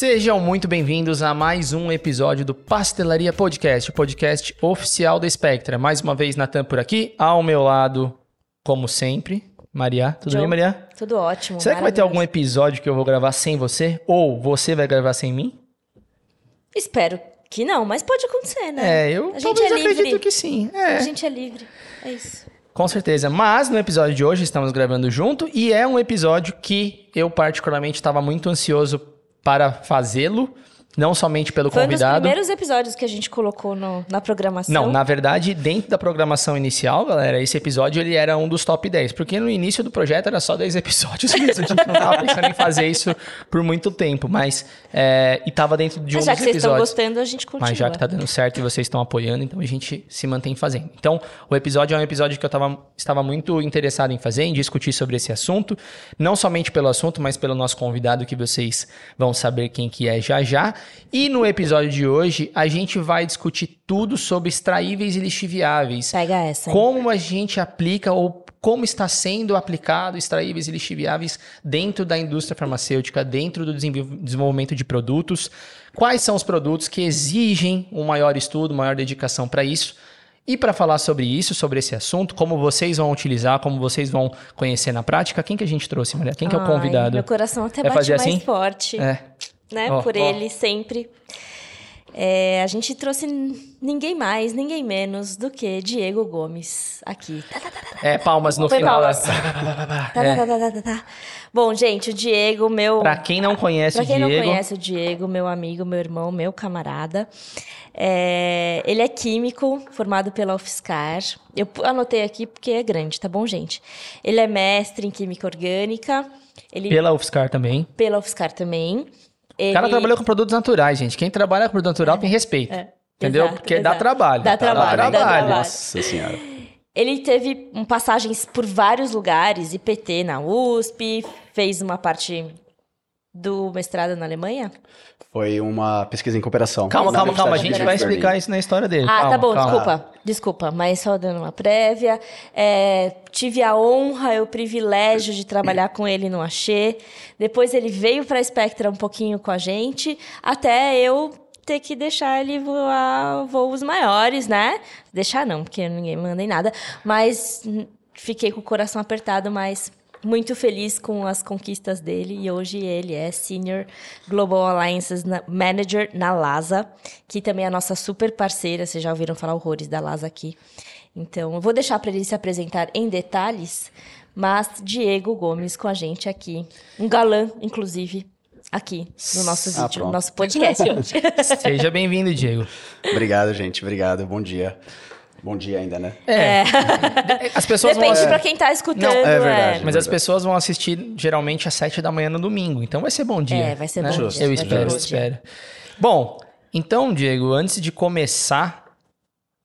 Sejam 0.00 0.40
muito 0.40 0.66
bem-vindos 0.66 1.22
a 1.22 1.34
mais 1.34 1.74
um 1.74 1.92
episódio 1.92 2.42
do 2.42 2.54
Pastelaria 2.54 3.34
Podcast, 3.34 3.90
o 3.90 3.92
podcast 3.92 4.56
oficial 4.62 5.20
da 5.20 5.28
Spectra. 5.28 5.76
Mais 5.76 6.00
uma 6.00 6.14
vez, 6.14 6.36
Natan 6.36 6.64
por 6.64 6.78
aqui, 6.78 7.14
ao 7.18 7.42
meu 7.42 7.64
lado, 7.64 8.18
como 8.64 8.88
sempre, 8.88 9.44
Maria. 9.70 10.16
Tudo 10.18 10.32
Joe. 10.32 10.40
bem, 10.40 10.48
Maria? 10.48 10.88
Tudo 10.96 11.18
ótimo. 11.18 11.60
Será 11.60 11.74
que 11.74 11.82
vai 11.82 11.92
ter 11.92 12.00
algum 12.00 12.22
episódio 12.22 12.82
que 12.82 12.88
eu 12.88 12.94
vou 12.94 13.04
gravar 13.04 13.30
sem 13.32 13.58
você? 13.58 14.00
Ou 14.06 14.40
você 14.40 14.74
vai 14.74 14.88
gravar 14.88 15.12
sem 15.12 15.34
mim? 15.34 15.60
Espero 16.74 17.20
que 17.50 17.66
não, 17.66 17.84
mas 17.84 18.02
pode 18.02 18.24
acontecer, 18.24 18.72
né? 18.72 19.10
É, 19.10 19.12
eu 19.12 19.34
A 19.34 19.38
gente 19.38 19.62
é 19.62 19.68
livre. 19.68 19.90
acredito 19.90 20.18
que 20.18 20.30
sim. 20.30 20.70
É. 20.72 20.96
A 20.96 21.00
gente 21.00 21.26
é 21.26 21.28
livre. 21.28 21.66
É 22.02 22.10
isso. 22.10 22.46
Com 22.72 22.88
certeza. 22.88 23.28
Mas 23.28 23.68
no 23.68 23.76
episódio 23.76 24.14
de 24.14 24.24
hoje 24.24 24.44
estamos 24.44 24.72
gravando 24.72 25.10
junto 25.10 25.46
e 25.52 25.74
é 25.74 25.86
um 25.86 25.98
episódio 25.98 26.54
que 26.62 27.10
eu 27.14 27.28
particularmente 27.28 27.96
estava 27.96 28.22
muito 28.22 28.48
ansioso 28.48 29.10
para 29.42 29.72
fazê-lo, 29.72 30.54
não 30.96 31.14
somente 31.14 31.52
pelo 31.52 31.70
Foi 31.70 31.82
um 31.84 31.86
dos 31.86 31.94
convidado. 31.94 32.20
primeiros 32.20 32.48
episódios 32.48 32.94
que 32.96 33.04
a 33.04 33.08
gente 33.08 33.30
colocou 33.30 33.76
no- 33.76 34.04
na 34.10 34.20
programação. 34.20 34.74
Não, 34.74 34.90
na 34.90 35.04
verdade, 35.04 35.54
dentro 35.54 35.88
da 35.88 35.96
programação 35.96 36.56
inicial, 36.56 37.06
galera, 37.06 37.40
esse 37.40 37.56
episódio 37.56 38.00
ele 38.02 38.14
era 38.16 38.36
um 38.36 38.48
dos 38.48 38.64
top 38.64 38.90
10, 38.90 39.12
porque 39.12 39.38
no 39.38 39.48
início 39.48 39.84
do 39.84 39.90
projeto 39.90 40.26
era 40.26 40.40
só 40.40 40.56
10 40.56 40.74
episódios 40.76 41.32
mesmo, 41.34 41.64
a 41.64 41.68
gente 41.68 41.86
não 41.86 41.94
tava 41.94 42.18
pensando 42.20 42.46
em 42.48 42.52
fazer 42.54 42.86
isso 42.88 43.14
por 43.48 43.62
muito 43.62 43.90
tempo, 43.92 44.28
mas 44.28 44.66
é, 44.92 45.40
e 45.46 45.50
tava 45.52 45.76
dentro 45.76 46.00
de 46.00 46.16
um 46.16 46.18
Mas 46.18 46.24
já 46.26 46.32
dos 46.32 46.38
que 46.38 46.44
vocês 46.44 46.56
estão 46.56 46.72
episódios. 46.72 46.90
gostando, 46.90 47.20
a 47.20 47.24
gente 47.24 47.46
continua. 47.46 47.68
Mas 47.70 47.78
já 47.78 47.88
que 47.88 47.98
tá 47.98 48.06
dando 48.08 48.26
certo 48.26 48.58
e 48.58 48.62
vocês 48.62 48.84
estão 48.86 49.00
apoiando, 49.00 49.44
então 49.44 49.60
a 49.60 49.66
gente 49.66 50.04
se 50.08 50.26
mantém 50.26 50.56
fazendo. 50.56 50.90
Então, 50.98 51.20
o 51.48 51.54
episódio 51.54 51.94
é 51.94 51.98
um 51.98 52.02
episódio 52.02 52.38
que 52.38 52.44
eu 52.44 52.50
tava, 52.50 52.76
estava 52.96 53.22
muito 53.22 53.62
interessado 53.62 54.12
em 54.12 54.18
fazer, 54.18 54.42
em 54.42 54.52
discutir 54.52 54.92
sobre 54.92 55.16
esse 55.16 55.30
assunto. 55.32 55.78
Não 56.18 56.34
somente 56.34 56.72
pelo 56.72 56.88
assunto, 56.88 57.20
mas 57.22 57.36
pelo 57.36 57.54
nosso 57.54 57.76
convidado, 57.76 58.26
que 58.26 58.34
vocês 58.34 58.88
vão 59.16 59.32
saber 59.32 59.68
quem 59.68 59.88
que 59.88 60.08
é 60.08 60.20
já 60.20 60.42
já. 60.42 60.74
E 61.12 61.28
no 61.28 61.44
episódio 61.44 61.90
de 61.90 62.06
hoje, 62.06 62.50
a 62.54 62.66
gente 62.68 62.98
vai 62.98 63.26
discutir 63.26 63.78
tudo 63.86 64.16
sobre 64.16 64.48
extraíveis 64.48 65.16
e 65.16 65.20
lixiviáveis. 65.20 66.12
Pega 66.12 66.36
essa. 66.44 66.70
hein? 66.70 66.74
Como 66.76 67.08
a 67.10 67.16
gente 67.16 67.58
aplica 67.60 68.12
ou 68.12 68.44
como 68.60 68.84
está 68.84 69.08
sendo 69.08 69.56
aplicado 69.56 70.18
extraíveis 70.18 70.68
e 70.68 70.70
lixiviáveis 70.70 71.38
dentro 71.64 72.04
da 72.04 72.18
indústria 72.18 72.54
farmacêutica, 72.54 73.24
dentro 73.24 73.64
do 73.64 73.72
desenvol- 73.72 74.18
desenvolvimento 74.20 74.74
de 74.74 74.84
produtos, 74.84 75.50
quais 75.94 76.20
são 76.22 76.36
os 76.36 76.42
produtos 76.42 76.86
que 76.86 77.00
exigem 77.02 77.88
um 77.90 78.04
maior 78.04 78.36
estudo, 78.36 78.74
maior 78.74 78.94
dedicação 78.94 79.48
para 79.48 79.64
isso. 79.64 79.96
E 80.46 80.56
para 80.56 80.72
falar 80.72 80.98
sobre 80.98 81.24
isso, 81.24 81.54
sobre 81.54 81.78
esse 81.78 81.94
assunto, 81.94 82.34
como 82.34 82.58
vocês 82.58 82.96
vão 82.98 83.10
utilizar, 83.12 83.60
como 83.60 83.78
vocês 83.78 84.10
vão 84.10 84.32
conhecer 84.56 84.92
na 84.92 85.02
prática, 85.02 85.42
quem 85.42 85.56
que 85.56 85.62
a 85.64 85.66
gente 85.66 85.88
trouxe, 85.88 86.16
mulher? 86.16 86.34
Quem 86.34 86.48
que 86.48 86.54
é 86.54 86.58
o 86.58 86.62
Ai, 86.62 86.66
convidado? 86.66 87.14
Meu 87.14 87.24
coração 87.24 87.64
até 87.66 87.82
Vai 87.82 87.92
bate 87.92 88.10
mais 88.10 88.20
assim? 88.22 88.40
forte, 88.40 89.00
É. 89.00 89.18
né? 89.72 89.90
Ó, 89.90 90.02
por 90.02 90.16
ó. 90.16 90.20
ele, 90.20 90.48
sempre. 90.48 91.08
É, 92.12 92.62
a 92.62 92.66
gente 92.66 92.94
trouxe 92.94 93.26
ninguém 93.80 94.14
mais, 94.14 94.52
ninguém 94.52 94.82
menos 94.82 95.36
do 95.36 95.50
que 95.50 95.80
Diego 95.80 96.24
Gomes 96.24 97.00
aqui. 97.06 97.42
É, 98.02 98.18
palmas 98.18 98.58
no 98.58 98.68
Foi 98.68 98.78
final. 98.78 99.00
palmas. 99.00 99.22
É. 100.14 100.34
tá, 100.34 100.72
tá, 100.72 100.82
tá. 100.82 101.04
Bom, 101.52 101.72
gente, 101.74 102.10
o 102.10 102.12
Diego, 102.12 102.68
meu. 102.68 103.00
Pra 103.00 103.16
quem 103.16 103.40
não 103.40 103.54
conhece 103.54 103.96
Pra 103.96 104.04
o 104.04 104.06
quem 104.06 104.16
Diego, 104.16 104.32
não 104.32 104.42
conhece 104.44 104.74
o 104.74 104.78
Diego, 104.78 105.28
meu 105.28 105.46
amigo, 105.46 105.84
meu 105.84 105.98
irmão, 105.98 106.32
meu 106.32 106.52
camarada, 106.52 107.28
é, 107.94 108.82
ele 108.86 109.02
é 109.02 109.08
químico, 109.08 109.82
formado 109.92 110.32
pela 110.32 110.54
UFSCar. 110.54 111.22
Eu 111.56 111.68
anotei 111.84 112.22
aqui 112.22 112.46
porque 112.46 112.72
é 112.72 112.82
grande, 112.82 113.20
tá 113.20 113.28
bom, 113.28 113.46
gente? 113.46 113.82
Ele 114.22 114.40
é 114.40 114.46
mestre 114.46 115.06
em 115.06 115.10
química 115.10 115.46
orgânica, 115.46 116.26
ele 116.72 116.88
pela 116.88 117.12
UFSCar 117.12 117.48
também. 117.48 117.86
pela 117.96 118.18
UFSCar 118.18 118.52
também. 118.52 119.06
Ele, 119.60 119.70
O 119.70 119.74
cara 119.74 119.88
trabalhou 119.90 120.16
com 120.16 120.24
produtos 120.24 120.52
naturais, 120.54 120.98
gente. 120.98 121.18
Quem 121.18 121.30
trabalha 121.30 121.66
com 121.66 121.72
produto 121.72 121.88
natural 121.90 122.16
tem 122.16 122.30
respeito. 122.30 122.72
Entendeu? 123.16 123.42
É, 123.42 123.46
exato, 123.46 123.60
Porque 123.60 123.74
dá 123.74 123.90
exato. 123.90 123.98
trabalho. 123.98 124.42
Dá 124.42 124.56
trabalho, 124.56 124.96
dá 124.96 125.10
trabalho. 125.10 125.48
Nossa 125.48 126.00
senhora. 126.02 126.38
Ele 126.94 127.18
teve 127.18 127.70
passagens 127.86 128.44
por 128.46 128.64
vários 128.64 129.12
lugares, 129.12 129.74
IPT 129.74 130.24
na 130.24 130.40
USP, 130.40 131.24
fez 131.52 131.82
uma 131.82 131.98
parte 131.98 132.46
do 133.32 133.70
mestrado 133.72 134.16
na 134.16 134.26
Alemanha. 134.26 134.72
Foi 135.32 135.60
uma 135.60 136.06
pesquisa 136.06 136.36
em 136.36 136.40
cooperação. 136.40 136.88
Calma, 136.88 137.12
calma, 137.12 137.32
calma. 137.32 137.54
A 137.54 137.58
gente 137.58 137.80
vai 137.82 137.94
explicar 137.94 138.36
isso 138.36 138.50
na 138.50 138.58
história 138.58 138.88
dele. 138.88 139.04
Ah, 139.08 139.20
Calma, 139.20 139.30
tá 139.30 139.38
bom, 139.38 139.54
calma. 139.54 139.70
desculpa. 139.70 140.10
Desculpa, 140.24 140.70
mas 140.72 140.98
só 141.00 141.16
dando 141.16 141.38
uma 141.38 141.52
prévia. 141.52 142.18
É, 142.52 143.14
tive 143.30 143.62
a 143.62 143.76
honra 143.76 144.34
e 144.34 144.40
o 144.40 144.46
privilégio 144.46 145.32
de 145.32 145.46
trabalhar 145.46 145.90
com 145.90 146.08
ele 146.08 146.28
no 146.28 146.40
Axê. 146.42 146.98
Depois 147.38 147.72
ele 147.72 147.88
veio 147.88 148.24
para 148.24 148.40
a 148.40 148.44
Spectra 148.44 148.90
um 148.90 148.96
pouquinho 148.96 149.38
com 149.38 149.52
a 149.52 149.58
gente, 149.58 150.18
até 150.42 150.98
eu 150.98 151.30
ter 151.64 151.78
que 151.78 151.94
deixar 151.94 152.40
ele 152.40 152.58
voar 152.58 153.44
voos 153.44 153.80
maiores, 153.82 154.48
né? 154.48 154.80
Deixar 155.12 155.46
não, 155.46 155.62
porque 155.62 155.88
ninguém 155.88 156.16
me 156.16 156.22
manda 156.22 156.42
em 156.42 156.48
nada. 156.48 156.72
Mas 157.04 157.62
hum, 157.64 157.86
fiquei 158.12 158.50
com 158.50 158.58
o 158.58 158.62
coração 158.62 159.00
apertado, 159.00 159.50
mas 159.52 159.92
muito 160.22 160.54
feliz 160.54 160.98
com 160.98 161.26
as 161.26 161.42
conquistas 161.42 162.00
dele. 162.00 162.38
E 162.40 162.50
hoje 162.50 162.78
ele 162.78 163.14
é 163.14 163.30
Senior 163.30 163.86
Global 164.28 164.66
Alliances 164.66 165.24
na- 165.24 165.42
Manager 165.46 166.10
na 166.14 166.32
LASA, 166.34 166.86
que 167.26 167.40
também 167.40 167.64
é 167.64 167.68
a 167.68 167.70
nossa 167.70 167.94
super 167.94 168.32
parceira. 168.32 168.84
Vocês 168.86 169.02
já 169.02 169.10
ouviram 169.10 169.34
falar 169.34 169.54
horrores 169.54 169.88
da 169.88 170.00
LASA 170.00 170.26
aqui. 170.26 170.56
Então, 171.14 171.54
eu 171.54 171.60
vou 171.60 171.72
deixar 171.72 171.98
para 171.98 172.10
ele 172.10 172.24
se 172.24 172.34
apresentar 172.34 172.88
em 172.94 173.08
detalhes, 173.08 173.90
mas 174.34 174.68
Diego 174.82 175.34
Gomes 175.34 175.76
com 175.76 175.88
a 175.88 175.94
gente 175.94 176.28
aqui. 176.28 176.64
Um 176.98 177.08
galã, 177.08 177.50
inclusive, 177.60 178.26
aqui 178.70 179.08
no 179.34 179.42
nosso 179.42 179.70
Ah, 179.80 179.88
vídeo, 179.88 180.04
no 180.04 180.12
nosso 180.12 180.32
podcast 180.32 180.82
hoje. 180.88 181.14
Seja 181.60 181.90
bem-vindo, 181.90 182.32
Diego. 182.32 182.64
Obrigado, 183.10 183.52
gente. 183.52 183.82
Obrigado. 183.82 184.24
Bom 184.24 184.40
dia. 184.40 184.78
Bom 185.42 185.56
dia 185.56 185.78
ainda, 185.78 185.98
né? 185.98 186.12
É. 186.26 186.62
As 187.54 187.64
pessoas 187.66 187.94
vão 187.96 188.02
Depende 188.02 188.12
assistir. 188.12 188.28
para 188.28 188.38
quem 188.38 188.56
tá 188.56 188.72
escutando. 188.72 189.02
Não, 189.14 189.26
é 189.26 189.38
verdade. 189.38 189.84
Mas 189.84 189.96
as 189.96 190.06
pessoas 190.06 190.44
vão 190.44 190.54
assistir 190.54 191.14
geralmente 191.16 191.66
às 191.66 191.74
7 191.74 192.02
da 192.02 192.12
manhã 192.12 192.28
no 192.28 192.38
domingo. 192.38 192.82
Então 192.82 193.00
vai 193.00 193.10
ser 193.10 193.24
bom 193.24 193.42
dia. 193.42 193.56
É, 193.64 193.74
vai 193.74 193.88
ser 193.88 194.02
né? 194.02 194.10
bom 194.10 194.28
dia, 194.28 194.44
Eu 194.44 194.52
espero, 194.52 194.88
dia. 194.88 194.96
espero. 194.98 195.38
Bom, 195.98 196.38
então, 196.74 197.12
Diego, 197.14 197.52
antes 197.52 197.80
de 197.80 197.90
começar, 197.90 198.84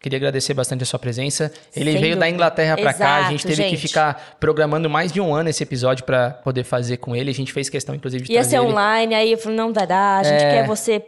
queria 0.01 0.17
agradecer 0.17 0.53
bastante 0.53 0.83
a 0.83 0.85
sua 0.85 0.97
presença. 0.99 1.51
Ele 1.75 1.91
Sem 1.91 2.01
veio 2.01 2.15
da 2.15 2.21
dúvida. 2.21 2.29
Inglaterra 2.29 2.77
pra 2.77 2.93
cá. 2.93 3.27
A 3.27 3.31
gente 3.31 3.45
teve 3.45 3.63
que 3.63 3.69
gente. 3.71 3.87
ficar 3.87 4.37
programando 4.39 4.89
mais 4.89 5.11
de 5.11 5.19
um 5.19 5.33
ano 5.35 5.49
esse 5.49 5.61
episódio 5.63 6.05
pra 6.05 6.29
poder 6.31 6.63
fazer 6.63 6.97
com 6.97 7.15
ele. 7.15 7.29
A 7.29 7.33
gente 7.33 7.51
fez 7.51 7.69
questão, 7.69 7.93
inclusive, 7.95 8.23
de 8.25 8.31
Ia 8.31 8.39
trazer 8.39 8.49
ser 8.51 8.63
ele. 8.63 8.71
online, 8.71 9.13
aí 9.15 9.31
eu 9.33 9.37
falei, 9.37 9.57
não 9.57 9.73
vai 9.73 9.85
dar, 9.87 10.19
a 10.19 10.23
gente 10.23 10.41
É. 10.43 10.51
quer 10.51 10.67
você 10.67 11.03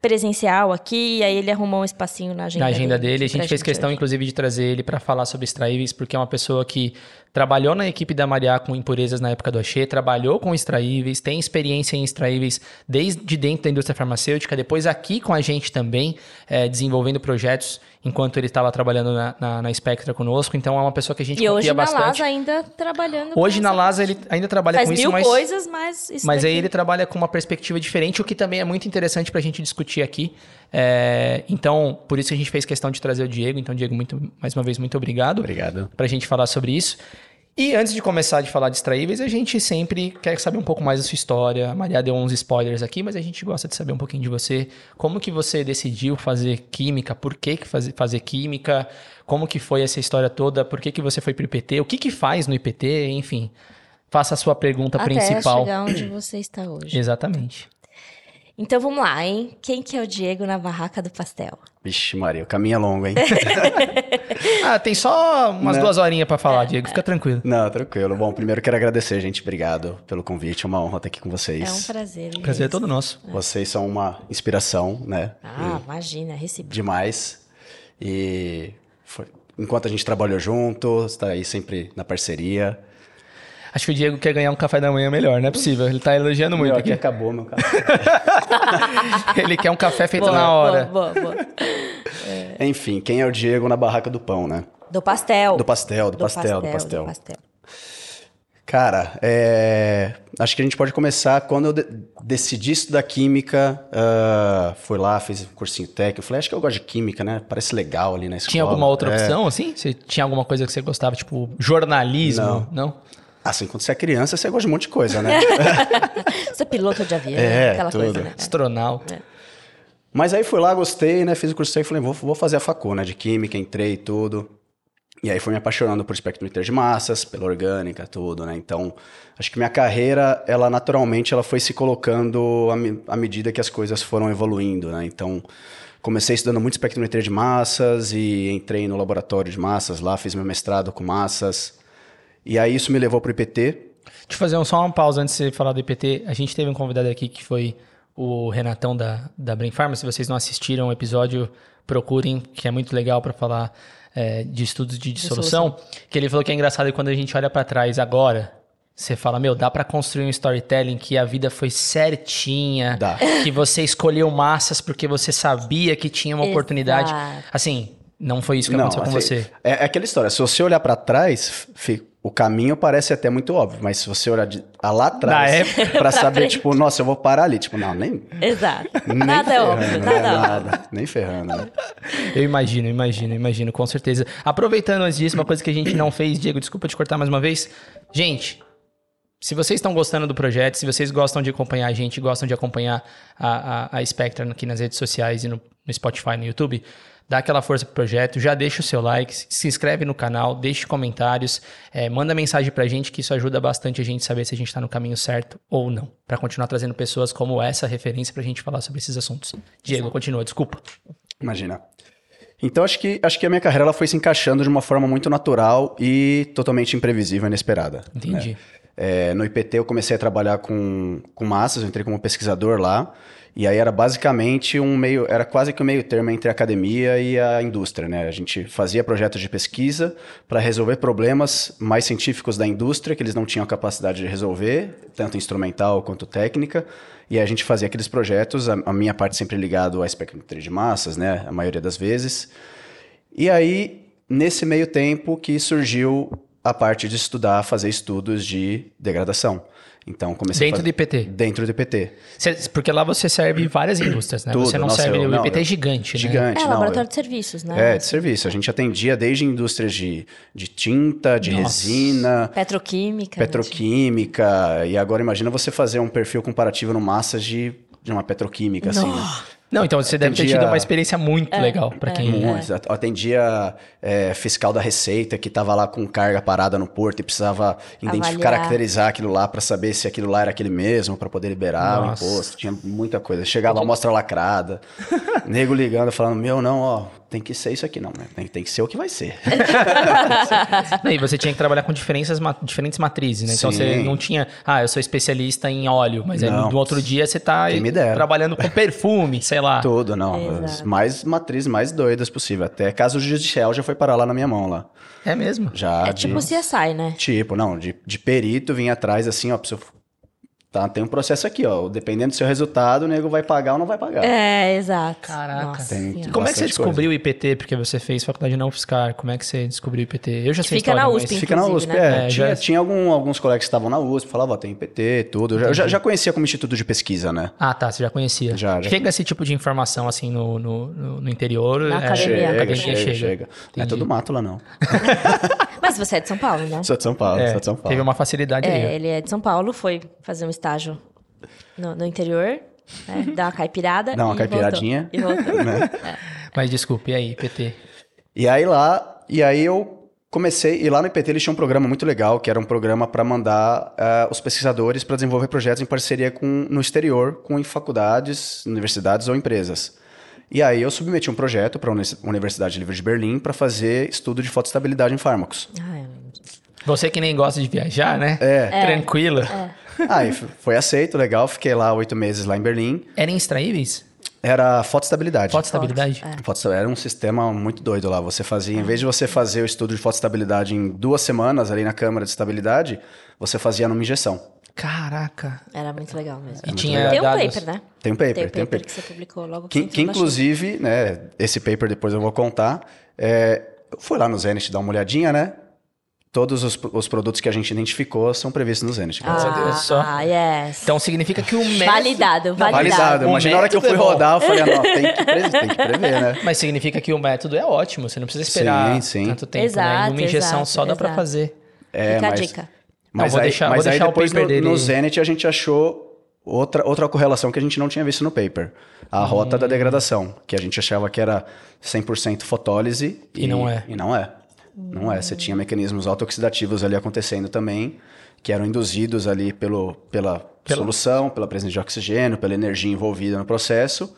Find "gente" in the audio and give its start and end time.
3.38-3.48, 15.40-15.70, 21.26-21.42, 29.42-29.60, 32.36-32.50, 36.08-36.26, 39.28-39.58, 43.22-43.42, 69.20-69.40, 79.90-80.04, 100.64-100.76, 146.32-146.54, 157.14-157.36, 185.72-185.94, 188.12-188.60, 191.92-192.20, 202.86-203.10, 204.04-204.24, 204.58-204.72, 208.42-208.62, 228.30-228.64, 237.46-237.64, 258.52-258.70, 397.52-397.70, 415.24-415.46, 417.62-417.78, 420.60-420.78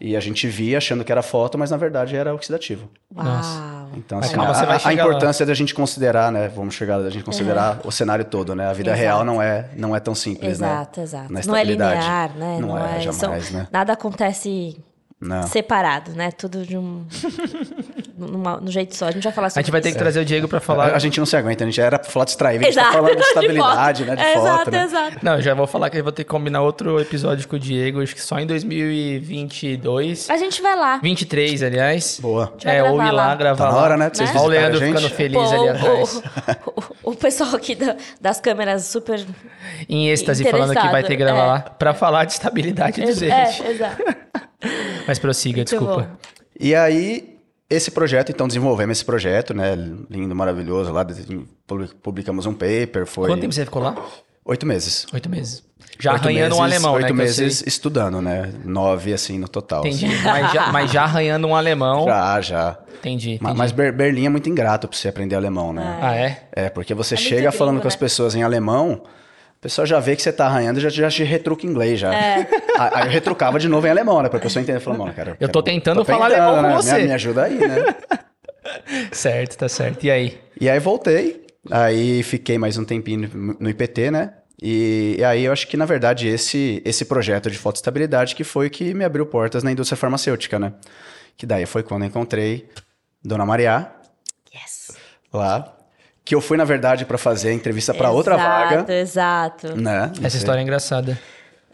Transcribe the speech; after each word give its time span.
E 0.00 0.16
a 0.16 0.20
gente 0.20 0.48
via 0.48 0.78
achando 0.78 1.04
que 1.04 1.12
era 1.12 1.22
foto, 1.22 1.58
mas 1.58 1.70
na 1.70 1.76
verdade 1.76 2.16
era 2.16 2.34
oxidativo. 2.34 2.88
Uau. 3.14 3.90
Então, 3.96 4.18
assim, 4.18 4.34
a, 4.36 4.88
a 4.88 4.94
importância 4.94 5.44
da 5.44 5.52
gente 5.52 5.74
considerar, 5.74 6.30
né? 6.32 6.48
Vamos 6.48 6.74
chegar 6.74 6.98
da 7.00 7.10
gente 7.10 7.24
considerar 7.24 7.80
o 7.84 7.90
cenário 7.90 8.24
todo, 8.24 8.54
né? 8.54 8.66
A 8.68 8.72
vida 8.72 8.90
Exato. 8.90 9.02
real 9.02 9.24
não 9.24 9.42
é, 9.42 9.66
não 9.76 9.94
é 9.94 10.00
tão 10.00 10.14
simples, 10.14 10.52
Exato, 10.52 11.00
né? 11.00 11.04
exato. 11.04 11.32
Na 11.32 11.40
Não 11.44 11.56
é 11.56 11.64
linear, 11.64 12.36
né? 12.36 12.58
Não, 12.60 12.78
é, 12.78 13.00
são- 13.02 13.12
jamais, 13.12 13.50
né? 13.50 13.66
Nada 13.70 13.92
acontece 13.92 14.76
Não. 15.20 15.42
separado, 15.46 16.12
né? 16.12 16.30
Tudo 16.30 16.64
de 16.64 16.78
um. 16.78 17.04
numa- 18.16 18.58
no 18.58 18.70
jeito 18.70 18.96
só. 18.96 19.06
A 19.08 19.10
gente 19.10 19.22
vai 19.24 19.32
falar 19.32 19.48
A 19.48 19.50
sobre 19.50 19.62
gente 19.64 19.72
vai 19.72 19.80
ter 19.82 19.92
que 19.92 19.98
trazer 19.98 20.20
o 20.20 20.24
Diego 20.24 20.48
pra 20.48 20.60
falar. 20.60 20.92
A, 20.92 20.96
a 20.96 20.98
gente 20.98 21.18
não 21.18 21.26
se 21.26 21.36
aguenta, 21.36 21.62
a 21.62 21.66
gente 21.66 21.80
era 21.80 21.98
pra 21.98 22.10
falar 22.10 22.24
de 22.24 22.30
extrair, 22.32 22.58
a 22.58 22.62
gente 22.62 22.74
tá 22.74 22.80
Exato. 22.80 22.92
falando 22.94 23.10
de 23.16 23.16
De 23.20 23.28
estabilidade, 23.28 24.04
foto. 24.04 24.10
né? 24.10 24.16
De 24.16 24.22
É, 24.22 24.32
foto, 24.34 24.46
exato, 24.46 24.70
né? 24.70 24.82
exato. 24.84 25.16
Não, 25.22 25.34
eu 25.34 25.42
já 25.42 25.54
vou 25.54 25.66
falar 25.66 25.90
que 25.90 25.98
eu 25.98 26.02
vou 26.02 26.12
ter 26.12 26.24
que 26.24 26.30
combinar 26.30 26.62
outro 26.62 26.98
episódio 27.00 27.46
com 27.46 27.56
o 27.56 27.58
Diego, 27.58 28.02
acho 28.02 28.14
que 28.14 28.22
só 28.22 28.38
em 28.38 28.46
2022. 28.46 30.30
A 30.30 30.36
gente 30.36 30.62
vai 30.62 30.76
lá. 30.76 30.98
23, 31.02 31.62
aliás. 31.62 32.18
Boa. 32.20 32.52
vai 32.64 32.78
É, 32.78 32.82
ou 32.84 32.96
gravar 32.96 33.08
ir 33.08 33.12
lá 33.14 33.26
lá. 33.26 33.34
gravar 33.34 33.64
Tá 33.66 33.72
na 33.72 33.78
hora, 33.78 33.96
né, 33.96 34.10
de 34.10 34.16
vocês 34.16 34.30
Olha 34.30 34.40
o 34.42 34.48
Leandro 34.48 34.76
a 34.76 34.86
gente. 34.86 34.94
ficando 34.96 35.14
feliz 35.14 35.38
Pô, 35.38 35.50
ali 35.50 35.58
o- 35.58 35.70
atrás. 35.70 36.22
O, 37.04 37.10
o 37.10 37.14
pessoal 37.16 37.54
aqui 37.56 37.74
da- 37.74 37.96
das 38.20 38.40
câmeras 38.40 38.84
super. 38.86 39.24
Em 39.88 40.08
êxtase, 40.08 40.44
falando 40.50 40.74
que 40.74 40.88
vai 40.88 41.02
ter 41.02 41.08
que 41.10 41.16
gravar 41.16 41.38
Interessado, 41.40 41.64
lá. 41.66 41.70
Pra 41.78 41.94
falar 41.94 42.24
de 42.24 42.32
estabilidade 42.32 43.00
do 43.02 43.08
É, 43.08 43.12
Zenit. 43.12 43.62
é, 43.62 43.70
exato. 43.70 44.02
Mas 45.06 45.18
prossiga, 45.18 45.58
Muito 45.58 45.68
desculpa. 45.70 46.02
bom. 46.02 46.08
E 46.58 46.74
aí, 46.74 47.38
esse 47.68 47.90
projeto, 47.90 48.30
então 48.30 48.46
desenvolvemos 48.46 48.98
esse 48.98 49.04
projeto, 49.04 49.54
né? 49.54 49.74
Lindo, 50.10 50.34
maravilhoso. 50.34 50.92
Lá 50.92 51.04
publi- 51.66 51.88
publicamos 52.02 52.46
um 52.46 52.52
paper, 52.52 53.06
foi 53.06 53.28
Quanto 53.28 53.40
tempo 53.40 53.52
você 53.54 53.64
ficou 53.64 53.82
lá? 53.82 53.94
oito 54.44 54.66
meses. 54.66 55.06
Oito 55.12 55.28
meses. 55.28 55.62
Já 55.98 56.12
Oito 56.12 56.22
arranhando 56.22 56.56
um 56.56 56.62
meses- 56.62 56.74
alemão, 56.76 56.92
Oito 56.94 57.04
né? 57.04 57.10
eu 57.10 57.14
meses 57.14 57.56
sei. 57.58 57.68
estudando, 57.68 58.22
né? 58.22 58.52
Nove, 58.64 59.12
assim, 59.12 59.38
no 59.38 59.48
total. 59.48 59.80
Entendi. 59.86 60.06
assim. 60.06 60.22
Mas 60.24 60.52
já, 60.52 60.72
mas 60.72 60.90
já 60.90 61.02
arranhando 61.02 61.46
um 61.46 61.54
alemão. 61.54 62.04
Já, 62.04 62.40
já. 62.40 62.78
Entendi, 62.98 63.32
entendi. 63.34 63.56
Mas 63.58 63.72
Ber- 63.72 63.92
Berlim 63.94 64.26
é 64.26 64.28
muito 64.28 64.48
ingrato 64.48 64.86
pra 64.88 64.96
você 64.96 65.08
aprender 65.08 65.34
alemão, 65.34 65.72
né? 65.72 65.98
Ah, 66.00 66.14
é? 66.16 66.48
É, 66.52 66.68
porque 66.70 66.94
você 66.94 67.14
É 67.14 67.18
chega 67.18 67.50
falando 67.52 67.74
gringo, 67.74 67.82
com 67.82 67.88
as 67.88 67.94
né? 67.94 68.00
pessoas 68.00 68.34
em 68.34 68.42
alemão, 68.42 69.02
a 69.60 69.62
pessoa 69.62 69.86
já 69.86 70.00
vê 70.00 70.16
que 70.16 70.22
você 70.22 70.32
tá 70.32 70.46
arranhando 70.46 70.78
e 70.78 70.82
já, 70.82 70.88
já 70.88 71.10
te 71.10 71.22
retruca 71.22 71.66
em 71.66 71.68
inglês 71.70 72.00
já. 72.00 72.14
É. 72.14 72.46
Aí 72.78 73.06
eu 73.06 73.10
retrucava 73.12 73.58
de 73.58 73.68
novo 73.68 73.86
em 73.86 73.90
alemão, 73.90 74.22
né? 74.22 74.28
Pra 74.30 74.40
pessoa 74.40 74.62
entender. 74.62 74.80
Falando, 74.80 75.00
mano, 75.00 75.12
cara. 75.14 75.36
Eu 75.38 75.48
tô 75.48 75.62
tentando 75.62 76.04
falar 76.04 76.26
alemão 76.26 76.56
com 76.56 76.62
né? 76.62 76.74
você." 76.76 76.94
Me, 76.98 77.04
me 77.08 77.12
ajuda 77.12 77.44
aí, 77.44 77.54
né? 77.56 77.84
Certo, 79.12 79.56
tá 79.56 79.68
certo. 79.68 80.04
E 80.04 80.10
aí? 80.10 80.38
E 80.60 80.68
aí 80.68 80.78
voltei, 80.78 81.46
aí 81.70 82.22
fiquei 82.22 82.58
mais 82.58 82.76
um 82.76 82.84
tempinho 82.84 83.28
no- 83.32 83.56
no 83.58 83.70
IPT, 83.70 84.10
né? 84.10 84.34
E, 84.62 85.16
e 85.18 85.24
aí 85.24 85.44
eu 85.44 85.52
acho 85.52 85.66
que, 85.66 85.76
na 85.76 85.86
verdade, 85.86 86.28
esse, 86.28 86.82
esse 86.84 87.04
projeto 87.06 87.50
de 87.50 87.56
fotoestabilidade 87.56 88.34
que 88.34 88.44
foi 88.44 88.66
o 88.66 88.70
que 88.70 88.92
me 88.92 89.04
abriu 89.04 89.24
portas 89.26 89.62
na 89.62 89.72
indústria 89.72 89.96
farmacêutica, 89.96 90.58
né? 90.58 90.74
Que 91.36 91.46
daí 91.46 91.64
foi 91.64 91.82
quando 91.82 92.02
eu 92.02 92.08
encontrei 92.08 92.68
Dona 93.24 93.46
Maria 93.46 93.90
Yes. 94.54 94.90
lá, 95.32 95.74
que 96.30 96.34
eu 96.36 96.40
fui, 96.40 96.56
na 96.56 96.62
verdade, 96.62 97.04
para 97.04 97.18
fazer 97.18 97.48
a 97.48 97.52
entrevista 97.52 97.92
para 97.92 98.12
outra 98.12 98.36
vaga, 98.36 98.86
Exato, 98.92 99.66
exato. 99.66 99.76
né? 99.82 100.12
Essa 100.22 100.36
história 100.36 100.60
é 100.60 100.62
engraçada. 100.62 101.18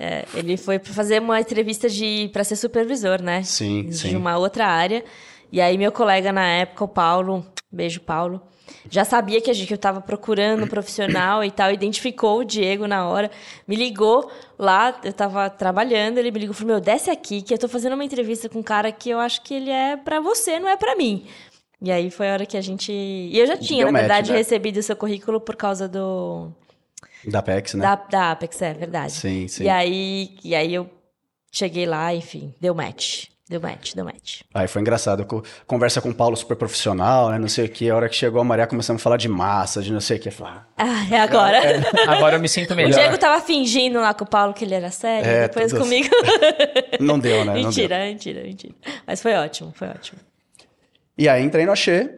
É, 0.01 0.25
ele 0.33 0.57
foi 0.57 0.79
pra 0.79 0.95
fazer 0.95 1.21
uma 1.21 1.39
entrevista 1.39 1.91
de 1.91 2.31
para 2.33 2.43
ser 2.43 2.57
supervisor, 2.57 3.21
né? 3.21 3.43
Sim, 3.43 3.83
de 3.91 3.95
sim. 3.95 4.17
uma 4.17 4.39
outra 4.39 4.67
área. 4.67 5.05
E 5.53 5.61
aí 5.61 5.77
meu 5.77 5.93
colega 5.93 6.33
na 6.33 6.47
época, 6.47 6.85
o 6.85 6.89
Paulo, 6.89 7.45
beijo 7.71 8.01
Paulo, 8.01 8.41
já 8.89 9.05
sabia 9.05 9.43
que 9.43 9.51
a 9.51 9.53
gente 9.53 9.67
que 9.67 9.75
eu 9.75 9.79
tava 9.79 10.01
procurando 10.01 10.65
um 10.65 10.69
profissional 10.69 11.45
e 11.45 11.51
tal, 11.51 11.71
identificou 11.71 12.39
o 12.39 12.45
Diego 12.45 12.87
na 12.87 13.07
hora, 13.07 13.31
me 13.69 13.77
ligou 13.77 14.31
lá, 14.59 14.99
eu 15.05 15.13
tava 15.13 15.51
trabalhando, 15.51 16.17
ele 16.17 16.31
me 16.31 16.39
ligou 16.39 16.55
e 16.55 16.57
falou: 16.57 16.73
"Meu, 16.73 16.81
desce 16.81 17.11
aqui 17.11 17.43
que 17.43 17.53
eu 17.53 17.59
tô 17.59 17.69
fazendo 17.69 17.93
uma 17.93 18.05
entrevista 18.07 18.49
com 18.49 18.61
um 18.61 18.63
cara 18.63 18.91
que 18.91 19.11
eu 19.11 19.19
acho 19.19 19.43
que 19.43 19.53
ele 19.53 19.71
é 19.71 19.99
pra 19.99 20.19
você, 20.19 20.59
não 20.59 20.67
é 20.67 20.79
pra 20.79 20.97
mim". 20.97 21.27
E 21.83 21.91
aí 21.93 22.11
foi 22.11 22.31
a 22.31 22.33
hora 22.33 22.47
que 22.47 22.57
a 22.57 22.61
gente. 22.61 22.91
E 22.93 23.39
eu 23.39 23.47
já 23.47 23.57
tinha, 23.57 23.85
Deu 23.85 23.87
na 23.87 23.93
match, 23.93 24.01
verdade, 24.03 24.33
né? 24.33 24.39
recebido 24.39 24.79
o 24.79 24.83
seu 24.83 24.97
currículo 24.97 25.41
por 25.41 25.57
causa 25.57 25.87
do. 25.89 26.51
Da 27.27 27.43
Pex, 27.43 27.75
né? 27.75 27.83
Da, 27.83 27.95
da 27.97 28.31
Apex, 28.33 28.63
é 28.63 28.73
verdade. 28.73 29.13
Sim, 29.13 29.47
sim. 29.49 29.65
E 29.65 29.69
aí, 29.69 30.37
e 30.45 30.55
aí 30.55 30.73
eu 30.75 30.89
cheguei 31.53 31.85
lá, 31.87 32.15
enfim, 32.15 32.55
deu 32.61 32.75
match. 32.75 33.25
Deu 33.49 33.61
match, 33.61 33.95
deu 33.95 34.05
match. 34.05 34.41
Aí 34.53 34.67
foi 34.67 34.81
engraçado, 34.83 35.25
co- 35.25 35.41
conversa 35.69 36.01
com 36.01 36.09
o 36.11 36.15
Paulo 36.15 36.35
super 36.37 36.57
profissional, 36.57 37.31
né? 37.31 37.39
Não 37.39 37.47
sei 37.47 37.67
o 37.67 37.69
que. 37.69 37.89
A 37.89 37.95
hora 37.95 38.09
que 38.09 38.17
chegou 38.17 38.41
a 38.41 38.45
Maria, 38.45 38.67
começamos 38.67 39.01
a 39.01 39.05
falar 39.05 39.17
de 39.19 39.29
massa, 39.29 39.81
de 39.83 39.93
não 39.93 40.01
sei 40.01 40.17
o 40.17 40.21
que. 40.21 40.33
Falar, 40.33 40.69
Ah, 40.77 41.07
é 41.09 41.21
agora. 41.21 41.61
Agora 42.09 42.37
eu 42.37 42.41
me 42.41 42.49
sinto 42.49 42.73
O 42.73 42.77
melhor. 42.77 42.99
Diego 42.99 43.17
tava 43.19 43.41
fingindo 43.41 44.01
lá 44.01 44.13
com 44.15 44.25
o 44.25 44.27
Paulo 44.27 44.53
que 44.53 44.65
ele 44.65 44.75
era 44.75 44.91
sério, 44.91 45.29
É, 45.31 45.47
depois 45.47 45.71
todos- 45.71 45.87
comigo. 45.87 46.09
não 46.99 47.21
deu, 47.21 47.45
né? 47.45 47.53
Não 47.55 47.55
deu. 47.55 47.65
mentira, 47.69 47.99
mentira, 48.01 48.43
mentira. 48.43 48.75
Mas 49.07 49.23
foi 49.23 49.35
ótimo, 49.35 49.73
foi 49.77 49.89
ótimo. 49.91 50.19
E 51.19 51.31
aí 51.31 51.43
entrei 51.43 51.65
no 51.65 51.73
Axê, 51.73 52.11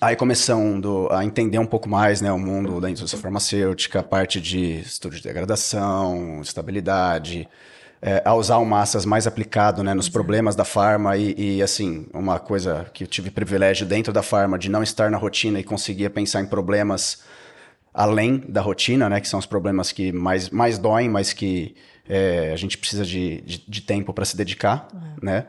aí 0.00 0.16
começando 0.16 1.06
a 1.10 1.22
entender 1.22 1.58
um 1.58 1.66
pouco 1.66 1.86
mais, 1.86 2.22
né, 2.22 2.32
o 2.32 2.38
mundo 2.38 2.80
da 2.80 2.88
indústria 2.88 3.20
farmacêutica, 3.20 4.00
a 4.00 4.02
parte 4.02 4.40
de 4.40 4.80
estudo 4.80 5.16
de 5.16 5.22
degradação, 5.22 6.40
estabilidade, 6.40 7.46
é, 8.00 8.22
a 8.24 8.34
usar 8.34 8.56
o 8.56 8.64
massas 8.64 9.04
mais 9.04 9.26
aplicado, 9.26 9.84
né, 9.84 9.92
nos 9.92 10.08
problemas 10.08 10.56
da 10.56 10.64
farma 10.64 11.14
e, 11.14 11.58
e, 11.58 11.62
assim, 11.62 12.06
uma 12.10 12.38
coisa 12.38 12.86
que 12.94 13.04
eu 13.04 13.06
tive 13.06 13.30
privilégio 13.30 13.86
dentro 13.86 14.14
da 14.14 14.22
farma 14.22 14.58
de 14.58 14.70
não 14.70 14.82
estar 14.82 15.10
na 15.10 15.18
rotina 15.18 15.60
e 15.60 15.62
conseguia 15.62 16.08
pensar 16.08 16.40
em 16.40 16.46
problemas 16.46 17.22
além 17.92 18.38
da 18.48 18.62
rotina, 18.62 19.10
né, 19.10 19.20
que 19.20 19.28
são 19.28 19.38
os 19.38 19.44
problemas 19.44 19.92
que 19.92 20.10
mais, 20.10 20.48
mais 20.48 20.78
doem, 20.78 21.06
mas 21.06 21.34
que 21.34 21.76
é, 22.08 22.50
a 22.50 22.56
gente 22.56 22.78
precisa 22.78 23.04
de, 23.04 23.42
de, 23.42 23.62
de 23.68 23.80
tempo 23.82 24.10
para 24.14 24.24
se 24.24 24.38
dedicar, 24.38 24.88
né? 25.22 25.44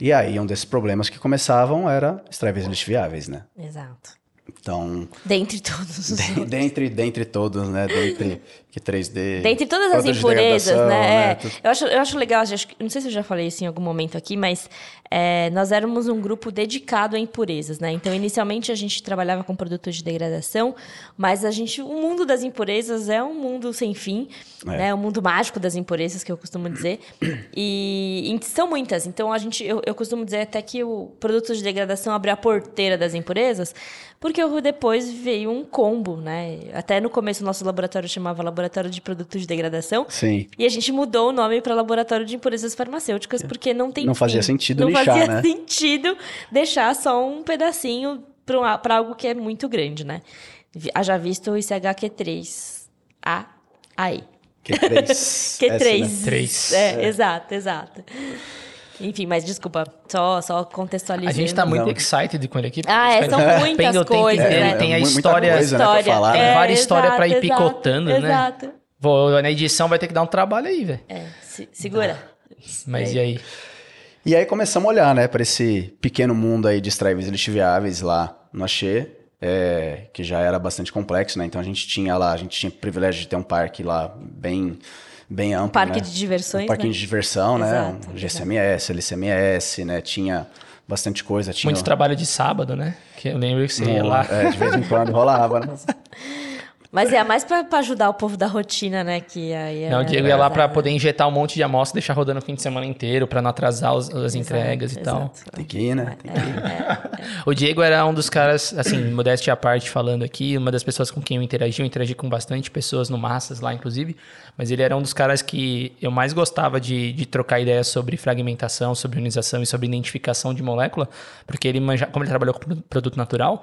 E 0.00 0.12
aí, 0.12 0.40
um 0.40 0.46
desses 0.46 0.64
problemas 0.64 1.08
que 1.08 1.18
começavam 1.18 1.88
era 1.88 2.24
extravias 2.30 2.66
lixiviáveis, 2.66 3.28
né? 3.28 3.44
Exato. 3.58 4.18
Então, 4.60 5.08
Dentre 5.24 5.58
todos 5.60 5.98
os 5.98 6.16
de- 6.18 6.44
dentre, 6.44 6.90
dentre 6.90 7.24
todos, 7.24 7.68
né? 7.68 7.86
Dentre 7.86 8.42
que 8.70 8.78
3D... 8.78 9.40
Dentre 9.42 9.66
todas 9.66 9.92
as 9.92 10.04
impurezas, 10.04 10.76
né? 10.86 11.30
É, 11.30 11.34
tudo- 11.34 11.52
eu, 11.64 11.70
acho, 11.70 11.84
eu 11.86 12.00
acho 12.00 12.18
legal, 12.18 12.42
acho 12.42 12.68
não 12.78 12.88
sei 12.90 13.00
se 13.00 13.08
eu 13.08 13.12
já 13.12 13.22
falei 13.24 13.46
isso 13.48 13.64
em 13.64 13.66
algum 13.66 13.82
momento 13.82 14.16
aqui, 14.18 14.36
mas 14.36 14.68
é, 15.10 15.50
nós 15.50 15.72
éramos 15.72 16.06
um 16.08 16.20
grupo 16.20 16.52
dedicado 16.52 17.16
a 17.16 17.18
impurezas, 17.18 17.80
né? 17.80 17.90
Então, 17.90 18.14
inicialmente 18.14 18.70
a 18.70 18.74
gente 18.76 19.02
trabalhava 19.02 19.42
com 19.42 19.56
produtos 19.56 19.96
de 19.96 20.04
degradação, 20.04 20.74
mas 21.16 21.44
a 21.44 21.50
gente, 21.50 21.80
o 21.82 21.88
mundo 21.88 22.24
das 22.24 22.44
impurezas 22.44 23.08
é 23.08 23.20
um 23.22 23.34
mundo 23.34 23.72
sem 23.72 23.92
fim, 23.94 24.28
É. 24.64 24.68
né? 24.76 24.94
O 24.94 24.98
mundo 24.98 25.20
mágico 25.22 25.58
das 25.58 25.74
impurezas, 25.74 26.22
que 26.22 26.30
eu 26.30 26.36
costumo 26.36 26.68
dizer. 26.70 27.00
E, 27.56 28.38
e 28.40 28.44
são 28.44 28.68
muitas. 28.68 29.06
Então, 29.06 29.32
a 29.32 29.38
gente, 29.38 29.64
eu, 29.64 29.80
eu 29.84 29.94
costumo 29.94 30.24
dizer 30.24 30.42
até 30.42 30.60
que 30.62 30.84
o 30.84 31.10
produto 31.18 31.54
de 31.56 31.62
degradação 31.62 32.12
abriu 32.14 32.34
a 32.34 32.36
porteira 32.36 32.96
das 32.96 33.14
impurezas, 33.14 33.74
porque 34.20 34.42
o- 34.44 34.49
depois 34.62 35.12
veio 35.12 35.50
um 35.50 35.62
combo, 35.62 36.16
né? 36.16 36.60
Até 36.72 36.98
no 36.98 37.10
começo 37.10 37.42
o 37.42 37.46
nosso 37.46 37.62
laboratório 37.62 38.08
chamava 38.08 38.42
Laboratório 38.42 38.88
de 38.88 39.02
Produtos 39.02 39.42
de 39.42 39.46
Degradação. 39.46 40.06
Sim. 40.08 40.46
E 40.58 40.64
a 40.64 40.68
gente 40.70 40.90
mudou 40.90 41.28
o 41.28 41.32
nome 41.32 41.60
para 41.60 41.74
Laboratório 41.74 42.24
de 42.24 42.34
Impurezas 42.36 42.74
Farmacêuticas, 42.74 43.42
porque 43.42 43.74
não 43.74 43.92
tem 43.92 44.06
Não 44.06 44.14
fazia 44.14 44.40
fim. 44.42 44.46
sentido 44.46 44.80
Não 44.80 44.88
lixar, 44.88 45.04
fazia 45.04 45.26
né? 45.26 45.42
sentido 45.44 46.16
deixar 46.50 46.94
só 46.94 47.22
um 47.28 47.42
pedacinho 47.42 48.22
para 48.82 48.96
algo 48.96 49.14
que 49.14 49.26
é 49.26 49.34
muito 49.34 49.68
grande, 49.68 50.04
né? 50.04 50.22
Haja 50.94 51.18
visto 51.18 51.50
o 51.50 51.54
ICHQ3A 51.54 53.44
aí. 53.96 54.24
Q3. 54.64 55.04
Q3. 55.04 55.10
S, 55.10 55.66
né? 55.68 56.24
Três. 56.24 56.72
É, 56.72 57.06
exato, 57.06 57.54
exato. 57.54 58.04
Enfim, 59.00 59.26
mas 59.26 59.44
desculpa, 59.44 59.84
só, 60.08 60.40
só 60.42 60.64
contextualizando. 60.64 61.30
A 61.30 61.32
gente 61.32 61.54
tá 61.54 61.64
muito 61.64 61.84
Não. 61.86 61.90
excited 61.92 62.46
com 62.48 62.58
ele 62.58 62.68
aqui. 62.68 62.82
Ah, 62.86 63.12
é, 63.14 63.28
são 63.28 63.38
muitas 63.38 64.04
coisas, 64.04 64.44
inteiro, 64.46 64.64
né? 64.66 64.76
Tem 64.76 64.92
a 64.94 64.96
É, 64.96 65.00
muita 65.00 65.16
história. 65.18 65.52
coisa, 65.54 65.78
né, 65.78 65.84
pra 65.84 66.02
falar, 66.04 66.32
né? 66.34 66.54
Várias 66.54 66.80
histórias 66.80 67.14
pra 67.14 67.26
ir 67.28 67.30
exato, 67.32 67.40
picotando, 67.62 68.10
né? 68.10 68.18
Exato. 68.18 68.70
Vou, 68.98 69.30
na 69.42 69.50
edição 69.50 69.88
vai 69.88 69.98
ter 69.98 70.06
que 70.08 70.12
dar 70.12 70.22
um 70.22 70.26
trabalho 70.26 70.66
aí, 70.66 70.84
velho. 70.84 71.00
É, 71.08 71.22
se- 71.42 71.68
segura. 71.72 72.18
Mas 72.86 73.12
e 73.14 73.18
aí? 73.18 73.40
E 74.26 74.36
aí 74.36 74.44
começamos 74.44 74.86
a 74.86 74.92
olhar, 74.92 75.14
né, 75.14 75.26
para 75.26 75.42
esse 75.42 75.94
pequeno 76.00 76.34
mundo 76.34 76.68
aí 76.68 76.80
de 76.80 76.90
extraíveis 76.90 77.26
e 77.26 77.30
lixiviáveis 77.30 78.02
lá 78.02 78.36
no 78.52 78.62
Axê, 78.64 79.08
é, 79.40 80.02
que 80.12 80.22
já 80.22 80.40
era 80.40 80.58
bastante 80.58 80.92
complexo, 80.92 81.38
né? 81.38 81.46
Então 81.46 81.58
a 81.58 81.64
gente 81.64 81.88
tinha 81.88 82.14
lá, 82.18 82.32
a 82.32 82.36
gente 82.36 82.58
tinha 82.58 82.68
o 82.68 82.72
privilégio 82.72 83.22
de 83.22 83.28
ter 83.28 83.36
um 83.36 83.42
parque 83.42 83.82
lá 83.82 84.14
bem, 84.20 84.78
bem 85.30 85.54
amplo, 85.54 85.70
parque 85.70 86.00
né? 86.00 86.04
de 86.04 86.12
diversões, 86.12 86.64
Um 86.64 86.66
parquinho 86.66 86.88
né? 86.88 86.94
de 86.94 87.00
diversão, 87.00 87.56
né? 87.56 87.68
Exato, 87.68 88.10
Um 88.10 88.18
GCMS, 88.18 88.92
LCMS, 88.92 89.84
né? 89.84 90.00
Tinha 90.00 90.46
bastante 90.88 91.22
coisa. 91.22 91.52
Tinha 91.52 91.70
Muito 91.70 91.84
trabalho 91.84 92.16
de 92.16 92.26
sábado, 92.26 92.74
né? 92.74 92.96
Que 93.16 93.28
eu 93.28 93.38
lembro 93.38 93.64
que 93.64 93.72
você 93.72 93.84
ia 93.84 94.04
lá. 94.04 94.26
É, 94.28 94.50
de 94.50 94.58
vez 94.58 94.74
em 94.74 94.82
quando 94.82 95.12
rolava, 95.12 95.60
né? 95.60 95.68
Mas 96.92 97.12
é 97.12 97.22
mais 97.22 97.44
pra, 97.44 97.62
pra 97.62 97.78
ajudar 97.78 98.10
o 98.10 98.14
povo 98.14 98.36
da 98.36 98.48
rotina, 98.48 99.04
né? 99.04 99.20
Que 99.20 99.54
aí 99.54 99.84
é 99.84 99.90
Não, 99.90 100.00
o 100.00 100.04
Diego 100.04 100.26
ia 100.26 100.36
lá 100.36 100.50
pra 100.50 100.64
exato. 100.64 100.74
poder 100.74 100.90
injetar 100.90 101.28
um 101.28 101.30
monte 101.30 101.54
de 101.54 101.62
amostra 101.62 101.96
e 101.96 102.00
deixar 102.00 102.14
rodando 102.14 102.40
o 102.40 102.42
fim 102.42 102.56
de 102.56 102.62
semana 102.62 102.84
inteiro, 102.84 103.28
pra 103.28 103.40
não 103.40 103.48
atrasar 103.50 103.94
os- 103.94 104.10
as 104.12 104.34
entregas 104.34 104.94
e 104.94 104.96
tal. 105.00 105.30
Exato. 105.32 105.52
Tem 105.52 105.64
que 105.64 105.78
ir, 105.78 105.94
né? 105.94 106.16
Tem 106.20 106.32
que 106.32 106.38
ir. 106.40 107.42
O 107.46 107.54
Diego 107.54 107.80
era 107.80 108.04
um 108.04 108.12
dos 108.12 108.28
caras, 108.28 108.76
assim, 108.76 109.04
modéstia 109.12 109.52
à 109.52 109.56
parte 109.56 109.88
falando 109.88 110.24
aqui, 110.24 110.56
uma 110.56 110.72
das 110.72 110.82
pessoas 110.82 111.12
com 111.12 111.20
quem 111.22 111.36
eu 111.36 111.42
interagi, 111.44 111.80
eu 111.80 111.86
interagi 111.86 112.12
com 112.12 112.28
bastante 112.28 112.68
pessoas 112.70 113.08
no 113.08 113.16
Massas 113.16 113.60
lá, 113.60 113.72
inclusive, 113.72 114.16
mas 114.58 114.72
ele 114.72 114.82
era 114.82 114.96
um 114.96 115.02
dos 115.02 115.12
caras 115.12 115.42
que 115.42 115.92
eu 116.02 116.10
mais 116.10 116.32
gostava 116.32 116.80
de, 116.80 117.12
de 117.12 117.24
trocar 117.24 117.60
ideias 117.60 117.86
sobre 117.86 118.16
fragmentação, 118.16 118.96
sobre 118.96 119.18
ionização 119.20 119.62
e 119.62 119.66
sobre 119.66 119.86
identificação 119.86 120.52
de 120.52 120.60
molécula, 120.62 121.08
porque 121.46 121.68
ele, 121.68 121.78
manja, 121.78 122.06
como 122.06 122.24
ele 122.24 122.30
trabalhou 122.30 122.52
com 122.54 122.60
pro- 122.60 122.76
produto 122.82 123.16
natural, 123.16 123.62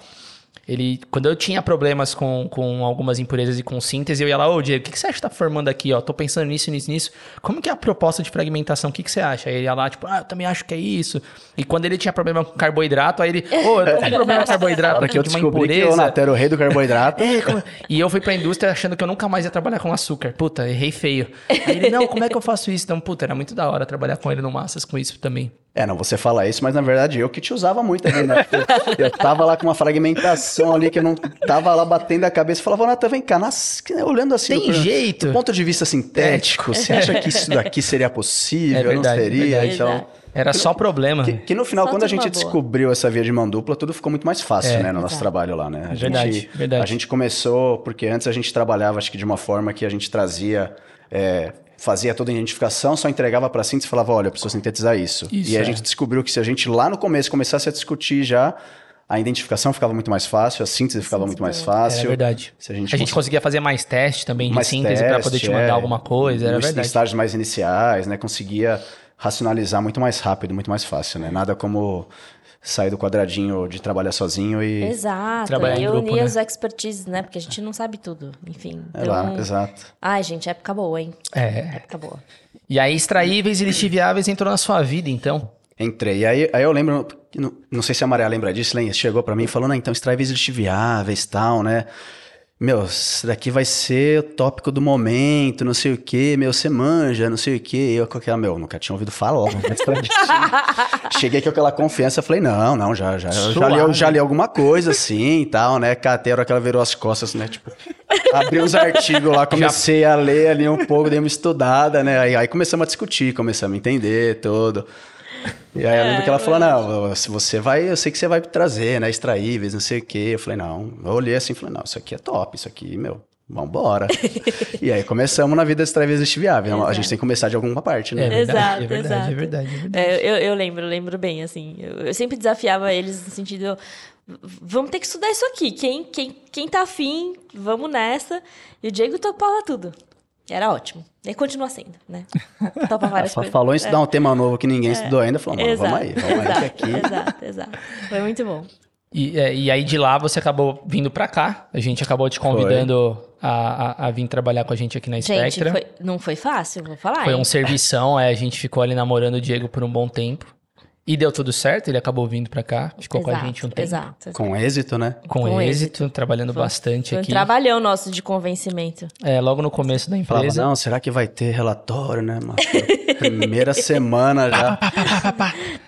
ele, 0.68 1.00
quando 1.10 1.28
eu 1.30 1.36
tinha 1.36 1.62
problemas 1.62 2.14
com, 2.14 2.48
com 2.50 2.84
algumas 2.84 3.20
impurezas 3.20 3.58
e 3.58 3.64
com 3.64 3.80
síntese, 3.80 4.22
eu 4.22 4.28
ia 4.28 4.36
lá, 4.36 4.50
ô 4.50 4.62
Diego, 4.62 4.82
o 4.82 4.86
que, 4.86 4.92
que 4.92 5.00
você 5.00 5.08
acha 5.08 5.16
que 5.16 5.22
tá 5.22 5.30
formando 5.30 5.70
aqui, 5.70 5.94
ó? 5.94 6.02
Tô 6.02 6.14
pensando 6.14 6.48
nisso, 6.48 6.70
nisso, 6.70 6.92
nisso. 6.92 7.12
Como 7.42 7.62
que 7.62 7.70
é 7.70 7.72
a 7.72 7.76
proposta 7.76 8.22
de 8.22 8.30
fragmentação? 8.30 8.90
O 8.90 8.94
que, 8.94 9.02
que 9.02 9.10
você 9.10 9.22
acha? 9.22 9.50
Aí 9.50 9.56
ele 9.56 9.64
ia 9.64 9.74
lá, 9.74 9.90
tipo, 9.90 10.06
ah, 10.08 10.18
eu 10.20 10.24
também 10.26 10.46
acho 10.46 10.66
que 10.66 10.74
é 10.74 10.78
isso. 10.78 11.22
E 11.58 11.64
quando 11.64 11.86
ele 11.86 11.98
tinha 11.98 12.12
problema 12.12 12.44
com 12.44 12.52
carboidrato, 12.58 13.24
aí 13.24 13.30
ele, 13.30 13.46
ô, 13.66 13.82
eu 13.82 13.86
tô 13.96 14.02
com 14.04 14.10
problema 14.10 14.42
com 14.42 14.48
carboidrato 14.48 15.00
Porque 15.00 15.18
eu 15.18 15.22
aqui, 15.22 15.30
de 15.30 15.36
uma 15.36 15.40
descobri 15.42 15.68
que 15.70 15.76
impureza. 15.80 15.98
Nato 15.98 16.18
era 16.20 16.32
o 16.32 16.36
rei 16.36 16.50
do 16.50 16.58
carboidrato. 16.58 17.24
É, 17.28 17.42
como- 17.42 17.64
E 17.90 18.00
eu 18.00 18.10
fui 18.10 18.20
pra 18.20 18.34
indústria 18.34 18.72
achando 18.72 18.96
que 18.98 19.04
eu 19.04 19.08
nunca 19.08 19.28
mais 19.30 19.46
ia 19.46 19.52
trabalhar 19.52 19.80
com 19.80 19.92
açúcar. 19.94 20.34
Puta, 20.34 20.68
errei 20.68 20.92
feio. 20.92 21.28
Aí 21.50 21.62
ele, 21.78 21.90
não, 21.90 22.06
como 22.08 22.24
é 22.24 22.30
que 22.30 22.36
eu 22.36 22.42
faço 22.42 22.72
isso? 22.72 22.84
Então, 22.86 23.00
puta, 23.00 23.26
era 23.26 23.34
muito 23.36 23.56
da 23.56 23.70
hora 23.70 23.86
trabalhar 23.86 24.18
com 24.18 24.32
ele 24.32 24.42
no 24.42 24.52
Massas 24.52 24.84
com 24.86 24.98
isso 24.98 25.18
também. 25.20 25.52
É, 25.78 25.86
não, 25.86 25.96
você 25.96 26.18
fala 26.18 26.48
isso, 26.48 26.64
mas 26.64 26.74
na 26.74 26.82
verdade 26.82 27.20
eu 27.20 27.30
que 27.30 27.40
te 27.40 27.54
usava 27.54 27.84
muito 27.84 28.08
ali, 28.08 28.24
né? 28.26 28.46
Eu, 28.98 29.06
eu 29.06 29.12
tava 29.12 29.46
lá 29.46 29.56
com 29.56 29.68
uma 29.68 29.76
fragmentação 29.76 30.74
ali 30.74 30.90
que 30.90 30.98
eu 31.00 31.04
não 31.04 31.14
tava 31.16 31.74
lá 31.76 31.86
batendo 31.86 32.24
a 32.24 32.32
cabeça 32.32 32.62
e 32.62 32.64
falava, 32.64 32.88
Natan, 32.88 33.08
vem 33.10 33.22
cá, 33.22 33.38
nas- 33.38 33.84
olhando 34.06 34.34
assim. 34.34 34.60
Tem 34.60 34.68
do- 34.72 34.74
jeito. 34.74 35.28
Do 35.28 35.34
ponto 35.34 35.54
de 35.54 35.64
vista 35.64 35.86
sintético, 35.86 36.74
você 36.74 36.94
acha 36.94 37.14
que 37.20 37.30
isso 37.30 37.50
daqui 37.52 37.82
seria 37.82 38.10
possível? 38.10 38.80
É 38.80 38.84
verdade, 38.84 39.18
não 39.20 39.24
seria? 39.24 39.46
verdade. 39.62 39.74
Então. 39.76 40.08
Era 40.34 40.54
só 40.54 40.72
problema. 40.74 41.24
Que, 41.24 41.34
que 41.34 41.56
no 41.56 41.66
final, 41.66 41.86
Só 41.86 41.92
quando 41.92 42.04
a 42.04 42.08
gente 42.08 42.20
boa. 42.22 42.30
descobriu 42.30 42.92
essa 42.92 43.10
via 43.10 43.24
de 43.24 43.32
mão 43.32 43.50
dupla, 43.50 43.76
tudo 43.76 43.92
ficou 43.94 44.10
muito 44.12 44.24
mais 44.26 44.40
fácil, 44.40 44.72
É, 44.74 44.84
né, 44.84 44.92
no 44.92 45.02
nosso 45.02 45.18
trabalho 45.18 45.56
lá, 45.56 45.68
né? 45.70 45.88
A 45.90 45.94
Verdade, 45.96 46.32
gente, 46.32 46.50
verdade. 46.56 46.84
A 46.84 46.86
gente 46.86 47.08
começou, 47.08 47.80
porque 47.80 48.06
antes 48.08 48.28
a 48.28 48.32
gente 48.32 48.54
trabalhava, 48.54 49.00
acho 49.00 49.12
que 49.12 49.18
de 49.18 49.26
uma 49.26 49.38
forma 49.38 49.74
que 49.74 49.84
a 49.84 49.90
gente 49.90 50.12
trazia, 50.12 50.76
é, 51.10 51.54
fazia 51.78 52.14
toda 52.14 52.32
a 52.32 52.34
identificação, 52.34 52.98
só 52.98 53.08
entregava 53.08 53.50
para 53.50 53.64
síntese 53.64 53.86
e 53.88 53.90
falava, 53.90 54.12
olha, 54.12 54.28
eu 54.28 54.32
preciso 54.32 54.50
sintetizar 54.50 54.98
isso. 54.98 55.28
Isso, 55.32 55.52
e 55.52 55.58
a 55.58 55.62
é. 55.62 55.64
gente 55.64 55.82
descobriu 55.82 56.24
que 56.24 56.32
se 56.32 56.40
a 56.40 56.44
gente 56.44 56.68
lá 56.68 56.90
no 56.90 56.98
começo 56.98 57.30
começasse 57.30 57.70
a 57.70 57.72
discutir 57.72 58.24
já, 58.24 58.56
a 59.08 59.20
identificação 59.20 59.72
ficava 59.72 59.94
muito 59.94 60.10
mais 60.12 60.26
fácil, 60.26 60.64
a 60.64 60.66
síntese 60.66 61.02
ficava 61.02 61.26
muito 61.26 61.42
mais 61.42 61.62
fácil. 61.62 62.00
Era 62.02 62.10
verdade. 62.10 62.54
Se 62.60 62.72
a 62.72 62.76
gente, 62.76 62.94
A 62.94 62.98
gente 62.98 63.10
cons- 63.10 63.14
conseguia 63.14 63.40
fazer 63.40 63.60
mais 63.60 63.86
teste 63.86 64.26
também 64.26 64.50
de 64.50 64.56
mais 64.56 64.68
síntese 64.68 65.02
pra 65.04 65.20
poder 65.20 65.38
te 65.38 65.42
teste, 65.42 65.50
mandar 65.50 65.68
é, 65.68 65.70
alguma 65.70 66.00
coisa, 66.00 66.48
era 66.48 66.60
verdade. 66.60 66.86
estágios 66.86 67.14
mais 67.14 67.34
iniciais, 67.34 68.06
né? 68.06 68.18
Conseguia 68.18 68.82
racionalizar 69.16 69.82
muito 69.82 70.00
mais 70.00 70.20
rápido, 70.20 70.54
muito 70.54 70.70
mais 70.70 70.84
fácil, 70.84 71.20
né? 71.20 71.32
Nada 71.32 71.56
como 71.56 72.08
sair 72.70 72.90
do 72.90 72.98
quadradinho 72.98 73.68
de 73.68 73.82
trabalhar 73.82 74.12
sozinho 74.12 74.62
e... 74.62 74.84
Exato. 74.84 75.48
Trabalhar 75.48 75.78
em 75.78 75.84
e 75.84 75.88
grupo, 75.88 76.00
unir 76.10 76.18
né? 76.18 76.22
as 76.24 76.36
expertises, 76.36 77.06
né? 77.06 77.22
Porque 77.22 77.38
a 77.38 77.42
gente 77.42 77.62
não 77.62 77.72
sabe 77.72 77.98
tudo. 77.98 78.32
Enfim. 78.46 78.84
É 78.94 79.04
lá, 79.06 79.24
Então... 79.24 79.38
exato. 79.40 79.86
Ai, 80.02 80.22
gente, 80.24 80.50
época 80.50 80.74
boa, 80.74 81.02
hein? 81.02 81.14
É. 81.34 81.76
Época 81.78 81.98
boa. 81.98 82.20
E 82.70 82.80
aí, 82.80 82.96
extraíveis 82.96 83.62
e 83.62 83.66
lixiviáveis 83.66 84.28
entrou 84.28 84.52
na 84.52 84.58
sua 84.58 84.82
vida, 84.82 85.10
então. 85.10 85.50
Entrei. 85.80 86.20
E 86.20 86.26
aí, 86.26 86.50
aí 86.52 86.64
eu 86.64 86.72
lembro, 86.72 87.08
não, 87.36 87.54
não 87.72 87.82
sei 87.82 87.96
se 87.96 88.04
a 88.04 88.08
Maria 88.08 88.28
lembra 88.28 88.52
disso, 88.54 88.76
Len, 88.76 88.92
chegou 88.92 89.24
pra 89.24 89.36
mim 89.36 89.44
e 89.44 89.48
falou, 89.48 89.70
né, 89.70 89.76
então 89.76 89.92
extraíveis 89.92 90.30
lixiviáveis 90.30 91.24
e 91.24 91.30
tal, 91.30 91.64
né? 91.64 91.86
Meu, 92.60 92.86
isso 92.86 93.28
daqui 93.28 93.52
vai 93.52 93.64
ser 93.64 94.20
o 94.20 94.24
tópico 94.24 94.72
do 94.72 94.82
momento, 94.82 95.64
não 95.64 95.76
sei 95.76 95.94
o 95.94 95.98
quê, 95.98 96.36
meu, 96.36 96.52
você 96.52 96.68
manja, 96.68 97.30
não 97.30 97.38
sei 97.38 97.58
o 97.58 97.60
quê. 97.60 97.94
Eu, 97.96 98.06
aquela, 98.06 98.36
meu, 98.36 98.58
nunca 98.58 98.80
tinha 98.80 98.96
ouvido 98.96 99.12
falar. 99.12 99.52
Cheguei 101.20 101.40
com 101.40 101.50
aquela 101.50 101.72
confiança, 101.72 102.24
falei, 102.24 102.42
não, 102.42 102.76
não, 102.76 102.96
já, 102.96 103.20
já, 103.20 103.30
eu 103.30 103.52
já, 103.52 103.70
li, 103.70 103.94
já 103.94 104.10
li 104.10 104.18
alguma 104.18 104.48
coisa 104.48 104.90
assim 104.90 105.42
e 105.42 105.46
tal, 105.46 105.78
né? 105.78 105.94
Catei, 105.94 106.34
a 106.34 106.38
hora 106.38 106.46
que 106.46 106.52
ela 106.52 106.60
virou 106.60 106.82
as 106.82 106.96
costas, 106.96 107.36
né? 107.36 107.48
Tipo, 107.48 107.72
abri 108.34 108.60
uns 108.60 108.74
artigos 108.74 109.36
lá, 109.36 109.46
comecei 109.46 110.04
a 110.04 110.16
ler 110.16 110.50
ali 110.50 110.68
um 110.68 110.84
pouco, 110.84 111.12
dei 111.12 111.20
uma 111.20 111.28
estudada, 111.28 112.04
né? 112.04 112.18
Aí, 112.18 112.36
aí 112.36 112.48
começamos 112.48 112.86
a 112.86 112.88
discutir, 112.88 113.36
começamos 113.36 113.76
a 113.76 113.78
entender 113.78 114.42
tudo. 114.42 114.84
E 115.76 115.86
aí 115.86 116.00
eu 116.00 116.06
lembro 116.06 116.24
que 116.24 116.30
ela 116.30 116.40
falou, 116.40 116.60
não, 116.60 117.16
se 117.16 117.30
você 117.30 117.60
vai, 117.60 117.88
eu 117.90 117.96
sei 117.96 118.12
que 118.12 118.18
você 118.18 118.28
vai 118.28 118.42
trazer, 118.42 119.00
né, 119.00 119.10
extraíveis, 119.10 119.74
não 119.74 119.80
sei 119.80 120.00
o 120.00 120.06
quê. 120.06 120.30
Eu 120.34 120.40
falei, 120.40 120.58
não, 120.58 120.92
eu 121.06 121.12
olhei 121.12 121.36
assim 121.36 121.54
e 121.54 121.56
falei, 121.56 121.74
não, 121.76 121.84
isso 121.86 121.98
aqui 121.98 122.16
é 122.16 122.18
top, 122.18 122.56
isso 122.58 122.68
aqui, 122.68 122.98
meu, 122.98 123.22
vambora. 123.48 124.08
e 124.82 124.92
aí 124.92 125.04
começamos 125.04 125.56
na 125.56 125.64
vida 125.64 125.84
extraíveis 125.84 126.20
lixiviáveis, 126.20 126.76
né? 126.76 126.84
a 126.84 126.94
gente 126.94 127.08
tem 127.10 127.16
que 127.18 127.20
começar 127.20 127.48
de 127.50 127.56
alguma 127.56 127.82
parte, 127.82 128.16
né? 128.16 128.26
É 128.26 128.30
verdade, 128.30 128.58
Exato, 128.60 128.84
é 128.84 128.88
verdade, 128.88 129.14
exato. 129.16 129.32
é 129.32 129.36
verdade, 129.36 129.68
é 129.68 129.78
verdade. 129.78 130.10
É, 130.10 130.30
eu, 130.32 130.36
eu 130.50 130.56
lembro, 130.56 130.84
eu 130.84 130.90
lembro 130.90 131.18
bem, 131.18 131.44
assim. 131.44 131.76
Eu, 131.80 132.08
eu 132.08 132.14
sempre 132.14 132.36
desafiava 132.38 132.92
eles 132.92 133.24
no 133.24 133.30
sentido. 133.32 133.78
"V- 134.28 134.38
Vamos 134.62 134.90
ter 134.90 135.00
que 135.00 135.06
estudar 135.06 135.30
isso 135.30 135.46
aqui. 135.46 135.72
Quem, 135.72 136.04
quem, 136.06 136.36
quem 136.52 136.68
tá 136.68 136.82
afim, 136.82 137.34
vamos 137.54 137.92
nessa. 137.92 138.42
E 138.82 138.88
o 138.88 138.92
Diego 138.92 139.20
topava 139.20 139.62
tudo. 139.64 139.92
E 140.50 140.54
Era 140.54 140.72
ótimo. 140.72 141.04
E 141.26 141.34
continua 141.34 141.70
sendo, 141.70 141.94
né? 142.08 142.26
Topa 142.88 143.08
várias 143.08 143.34
coisas. 143.34 143.52
Falou 143.52 143.74
em 143.74 143.78
estudar 143.78 144.00
um 144.00 144.06
tema 144.06 144.34
novo 144.34 144.58
que 144.58 144.66
ninguém 144.66 144.92
estudou 144.92 145.20
ainda, 145.20 145.38
falou, 145.40 145.60
mano, 145.60 145.70
Exato, 145.70 145.90
vamos 145.92 146.08
aí, 146.08 146.14
vamos 146.14 146.40
aí, 146.40 146.46
exato, 146.46 146.66
aqui... 146.66 147.06
Exato, 147.06 147.46
exato. 147.46 147.80
Foi 148.08 148.20
muito 148.22 148.46
bom. 148.46 148.66
E, 149.14 149.40
é, 149.40 149.54
e 149.54 149.72
aí 149.72 149.84
de 149.84 149.98
lá 149.98 150.18
você 150.18 150.40
acabou 150.40 150.84
vindo 150.86 151.10
pra 151.10 151.28
cá. 151.28 151.68
A 151.74 151.80
gente 151.80 152.04
acabou 152.04 152.30
te 152.30 152.40
convidando 152.40 153.18
a, 153.42 154.04
a, 154.04 154.08
a 154.08 154.12
vir 154.12 154.28
trabalhar 154.28 154.64
com 154.64 154.74
a 154.74 154.76
gente 154.76 154.98
aqui 154.98 155.10
na 155.10 155.20
Gente, 155.20 155.52
Spectra. 155.54 155.72
foi- 155.72 155.86
não 156.00 156.20
foi 156.20 156.36
fácil, 156.36 156.84
vou 156.84 156.98
falar. 156.98 157.24
Foi 157.24 157.34
hein? 157.34 157.40
um 157.40 157.44
servição, 157.44 158.20
é, 158.20 158.28
a 158.30 158.34
gente 158.34 158.60
ficou 158.60 158.84
ali 158.84 158.94
namorando 158.96 159.36
o 159.36 159.42
Diego 159.42 159.68
por 159.70 159.84
um 159.84 159.90
bom 159.90 160.08
tempo. 160.08 160.57
E 161.08 161.16
deu 161.16 161.32
tudo 161.32 161.54
certo, 161.54 161.88
ele 161.88 161.98
acabou 161.98 162.28
vindo 162.28 162.50
pra 162.50 162.62
cá, 162.62 162.92
ficou 163.00 163.22
com 163.22 163.30
a 163.30 163.34
Exato, 163.34 163.46
gente 163.48 163.66
um 163.66 163.70
tempo. 163.70 163.82
Exato. 163.82 164.32
Com 164.34 164.54
êxito, 164.58 164.98
né? 164.98 165.16
Com, 165.28 165.40
Com 165.44 165.62
êxito, 165.62 166.10
trabalhando 166.10 166.52
bastante 166.52 167.10
Foi 167.12 167.18
um 167.20 167.22
aqui. 167.22 167.30
trabalhão 167.32 167.80
nosso 167.80 168.12
de 168.12 168.22
convencimento. 168.22 169.08
É, 169.24 169.40
logo 169.40 169.62
no 169.62 169.72
começo 169.72 170.10
da 170.10 170.22
Falava, 170.26 170.46
empresa. 170.48 170.62
não, 170.66 170.76
será 170.76 171.00
que 171.00 171.10
vai 171.10 171.26
ter 171.28 171.52
relatório, 171.52 172.22
né, 172.22 172.40
mano? 172.42 172.56
Primeira 173.20 173.74
semana 173.74 174.50
já. 174.50 174.78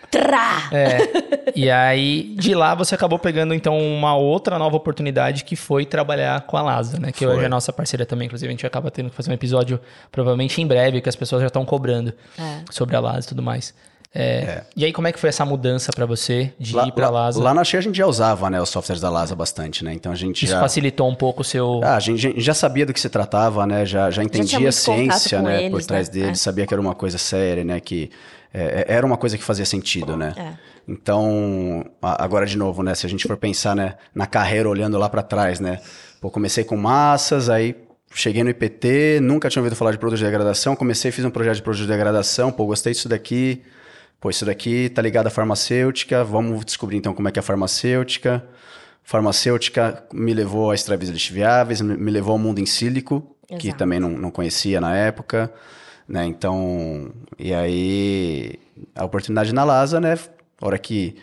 Trá! 0.10 0.70
É, 0.72 1.52
e 1.56 1.70
aí, 1.70 2.34
de 2.40 2.56
lá 2.56 2.74
você 2.74 2.96
acabou 2.96 3.20
pegando, 3.20 3.54
então, 3.54 3.78
uma 3.78 4.16
outra 4.16 4.58
nova 4.58 4.76
oportunidade 4.76 5.44
que 5.44 5.56
foi 5.56 5.86
trabalhar 5.86 6.42
com 6.48 6.58
a 6.58 6.62
Lasa, 6.64 6.98
né? 7.00 7.12
Que 7.12 7.26
Foi. 7.26 7.36
hoje 7.36 7.46
é 7.46 7.50
nossa 7.50 7.72
parceira 7.72 8.06
também. 8.08 8.26
Inclusive, 8.26 8.48
a 8.48 8.52
gente 8.52 8.66
acaba 8.66 8.90
tendo 8.90 9.10
que 9.12 9.16
fazer 9.16 9.30
um 9.30 9.34
episódio, 9.36 9.80
provavelmente 10.12 10.60
em 10.62 10.66
breve, 10.66 11.00
que 11.02 11.10
as 11.10 11.16
pessoas 11.16 11.42
já 11.42 11.48
estão 11.48 11.64
cobrando 11.64 12.12
É. 12.40 12.62
sobre 12.72 12.96
a 12.96 13.00
Lasa 13.00 13.28
e 13.28 13.30
tudo 13.30 13.44
mais. 13.44 13.74
É, 14.14 14.64
E 14.76 14.84
aí, 14.86 14.92
como 14.92 15.08
é 15.08 15.12
que 15.12 15.20
foi 15.20 15.30
essa 15.30 15.46
mudança 15.46 15.92
pra 15.94 16.06
você 16.06 16.52
de 16.60 16.76
Lá, 16.76 16.88
ir 16.88 16.92
pra 16.94 17.10
lá, 17.12 17.26
Lasa? 17.26 17.44
lá 17.44 17.54
na 17.54 17.64
Shea 17.64 17.80
a 17.80 17.84
gente 17.84 17.96
já 17.98 18.08
usava, 18.08 18.50
né, 18.50 18.60
os 18.60 18.70
softwares 18.70 19.00
da 19.00 19.10
Lasa 19.10 19.36
bastante, 19.36 19.84
né? 19.86 19.94
Então 19.94 20.12
a 20.12 20.16
gente 20.16 20.46
Isso 20.46 20.54
já... 20.54 20.60
facilitou 20.60 21.08
um 21.08 21.14
pouco 21.14 21.42
o 21.42 21.46
seu... 21.46 21.80
Ah, 21.84 21.96
a 21.96 22.00
gente 22.00 22.34
já- 22.42 22.54
sabia 22.56 22.86
do 22.88 22.94
que 22.94 23.00
se 23.00 23.08
tratava, 23.10 23.68
né? 23.68 23.86
Já, 23.86 24.10
já 24.10 24.24
entendia 24.24 24.58
a 24.58 24.62
contato 24.62 24.74
ciência, 24.74 25.42
né? 25.44 25.60
eles, 25.66 25.72
por 25.72 25.84
trás 25.86 26.08
né? 26.08 26.14
deles, 26.16 26.30
É. 26.40 26.44
sabia 26.44 26.66
que 26.66 26.74
era 26.74 26.82
uma 26.82 26.96
coisa 26.96 27.18
séria, 27.20 27.64
né? 27.64 27.80
Que 27.80 28.10
é, 28.52 28.86
era 28.88 29.06
uma 29.06 29.16
coisa 29.16 29.38
que 29.38 29.44
fazia 29.44 29.66
sentido, 29.66 30.18
né? 30.18 30.34
É. 30.36 30.54
Então, 30.92 31.86
a- 32.02 32.24
agora 32.24 32.46
de 32.48 32.58
novo, 32.58 32.82
né? 32.82 32.96
Se 32.96 33.06
a 33.06 33.10
gente 33.10 33.28
for 33.28 33.38
pensar, 33.38 33.76
né, 33.76 33.94
na 34.14 34.26
carreira 34.26 34.68
olhando 34.68 34.98
lá 34.98 35.08
para 35.08 35.22
trás, 35.22 35.60
né? 35.60 35.80
Pô, 36.20 36.32
comecei 36.32 36.64
com 36.64 36.76
massas, 36.76 37.48
aí 37.48 37.76
cheguei 38.14 38.44
no 38.44 38.50
IPT, 38.50 39.20
nunca 39.22 39.50
tinha 39.50 39.62
ouvido 39.62 39.76
falar 39.76 39.92
de 39.92 40.00
produto 40.00 40.18
de 40.18 40.26
degradação, 40.26 40.76
comecei, 40.76 41.12
fiz 41.12 41.24
um 41.24 41.30
projeto 41.30 41.58
de 41.58 41.62
produto 41.62 41.82
de 41.84 41.88
degradação, 41.88 42.52
pô, 42.52 42.66
gostei 42.66 42.92
disso 42.92 43.08
daqui. 43.08 43.62
Pô, 44.20 44.30
isso 44.30 44.46
daqui 44.46 44.90
tá 44.90 45.02
ligado 45.02 45.28
à 45.28 45.30
farmacêutica, 45.30 46.24
vamos 46.24 46.66
descobrir 46.66 46.98
então 46.98 47.14
como 47.14 47.28
é 47.28 47.32
que 47.32 47.40
é 47.40 47.42
a 47.42 47.44
farmacêutica. 47.44 48.44
Farmacêutica 49.04 50.04
me 50.14 50.34
levou 50.34 50.72
a 50.72 50.76
extravias 50.76 51.10
lixiviáveis, 51.10 51.82
me 51.82 51.96
me 51.96 52.12
levou 52.12 52.34
ao 52.34 52.38
mundo 52.38 52.60
em 52.60 52.66
sílico, 52.66 53.36
que 53.48 53.68
Exato. 53.68 53.80
também 53.80 54.00
não, 54.00 54.10
não 54.10 54.30
conhecia 54.30 54.82
na 54.82 54.96
época. 54.96 55.52
Né? 56.08 56.26
Então, 56.26 57.12
e 57.38 57.54
aí 57.54 58.60
a 58.96 59.06
oportunidade 59.06 59.54
na 59.54 59.64
Lasa, 59.64 60.00
né? 60.00 60.18
A 60.62 60.66
hora 60.66 60.78
que 60.78 61.16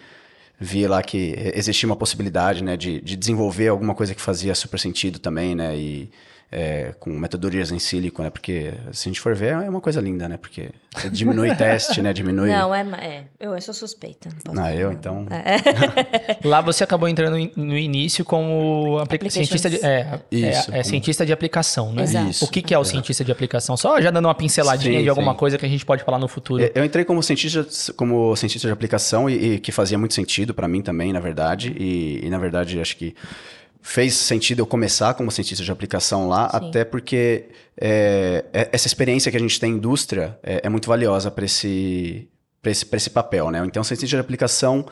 vi 0.59 0.87
lá 0.87 1.03
que 1.03 1.35
existia 1.55 1.87
uma 1.87 1.97
possibilidade, 1.97 2.65
né, 2.65 2.77
de, 2.77 3.01
de 3.01 3.15
desenvolver 3.15 3.69
alguma 3.69 3.95
coisa 3.95 4.15
que 4.15 4.23
fazia 4.23 4.55
super 4.55 4.81
sentido 4.81 5.19
também, 5.19 5.55
né? 5.55 5.77
E 5.77 6.11
é, 6.51 6.95
com 7.01 7.11
metodologias 7.11 7.73
em 7.73 7.79
sílico, 7.79 8.23
né? 8.23 8.31
Porque 8.31 8.73
se 8.93 9.09
a 9.09 9.11
gente 9.11 9.21
for 9.21 9.35
ver, 9.35 9.53
é 9.53 9.69
uma 9.69 9.81
coisa 9.81 10.01
linda, 10.01 10.29
né? 10.29 10.37
Porque 10.37 10.71
você 10.95 11.11
diminui 11.11 11.55
teste, 11.57 12.01
né? 12.01 12.13
Diminui. 12.13 12.49
Não, 12.51 12.75
é, 12.75 12.83
é. 13.01 13.25
Eu, 13.39 13.55
eu 13.55 13.61
sou 13.61 13.75
suspeita. 13.75 14.29
Não 14.45 14.63
ah, 14.63 14.75
eu 14.75 14.93
então. 14.93 15.27
É. 15.31 16.39
Lá 16.47 16.61
você 16.61 16.85
acabou 16.85 17.09
entrando 17.09 17.37
no 17.57 17.77
início 17.77 18.25
como 18.25 19.03
cientista 19.29 19.69
de, 19.69 19.85
é, 19.85 20.21
Isso, 20.31 20.71
é, 20.71 20.79
é 20.79 20.83
como... 20.83 20.85
cientista 20.85 21.27
de 21.27 21.33
aplicação, 21.33 21.93
né? 21.93 22.05
Exato. 22.05 22.31
Isso. 22.31 22.45
O 22.45 22.49
que, 22.49 22.63
que 22.63 22.73
é 22.73 22.79
o 22.79 22.85
cientista 22.85 23.25
de 23.25 23.33
aplicação? 23.33 23.77
Só 23.77 24.01
já 24.01 24.11
dando 24.11 24.27
uma 24.27 24.35
pinceladinha 24.35 24.99
sim, 24.99 25.03
de 25.03 25.09
alguma 25.09 25.33
sim. 25.33 25.39
coisa 25.39 25.59
que 25.59 25.67
a 25.67 25.69
gente 25.69 25.85
pode 25.85 26.05
falar 26.05 26.19
no 26.19 26.29
futuro. 26.29 26.63
É, 26.63 26.71
eu 26.75 26.85
entrei 26.85 27.05
como 27.05 27.23
cientista, 27.23 27.67
como 27.95 28.37
cientista 28.37 28.69
de 28.69 28.73
aplicação 28.73 29.29
e, 29.29 29.55
e 29.55 29.59
que 29.59 29.73
fazia 29.73 29.99
muito 29.99 30.15
sentido 30.15 30.55
para 30.55 30.69
mim 30.69 30.81
também, 30.81 31.13
na 31.13 31.21
verdade. 31.21 31.75
E, 31.77 32.25
e 32.25 32.31
na 32.31 32.39
verdade 32.39 32.81
acho 32.81 32.97
que 32.97 33.15
fez 33.87 34.15
sentido 34.15 34.59
eu 34.59 34.67
começar 34.67 35.15
como 35.15 35.31
cientista 35.31 35.63
de 35.63 35.71
aplicação 35.71 36.29
lá, 36.29 36.51
Sim. 36.51 36.57
até 36.57 36.85
porque 36.85 37.45
é, 37.81 38.45
é, 38.53 38.69
essa 38.73 38.89
experiência 38.89 39.31
que 39.31 39.37
a 39.37 39.41
gente 39.41 39.61
tem 39.61 39.71
em 39.71 39.77
indústria 39.77 40.37
é, 40.43 40.63
é 40.65 40.69
muito 40.69 40.89
valiosa 40.89 41.31
para 41.31 41.45
esse, 41.45 42.29
esse, 42.65 42.85
esse 42.91 43.11
papel, 43.11 43.49
né? 43.49 43.63
Então, 43.65 43.83
o 43.83 43.85
cientista 43.85 44.17
de 44.17 44.21
aplicação, 44.21 44.85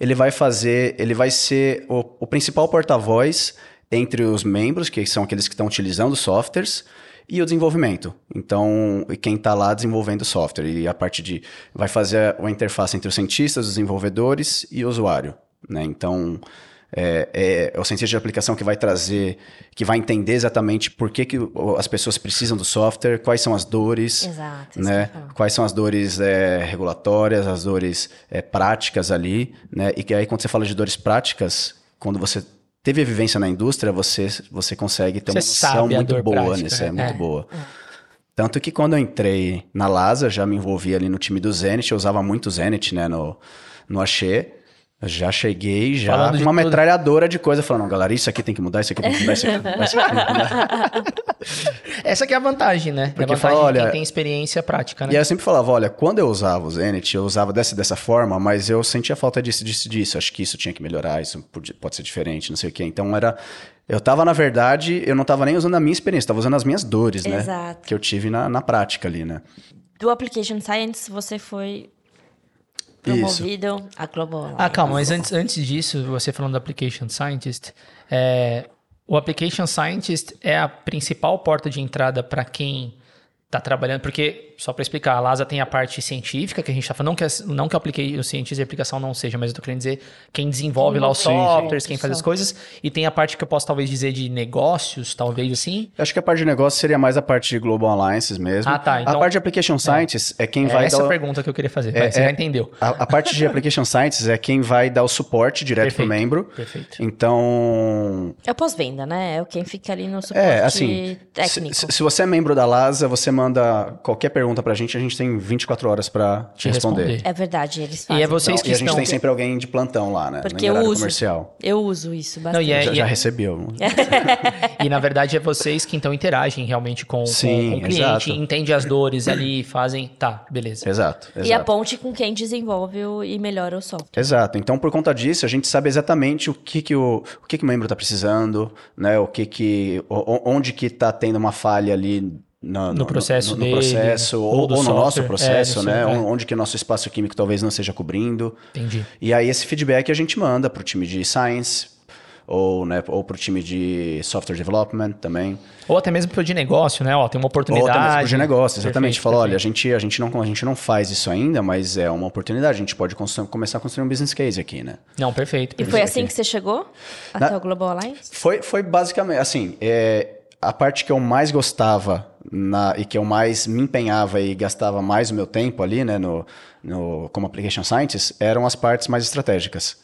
ele 0.00 0.12
vai 0.12 0.32
fazer, 0.32 0.96
ele 0.98 1.14
vai 1.14 1.30
ser 1.30 1.86
o, 1.88 2.04
o 2.18 2.26
principal 2.26 2.68
porta-voz 2.68 3.54
entre 3.92 4.24
os 4.24 4.42
membros, 4.42 4.88
que 4.88 5.06
são 5.06 5.22
aqueles 5.22 5.46
que 5.46 5.54
estão 5.54 5.68
utilizando 5.68 6.16
softwares, 6.16 6.84
e 7.28 7.40
o 7.40 7.44
desenvolvimento. 7.44 8.12
Então, 8.34 9.06
quem 9.20 9.36
está 9.36 9.54
lá 9.54 9.72
desenvolvendo 9.72 10.24
software. 10.24 10.66
E 10.66 10.88
a 10.88 10.92
parte 10.92 11.22
de. 11.22 11.42
vai 11.72 11.86
fazer 11.86 12.34
a 12.42 12.50
interface 12.50 12.96
entre 12.96 13.08
os 13.08 13.14
cientistas, 13.14 13.68
os 13.68 13.74
desenvolvedores 13.74 14.66
e 14.68 14.84
o 14.84 14.88
usuário. 14.88 15.32
Né? 15.68 15.84
Então, 15.84 16.40
é, 16.94 17.28
é, 17.32 17.72
é, 17.74 17.80
o 17.80 17.84
cientista 17.84 18.10
de 18.10 18.16
aplicação 18.16 18.54
que 18.54 18.62
vai 18.62 18.76
trazer, 18.76 19.38
que 19.74 19.82
vai 19.82 19.96
entender 19.96 20.34
exatamente 20.34 20.90
por 20.90 21.10
que, 21.10 21.24
que 21.24 21.38
as 21.78 21.88
pessoas 21.88 22.18
precisam 22.18 22.54
do 22.56 22.64
software, 22.64 23.18
quais 23.18 23.40
são 23.40 23.54
as 23.54 23.64
dores, 23.64 24.26
Exato, 24.26 24.80
né? 24.80 25.10
quais 25.34 25.54
são 25.54 25.64
as 25.64 25.72
dores 25.72 26.20
é, 26.20 26.62
regulatórias, 26.62 27.46
as 27.46 27.64
dores 27.64 28.10
é, 28.30 28.42
práticas 28.42 29.10
ali, 29.10 29.54
né? 29.74 29.92
E 29.96 30.02
que 30.02 30.12
aí 30.12 30.26
quando 30.26 30.42
você 30.42 30.48
fala 30.48 30.66
de 30.66 30.74
dores 30.74 30.94
práticas, 30.94 31.74
quando 31.98 32.18
você 32.18 32.44
teve 32.82 33.00
a 33.00 33.04
vivência 33.04 33.40
na 33.40 33.48
indústria, 33.48 33.90
você, 33.90 34.28
você 34.50 34.76
consegue 34.76 35.20
ter 35.20 35.32
você 35.32 35.64
uma 35.66 35.74
noção 35.74 35.88
muito 35.88 36.22
boa 36.22 36.36
prática, 36.36 36.62
nisso, 36.62 36.82
é, 36.82 36.86
é 36.88 36.92
muito 36.92 37.14
boa. 37.14 37.46
Tanto 38.34 38.60
que 38.60 38.70
quando 38.70 38.94
eu 38.94 38.98
entrei 38.98 39.64
na 39.72 39.86
LASA, 39.88 40.28
já 40.28 40.44
me 40.44 40.56
envolvi 40.56 40.94
ali 40.94 41.08
no 41.08 41.18
time 41.18 41.40
do 41.40 41.50
Zenit, 41.52 41.90
eu 41.90 41.96
usava 41.96 42.22
muito 42.22 42.46
o 42.46 42.50
Zenit, 42.50 42.94
né, 42.94 43.08
no, 43.08 43.38
no 43.88 44.00
Axê, 44.00 44.61
já 45.04 45.32
cheguei 45.32 45.96
já 45.96 46.12
falando 46.12 46.36
com 46.38 46.42
uma 46.42 46.52
metralhadora 46.52 47.28
de 47.28 47.38
coisa, 47.38 47.62
falando, 47.62 47.88
galera, 47.88 48.14
isso 48.14 48.30
aqui 48.30 48.42
tem 48.42 48.54
que 48.54 48.62
mudar, 48.62 48.80
isso 48.80 48.92
aqui 48.92 49.02
tem 49.02 49.12
que 49.12 49.20
mudar, 49.20 49.32
isso 49.32 49.48
aqui 49.48 49.60
tem 49.60 49.62
que 49.62 49.70
mudar, 49.70 49.84
isso 49.84 49.98
aqui 49.98 50.14
tem 50.14 50.26
que 50.26 50.32
mudar. 50.32 51.02
Essa 52.04 52.24
aqui 52.24 52.34
é 52.34 52.36
a 52.36 52.40
vantagem, 52.40 52.92
né? 52.92 53.08
Porque 53.08 53.22
é 53.22 53.24
a 53.24 53.26
vantagem 53.26 53.56
fala, 53.56 53.66
olha, 53.66 53.82
quem 53.82 53.92
tem 53.92 54.02
experiência 54.02 54.62
prática, 54.62 55.06
né? 55.06 55.12
E 55.12 55.16
eu 55.16 55.24
sempre 55.24 55.44
falava, 55.44 55.72
olha, 55.72 55.90
quando 55.90 56.18
eu 56.20 56.28
usava 56.28 56.66
o 56.66 56.70
Zenit, 56.70 57.16
eu 57.16 57.24
usava 57.24 57.52
dessa 57.52 57.74
dessa 57.74 57.96
forma, 57.96 58.38
mas 58.38 58.70
eu 58.70 58.82
sentia 58.84 59.16
falta 59.16 59.42
disso, 59.42 59.64
disso, 59.64 59.88
disso. 59.88 60.16
Acho 60.16 60.32
que 60.32 60.42
isso 60.42 60.56
tinha 60.56 60.72
que 60.72 60.82
melhorar, 60.82 61.20
isso 61.20 61.42
pode 61.80 61.96
ser 61.96 62.02
diferente, 62.02 62.50
não 62.50 62.56
sei 62.56 62.70
o 62.70 62.72
quê. 62.72 62.84
Então 62.84 63.16
era... 63.16 63.36
Eu 63.88 64.00
tava, 64.00 64.24
na 64.24 64.32
verdade, 64.32 65.02
eu 65.04 65.14
não 65.14 65.24
tava 65.24 65.44
nem 65.44 65.56
usando 65.56 65.74
a 65.74 65.80
minha 65.80 65.92
experiência, 65.92 66.28
tava 66.28 66.38
usando 66.38 66.54
as 66.54 66.62
minhas 66.62 66.84
dores, 66.84 67.26
né? 67.26 67.38
Exato. 67.38 67.86
Que 67.86 67.92
eu 67.92 67.98
tive 67.98 68.30
na, 68.30 68.48
na 68.48 68.62
prática 68.62 69.08
ali, 69.08 69.24
né? 69.24 69.42
Do 69.98 70.08
Application 70.08 70.60
Science, 70.60 71.10
você 71.10 71.38
foi 71.38 71.90
promovido 73.02 73.76
Isso. 73.76 73.88
a 73.96 74.06
Global 74.06 74.54
Ah, 74.56 74.70
calma, 74.70 74.94
mas 74.94 75.10
antes, 75.10 75.32
antes 75.32 75.66
disso, 75.66 76.04
você 76.04 76.32
falando 76.32 76.52
do 76.52 76.58
Application 76.58 77.08
Scientist, 77.08 77.72
é, 78.10 78.70
o 79.06 79.16
Application 79.16 79.66
Scientist 79.66 80.34
é 80.40 80.56
a 80.56 80.68
principal 80.68 81.38
porta 81.40 81.68
de 81.68 81.80
entrada 81.80 82.22
para 82.22 82.44
quem 82.44 82.94
está 83.46 83.60
trabalhando, 83.60 84.00
porque 84.00 84.51
só 84.62 84.72
para 84.72 84.82
explicar, 84.82 85.14
a 85.14 85.20
LASA 85.20 85.44
tem 85.44 85.60
a 85.60 85.66
parte 85.66 86.00
científica 86.00 86.62
que 86.62 86.70
a 86.70 86.74
gente 86.74 86.84
está 86.84 86.94
falando, 86.94 87.08
não 87.08 87.16
que, 87.16 87.42
não 87.46 87.68
que 87.68 87.74
eu 87.74 87.78
apliquei 87.78 88.16
o 88.16 88.22
cientista 88.22 88.54
de 88.54 88.62
aplicação 88.62 89.00
não 89.00 89.12
seja, 89.12 89.36
mas 89.36 89.48
eu 89.48 89.50
estou 89.54 89.64
querendo 89.64 89.78
dizer 89.78 90.00
quem 90.32 90.48
desenvolve 90.48 91.00
lá 91.00 91.10
os 91.10 91.18
sim, 91.18 91.24
softwares, 91.24 91.82
sim, 91.82 91.88
quem 91.88 91.96
faz 91.96 92.12
as 92.12 92.22
coisas, 92.22 92.54
e 92.80 92.88
tem 92.88 93.04
a 93.04 93.10
parte 93.10 93.36
que 93.36 93.42
eu 93.42 93.48
posso 93.48 93.66
talvez 93.66 93.90
dizer 93.90 94.12
de 94.12 94.28
negócios, 94.28 95.16
talvez 95.16 95.50
assim. 95.50 95.90
acho 95.98 96.12
que 96.12 96.18
a 96.20 96.22
parte 96.22 96.38
de 96.38 96.44
negócios 96.44 96.80
seria 96.80 96.96
mais 96.96 97.16
a 97.16 97.22
parte 97.22 97.50
de 97.50 97.58
Global 97.58 98.00
Alliances 98.00 98.38
mesmo. 98.38 98.70
Ah, 98.70 98.78
tá. 98.78 99.02
Então, 99.02 99.16
a 99.16 99.18
parte 99.18 99.32
de 99.32 99.38
Application 99.38 99.78
Scientists 99.80 100.32
é, 100.38 100.44
é 100.44 100.46
quem 100.46 100.66
é 100.66 100.68
vai 100.68 100.86
essa 100.86 100.98
dar... 100.98 101.02
Essa 101.02 101.08
pergunta 101.08 101.42
que 101.42 101.50
eu 101.50 101.54
queria 101.54 101.70
fazer, 101.70 101.96
é, 101.96 102.08
você 102.08 102.20
é, 102.20 102.24
já 102.26 102.30
entendeu. 102.30 102.70
A, 102.80 102.90
a, 102.90 103.06
parte 103.06 103.34
de 103.34 103.44
Application 103.44 103.84
Scientists 103.84 104.28
é 104.28 104.38
quem 104.38 104.60
vai 104.60 104.88
dar 104.88 105.02
o 105.02 105.08
suporte 105.08 105.64
direto 105.64 105.92
para 105.92 106.04
o 106.04 106.08
membro. 106.08 106.44
Perfeito. 106.44 107.02
Então... 107.02 108.32
É 108.46 108.52
o 108.52 108.54
pós-venda, 108.54 109.04
né? 109.04 109.38
É 109.38 109.44
quem 109.44 109.64
fica 109.64 109.92
ali 109.92 110.06
no 110.06 110.22
suporte 110.22 110.46
é, 110.46 110.62
assim, 110.62 111.18
técnico. 111.34 111.74
Se, 111.74 111.86
se 111.90 112.00
você 112.00 112.22
é 112.22 112.26
membro 112.26 112.54
da 112.54 112.64
LASA, 112.64 113.08
você 113.08 113.28
manda 113.32 113.98
qualquer 114.04 114.28
pergunta 114.28 114.51
para 114.60 114.72
a 114.72 114.74
gente, 114.74 114.96
a 114.96 115.00
gente 115.00 115.16
tem 115.16 115.38
24 115.38 115.88
horas 115.88 116.08
para 116.08 116.50
te 116.56 116.68
responder. 116.68 117.02
responder. 117.02 117.28
É 117.28 117.32
verdade, 117.32 117.82
eles 117.82 118.04
fazem. 118.04 118.20
E 118.20 118.24
é 118.24 118.26
vocês 118.26 118.56
então, 118.56 118.64
que 118.64 118.70
e 118.70 118.74
a 118.74 118.76
gente 118.78 118.96
tem 118.96 119.06
sempre 119.06 119.30
alguém 119.30 119.56
de 119.56 119.68
plantão 119.68 120.12
lá, 120.12 120.30
né? 120.30 120.40
Porque 120.40 120.66
eu 120.66 120.80
uso. 120.80 121.00
Comercial. 121.00 121.56
Eu 121.62 121.80
uso 121.80 122.12
isso 122.12 122.40
bastante. 122.40 122.62
Não, 122.62 122.68
e 122.68 122.72
é, 122.72 122.82
já, 122.82 122.92
e 122.92 122.96
já 122.96 123.04
é... 123.04 123.08
recebeu. 123.08 123.68
e 124.84 124.88
na 124.88 124.98
verdade 124.98 125.36
é 125.36 125.40
vocês 125.40 125.84
que 125.84 125.96
então 125.96 126.12
interagem 126.12 126.64
realmente 126.66 127.06
com, 127.06 127.24
Sim, 127.24 127.48
com, 127.48 127.70
com 127.70 127.76
o 127.76 127.80
cliente, 127.88 128.30
exato. 128.30 128.30
entende 128.30 128.72
as 128.72 128.84
dores 128.84 129.28
ali, 129.28 129.62
fazem, 129.62 130.08
tá, 130.18 130.44
beleza. 130.50 130.88
Exato, 130.88 131.28
exato. 131.28 131.48
E 131.48 131.52
a 131.52 131.60
ponte 131.60 131.96
com 131.96 132.12
quem 132.12 132.34
desenvolve 132.34 133.04
o, 133.04 133.22
e 133.22 133.38
melhora 133.38 133.76
o 133.76 133.82
software. 133.82 134.20
Exato. 134.20 134.58
Então 134.58 134.78
por 134.78 134.90
conta 134.90 135.14
disso, 135.14 135.46
a 135.46 135.48
gente 135.48 135.68
sabe 135.68 135.88
exatamente 135.88 136.50
o 136.50 136.54
que 136.54 136.82
que 136.82 136.96
o, 136.96 137.22
o 137.42 137.46
que 137.46 137.58
que 137.58 137.64
o 137.64 137.66
membro 137.66 137.86
está 137.86 137.94
precisando, 137.94 138.72
né? 138.96 139.18
O 139.18 139.26
que 139.26 139.46
que 139.46 140.02
onde 140.08 140.72
que 140.72 140.86
está 140.86 141.12
tendo 141.12 141.36
uma 141.36 141.52
falha 141.52 141.92
ali 141.94 142.32
no, 142.62 142.92
no, 142.92 143.06
processo 143.06 143.56
no, 143.56 143.64
no, 143.64 143.66
no 143.66 143.72
processo 143.72 144.40
ou, 144.40 144.60
ou, 144.60 144.68
no 144.68 144.76
software, 144.76 144.94
nosso 144.94 145.22
processo, 145.24 145.80
é, 145.80 145.82
né? 145.82 146.02
É. 146.02 146.06
Onde 146.06 146.46
que 146.46 146.54
nosso 146.54 146.76
espaço 146.76 147.10
químico 147.10 147.34
talvez 147.34 147.60
não 147.60 147.68
esteja 147.68 147.92
cobrindo. 147.92 148.54
Entendi. 148.74 149.04
E 149.20 149.34
aí 149.34 149.48
esse 149.48 149.66
feedback 149.66 150.10
a 150.10 150.14
gente 150.14 150.38
manda 150.38 150.70
para 150.70 150.80
o 150.80 150.84
time 150.84 151.06
de 151.06 151.24
science 151.24 151.92
ou, 152.46 152.84
né, 152.84 153.02
ou 153.06 153.22
para 153.24 153.34
o 153.34 153.38
time 153.38 153.62
de 153.62 154.20
software 154.22 154.56
development 154.56 155.12
também. 155.12 155.58
Ou 155.88 155.96
até 155.96 156.10
mesmo 156.10 156.30
para 156.32 156.40
o 156.40 156.44
de 156.44 156.54
negócio, 156.54 157.04
né? 157.04 157.14
Ó, 157.16 157.28
tem 157.28 157.38
uma 157.38 157.46
oportunidade. 157.46 157.90
Ou 157.90 157.90
até 157.90 158.00
mesmo 158.00 158.18
para 158.18 158.28
de 158.28 158.36
negócio, 158.36 158.80
exatamente. 158.80 159.20
Falou, 159.20 159.40
olha, 159.40 159.56
a 159.56 159.58
gente, 159.58 159.92
a, 159.92 159.98
gente 159.98 160.20
não, 160.20 160.40
a 160.40 160.46
gente 160.46 160.64
não 160.64 160.76
faz 160.76 161.10
isso 161.10 161.30
ainda, 161.30 161.62
mas 161.62 161.96
é 161.96 162.10
uma 162.10 162.26
oportunidade. 162.26 162.76
A 162.76 162.78
gente 162.78 162.94
pode 162.94 163.14
começar 163.14 163.78
a 163.78 163.80
construir 163.80 164.04
um 164.04 164.08
business 164.08 164.34
case 164.34 164.60
aqui, 164.60 164.82
né? 164.82 164.96
Não, 165.18 165.32
perfeito. 165.32 165.74
E 165.78 165.84
foi 165.84 166.02
assim 166.02 166.20
aqui. 166.20 166.28
que 166.28 166.34
você 166.34 166.44
chegou 166.44 166.86
até 167.32 167.50
Na, 167.50 167.56
o 167.56 167.60
Global 167.60 167.90
Alliance? 167.90 168.30
Foi, 168.32 168.62
foi 168.62 168.82
basicamente, 168.82 169.38
assim, 169.38 169.76
é, 169.80 170.40
a 170.60 170.72
parte 170.72 171.04
que 171.04 171.12
eu 171.12 171.18
mais 171.18 171.50
gostava 171.50 172.31
na, 172.50 172.94
e 172.96 173.04
que 173.04 173.16
eu 173.16 173.24
mais 173.24 173.66
me 173.66 173.82
empenhava 173.82 174.40
e 174.40 174.54
gastava 174.54 175.00
mais 175.02 175.30
o 175.30 175.34
meu 175.34 175.46
tempo 175.46 175.82
ali, 175.82 176.04
né, 176.04 176.18
no, 176.18 176.46
no, 176.82 177.28
como 177.32 177.46
application 177.46 177.84
scientist, 177.84 178.34
eram 178.40 178.66
as 178.66 178.74
partes 178.74 179.08
mais 179.08 179.24
estratégicas. 179.24 180.00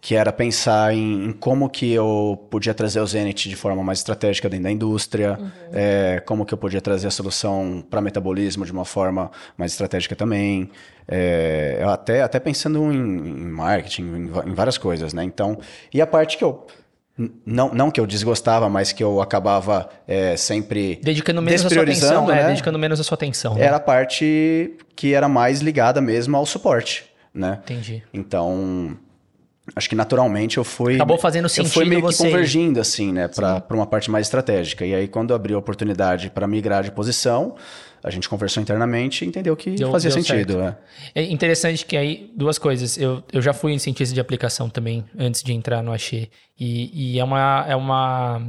Que 0.00 0.16
era 0.16 0.32
pensar 0.32 0.92
em, 0.92 1.26
em 1.26 1.32
como 1.32 1.70
que 1.70 1.92
eu 1.92 2.36
podia 2.50 2.74
trazer 2.74 2.98
o 2.98 3.06
Zenit 3.06 3.48
de 3.48 3.54
forma 3.54 3.84
mais 3.84 4.00
estratégica 4.00 4.48
dentro 4.48 4.64
da 4.64 4.70
indústria, 4.72 5.38
uhum. 5.40 5.50
é, 5.72 6.20
como 6.26 6.44
que 6.44 6.52
eu 6.52 6.58
podia 6.58 6.80
trazer 6.80 7.06
a 7.06 7.10
solução 7.10 7.84
para 7.88 8.00
metabolismo 8.00 8.64
de 8.64 8.72
uma 8.72 8.84
forma 8.84 9.30
mais 9.56 9.70
estratégica 9.70 10.16
também. 10.16 10.68
É, 11.06 11.84
até, 11.86 12.20
até 12.20 12.40
pensando 12.40 12.92
em, 12.92 12.96
em 12.96 13.48
marketing, 13.48 14.02
em, 14.02 14.50
em 14.50 14.54
várias 14.54 14.76
coisas, 14.76 15.12
né? 15.12 15.22
Então, 15.22 15.60
e 15.94 16.02
a 16.02 16.06
parte 16.06 16.36
que 16.36 16.42
eu 16.42 16.66
não, 17.44 17.74
não 17.74 17.90
que 17.90 18.00
eu 18.00 18.06
desgostava, 18.06 18.68
mas 18.68 18.90
que 18.90 19.04
eu 19.04 19.20
acabava 19.20 19.88
é, 20.08 20.36
sempre 20.36 20.98
dedicando 21.02 21.42
menos 21.42 21.64
a 21.64 21.68
sua 21.68 21.82
atenção, 21.82 22.30
é, 22.30 22.34
né? 22.34 22.42
é, 22.42 22.46
dedicando 22.48 22.78
menos 22.78 23.00
a 23.00 23.04
sua 23.04 23.14
atenção. 23.16 23.54
Né? 23.54 23.64
Era 23.64 23.76
a 23.76 23.80
parte 23.80 24.76
que 24.96 25.12
era 25.12 25.28
mais 25.28 25.60
ligada 25.60 26.00
mesmo 26.00 26.36
ao 26.36 26.46
suporte, 26.46 27.04
né? 27.34 27.60
Entendi. 27.64 28.02
Então, 28.14 28.96
acho 29.76 29.88
que 29.90 29.94
naturalmente 29.94 30.56
eu 30.56 30.64
fui 30.64 30.94
acabou 30.94 31.18
fazendo 31.18 31.48
sentido 31.48 31.68
eu 31.68 31.72
fui 31.72 31.84
meio 31.84 32.06
que 32.06 32.16
convergindo 32.16 32.80
assim, 32.80 33.12
né, 33.12 33.28
para 33.28 33.62
uma 33.70 33.86
parte 33.86 34.10
mais 34.10 34.26
estratégica. 34.26 34.86
E 34.86 34.94
aí 34.94 35.06
quando 35.06 35.34
abriu 35.34 35.56
a 35.56 35.60
oportunidade 35.60 36.30
para 36.30 36.46
migrar 36.46 36.82
de 36.82 36.90
posição, 36.90 37.56
a 38.02 38.10
gente 38.10 38.28
conversou 38.28 38.62
internamente 38.62 39.24
e 39.24 39.28
entendeu 39.28 39.56
que 39.56 39.70
deu, 39.70 39.90
fazia 39.90 40.10
deu 40.10 40.22
sentido. 40.22 40.60
É. 40.60 40.76
é. 41.14 41.22
interessante 41.24 41.86
que 41.86 41.96
aí, 41.96 42.30
duas 42.34 42.58
coisas. 42.58 42.98
Eu, 42.98 43.22
eu 43.32 43.40
já 43.40 43.52
fui 43.52 43.72
em 43.72 43.78
cientista 43.78 44.14
de 44.14 44.20
aplicação 44.20 44.68
também, 44.68 45.04
antes 45.16 45.42
de 45.42 45.52
entrar 45.52 45.82
no 45.82 45.92
Axê. 45.92 46.28
E, 46.58 47.14
e 47.14 47.18
é, 47.18 47.24
uma, 47.24 47.64
é 47.68 47.76
uma 47.76 48.42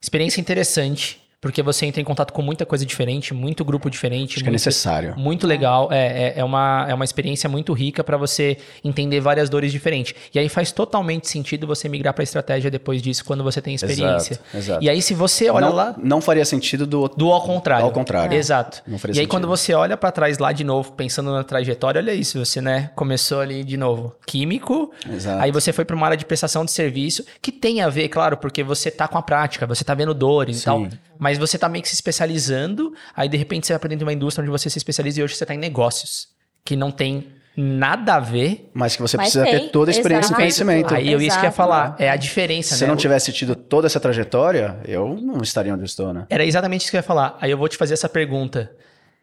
experiência 0.00 0.40
interessante, 0.40 1.20
porque 1.40 1.62
você 1.62 1.86
entra 1.86 2.00
em 2.00 2.04
contato 2.04 2.32
com 2.32 2.42
muita 2.42 2.66
coisa 2.66 2.84
diferente, 2.84 3.32
muito 3.32 3.64
grupo 3.64 3.88
diferente. 3.88 4.30
Acho 4.34 4.36
que 4.36 4.40
é 4.42 4.44
muito- 4.50 4.52
necessário. 4.52 5.14
Muito 5.16 5.46
legal, 5.46 5.88
é, 5.92 6.34
é, 6.36 6.40
é 6.40 6.44
uma, 6.44 6.86
é 6.88 6.94
uma 6.94 7.04
experiência 7.04 7.48
muito 7.48 7.72
rica 7.72 8.02
para 8.02 8.16
você 8.16 8.56
entender 8.82 9.20
várias 9.20 9.48
dores 9.48 9.70
diferentes. 9.70 10.14
E 10.34 10.38
aí 10.38 10.48
faz 10.48 10.72
totalmente 10.72 11.28
sentido 11.28 11.66
você 11.66 11.88
migrar 11.88 12.12
para 12.12 12.24
estratégia 12.24 12.70
depois 12.70 13.00
disso, 13.00 13.24
quando 13.24 13.44
você 13.44 13.60
tem 13.62 13.74
experiência. 13.74 14.32
Exato, 14.34 14.56
exato. 14.56 14.84
E 14.84 14.90
aí, 14.90 15.00
se 15.00 15.14
você 15.14 15.48
olha 15.48 15.66
não, 15.66 15.74
lá. 15.74 15.94
não 16.02 16.20
faria 16.20 16.44
sentido 16.44 16.86
do 16.86 17.00
outro. 17.02 17.18
Do 17.18 17.32
ao 17.32 17.42
contrário. 17.42 17.84
Ao 17.84 17.92
contrário. 17.92 18.36
Exato. 18.36 18.82
Não 18.86 18.98
faria 18.98 19.12
e 19.12 19.14
aí, 19.14 19.16
sentido. 19.18 19.30
quando 19.30 19.46
você 19.46 19.74
olha 19.74 19.96
pra 19.96 20.10
trás 20.10 20.38
lá 20.38 20.50
de 20.52 20.64
novo, 20.64 20.92
pensando 20.92 21.30
na 21.32 21.44
trajetória, 21.44 22.00
olha 22.00 22.12
isso, 22.12 22.44
você, 22.44 22.60
né, 22.60 22.90
começou 22.96 23.40
ali 23.40 23.62
de 23.62 23.76
novo, 23.76 24.14
químico, 24.26 24.90
Exato. 25.08 25.40
aí 25.42 25.52
você 25.52 25.72
foi 25.72 25.84
pra 25.84 25.94
uma 25.94 26.06
área 26.06 26.16
de 26.16 26.24
prestação 26.24 26.64
de 26.64 26.72
serviço, 26.72 27.24
que 27.40 27.52
tem 27.52 27.80
a 27.80 27.88
ver, 27.88 28.08
claro, 28.08 28.36
porque 28.36 28.62
você 28.62 28.90
tá 28.90 29.06
com 29.06 29.18
a 29.18 29.22
prática, 29.22 29.66
você 29.66 29.84
tá 29.84 29.94
vendo 29.94 30.12
dores 30.14 30.62
e 30.62 30.64
tal, 30.64 30.86
mas 31.18 31.27
você 31.36 31.58
tá 31.58 31.68
meio 31.68 31.82
que 31.82 31.88
se 31.88 31.94
especializando, 31.94 32.94
aí 33.14 33.28
de 33.28 33.36
repente 33.36 33.66
você 33.66 33.72
vai 33.72 33.80
pra 33.80 33.88
dentro 33.88 33.98
de 33.98 34.04
uma 34.04 34.12
indústria 34.12 34.42
onde 34.42 34.50
você 34.50 34.70
se 34.70 34.78
especializa 34.78 35.20
e 35.20 35.24
hoje 35.24 35.34
você 35.34 35.44
tá 35.44 35.54
em 35.54 35.58
negócios, 35.58 36.28
que 36.64 36.76
não 36.76 36.90
tem 36.90 37.26
nada 37.56 38.14
a 38.14 38.20
ver. 38.20 38.70
Mas 38.72 38.94
que 38.94 39.02
você 39.02 39.16
Mas 39.16 39.32
precisa 39.32 39.44
tem, 39.44 39.66
ter 39.66 39.70
toda 39.70 39.90
a 39.90 39.92
experiência 39.92 40.28
exato. 40.28 40.40
e 40.40 40.42
conhecimento. 40.44 40.94
Aí 40.94 41.12
eu 41.12 41.20
isso 41.20 41.38
que 41.38 41.44
ia 41.44 41.50
falar, 41.50 41.96
é 41.98 42.08
a 42.08 42.16
diferença, 42.16 42.76
Se 42.76 42.82
né? 42.82 42.86
eu 42.86 42.90
não 42.90 42.96
tivesse 42.96 43.32
tido 43.32 43.56
toda 43.56 43.88
essa 43.88 43.98
trajetória, 43.98 44.78
eu 44.84 45.14
não 45.20 45.42
estaria 45.42 45.72
onde 45.72 45.82
eu 45.82 45.86
estou, 45.86 46.14
né? 46.14 46.26
Era 46.30 46.44
exatamente 46.44 46.82
isso 46.82 46.90
que 46.90 46.96
eu 46.96 47.00
ia 47.00 47.02
falar. 47.02 47.36
Aí 47.40 47.50
eu 47.50 47.58
vou 47.58 47.68
te 47.68 47.76
fazer 47.76 47.94
essa 47.94 48.08
pergunta. 48.08 48.70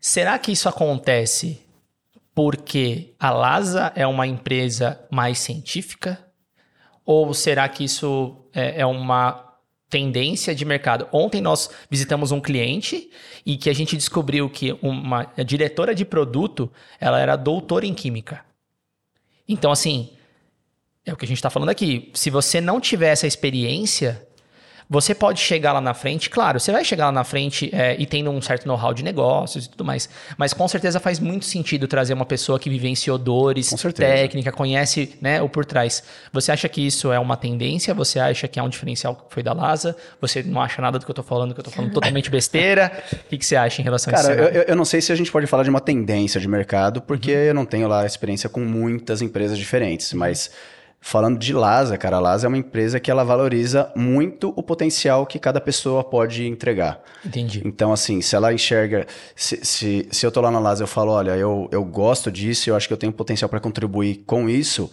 Será 0.02 0.38
que 0.38 0.52
isso 0.52 0.68
acontece 0.68 1.62
porque 2.34 3.14
a 3.18 3.32
Lasa 3.32 3.94
é 3.96 4.06
uma 4.06 4.28
empresa 4.28 5.00
mais 5.10 5.40
científica? 5.40 6.20
Ou 7.06 7.34
será 7.34 7.70
que 7.70 7.86
isso 7.86 8.36
é, 8.54 8.82
é 8.82 8.86
uma 8.86 9.45
tendência 9.90 10.54
de 10.56 10.66
mercado? 10.66 11.08
Ontem 11.12 11.42
nós 11.42 11.70
visitamos 11.90 12.32
um 12.32 12.42
cliente 12.42 13.10
e 13.46 13.58
que 13.58 13.70
a 13.70 13.74
gente 13.74 13.96
descobriu 13.96 14.50
que 14.50 14.78
uma 14.82 15.32
diretora 15.46 15.94
de 15.94 16.04
produto, 16.06 16.72
ela 17.00 17.20
era 17.20 17.36
doutora 17.36 17.86
em 17.86 17.94
química. 17.94 18.44
Então, 19.48 19.72
assim, 19.72 20.12
é 21.06 21.14
o 21.14 21.16
que 21.16 21.26
a 21.26 21.28
gente 21.28 21.38
está 21.38 21.50
falando 21.50 21.70
aqui. 21.70 22.12
Se 22.14 22.30
você 22.30 22.60
não 22.60 22.82
tiver 22.82 23.10
essa 23.10 23.28
experiência, 23.28 24.28
você 24.90 25.16
pode 25.16 25.40
chegar 25.40 25.74
lá 25.74 25.82
na 25.82 25.94
frente, 25.94 26.30
claro, 26.30 26.60
você 26.60 26.72
vai 26.72 26.86
chegar 26.86 27.06
lá 27.08 27.12
na 27.12 27.24
frente 27.24 27.70
é, 27.74 27.96
e 28.00 28.06
tendo 28.06 28.30
um 28.30 28.42
certo 28.42 28.68
know-how 28.68 28.94
de 28.94 29.04
negócios 29.04 29.66
e 29.66 29.70
tudo 29.70 29.84
mais, 29.84 30.08
mas 30.38 30.54
com 30.54 30.68
certeza 30.68 31.00
faz 31.00 31.20
muito 31.20 31.46
sentido 31.46 31.88
trazer 31.88 32.14
uma 32.14 32.26
pessoa 32.26 32.60
que 32.60 32.70
vivenciou 32.70 33.18
dores, 33.18 33.70
técnica, 33.96 34.52
conhece 34.52 35.16
né, 35.20 35.42
o 35.42 35.50
por 35.50 35.66
trás. 35.66 36.04
Você 36.32 36.52
acha 36.52 36.70
que 36.70 36.86
isso 36.86 37.12
é 37.12 37.20
uma 37.20 37.36
tendência? 37.36 37.94
Você 37.94 38.20
acha 38.20 38.48
que 38.48 38.60
é 38.60 38.64
um 38.64 38.70
diferencial 38.70 39.16
que 39.16 39.34
foi 39.34 39.42
da 39.42 39.54
Lasa? 39.54 39.96
Você 40.22 40.44
não 40.44 40.62
acha 40.62 40.82
nada 40.82 41.00
do 41.00 41.06
que 41.06 41.10
eu 41.12 41.16
tô 41.16 41.24
falando, 41.24 41.54
que 41.54 41.60
eu 41.60 41.64
tô 41.64 41.72
falando 41.72 41.92
totalmente 41.92 42.30
besteira? 42.30 42.92
O 43.14 43.30
que, 43.30 43.38
que 43.38 43.46
você 43.46 43.56
acha 43.56 43.82
em 43.82 43.84
relação 43.84 44.14
a 44.14 44.18
isso? 44.20 44.28
Cara, 44.28 44.40
eu, 44.40 44.48
eu- 44.50 44.64
eu 44.68 44.76
não 44.76 44.86
sei 44.86 45.02
se 45.02 45.12
a 45.12 45.16
gente 45.16 45.32
pode 45.32 45.48
falar 45.48 45.64
de 45.64 45.70
uma 45.70 45.82
tendência 45.82 46.40
de 46.40 46.48
mercado, 46.48 47.02
porque 47.02 47.32
Uhum. 47.32 47.38
eu 47.40 47.54
não 47.54 47.66
tenho 47.66 47.88
lá 47.88 48.06
experiência 48.06 48.48
com 48.50 48.62
muitas 48.62 49.22
empresas 49.22 49.58
diferentes, 49.58 50.14
mas 50.14 50.52
falando 51.08 51.38
de 51.38 51.54
Lasa, 51.54 52.00
cara, 52.00 52.18
a 52.18 52.20
Lasa 52.20 52.48
é 52.48 52.50
uma 52.50 52.58
empresa 52.58 53.00
que 53.00 53.12
ela 53.12 53.24
valoriza 53.24 53.92
muito 53.96 54.52
o 54.58 54.64
potencial 54.64 55.24
que 55.28 55.38
cada 55.38 55.62
pessoa 55.62 56.04
pode 56.04 56.48
entregar. 56.48 57.00
Entendi. 57.24 57.62
Então, 57.64 57.94
assim, 57.94 58.22
se 58.22 58.36
ela 58.36 58.52
enxerga. 58.52 59.06
Se, 59.36 59.64
se, 59.64 60.08
se 60.10 60.26
eu 60.26 60.32
tô 60.32 60.42
lá 60.42 60.50
na 60.50 60.58
Lasa 60.58 60.82
e 60.82 60.84
eu 60.86 60.88
falo, 60.88 61.12
olha, 61.12 61.38
eu, 61.38 61.70
eu 61.72 61.86
gosto 61.86 62.32
disso, 62.32 62.72
eu 62.72 62.76
acho 62.76 62.88
que 62.88 62.94
eu 62.94 62.98
tenho 62.98 63.14
potencial 63.14 63.48
para 63.48 63.60
contribuir 63.60 64.24
com 64.26 64.50
isso, 64.50 64.92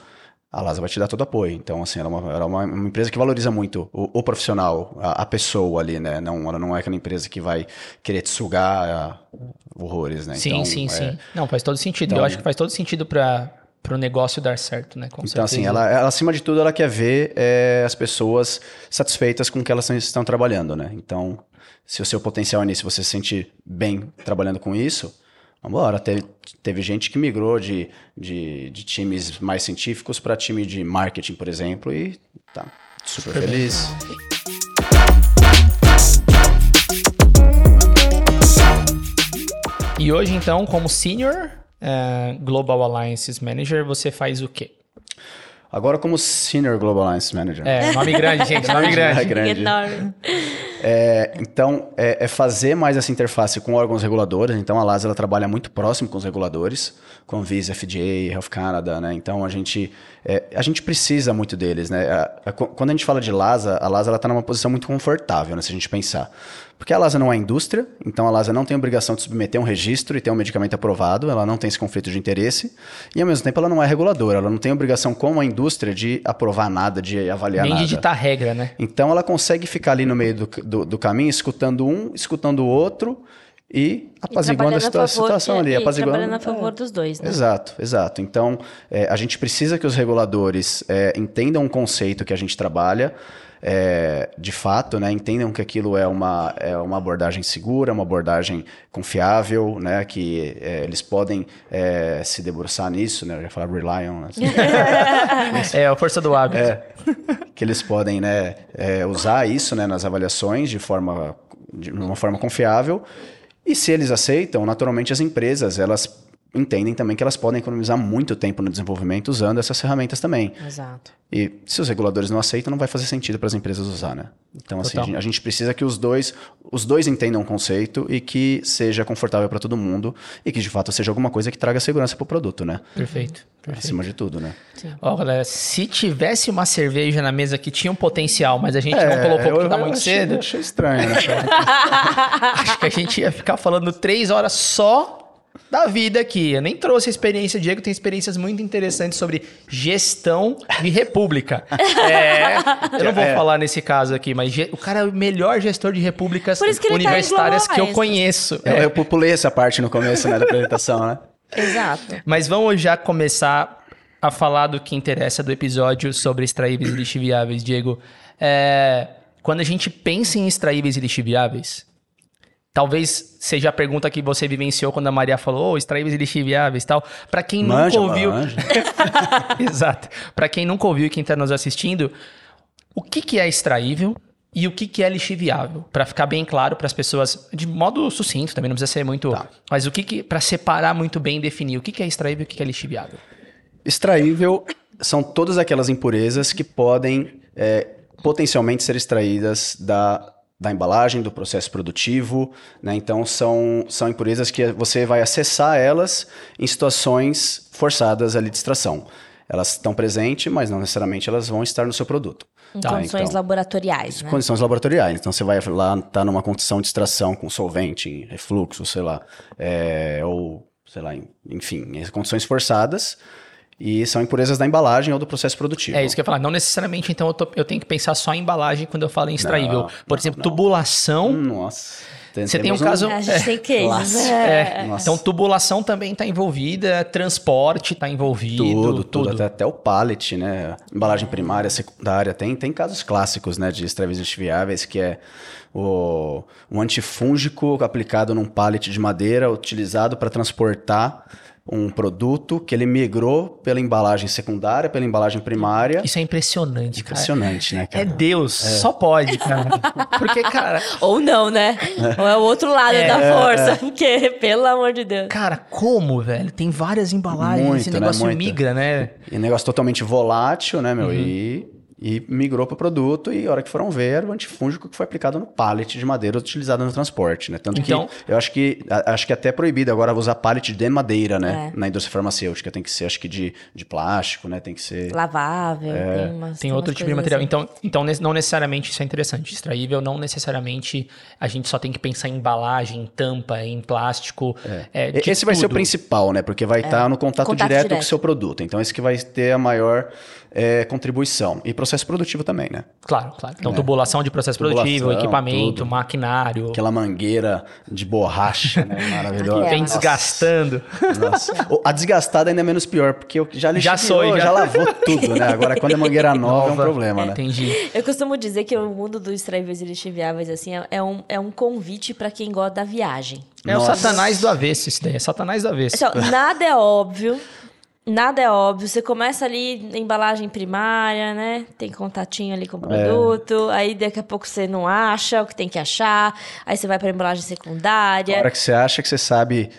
a 0.52 0.60
Lasa 0.60 0.82
vai 0.82 0.90
te 0.90 0.98
dar 1.00 1.08
todo 1.08 1.22
apoio. 1.22 1.52
Então, 1.54 1.82
assim, 1.82 1.98
ela 1.98 2.10
é 2.10 2.12
uma, 2.12 2.30
ela 2.30 2.42
é 2.42 2.46
uma, 2.46 2.64
uma 2.66 2.88
empresa 2.88 3.10
que 3.10 3.16
valoriza 3.16 3.50
muito 3.50 3.88
o, 3.90 4.18
o 4.18 4.22
profissional, 4.22 4.94
a, 5.00 5.22
a 5.22 5.24
pessoa 5.24 5.80
ali, 5.80 5.98
né? 5.98 6.20
Não, 6.20 6.46
ela 6.46 6.58
não 6.58 6.76
é 6.76 6.80
aquela 6.80 6.94
empresa 6.94 7.26
que 7.26 7.40
vai 7.40 7.66
querer 8.02 8.20
te 8.20 8.28
sugar 8.28 8.86
ah, 8.86 9.18
horrores, 9.74 10.26
né? 10.26 10.34
Sim, 10.34 10.50
Então, 10.50 10.64
sim, 10.66 10.84
é, 10.84 10.88
sim. 10.90 11.18
Não, 11.34 11.48
faz 11.48 11.62
todo 11.62 11.78
sentido. 11.78 12.10
Então- 12.10 12.18
eu 12.18 12.24
acho 12.26 12.36
que 12.36 12.44
faz 12.44 12.54
todo 12.54 12.68
sentido 12.68 13.06
para 13.06 13.61
o 13.90 13.96
negócio 13.96 14.40
dar 14.40 14.58
certo, 14.58 14.98
né? 14.98 15.08
Com 15.10 15.22
Então, 15.24 15.44
assim, 15.44 15.62
certeza. 15.62 15.70
ela, 15.70 15.90
ela, 15.90 16.08
acima 16.08 16.32
de 16.32 16.40
tudo, 16.42 16.60
ela 16.60 16.72
quer 16.72 16.88
ver 16.88 17.32
é, 17.34 17.82
as 17.84 17.94
pessoas 17.94 18.60
satisfeitas 18.88 19.50
com 19.50 19.60
o 19.60 19.64
que 19.64 19.72
elas 19.72 19.90
estão 19.90 20.24
trabalhando, 20.24 20.76
né? 20.76 20.90
Então, 20.94 21.38
se 21.84 22.00
o 22.00 22.06
seu 22.06 22.20
potencial 22.20 22.62
é 22.62 22.64
nisso, 22.64 22.84
você 22.84 23.02
se 23.02 23.10
sente 23.10 23.52
bem 23.66 24.12
trabalhando 24.24 24.58
com 24.60 24.74
isso, 24.74 25.14
vambora. 25.62 25.98
Teve, 25.98 26.24
teve 26.62 26.80
gente 26.80 27.10
que 27.10 27.18
migrou 27.18 27.58
de, 27.58 27.90
de, 28.16 28.70
de 28.70 28.84
times 28.84 29.38
mais 29.40 29.62
científicos 29.62 30.20
para 30.20 30.36
time 30.36 30.64
de 30.64 30.82
marketing, 30.84 31.34
por 31.34 31.48
exemplo, 31.48 31.92
e 31.92 32.18
tá 32.54 32.66
super 33.04 33.32
feliz. 33.34 33.88
E 39.98 40.12
hoje, 40.12 40.34
então, 40.34 40.66
como 40.66 40.88
Senior 40.88 41.50
eh, 41.82 42.36
Global 42.40 42.82
Alliances 42.82 43.40
Manager, 43.40 43.84
você 43.84 44.10
faz 44.10 44.40
o 44.40 44.48
quê? 44.48 44.70
Agora, 45.70 45.98
como 45.98 46.18
Senior 46.18 46.78
Global 46.78 47.04
Alliance 47.04 47.34
Manager. 47.34 47.66
É, 47.66 47.92
nome 47.92 48.12
grande, 48.12 48.44
gente, 48.46 48.68
nome 48.68 48.88
É 48.92 48.94
grande. 48.94 49.24
grande. 49.24 49.60
Enorme. 49.62 50.14
É, 50.82 51.32
então, 51.40 51.88
é, 51.96 52.24
é 52.24 52.28
fazer 52.28 52.74
mais 52.74 52.96
essa 52.96 53.10
interface 53.12 53.60
com 53.60 53.74
órgãos 53.74 54.02
reguladores. 54.02 54.56
Então, 54.56 54.78
a 54.78 54.84
LAS 54.84 55.04
ela 55.04 55.14
trabalha 55.14 55.46
muito 55.46 55.70
próximo 55.70 56.08
com 56.08 56.18
os 56.18 56.24
reguladores, 56.24 56.94
com 57.26 57.38
a 57.38 57.42
Visa, 57.42 57.72
FDA, 57.74 58.32
Health 58.32 58.48
Canada, 58.50 59.00
né? 59.00 59.12
Então, 59.14 59.44
a 59.44 59.48
gente, 59.48 59.92
é, 60.24 60.42
a 60.54 60.62
gente 60.62 60.82
precisa 60.82 61.32
muito 61.32 61.56
deles, 61.56 61.88
né? 61.88 62.10
A- 62.10 62.30
a- 62.46 62.52
quando 62.52 62.90
a 62.90 62.92
gente 62.92 63.04
fala 63.04 63.20
de 63.20 63.30
LASA, 63.30 63.78
a 63.80 63.88
LASA 63.88 64.14
está 64.14 64.28
numa 64.28 64.42
posição 64.42 64.70
muito 64.70 64.86
confortável, 64.86 65.54
né? 65.56 65.62
Se 65.62 65.70
a 65.70 65.72
gente 65.74 65.88
pensar. 65.88 66.30
Porque 66.78 66.92
a 66.92 66.98
LASA 66.98 67.16
não 67.16 67.32
é 67.32 67.36
indústria, 67.36 67.86
então 68.04 68.26
a 68.26 68.30
LASA 68.32 68.52
não 68.52 68.64
tem 68.64 68.76
obrigação 68.76 69.14
de 69.14 69.22
submeter 69.22 69.60
um 69.60 69.62
registro 69.62 70.18
e 70.18 70.20
ter 70.20 70.32
um 70.32 70.34
medicamento 70.34 70.74
aprovado, 70.74 71.30
ela 71.30 71.46
não 71.46 71.56
tem 71.56 71.68
esse 71.68 71.78
conflito 71.78 72.10
de 72.10 72.18
interesse, 72.18 72.74
e 73.14 73.20
ao 73.20 73.26
mesmo 73.28 73.44
tempo 73.44 73.60
ela 73.60 73.68
não 73.68 73.80
é 73.80 73.86
reguladora, 73.86 74.38
ela 74.38 74.50
não 74.50 74.58
tem 74.58 74.72
obrigação 74.72 75.14
como 75.14 75.40
a 75.40 75.44
indústria 75.44 75.94
de 75.94 76.20
aprovar 76.24 76.68
nada, 76.68 77.00
de 77.00 77.30
avaliar 77.30 77.62
Nem 77.62 77.70
nada. 77.74 77.84
de 77.84 77.88
digitar 77.88 78.16
regra, 78.18 78.52
né? 78.52 78.72
Então 78.80 79.12
ela 79.12 79.22
consegue 79.22 79.64
ficar 79.64 79.92
ali 79.92 80.04
no 80.04 80.16
meio 80.16 80.34
do, 80.34 80.48
do, 80.72 80.84
do 80.86 80.98
caminho, 80.98 81.28
escutando 81.28 81.86
um, 81.86 82.10
escutando 82.14 82.60
o 82.60 82.66
outro 82.66 83.22
e 83.74 84.10
apaziguando 84.20 84.76
a 84.76 84.80
situa- 84.80 85.06
favor- 85.06 85.24
situação 85.26 85.58
ali. 85.58 85.70
e 85.72 85.76
apaziguando, 85.76 86.12
trabalhando 86.18 86.36
a 86.36 86.40
favor 86.40 86.72
dos 86.72 86.90
dois, 86.90 87.20
né? 87.20 87.28
Exato, 87.28 87.74
exato. 87.78 88.20
Então 88.20 88.58
é, 88.90 89.06
a 89.08 89.16
gente 89.16 89.38
precisa 89.38 89.78
que 89.78 89.86
os 89.86 89.94
reguladores 89.94 90.82
é, 90.88 91.12
entendam 91.16 91.64
o 91.64 91.70
conceito 91.70 92.24
que 92.24 92.32
a 92.32 92.36
gente 92.36 92.56
trabalha. 92.56 93.14
É, 93.62 94.28
de 94.36 94.50
fato, 94.50 94.98
né, 94.98 95.12
entendam 95.12 95.52
que 95.52 95.62
aquilo 95.62 95.96
é 95.96 96.06
uma, 96.06 96.52
é 96.58 96.76
uma 96.76 96.98
abordagem 96.98 97.44
segura, 97.44 97.92
uma 97.92 98.02
abordagem 98.02 98.64
confiável, 98.90 99.78
né, 99.80 100.04
que 100.04 100.56
é, 100.60 100.82
eles 100.82 101.00
podem 101.00 101.46
é, 101.70 102.22
se 102.24 102.42
debruçar 102.42 102.90
nisso, 102.90 103.24
né, 103.24 103.36
eu 103.36 103.42
ia 103.42 103.50
falar 103.50 103.66
rely 103.66 104.08
on, 104.08 104.20
né, 104.22 104.28
É 105.72 105.86
a 105.86 105.94
força 105.94 106.20
do 106.20 106.34
hábito. 106.34 106.60
é, 106.60 106.82
que 107.54 107.64
eles 107.64 107.80
podem 107.80 108.20
né, 108.20 108.56
é, 108.74 109.06
usar 109.06 109.48
isso 109.48 109.76
né, 109.76 109.86
nas 109.86 110.04
avaliações 110.04 110.68
de 110.68 110.80
forma 110.80 111.36
de 111.72 111.90
uma 111.90 112.16
forma 112.16 112.38
confiável. 112.38 113.02
E 113.64 113.74
se 113.74 113.92
eles 113.92 114.10
aceitam, 114.10 114.66
naturalmente 114.66 115.12
as 115.12 115.20
empresas 115.20 115.78
elas 115.78 116.22
entendem 116.54 116.94
também 116.94 117.16
que 117.16 117.22
elas 117.22 117.36
podem 117.36 117.60
economizar 117.60 117.96
muito 117.96 118.36
tempo 118.36 118.62
no 118.62 118.70
desenvolvimento 118.70 119.28
usando 119.28 119.58
essas 119.58 119.80
ferramentas 119.80 120.20
também. 120.20 120.52
Exato. 120.66 121.12
E 121.32 121.50
se 121.64 121.80
os 121.80 121.88
reguladores 121.88 122.28
não 122.28 122.38
aceitam, 122.38 122.70
não 122.70 122.78
vai 122.78 122.86
fazer 122.86 123.06
sentido 123.06 123.38
para 123.38 123.46
as 123.46 123.54
empresas 123.54 123.86
usar, 123.86 124.14
né? 124.14 124.26
Então, 124.54 124.78
assim, 124.78 124.98
a 124.98 125.02
gente, 125.02 125.16
a 125.16 125.20
gente 125.20 125.40
precisa 125.40 125.72
que 125.72 125.82
os 125.82 125.96
dois, 125.96 126.34
os 126.70 126.84
dois 126.84 127.06
entendam 127.06 127.40
o 127.40 127.44
conceito 127.44 128.06
e 128.10 128.20
que 128.20 128.60
seja 128.64 129.02
confortável 129.02 129.48
para 129.48 129.58
todo 129.58 129.74
mundo 129.74 130.14
e 130.44 130.52
que 130.52 130.60
de 130.60 130.68
fato 130.68 130.92
seja 130.92 131.10
alguma 131.10 131.30
coisa 131.30 131.50
que 131.50 131.56
traga 131.56 131.80
segurança 131.80 132.14
para 132.14 132.24
o 132.24 132.26
produto, 132.26 132.66
né? 132.66 132.80
Perfeito. 132.94 133.46
perfeito. 133.62 133.86
Acima 133.86 134.04
de 134.04 134.12
tudo, 134.12 134.38
né? 134.40 134.54
Ó, 135.00 135.16
galera, 135.16 135.42
se 135.42 135.86
tivesse 135.86 136.50
uma 136.50 136.66
cerveja 136.66 137.22
na 137.22 137.32
mesa 137.32 137.56
que 137.56 137.70
tinha 137.70 137.90
um 137.90 137.94
potencial, 137.94 138.58
mas 138.58 138.76
a 138.76 138.80
gente 138.80 139.02
não 139.02 139.22
colocou 139.22 139.52
porque 139.52 139.68
tá 139.70 139.78
muito 139.78 139.96
achei, 139.96 140.12
cedo, 140.12 140.38
Achei 140.38 140.60
estranho, 140.60 141.08
né? 141.08 141.16
acho 142.58 142.78
que 142.78 142.86
a 142.86 142.90
gente 142.90 143.22
ia 143.22 143.32
ficar 143.32 143.56
falando 143.56 143.90
três 143.90 144.28
horas 144.30 144.52
só 144.52 145.21
da 145.70 145.86
vida 145.86 146.20
aqui. 146.20 146.52
Eu 146.52 146.62
nem 146.62 146.76
trouxe 146.76 147.08
a 147.08 147.10
experiência. 147.10 147.58
O 147.58 147.60
Diego 147.60 147.80
tem 147.80 147.90
experiências 147.90 148.36
muito 148.36 148.60
interessantes 148.62 149.18
sobre 149.18 149.42
gestão 149.68 150.56
de 150.80 150.88
república. 150.90 151.64
É, 152.12 152.56
eu 152.98 153.04
não 153.04 153.12
vou 153.12 153.22
É. 153.24 153.34
falar 153.34 153.58
nesse 153.58 153.80
caso 153.80 154.14
aqui, 154.14 154.34
mas 154.34 154.52
o 154.72 154.76
cara 154.76 155.00
é 155.00 155.04
o 155.04 155.12
melhor 155.12 155.60
gestor 155.60 155.92
de 155.92 156.00
repúblicas 156.00 156.58
que 156.60 156.88
tá 156.88 156.94
universitárias 156.94 157.66
que 157.68 157.80
eu 157.80 157.88
conheço. 157.88 158.60
Eu, 158.64 158.72
É. 158.72 158.84
eu 158.84 158.90
pulei 158.90 159.30
essa 159.30 159.50
parte 159.50 159.80
no 159.80 159.88
começo 159.88 160.28
né, 160.28 160.38
da 160.38 160.44
apresentação, 160.44 161.06
né? 161.06 161.18
Exato. 161.54 162.16
Mas 162.24 162.48
vamos 162.48 162.80
já 162.80 162.96
começar 162.96 163.84
a 164.20 164.30
falar 164.30 164.66
do 164.68 164.80
que 164.80 164.94
interessa 164.96 165.42
do 165.42 165.50
episódio 165.52 166.12
sobre 166.12 166.44
extraíveis 166.44 166.90
e 166.90 166.94
lixiviáveis, 166.96 167.62
Diego. 167.62 167.98
É, 168.40 169.08
quando 169.42 169.60
a 169.60 169.64
gente 169.64 169.90
pensa 169.90 170.38
em 170.38 170.46
extraíveis 170.46 170.96
e 170.96 171.00
lixiviáveis, 171.00 171.84
talvez 172.72 173.36
seja 173.38 173.68
a 173.68 173.72
pergunta 173.72 174.10
que 174.10 174.22
você 174.22 174.48
vivenciou 174.48 174.92
quando 174.92 175.06
a 175.06 175.12
Maria 175.12 175.36
falou, 175.36 175.72
oh, 175.72 175.76
extraíveis 175.76 176.14
e 176.14 176.18
lixiviáveis 176.18 176.84
e 176.84 176.86
tal. 176.86 177.04
Para 177.30 177.42
quem 177.42 177.64
Manja, 177.64 178.00
nunca 178.00 178.12
ouviu, 178.12 178.32
exato. 179.60 180.08
Para 180.34 180.48
quem 180.48 180.64
nunca 180.64 180.86
ouviu 180.86 181.06
e 181.06 181.10
quem 181.10 181.20
está 181.20 181.36
nos 181.36 181.52
assistindo, 181.52 182.10
o 182.94 183.02
que, 183.02 183.20
que 183.20 183.38
é 183.38 183.46
extraível 183.46 184.16
e 184.54 184.66
o 184.66 184.72
que, 184.72 184.86
que 184.86 185.02
é 185.02 185.08
lixo 185.08 185.36
viável? 185.36 185.84
Para 185.92 186.06
ficar 186.06 186.26
bem 186.26 186.44
claro 186.44 186.76
para 186.76 186.86
as 186.86 186.92
pessoas, 186.92 187.48
de 187.52 187.66
modo 187.66 188.10
sucinto, 188.10 188.54
também 188.54 188.68
não 188.68 188.74
precisa 188.74 188.92
ser 188.92 189.04
muito. 189.04 189.30
Tá. 189.30 189.48
Mas 189.70 189.86
o 189.86 189.90
que, 189.90 190.02
que 190.02 190.22
para 190.22 190.40
separar 190.40 190.94
muito 190.94 191.20
bem, 191.20 191.40
definir 191.40 191.76
o 191.76 191.82
que, 191.82 191.92
que 191.92 192.02
é 192.02 192.06
extraível 192.06 192.42
e 192.42 192.44
o 192.44 192.46
que, 192.46 192.56
que 192.56 192.62
é 192.62 192.66
lixo 192.66 192.88
viável? 192.88 193.18
Extraível 193.84 194.64
são 195.00 195.22
todas 195.22 195.58
aquelas 195.58 195.88
impurezas 195.88 196.52
que 196.52 196.62
podem 196.62 197.40
é, 197.56 197.86
potencialmente 198.22 198.82
ser 198.82 198.94
extraídas 198.94 199.76
da, 199.80 200.32
da 200.62 200.70
embalagem, 200.70 201.20
do 201.20 201.30
processo 201.30 201.70
produtivo. 201.70 202.52
Né? 202.82 202.94
Então, 202.94 203.26
são, 203.26 203.84
são 203.88 204.08
impurezas 204.08 204.50
que 204.50 204.72
você 204.72 205.04
vai 205.04 205.20
acessar 205.20 205.76
elas 205.76 206.26
em 206.58 206.66
situações 206.66 207.68
forçadas 207.72 208.36
ali 208.36 208.48
de 208.48 208.56
extração. 208.56 209.06
Elas 209.48 209.72
estão 209.72 209.92
presentes, 209.92 210.50
mas 210.50 210.70
não 210.70 210.78
necessariamente 210.78 211.28
elas 211.28 211.48
vão 211.48 211.62
estar 211.62 211.84
no 211.84 211.92
seu 211.92 212.06
produto. 212.06 212.46
Em 212.74 212.80
Tá, 212.80 212.90
condições 212.90 213.22
então. 213.22 213.34
laboratoriais, 213.34 214.22
né? 214.22 214.30
Condições 214.30 214.60
laboratoriais. 214.60 215.18
Então 215.20 215.30
você 215.30 215.44
vai 215.44 215.60
lá, 215.60 216.00
tá 216.00 216.24
numa 216.24 216.42
condição 216.42 216.80
de 216.80 216.86
extração 216.86 217.34
com 217.34 217.50
solvente, 217.50 218.26
refluxo, 218.30 218.86
sei 218.86 219.02
lá, 219.02 219.20
é, 219.58 220.22
ou 220.24 220.66
sei 220.86 221.02
lá, 221.02 221.14
enfim, 221.50 221.84
em 221.94 222.06
condições 222.06 222.44
forçadas. 222.44 223.18
E 223.80 224.06
são 224.06 224.22
impurezas 224.22 224.58
da 224.58 224.64
embalagem 224.66 225.12
ou 225.12 225.18
do 225.18 225.26
processo 225.26 225.56
produtivo. 225.58 225.96
É 225.96 226.04
isso 226.04 226.14
que 226.14 226.20
eu 226.20 226.22
ia 226.22 226.26
falar. 226.26 226.38
Não 226.38 226.50
necessariamente, 226.50 227.10
então, 227.10 227.26
eu, 227.26 227.34
tô- 227.34 227.48
eu 227.56 227.64
tenho 227.64 227.80
que 227.80 227.86
pensar 227.86 228.14
só 228.14 228.32
em 228.32 228.40
embalagem 228.40 228.86
quando 228.86 229.02
eu 229.02 229.08
falo 229.08 229.30
em 229.30 229.34
extraível. 229.34 229.80
Não, 229.82 229.86
Por 230.06 230.10
não, 230.10 230.16
exemplo, 230.18 230.38
não. 230.38 230.50
tubulação. 230.50 231.32
Nossa. 231.32 232.04
Você 232.34 232.58
tem 232.60 232.72
um 232.72 232.78
caso- 232.78 233.08
A 233.08 233.20
gente 233.20 233.44
tem 233.44 233.58
cases. 233.58 233.84
clássico. 233.84 234.22
né? 234.32 234.80
É, 234.80 234.86
Nossa. 234.86 235.02
então, 235.02 235.18
tubulação 235.18 235.82
também 235.82 236.12
está 236.12 236.24
envolvida, 236.24 237.04
transporte 237.04 237.92
está 237.92 238.08
envolvido. 238.08 238.64
Tudo, 238.64 239.04
tudo, 239.04 239.30
até, 239.30 239.44
até 239.44 239.66
o 239.66 239.72
pallet, 239.72 240.36
né? 240.38 240.74
Embalagem 240.94 241.28
primária, 241.28 241.68
secundária, 241.68 242.32
tem, 242.32 242.56
tem 242.56 242.72
casos 242.72 243.02
clássicos, 243.02 243.58
né, 243.58 243.70
de 243.70 243.84
extravisos 243.84 244.32
viáveis, 244.32 244.86
que 244.86 244.98
é 244.98 245.18
o, 245.74 246.42
um 246.70 246.80
antifúngico 246.80 247.78
aplicado 247.82 248.34
num 248.34 248.46
pallet 248.46 248.90
de 248.90 248.98
madeira 248.98 249.50
utilizado 249.50 250.16
para 250.16 250.30
transportar 250.30 251.24
um 251.64 251.88
produto 251.88 252.58
que 252.58 252.74
ele 252.74 252.84
migrou 252.84 253.48
pela 253.62 253.78
embalagem 253.78 254.26
secundária, 254.26 254.90
pela 254.90 255.04
embalagem 255.04 255.40
primária. 255.40 256.00
Isso 256.04 256.18
é 256.18 256.22
impressionante, 256.22 257.04
cara. 257.04 257.14
Impressionante, 257.14 257.74
né, 257.76 257.82
É 257.82 257.86
cara? 257.86 258.04
Deus, 258.04 258.52
só 258.54 258.92
pode, 258.92 259.38
cara. 259.38 259.78
Porque, 260.18 260.42
cara, 260.42 260.82
Ou 261.00 261.20
não, 261.20 261.50
né? 261.50 261.78
Ou 262.18 262.26
é 262.26 262.36
o 262.36 262.40
outro 262.40 262.68
lado 262.68 262.96
É, 262.96 263.06
da 263.06 263.32
força. 263.40 263.76
Porque, 263.76 264.30
pelo 264.40 264.66
amor 264.66 264.92
de 264.92 265.04
Deus. 265.04 265.28
cara, 265.28 265.56
como, 265.56 266.20
velho? 266.20 266.50
Tem 266.50 266.68
várias 266.68 267.12
embalagens, 267.12 267.66
Muito, 267.68 267.80
esse 267.80 267.90
né? 267.92 268.00
negócio 268.00 268.24
Muito. 268.24 268.38
migra, 268.38 268.74
né? 268.74 269.10
E 269.30 269.38
negócio 269.38 269.64
totalmente 269.64 270.02
volátil, 270.02 270.82
né, 270.82 270.94
meu? 270.94 271.06
Uhum. 271.06 271.12
E, 271.12 271.70
e 272.02 272.24
migrou 272.28 272.66
pro 272.66 272.76
produto 272.76 273.32
e 273.32 273.46
a 273.46 273.50
hora 273.52 273.62
que 273.62 273.70
foram 273.70 273.90
ver 273.90 274.08
era 274.16 274.26
o 274.26 274.32
antifúngico 274.32 274.88
que 274.88 274.96
foi 274.96 275.04
aplicado 275.04 275.38
no 275.38 275.46
pallet 275.46 275.96
de 275.98 276.04
madeira 276.04 276.36
utilizado 276.36 276.84
no 276.84 276.92
transporte, 276.92 277.52
né? 277.52 277.58
Tanto 277.58 277.80
Então- 277.80 278.08
que 278.26 278.32
eu 278.32 278.36
acho 278.36 278.50
que 278.52 278.80
a- 278.90 279.12
acho 279.12 279.26
que 279.26 279.32
até 279.32 279.50
é 279.50 279.52
proibido 279.52 279.92
agora 279.92 280.12
usar 280.12 280.34
pallet 280.34 280.72
de 280.72 280.88
madeira, 280.90 281.38
né? 281.38 281.70
É. 281.74 281.78
Na 281.78 281.86
indústria 281.88 282.12
farmacêutica 282.12 282.70
tem 282.70 282.82
que 282.82 282.90
ser, 282.90 283.04
acho 283.06 283.20
que 283.20 283.28
de, 283.28 283.54
de 283.74 283.84
plástico, 283.84 284.48
né? 284.48 284.58
Tem 284.58 284.74
que 284.74 284.82
ser 284.82 285.14
Lavável, 285.14 285.92
tem 285.92 286.30
umas. 286.32 286.58
Tem 286.58 286.70
umas 286.72 286.76
outro 286.78 286.94
tipo 286.94 287.08
de 287.08 287.14
material. 287.14 287.38
assim. 287.38 287.46
Então, 287.46 287.68
então, 287.82 288.04
não 288.20 288.32
necessariamente 288.32 288.90
isso 288.90 289.00
é 289.02 289.04
interessante. 289.04 289.52
Extraível, 289.54 290.00
não 290.00 290.18
necessariamente 290.18 291.08
a 291.38 291.46
gente 291.46 291.68
só 291.68 291.78
tem 291.78 291.92
que 291.92 291.98
pensar 291.98 292.28
em 292.28 292.36
embalagem, 292.36 293.02
em 293.02 293.06
tampa, 293.06 293.60
em 293.62 293.80
plástico. 293.80 294.56
é, 294.92 295.08
E- 295.10 295.12
de 295.20 295.30
Esse 295.30 295.44
vai 295.44 295.54
ser 295.54 295.66
o 295.66 295.68
tudo. 295.68 295.74
principal, 295.74 296.32
né? 296.32 296.42
Porque 296.42 296.66
vai 296.66 296.80
estar 296.80 297.08
no 297.08 297.16
contato, 297.16 297.46
Contato 297.46 297.68
direto, 297.68 297.82
com 297.84 297.88
direto. 297.88 298.02
o 298.02 298.06
seu 298.06 298.18
produto. 298.18 298.62
Então, 298.62 298.80
esse 298.80 298.92
que 298.92 299.00
vai 299.00 299.16
ter 299.16 299.52
a 299.52 299.58
maior 299.58 300.08
é, 300.54 300.84
contribuição. 300.84 301.60
E 301.64 301.72
processo 301.74 302.06
produtivo 302.06 302.44
também, 302.44 302.68
né? 302.70 302.84
Claro, 303.06 303.32
claro. 303.38 303.56
Então, 303.58 303.72
tubulação 303.72 304.22
de 304.22 304.30
processo 304.30 304.58
Tubulação, 304.58 304.82
produtivo, 304.84 305.12
equipamento, 305.12 305.72
tudo. 305.78 305.86
maquinário. 305.86 306.68
Aquela 306.70 306.90
mangueira 306.90 307.64
de 307.90 308.04
borracha, 308.04 308.84
né? 308.84 308.96
Maravilhosa. 309.10 309.68
Vem 309.70 309.80
Nossa. 309.82 309.94
desgastando. 309.98 310.82
Nossa. 311.20 311.66
O- 311.70 311.80
A 311.84 311.92
desgastada 311.92 312.50
ainda 312.50 312.60
é 312.60 312.64
menos 312.64 312.86
pior, 312.86 313.14
porque 313.14 313.40
eu 313.40 313.48
já 313.52 313.72
Já 313.78 313.92
lixiviou, 313.94 314.22
sou, 314.24 314.36
já. 314.38 314.44
já. 314.44 314.50
lavou 314.50 314.86
tudo, 315.04 315.34
né? 315.34 315.48
Agora, 315.48 315.78
quando 315.78 315.92
é 315.92 315.96
mangueira 315.96 316.34
nova, 316.36 316.68
é 316.68 316.72
um 316.72 316.76
problema, 316.76 317.24
né? 317.26 317.32
Entendi. 317.32 317.72
Eu 317.94 318.02
costumo 318.02 318.36
dizer 318.36 318.64
que 318.64 318.76
o 318.76 318.88
mundo 318.90 319.18
dos 319.18 319.32
extraíveis 319.34 319.80
e 319.80 319.84
lixiviáveis, 319.84 320.48
assim, 320.50 320.74
é- 320.76 320.86
é 320.90 321.02
um, 321.02 321.22
é 321.28 321.40
um 321.40 321.50
convite 321.50 322.12
para 322.14 322.30
quem 322.30 322.50
gosta 322.52 322.76
da 322.76 322.84
viagem. 322.84 323.42
É 323.66 323.76
o 323.76 323.80
Nossa. 323.80 323.94
satanás 323.94 324.40
do 324.40 324.48
avesso 324.48 324.88
isso 324.88 325.02
daí. 325.04 325.14
É 325.14 325.18
satanás 325.18 325.62
do 325.62 325.68
avesso. 325.68 325.96
Ó, 326.04 326.30
nada 326.30 326.64
é 326.64 326.74
óbvio. 326.76 327.38
Nada 328.04 328.42
é 328.42 328.50
óbvio. 328.50 328.88
Você 328.88 329.00
começa 329.00 329.44
ali 329.44 329.78
na 329.92 329.96
embalagem 329.96 330.48
primária, 330.48 331.34
né? 331.34 331.64
Tem 331.78 331.90
contatinho 331.90 332.52
ali 332.52 332.66
com 332.66 332.76
o 332.76 332.80
produto. 332.80 333.68
Aí 333.70 333.94
daqui 333.94 334.18
a 334.18 334.22
pouco 334.24 334.46
você 334.46 334.66
não 334.66 334.88
acha 334.88 335.40
o 335.40 335.46
que 335.46 335.54
tem 335.54 335.68
que 335.68 335.78
achar. 335.78 336.34
Aí 336.66 336.76
você 336.76 336.88
vai 336.88 336.98
para 336.98 337.10
embalagem 337.10 337.44
A 337.44 337.46
secundária. 337.46 338.38
hora 338.38 338.50
que 338.50 338.58
você 338.58 338.72
acha 338.72 339.02
que 339.02 339.08
você 339.08 339.18
sabe 339.18 339.70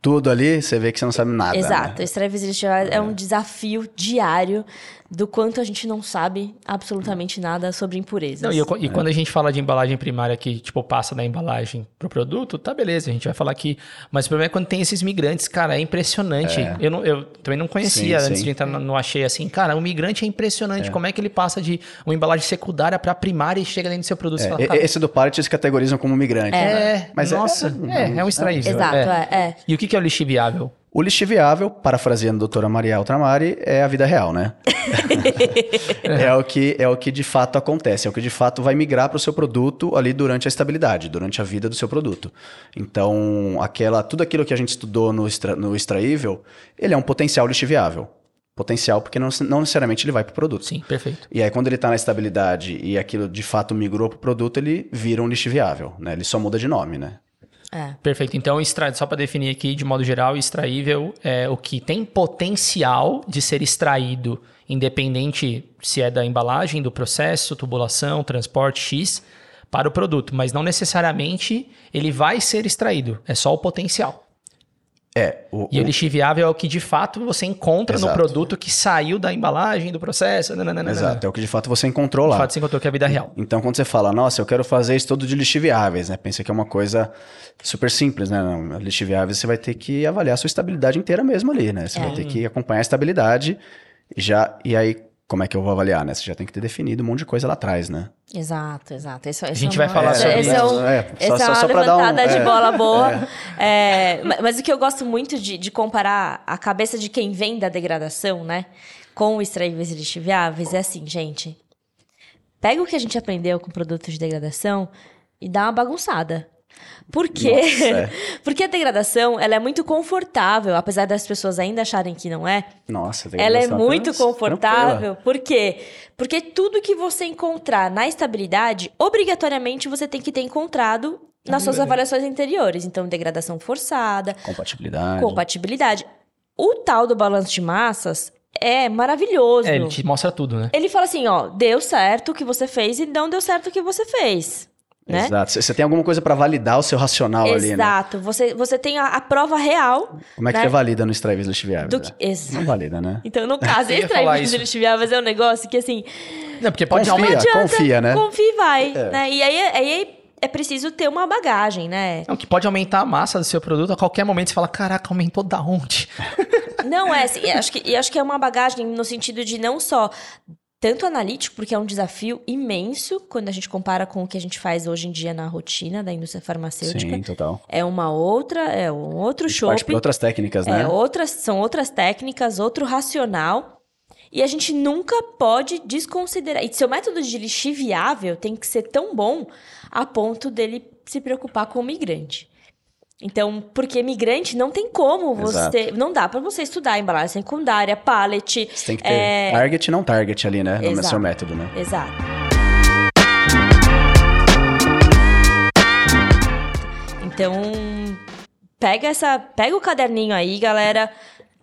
tudo 0.00 0.30
ali, 0.30 0.62
você 0.62 0.78
vê 0.78 0.92
que 0.92 0.98
você 0.98 1.04
não 1.04 1.12
sabe 1.12 1.30
nada. 1.32 1.56
Exato. 1.56 1.98
Né? 1.98 2.04
Extraíveis 2.04 2.42
e 2.42 2.46
lixiviáveis 2.46 2.90
é 2.94 3.00
um 3.00 3.12
desafio 3.12 3.88
diário 3.96 4.64
do 5.10 5.26
quanto 5.26 5.58
a 5.58 5.64
gente 5.64 5.86
não 5.86 6.02
sabe 6.02 6.54
absolutamente 6.66 7.40
nada 7.40 7.72
sobre 7.72 7.96
impurezas. 7.98 8.42
Não, 8.42 8.52
e, 8.52 8.58
eu- 8.58 8.66
e 8.78 8.90
quando 8.90 9.06
a 9.06 9.12
gente 9.12 9.30
fala 9.30 9.50
de 9.50 9.58
embalagem 9.58 9.96
primária 9.96 10.36
que, 10.36 10.58
tipo, 10.60 10.82
passa 10.84 11.14
da 11.14 11.24
embalagem 11.24 11.86
pro 11.98 12.10
produto, 12.10 12.58
tá 12.58 12.74
beleza, 12.74 13.08
a 13.08 13.12
gente 13.14 13.24
vai 13.24 13.32
falar 13.32 13.50
aqui. 13.52 13.78
Mas 14.12 14.26
o 14.26 14.28
problema 14.28 14.46
é 14.46 14.48
quando 14.50 14.66
tem 14.66 14.82
esses 14.82 15.02
migrantes, 15.02 15.48
cara, 15.48 15.76
é 15.76 15.80
impressionante. 15.80 16.60
Eu, 16.78 16.90
não- 16.90 17.04
eu 17.06 17.24
também 17.42 17.58
não 17.58 17.66
conhecia 17.66 18.20
Sim, 18.20 18.26
antes 18.26 18.38
sim. 18.40 18.44
de 18.44 18.50
entrar 18.50 18.66
no, 18.66 18.78
no 18.78 18.94
achei 18.96 19.24
assim, 19.24 19.48
cara, 19.48 19.74
o 19.74 19.80
migrante 19.80 20.26
é 20.26 20.28
impressionante. 20.28 20.90
Como 20.90 21.06
é 21.06 21.12
que 21.12 21.20
ele 21.20 21.30
passa 21.30 21.60
de 21.62 21.80
uma 22.04 22.14
embalagem 22.14 22.46
secundária 22.46 22.98
pra 22.98 23.14
primária 23.14 23.60
e 23.60 23.64
chega 23.64 23.88
dentro 23.88 24.02
do 24.02 24.06
seu 24.06 24.16
produto? 24.16 24.40
É, 24.42 24.48
fala, 24.48 24.66
cara, 24.68 24.84
esse 24.84 24.98
do 24.98 25.08
pallet 25.08 25.38
eles 25.38 25.48
categorizam 25.48 25.96
como 25.96 26.14
migrante. 26.14 26.50
né? 26.50 26.72
é, 26.96 27.10
Mas 27.16 27.32
é- 27.32 27.36
nossa, 27.36 27.74
é, 27.88 28.18
é, 28.18 28.24
um 28.24 28.28
extraível. 28.28 28.70
Exato, 28.72 28.96
é, 28.96 29.28
é. 29.32 29.56
E 29.66 29.74
o 29.74 29.78
que, 29.78 29.88
que 29.88 29.96
é 29.98 30.00
o 30.00 30.04
lixo 30.04 30.24
viável? 30.24 30.72
O 30.90 31.02
lixiviável, 31.02 31.68
parafraseando 31.68 32.36
a 32.36 32.40
doutora 32.40 32.68
Maria 32.68 32.96
Altramari, 32.96 33.58
é 33.60 33.82
a 33.82 33.86
vida 33.86 34.06
real, 34.06 34.32
né? 34.32 34.54
é, 36.02 36.34
o 36.34 36.42
que, 36.42 36.76
é 36.78 36.88
o 36.88 36.96
que 36.96 37.12
de 37.12 37.22
fato 37.22 37.56
acontece, 37.56 38.06
é 38.06 38.10
o 38.10 38.12
que 38.12 38.22
de 38.22 38.30
fato 38.30 38.62
vai 38.62 38.74
migrar 38.74 39.08
para 39.08 39.16
o 39.16 39.20
seu 39.20 39.32
produto 39.32 39.94
ali 39.96 40.12
durante 40.14 40.48
a 40.48 40.50
estabilidade, 40.50 41.08
durante 41.10 41.40
a 41.40 41.44
vida 41.44 41.68
do 41.68 41.74
seu 41.74 41.88
produto. 41.88 42.32
Então, 42.74 43.58
aquela, 43.60 44.02
tudo 44.02 44.22
aquilo 44.22 44.44
que 44.44 44.54
a 44.54 44.56
gente 44.56 44.70
estudou 44.70 45.12
no, 45.12 45.26
extra- 45.26 45.54
no 45.54 45.76
extraível, 45.76 46.42
ele 46.78 46.94
é 46.94 46.96
um 46.96 47.02
potencial 47.02 47.46
lixiviável. 47.46 48.08
Potencial 48.56 49.00
porque 49.00 49.20
não, 49.20 49.28
não 49.42 49.60
necessariamente 49.60 50.04
ele 50.04 50.10
vai 50.12 50.24
para 50.24 50.32
o 50.32 50.34
produto. 50.34 50.64
Sim, 50.64 50.82
perfeito. 50.88 51.28
E 51.30 51.42
aí, 51.42 51.50
quando 51.50 51.68
ele 51.68 51.76
está 51.76 51.88
na 51.90 51.94
estabilidade 51.94 52.76
e 52.82 52.98
aquilo 52.98 53.28
de 53.28 53.42
fato 53.42 53.72
migrou 53.74 54.08
para 54.08 54.16
o 54.16 54.18
produto, 54.18 54.56
ele 54.56 54.88
vira 54.90 55.22
um 55.22 55.28
lixiviável, 55.28 55.92
né? 55.98 56.14
Ele 56.14 56.24
só 56.24 56.40
muda 56.40 56.58
de 56.58 56.66
nome, 56.66 56.98
né? 56.98 57.18
É. 57.72 57.94
Perfeito. 58.02 58.36
Então, 58.36 58.58
só 58.94 59.06
para 59.06 59.16
definir 59.16 59.50
aqui, 59.50 59.74
de 59.74 59.84
modo 59.84 60.02
geral, 60.02 60.36
extraível 60.36 61.14
é 61.22 61.48
o 61.48 61.56
que 61.56 61.80
tem 61.80 62.04
potencial 62.04 63.22
de 63.28 63.42
ser 63.42 63.60
extraído, 63.60 64.40
independente 64.68 65.64
se 65.82 66.00
é 66.00 66.10
da 66.10 66.24
embalagem, 66.24 66.80
do 66.80 66.90
processo, 66.90 67.54
tubulação, 67.54 68.24
transporte 68.24 68.80
X, 68.80 69.22
para 69.70 69.86
o 69.88 69.90
produto, 69.90 70.34
mas 70.34 70.52
não 70.52 70.62
necessariamente 70.62 71.68
ele 71.92 72.10
vai 72.10 72.40
ser 72.40 72.64
extraído, 72.64 73.20
é 73.26 73.34
só 73.34 73.52
o 73.52 73.58
potencial. 73.58 74.27
É, 75.18 75.46
o, 75.50 75.68
E 75.72 75.78
o 75.78 75.82
o- 75.82 75.86
lixo 75.86 76.08
viável 76.08 76.46
é 76.46 76.50
o 76.50 76.54
que 76.54 76.68
de 76.68 76.80
fato 76.80 77.24
você 77.24 77.44
encontra 77.46 77.96
no 77.98 78.04
Exato. 78.06 78.14
produto 78.18 78.56
que 78.56 78.70
saiu 78.70 79.18
da 79.18 79.32
embalagem, 79.32 79.90
do 79.90 79.98
processo. 80.00 80.54
nananana. 80.54 80.90
Exato, 80.90 81.26
é 81.26 81.28
o 81.28 81.32
que 81.32 81.40
de 81.40 81.46
fato 81.46 81.68
você 81.68 81.86
encontrou 81.86 82.26
De 82.26 82.32
lá. 82.32 82.38
fato, 82.38 82.52
você 82.52 82.58
encontrou 82.58 82.80
que 82.80 82.86
é 82.86 82.90
a 82.90 82.92
vida 82.92 83.06
real. 83.06 83.32
Então, 83.36 83.60
quando 83.60 83.76
você 83.76 83.84
fala, 83.84 84.12
nossa, 84.12 84.40
eu 84.40 84.46
quero 84.46 84.64
fazer 84.64 84.94
estudo 84.96 85.26
de 85.26 85.34
lixiviáveis, 85.34 86.08
né? 86.08 86.16
Pensa 86.16 86.44
que 86.44 86.50
é 86.50 86.54
uma 86.54 86.66
coisa 86.66 87.10
super 87.62 87.90
simples, 87.90 88.30
né? 88.30 88.40
Não, 88.42 88.78
lixiviáveis 88.78 89.38
você 89.38 89.46
vai 89.46 89.58
ter 89.58 89.74
que 89.74 90.06
avaliar 90.06 90.34
a 90.34 90.36
sua 90.36 90.46
estabilidade 90.46 90.98
inteira 90.98 91.24
mesmo 91.24 91.50
ali, 91.52 91.72
né? 91.72 91.88
Você 91.88 91.98
vai 91.98 92.12
ter 92.12 92.24
que 92.24 92.46
acompanhar 92.46 92.78
a 92.78 92.82
estabilidade 92.82 93.58
e 94.16 94.20
já 94.20 94.56
e 94.64 94.76
aí 94.76 94.96
como 95.28 95.42
é 95.44 95.46
que 95.46 95.54
eu 95.56 95.62
vou 95.62 95.70
avaliar, 95.70 96.04
né? 96.06 96.14
Você 96.14 96.24
já 96.24 96.34
tem 96.34 96.46
que 96.46 96.52
ter 96.52 96.60
definido 96.60 97.02
um 97.02 97.06
monte 97.06 97.18
de 97.18 97.26
coisa 97.26 97.46
lá 97.46 97.52
atrás, 97.52 97.88
né? 97.90 98.08
Exato, 98.34 98.94
exato. 98.94 99.28
Esse, 99.28 99.44
A 99.44 99.52
gente 99.52 99.76
vai 99.76 99.88
falar 99.88 100.12
esse, 100.12 100.22
sobre 100.22 100.40
isso. 100.40 100.50
É, 100.50 100.64
um, 100.64 100.86
É, 100.86 101.02
só- 101.02 101.34
é 101.34 101.38
só- 101.38 101.44
uma 101.46 101.54
só 101.54 101.66
pra 101.68 101.82
dar 101.84 101.96
um- 101.96 102.00
levantada 102.00 102.28
de 102.28 102.36
é, 102.38 102.44
bola 102.44 102.72
boa. 102.72 103.28
É, 103.58 104.22
ma- 104.24 104.38
mas 104.42 104.58
o 104.58 104.62
que 104.62 104.72
eu 104.72 104.78
gosto 104.78 105.04
muito 105.04 105.38
de, 105.38 105.58
de 105.58 105.70
comparar 105.70 106.42
a 106.46 106.56
cabeça 106.56 106.98
de 106.98 107.08
quem 107.10 107.30
vem 107.32 107.58
da 107.58 107.68
degradação, 107.68 108.42
né? 108.42 108.64
Com 109.14 109.40
extraíveis 109.42 109.90
e 109.90 109.94
lixiviáveis 109.94 110.72
é 110.72 110.78
assim, 110.78 111.06
gente. 111.06 111.56
Pega 112.60 112.82
o 112.82 112.86
que 112.86 112.96
a 112.96 112.98
gente 112.98 113.16
aprendeu 113.18 113.60
com 113.60 113.70
produtos 113.70 114.14
de 114.14 114.18
degradação 114.18 114.88
e 115.40 115.48
dá 115.48 115.64
uma 115.64 115.72
bagunçada. 115.72 116.48
Por 117.10 117.28
quê? 117.28 117.50
Nossa, 117.50 117.84
é. 117.84 118.10
Porque 118.44 118.64
a 118.64 118.66
degradação, 118.66 119.40
ela 119.40 119.54
é 119.54 119.58
muito 119.58 119.82
confortável, 119.82 120.76
apesar 120.76 121.06
das 121.06 121.26
pessoas 121.26 121.58
ainda 121.58 121.82
acharem 121.82 122.14
que 122.14 122.28
não 122.28 122.46
é. 122.46 122.64
Nossa, 122.86 123.30
tem 123.30 123.40
Ela 123.40 123.58
é 123.58 123.60
degradação 123.62 123.86
muito 123.86 124.14
confortável. 124.14 125.16
Por 125.16 125.38
quê? 125.38 125.78
Porque 126.16 126.40
tudo 126.40 126.82
que 126.82 126.94
você 126.94 127.24
encontrar 127.24 127.90
na 127.90 128.06
estabilidade, 128.06 128.90
obrigatoriamente 128.98 129.88
você 129.88 130.06
tem 130.06 130.20
que 130.20 130.32
ter 130.32 130.42
encontrado 130.42 131.20
nas 131.46 131.62
suas 131.62 131.80
avaliações 131.80 132.22
anteriores. 132.24 132.84
Então, 132.84 133.08
degradação 133.08 133.58
forçada, 133.58 134.34
tranquila. 134.34 134.54
Compatibilidade. 134.54 135.22
compatibilidade. 135.22 136.06
O 136.56 136.74
tal 136.76 137.06
do 137.06 137.14
balanço 137.14 137.52
de 137.52 137.60
massas 137.60 138.32
é 138.60 138.88
maravilhoso. 138.88 139.68
É, 139.68 139.76
ele 139.76 139.88
te 139.88 140.04
mostra 140.04 140.32
tudo, 140.32 140.56
né? 140.56 140.70
Ele 140.72 140.88
fala 140.88 141.04
assim, 141.04 141.26
ó, 141.26 141.48
deu 141.48 141.80
certo 141.80 142.32
o 142.32 142.34
que 142.34 142.44
você 142.44 142.66
fez 142.66 142.98
e 142.98 143.06
não 143.06 143.30
deu 143.30 143.40
certo 143.40 143.68
o 143.68 143.70
que 143.70 143.80
você 143.80 144.04
fez. 144.04 144.68
Né? 145.08 145.24
Exato. 145.24 145.52
Você 145.52 145.72
tem 145.74 145.82
alguma 145.82 146.04
coisa 146.04 146.20
para 146.20 146.34
validar 146.34 146.78
o 146.78 146.82
seu 146.82 146.98
racional 146.98 147.46
ali, 147.46 147.68
né? 147.68 147.72
Exato. 147.72 148.18
Você, 148.20 148.52
você 148.54 148.78
tem 148.78 148.98
a, 148.98 149.06
a 149.06 149.20
prova 149.22 149.56
real. 149.56 150.18
Como 150.36 150.48
é 150.48 150.52
que 150.52 150.58
né? 150.58 150.64
você 150.64 150.68
valida 150.68 151.06
no 151.06 151.12
Lixiviáveis? 151.48 151.88
Do 151.88 152.00
que- 152.00 152.12
Exato. 152.20 152.56
Não 152.58 152.64
valida, 152.66 153.00
né? 153.00 153.22
Então, 153.24 153.46
no 153.46 153.56
caso, 153.58 153.90
extrair 153.90 154.26
mas 154.26 155.10
é 155.10 155.18
um 155.18 155.22
negócio 155.22 155.66
que, 155.68 155.78
assim, 155.78 156.04
Não, 156.60 156.70
porque 156.70 156.84
pode 156.84 157.08
Confia. 157.08 157.24
aumentar. 157.26 157.52
confia, 157.52 158.00
né? 158.02 158.14
confia 158.14 158.52
e 158.52 158.56
vai. 158.56 158.92
É. 158.94 159.10
Né? 159.10 159.30
E 159.30 159.42
aí, 159.42 159.58
aí 159.74 160.18
é 160.42 160.46
preciso 160.48 160.90
ter 160.90 161.08
uma 161.08 161.26
bagagem, 161.26 161.88
né? 161.88 162.24
Não, 162.28 162.36
que 162.36 162.46
pode 162.46 162.66
aumentar 162.66 163.00
a 163.00 163.06
massa 163.06 163.38
do 163.38 163.44
seu 163.44 163.60
produto 163.62 163.92
a 163.92 163.96
qualquer 163.96 164.24
momento. 164.24 164.48
Você 164.48 164.54
fala, 164.54 164.68
caraca, 164.68 165.10
aumentou 165.10 165.42
da 165.42 165.60
onde? 165.60 166.08
Não 166.84 167.14
é 167.14 167.24
assim, 167.24 167.50
acho 167.50 167.72
que, 167.72 167.90
eu 167.90 167.98
acho 167.98 168.12
que 168.12 168.18
é 168.18 168.22
uma 168.22 168.38
bagagem 168.38 168.86
no 168.86 169.04
sentido 169.04 169.44
de 169.44 169.58
não 169.58 169.80
só 169.80 170.10
tanto 170.80 171.04
analítico, 171.04 171.56
porque 171.56 171.74
é 171.74 171.78
um 171.78 171.84
desafio 171.84 172.40
imenso 172.46 173.20
quando 173.28 173.48
a 173.48 173.52
gente 173.52 173.68
compara 173.68 174.06
com 174.06 174.22
o 174.22 174.28
que 174.28 174.36
a 174.36 174.40
gente 174.40 174.58
faz 174.60 174.86
hoje 174.86 175.08
em 175.08 175.12
dia 175.12 175.34
na 175.34 175.46
rotina 175.46 176.02
da 176.02 176.12
indústria 176.12 176.40
farmacêutica. 176.40 177.16
Sim, 177.16 177.22
total. 177.22 177.60
É 177.68 177.84
uma 177.84 178.12
outra, 178.12 178.60
é 178.72 178.90
um 178.90 179.16
outro 179.16 179.48
gente 179.48 179.64
parte 179.64 179.84
para 179.84 179.94
outras 179.94 180.18
técnicas, 180.18 180.66
né? 180.66 180.82
É, 180.82 180.86
outras, 180.86 181.30
são 181.30 181.58
outras 181.58 181.90
técnicas, 181.90 182.58
outro 182.58 182.84
racional. 182.84 183.82
E 184.30 184.42
a 184.42 184.46
gente 184.46 184.74
nunca 184.74 185.20
pode 185.38 185.80
desconsiderar. 185.86 186.62
E 186.62 186.72
seu 186.72 186.86
método 186.88 187.22
de 187.22 187.38
lixir 187.38 187.74
viável 187.74 188.36
tem 188.36 188.54
que 188.54 188.66
ser 188.66 188.82
tão 188.82 189.16
bom 189.16 189.46
a 189.90 190.04
ponto 190.04 190.50
dele 190.50 190.84
se 191.06 191.20
preocupar 191.20 191.66
com 191.66 191.80
o 191.80 191.82
migrante. 191.82 192.48
Então, 193.20 193.60
porque 193.74 194.00
migrante 194.00 194.56
não 194.56 194.70
tem 194.70 194.88
como 194.90 195.32
Exato. 195.42 195.72
você. 195.76 195.90
Não 195.90 196.12
dá 196.12 196.28
pra 196.28 196.38
você 196.38 196.62
estudar 196.62 197.00
embalagem 197.00 197.42
secundária, 197.42 197.96
pallet. 197.96 198.68
Você 198.72 198.86
tem 198.86 198.96
que 198.96 199.02
ter 199.02 199.12
é, 199.12 199.50
target 199.50 199.88
e 199.88 199.90
não 199.90 200.04
target 200.04 200.46
ali, 200.46 200.62
né? 200.62 200.78
No 200.78 200.86
Exato. 200.92 201.08
seu 201.08 201.18
método, 201.18 201.54
né? 201.56 201.68
Exato. 201.76 202.12
Então, 207.24 207.52
pega 208.78 209.08
essa, 209.08 209.38
pega 209.38 209.76
o 209.76 209.80
caderninho 209.80 210.34
aí, 210.34 210.58
galera. 210.58 211.10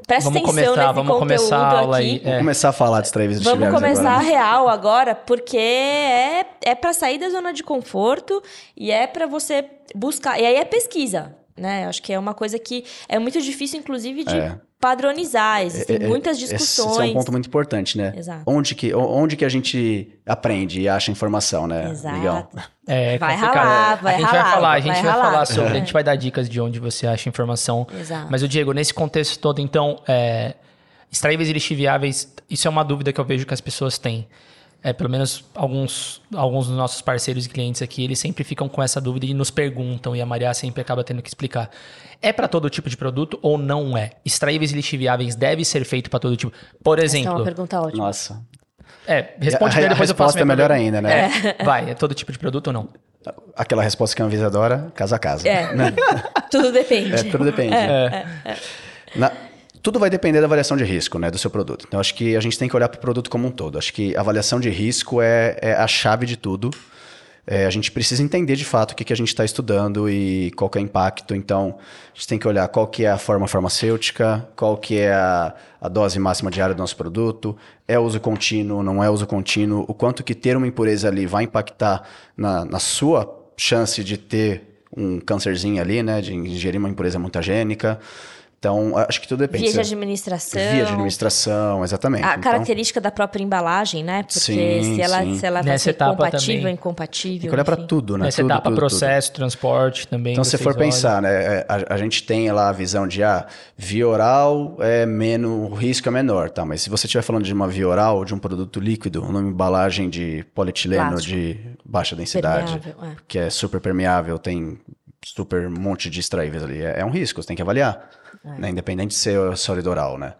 Presta 0.06 0.30
Vamos 0.30 0.50
atenção 0.50 0.74
começar, 0.74 0.82
nesse 0.84 0.94
vamos 0.94 1.14
conteúdo 1.14 1.20
começar 1.20 1.58
a 1.58 1.80
aula 1.80 1.98
aqui. 1.98 2.06
aí. 2.06 2.16
É. 2.18 2.24
Vamos 2.24 2.40
começar 2.40 2.70
a 2.70 2.74
falar 2.74 3.00
dos 3.00 3.08
Strives 3.08 3.42
Vamos 3.42 3.70
começar 3.74 4.02
agora. 4.12 4.24
né? 4.24 4.30
real 4.30 4.70
agora, 4.70 5.16
porque 5.16 5.58
é, 5.58 6.46
é 6.64 6.76
para 6.76 6.92
sair 6.94 7.18
da 7.18 7.30
zona 7.30 7.54
de 7.54 7.64
conforto 7.64 8.44
e 8.76 8.92
é 8.92 9.08
para 9.08 9.26
você 9.26 9.66
buscar. 9.96 10.38
E 10.40 10.46
aí 10.46 10.56
é 10.58 10.66
pesquisa, 10.66 11.34
né? 11.58 11.86
Acho 11.88 12.02
que 12.02 12.12
é 12.14 12.20
uma 12.20 12.34
coisa 12.34 12.58
que 12.60 12.84
é 13.08 13.18
muito 13.20 13.40
difícil, 13.42 13.80
inclusive, 13.80 14.24
de 14.24 14.36
É. 14.36 14.58
padronizar. 14.80 15.64
Existem 15.64 15.98
É, 15.98 16.04
é, 16.04 16.08
muitas 16.08 16.38
Esse 16.38 16.48
discussões. 16.56 17.10
é 17.10 17.12
um 17.12 17.14
ponto 17.14 17.32
muito 17.32 17.48
importante, 17.48 17.98
né? 17.98 18.14
Exato. 18.16 18.44
Onde 18.46 18.76
que, 18.76 18.94
onde 18.94 19.36
que 19.36 19.44
a 19.46 19.50
gente 19.50 20.10
aprende 20.26 20.82
e 20.82 20.90
acha 20.90 21.12
informação, 21.12 21.66
né, 21.68 21.90
Exato. 21.92 22.16
Miguel? 22.16 22.48
É 22.88 23.18
Vai 23.18 23.34
complicado. 23.36 23.56
ralar, 23.56 23.96
vai 24.02 24.14
A 24.14 24.18
gente 24.18 24.26
ralar, 24.28 24.44
vai 24.44 24.52
falar, 24.54 24.68
a 24.68 24.72
vai 24.72 24.82
gente 24.82 24.94
vai 25.04 25.12
ralar. 25.12 25.24
falar 25.32 25.46
sobre, 25.46 25.70
É. 25.70 25.72
a 25.72 25.80
gente 25.80 25.94
vai 25.94 26.04
dar 26.04 26.16
dicas 26.16 26.48
de 26.50 26.62
onde 26.62 26.80
você 26.80 27.08
acha 27.08 27.28
informação. 27.30 27.88
Exato. 28.00 28.28
Mas 28.30 28.44
o 28.44 28.48
Diego, 28.48 28.72
nesse 28.74 28.94
contexto 28.94 29.40
todo, 29.40 29.60
então, 29.60 30.02
é, 30.08 30.54
extraíveis 31.12 31.50
e 31.50 31.54
lixiviáveis, 31.54 32.34
isso 32.50 32.68
é 32.68 32.70
uma 32.72 32.84
dúvida 32.84 33.12
que 33.14 33.20
eu 33.20 33.26
vejo 33.26 33.46
que 33.46 33.54
as 33.54 33.62
pessoas 33.62 33.98
têm. 33.98 34.28
É, 34.88 34.94
pelo 34.94 35.10
menos 35.10 35.44
alguns, 35.56 36.22
alguns 36.36 36.68
dos 36.68 36.78
nossos 36.78 37.02
parceiros 37.02 37.48
e 37.48 37.50
clientes 37.50 37.82
aqui, 37.82 38.04
eles 38.04 38.20
sempre 38.20 38.44
ficam 38.44 38.70
com 38.70 38.84
essa 38.84 39.02
dúvida 39.02 39.26
e 39.26 39.34
nos 39.34 39.50
perguntam, 39.50 40.16
e 40.16 40.22
a 40.22 40.26
Maria 40.28 40.54
sempre 40.54 40.80
acaba 40.80 41.04
tendo 41.04 41.24
que 41.24 41.28
explicar. 41.28 41.72
É 42.22 42.32
para 42.32 42.48
todo 42.48 42.70
tipo 42.70 42.88
de 42.88 42.96
produto 42.96 43.40
ou 43.42 43.58
não 43.58 43.98
é? 43.98 44.12
Extraíveis 44.24 44.72
e 44.72 44.76
lixiviáveis 44.76 45.34
deve 45.36 45.66
ser 45.66 45.84
feito 45.86 46.08
para 46.08 46.20
todo 46.20 46.38
tipo. 46.38 46.54
Por 46.84 47.00
Essa 47.00 47.18
é 47.18 47.22
uma 47.22 47.26
exemplo, 47.30 47.44
pergunta 47.44 47.82
ótima. 47.82 48.06
Nossa. 48.06 48.40
é, 49.08 49.34
responde 49.40 49.56
A- 49.56 49.58
primeiro, 49.70 49.86
a 49.92 49.94
depois 49.96 50.10
eu 50.12 50.16
faço 50.16 50.38
resposta 50.38 50.40
é 50.40 50.46
melhor 50.46 50.70
pergunta. 50.70 50.98
ainda, 50.98 51.02
né? 51.02 51.56
É, 51.60 51.64
vai, 51.64 51.90
é 51.90 51.94
todo 51.96 52.14
tipo 52.14 52.32
de 52.32 52.38
produto 52.38 52.68
ou 52.68 52.74
não? 52.74 52.90
Aquela 53.56 53.82
resposta 53.82 54.16
que 54.16 54.22
a 54.22 54.26
Anvisa 54.26 54.46
adora, 54.46 54.92
casa 54.94 55.16
a 55.16 55.20
casa. 55.20 55.48
É. 55.50 55.74
né? 55.76 55.94
Tudo 56.52 56.72
depende. 56.72 57.12
É, 57.16 57.24
tudo 57.24 57.44
depende. 57.44 57.76
Na- 59.16 59.32
tudo 59.86 60.00
vai 60.00 60.10
depender 60.10 60.40
da 60.40 60.48
avaliação 60.48 60.76
de 60.76 60.84
risco, 60.84 61.20
né, 61.20 61.30
do 61.30 61.38
seu 61.38 61.52
produto. 61.52 61.86
Então, 61.88 62.00
acho 62.00 62.16
que 62.16 62.36
a 62.36 62.40
gente 62.40 62.58
tem 62.58 62.68
que 62.68 62.76
olhar 62.76 62.90
para 62.90 62.98
o 62.98 63.00
produto 63.00 63.30
como 63.30 63.48
um 63.48 63.52
todo. 63.52 63.78
Acho 63.78 63.94
que 63.94 64.16
a 64.16 64.20
avaliação 64.20 64.60
de 64.60 64.68
risco 64.68 65.22
é, 65.22 65.60
é 65.62 65.74
a 65.74 65.86
chave 65.86 66.26
de 66.26 66.36
tudo. 66.36 66.72
É, 67.46 67.68
a 67.68 67.70
gente 67.70 67.92
precisa 67.92 68.24
entender 68.24 68.56
de 68.56 68.66
fato 68.66 68.94
o 68.94 68.96
que, 68.96 69.04
que 69.04 69.14
a 69.14 69.16
gente 69.16 69.28
está 69.28 69.46
estudando 69.46 70.10
e 70.10 70.50
qual 70.56 70.72
é 70.74 70.80
o 70.80 70.82
impacto. 70.82 71.36
Então, 71.36 71.78
a 71.78 72.16
gente 72.16 72.28
tem 72.28 72.40
que 72.40 72.48
olhar 72.48 72.68
qual 72.68 72.88
que 72.88 73.06
é 73.06 73.12
a 73.12 73.20
forma 73.20 73.48
farmacêutica, 73.48 74.50
qual 74.56 74.76
que 74.76 74.98
é 74.98 75.14
a, 75.14 75.54
a 75.80 75.88
dose 75.88 76.18
máxima 76.18 76.50
diária 76.50 76.74
do 76.74 76.80
nosso 76.80 76.98
produto, 76.98 77.56
é 77.88 78.00
uso 78.00 78.20
contínuo, 78.20 78.82
não 78.82 79.04
é 79.04 79.10
uso 79.12 79.28
contínuo, 79.28 79.86
o 79.88 79.94
quanto 79.94 80.24
que 80.24 80.34
ter 80.34 80.58
uma 80.58 80.66
impureza 80.66 81.10
ali 81.10 81.28
vai 81.28 81.44
impactar 81.44 82.02
na, 82.36 82.66
na 82.66 82.80
sua 82.80 83.32
chance 83.56 84.04
de 84.04 84.18
ter 84.18 84.82
um 84.98 85.20
câncerzinho 85.20 85.80
ali, 85.80 86.02
né, 86.02 86.22
de 86.22 86.34
ingerir 86.34 86.80
uma 86.80 86.90
impureza 86.90 87.20
mutagênica. 87.20 88.00
Então, 88.58 88.98
acho 88.98 89.22
que 89.22 89.28
tudo 89.28 89.40
depende. 89.40 89.64
Via 89.66 89.72
de 89.74 89.76
Você- 89.76 89.94
administração. 89.94 90.60
Via 90.62 90.86
de 90.86 90.92
administração, 90.92 91.84
exatamente. 91.84 92.24
A 92.24 92.32
Então, 92.32 92.42
característica 92.42 93.00
da 93.00 93.12
própria 93.12 93.44
embalagem, 93.44 94.04
né? 94.04 94.24
Porque 94.24 94.40
Sim, 94.40 94.96
se, 94.96 95.02
ela, 95.02 95.22
sim. 95.22 95.38
se 95.38 95.46
ela 95.46 95.62
vai 95.62 95.72
Nessa 95.74 95.84
ser 95.84 95.90
etapa 95.92 96.16
compatível, 96.16 96.62
também. 96.62 96.74
incompatível. 96.74 97.42
tem 97.42 97.50
que 97.50 97.54
olhar 97.56 97.64
para 97.66 97.76
tudo, 97.78 98.18
né? 98.18 98.26
Nessa 98.26 98.42
Tudo, 98.42 98.48
etapa, 98.52 98.64
tudo, 98.64 98.74
tudo. 98.76 98.80
processo, 98.80 99.32
transporte 99.34 100.08
também. 100.08 100.34
Então, 100.34 100.44
se 100.44 100.58
for 100.58 100.70
olham. 100.70 100.80
pensar, 100.80 101.22
né, 101.22 101.30
é, 101.32 101.66
a, 101.70 101.94
a 101.94 101.98
gente 101.98 102.24
tem 102.24 102.52
lá 102.52 102.70
a 102.70 102.72
visão 102.72 103.08
de, 103.08 103.22
ah, 103.24 103.46
via 103.78 104.08
oral 104.08 104.78
é 104.80 105.06
menos, 105.06 105.72
o 105.72 105.76
risco 105.76 106.08
é 106.08 106.12
menor, 106.12 106.50
tá? 106.50 106.66
Mas 106.66 106.82
se 106.82 106.90
você 106.90 107.06
estiver 107.06 107.22
falando 107.22 107.44
de 107.44 107.54
uma 107.54 107.68
via 107.68 107.88
oral, 107.88 108.26
de 108.26 108.34
um 108.34 108.40
produto 108.40 108.80
líquido, 108.80 109.22
uma 109.24 109.42
embalagem 109.42 110.10
de 110.10 110.44
polietileno 110.56 111.10
Plástico. 111.12 111.36
de 111.36 111.60
baixa 111.86 112.16
densidade, 112.16 112.82
é. 112.84 113.10
que 113.28 113.38
é 113.38 113.50
super 113.52 113.80
permeável, 113.80 114.40
tem 114.40 114.80
super 115.24 115.70
monte 115.70 116.10
de 116.10 116.20
extraíveis 116.20 116.64
ali, 116.64 116.82
é, 116.82 117.00
é 117.02 117.06
um 117.06 117.10
risco, 117.12 117.42
você 117.42 117.48
tem 117.48 117.56
que 117.56 117.62
avaliar, 117.62 118.10
É. 118.46 118.60
né? 118.60 118.70
Independente 118.70 119.10
de 119.10 119.16
ser 119.16 119.58
sólido 119.58 119.90
oral, 119.90 120.18
né? 120.18 120.34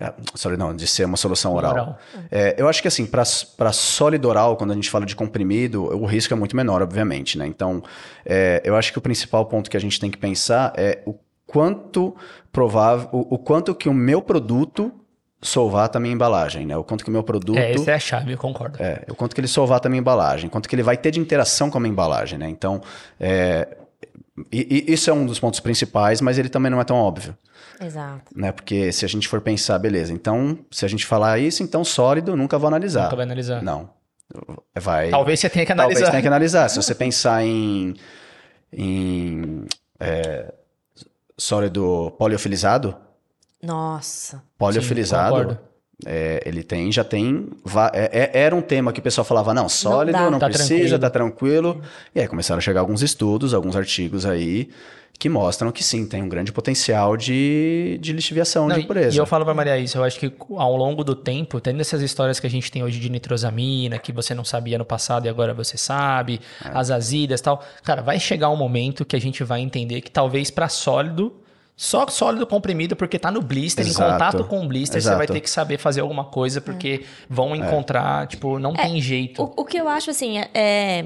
É, 0.00 0.12
sólido 0.34 0.60
não, 0.60 0.74
de 0.74 0.86
ser 0.86 1.04
uma 1.04 1.16
solução 1.16 1.54
oral. 1.54 1.72
Oral. 1.72 1.98
É, 2.30 2.54
eu 2.56 2.68
acho 2.68 2.80
que 2.80 2.88
assim, 2.88 3.06
para 3.06 3.72
sólido 3.72 4.28
oral, 4.28 4.56
quando 4.56 4.70
a 4.70 4.74
gente 4.74 4.90
fala 4.90 5.04
de 5.04 5.14
comprimido, 5.14 5.84
o 5.84 6.06
risco 6.06 6.32
é 6.32 6.36
muito 6.36 6.56
menor, 6.56 6.82
obviamente, 6.82 7.36
né? 7.36 7.46
Então, 7.46 7.82
é, 8.24 8.62
eu 8.64 8.76
acho 8.76 8.92
que 8.92 8.98
o 8.98 9.02
principal 9.02 9.44
ponto 9.46 9.70
que 9.70 9.76
a 9.76 9.80
gente 9.80 10.00
tem 10.00 10.10
que 10.10 10.18
pensar 10.18 10.72
é 10.76 11.00
o 11.04 11.14
quanto 11.46 12.16
provável, 12.50 13.08
o, 13.12 13.34
o 13.34 13.38
quanto 13.38 13.74
que 13.74 13.88
o 13.88 13.94
meu 13.94 14.22
produto 14.22 14.92
solvata 15.40 15.98
a 15.98 16.00
minha 16.00 16.14
embalagem, 16.14 16.64
né? 16.64 16.76
O 16.76 16.84
quanto 16.84 17.02
que 17.02 17.10
o 17.10 17.12
meu 17.12 17.22
produto... 17.22 17.58
É, 17.58 17.72
essa 17.72 17.90
é 17.90 17.94
a 17.94 17.98
chave, 17.98 18.32
eu 18.32 18.38
concordo. 18.38 18.80
É, 18.80 19.04
o 19.10 19.14
quanto 19.14 19.34
que 19.34 19.40
ele 19.40 19.48
solvata 19.48 19.88
a 19.88 19.90
minha 19.90 20.00
embalagem, 20.00 20.48
quanto 20.48 20.68
que 20.68 20.74
ele 20.74 20.84
vai 20.84 20.96
ter 20.96 21.10
de 21.10 21.18
interação 21.18 21.68
com 21.68 21.78
a 21.78 21.80
minha 21.80 21.90
embalagem, 21.90 22.38
né? 22.38 22.48
Então, 22.48 22.80
é, 23.18 23.76
e- 24.50 24.84
e 24.88 24.92
isso 24.92 25.10
é 25.10 25.12
um 25.12 25.26
dos 25.26 25.38
pontos 25.38 25.60
principais, 25.60 26.20
mas 26.20 26.38
ele 26.38 26.48
também 26.48 26.70
não 26.70 26.80
é 26.80 26.84
tão 26.84 26.96
óbvio, 26.96 27.36
Exato. 27.80 28.32
né? 28.34 28.50
Porque 28.52 28.90
se 28.92 29.04
a 29.04 29.08
gente 29.08 29.28
for 29.28 29.40
pensar, 29.40 29.78
beleza, 29.78 30.12
então, 30.12 30.58
se 30.70 30.84
a 30.84 30.88
gente 30.88 31.04
falar 31.06 31.38
isso, 31.38 31.62
então 31.62 31.84
sólido, 31.84 32.36
nunca 32.36 32.58
vou 32.58 32.68
analisar. 32.68 33.04
Nunca 33.04 33.16
vai 33.16 33.24
analisar. 33.24 33.62
Não. 33.62 33.90
Vai... 34.74 35.10
Talvez 35.10 35.40
você 35.40 35.50
tenha 35.50 35.66
que 35.66 35.74
Talvez 35.74 35.96
analisar. 35.98 36.10
tenha 36.10 36.22
que 36.22 36.28
analisar. 36.28 36.68
Se 36.70 36.76
você 36.76 36.94
pensar 36.94 37.44
em, 37.44 37.94
em 38.72 39.64
é, 40.00 40.52
sólido 41.36 42.12
poliofilizado, 42.18 42.96
Nossa. 43.62 44.42
poliofilizado, 44.56 45.30
concordo. 45.36 45.58
É, 46.06 46.42
ele 46.46 46.62
tem, 46.62 46.90
já 46.92 47.04
tem. 47.04 47.46
é- 47.92 48.30
é- 48.34 48.40
era 48.44 48.54
um 48.56 48.62
tema 48.62 48.92
que 48.92 49.00
o 49.00 49.02
pessoal 49.02 49.24
falava, 49.24 49.52
não, 49.54 49.68
sólido, 49.68 50.12
dá. 50.18 50.30
não, 50.30 50.38
Tá 50.38 50.46
precisa, 50.48 50.98
tranquilo. 50.98 50.98
tá 51.00 51.10
tranquilo. 51.10 51.82
E 52.14 52.20
aí 52.20 52.28
começaram 52.28 52.58
a 52.58 52.62
chegar 52.62 52.80
alguns 52.80 53.02
estudos, 53.02 53.54
alguns 53.54 53.76
artigos 53.76 54.24
aí 54.26 54.68
que 55.18 55.28
mostram 55.28 55.70
que 55.70 55.84
sim, 55.84 56.04
tem 56.04 56.20
um 56.20 56.28
grande 56.28 56.50
potencial 56.52 57.16
de, 57.16 57.96
de 58.00 58.12
lixiviação 58.12 58.66
Não, 58.66 58.74
de 58.76 58.82
impureza. 58.82 59.14
E 59.14 59.18
eu 59.18 59.26
falo 59.26 59.44
pra 59.44 59.54
Maria 59.54 59.78
isso, 59.78 59.96
eu 59.96 60.02
acho 60.02 60.18
que 60.18 60.32
ao 60.56 60.76
longo 60.76 61.04
do 61.04 61.14
tempo, 61.14 61.60
tendo 61.60 61.80
essas 61.80 62.02
histórias 62.02 62.40
que 62.40 62.46
a 62.46 62.50
gente 62.50 62.72
tem 62.72 62.82
hoje 62.82 62.98
de 62.98 63.08
nitrosamina, 63.08 63.98
que 63.98 64.10
você 64.10 64.34
não 64.34 64.44
sabia 64.44 64.78
no 64.78 64.84
passado 64.84 65.26
e 65.26 65.28
agora 65.28 65.54
você 65.54 65.76
sabe, 65.76 66.40
É. 66.64 66.70
as 66.74 66.90
azidas 66.90 67.38
e 67.38 67.42
tal, 67.44 67.62
cara, 67.84 68.02
vai 68.02 68.18
chegar 68.18 68.48
um 68.50 68.56
momento 68.56 69.04
que 69.04 69.14
a 69.14 69.20
gente 69.20 69.44
vai 69.44 69.60
entender 69.60 70.00
que 70.00 70.10
talvez 70.10 70.50
pra 70.50 70.68
sólido, 70.68 71.32
só 71.76 72.06
sólido 72.08 72.46
comprimido, 72.46 72.94
porque 72.94 73.18
tá 73.18 73.30
no 73.30 73.40
blister, 73.42 73.84
Exato. 73.86 74.08
em 74.08 74.12
contato 74.12 74.44
com 74.44 74.64
o 74.64 74.68
blister, 74.68 75.00
você 75.02 75.08
vai 75.08 75.18
Exato. 75.20 75.32
ter 75.32 75.40
que 75.40 75.50
saber 75.50 75.78
fazer 75.78 76.00
alguma 76.02 76.24
coisa, 76.26 76.60
porque 76.60 77.04
vão 77.28 77.56
encontrar, 77.56 78.26
tipo, 78.26 78.58
não 78.58 78.72
tem 78.74 79.00
jeito. 79.00 79.42
O, 79.42 79.62
o 79.62 79.64
que 79.64 79.76
eu 79.78 79.88
acho, 79.88 80.10
assim, 80.10 80.38
é, 80.38 80.50
é- 80.54 81.04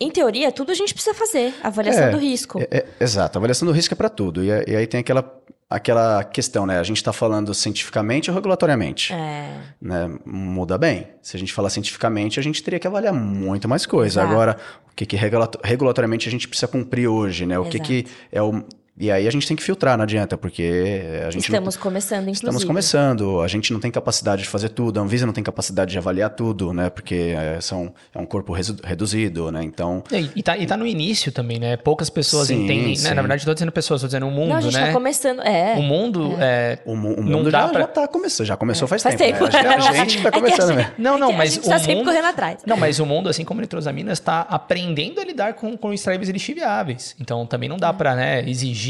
Em 0.00 0.10
teoria, 0.10 0.50
tudo 0.50 0.72
a 0.72 0.74
gente 0.74 0.92
precisa 0.92 1.14
fazer. 1.14 1.54
Avaliação 1.62 2.04
É, 2.04 2.10
do 2.10 2.18
risco. 2.18 2.60
É, 2.60 2.68
é, 2.78 2.86
exato, 3.00 3.38
avaliação 3.38 3.66
do 3.66 3.72
risco 3.72 3.94
é 3.94 3.96
para 3.96 4.08
tudo. 4.08 4.42
E, 4.44 4.48
e 4.48 4.76
aí 4.76 4.86
tem 4.88 5.00
aquela, 5.00 5.24
aquela 5.70 6.24
questão, 6.24 6.66
né? 6.66 6.78
A 6.80 6.82
gente 6.82 6.96
está 6.96 7.12
falando 7.12 7.54
cientificamente 7.54 8.28
ou 8.28 8.34
regulatoriamente? 8.34 9.12
É. 9.14 9.56
Né? 9.80 10.10
Muda 10.26 10.76
bem. 10.76 11.06
Se 11.22 11.36
a 11.36 11.40
gente 11.40 11.52
falar 11.52 11.70
cientificamente, 11.70 12.40
a 12.40 12.42
gente 12.42 12.60
teria 12.62 12.80
que 12.80 12.86
avaliar 12.88 13.14
muito 13.14 13.68
mais 13.68 13.86
coisa. 13.86 14.20
Exato. 14.20 14.32
Agora, 14.32 14.56
o 14.90 14.94
que, 14.96 15.06
que 15.06 15.16
regula- 15.16 15.50
regulatoriamente 15.62 16.28
a 16.28 16.30
gente 16.30 16.48
precisa 16.48 16.66
cumprir 16.68 17.06
hoje, 17.06 17.46
né? 17.46 17.56
O 17.58 17.64
que, 17.64 17.76
Exato. 17.76 17.88
que 17.88 18.06
é 18.32 18.42
o, 18.42 18.64
E 18.96 19.10
aí 19.10 19.26
a 19.26 19.30
gente 19.30 19.46
tem 19.48 19.56
que 19.56 19.62
filtrar, 19.62 19.96
não 19.96 20.04
adianta, 20.04 20.36
porque 20.38 21.02
a 21.26 21.30
gente 21.30 21.50
não- 21.50 21.56
Estamos 21.58 21.76
começando, 21.76 22.20
inclusive. 22.22 22.36
Estamos 22.46 22.64
começando, 22.64 23.40
a 23.40 23.48
gente 23.48 23.72
não 23.72 23.80
tem 23.80 23.90
capacidade 23.90 24.42
de 24.42 24.48
fazer 24.48 24.68
tudo, 24.68 25.00
a 25.00 25.02
Anvisa 25.02 25.26
não 25.26 25.32
tem 25.32 25.42
capacidade 25.42 25.90
de 25.90 25.98
avaliar 25.98 26.30
tudo, 26.30 26.72
né? 26.72 26.88
Porque 26.90 27.34
é, 27.36 27.60
são, 27.60 27.92
é 28.14 28.18
um 28.20 28.24
corpo 28.24 28.52
reduzido, 28.84 29.50
né? 29.50 29.64
Então, 29.64 30.04
E, 30.12 30.30
e 30.36 30.42
tá, 30.44 30.56
e 30.56 30.64
tá 30.64 30.76
no 30.76 30.86
início 30.86 31.32
também, 31.32 31.58
né? 31.58 31.76
Poucas 31.76 32.08
pessoas 32.08 32.46
Sim, 32.46 32.64
entendem. 32.64 32.88
Né? 32.90 32.94
sim. 32.94 33.14
Na 33.14 33.20
verdade, 33.22 33.44
tô 33.44 33.52
dizendo 33.52 33.72
pessoas, 33.72 34.00
tô 34.00 34.06
dizendo 34.06 34.28
o 34.28 34.30
mundo, 34.30 34.50
Não, 34.50 34.56
a 34.56 34.60
gente 34.60 34.74
né? 34.74 34.86
tá 34.86 34.92
começando. 34.92 35.40
É. 35.42 35.74
O 35.76 35.82
mundo 35.82 36.36
é. 36.38 36.78
o, 36.86 36.94
mu- 36.94 37.14
o 37.18 37.22
Não 37.24 37.38
mundo 37.38 37.50
dá 37.50 37.62
já, 37.62 37.68
pra- 37.70 37.80
já 37.80 37.86
tá 37.88 38.06
começando, 38.06 38.46
já 38.46 38.56
começou 38.56 38.86
faz, 38.86 39.02
Faz 39.02 39.16
tempo. 39.16 39.40
tempo. 39.48 39.52
né? 39.52 39.74
A 39.74 39.92
gente 40.04 40.22
tá 40.22 40.28
É 40.28 40.30
que 40.30 40.38
a 40.38 40.40
começando 40.40 40.68
gente- 40.68 40.76
mesmo. 40.76 40.92
Não, 40.98 41.18
não, 41.18 41.30
é 41.30 41.36
mas 41.36 41.50
A 41.50 41.54
gente 41.56 41.68
tá 41.68 41.76
o 41.76 41.78
sempre 41.80 41.94
mundo- 41.96 42.04
correndo 42.06 42.26
atrás. 42.26 42.58
Não, 42.64 42.76
mas 42.76 43.00
o 43.00 43.06
mundo, 43.06 43.28
assim 43.28 43.44
como 43.44 43.60
nitrosaminas, 43.60 44.18
está 44.20 44.42
aprendendo 44.42 45.20
a 45.20 45.24
lidar 45.24 45.54
com, 45.54 45.76
com 45.76 45.92
extraíveis 45.92 46.28
lixiviáveis. 46.30 47.16
Então 47.20 47.44
também 47.44 47.68
não 47.68 47.76
dá 47.76 47.92
pra 47.92 48.14
né, 48.14 48.48
exigir 48.48 48.83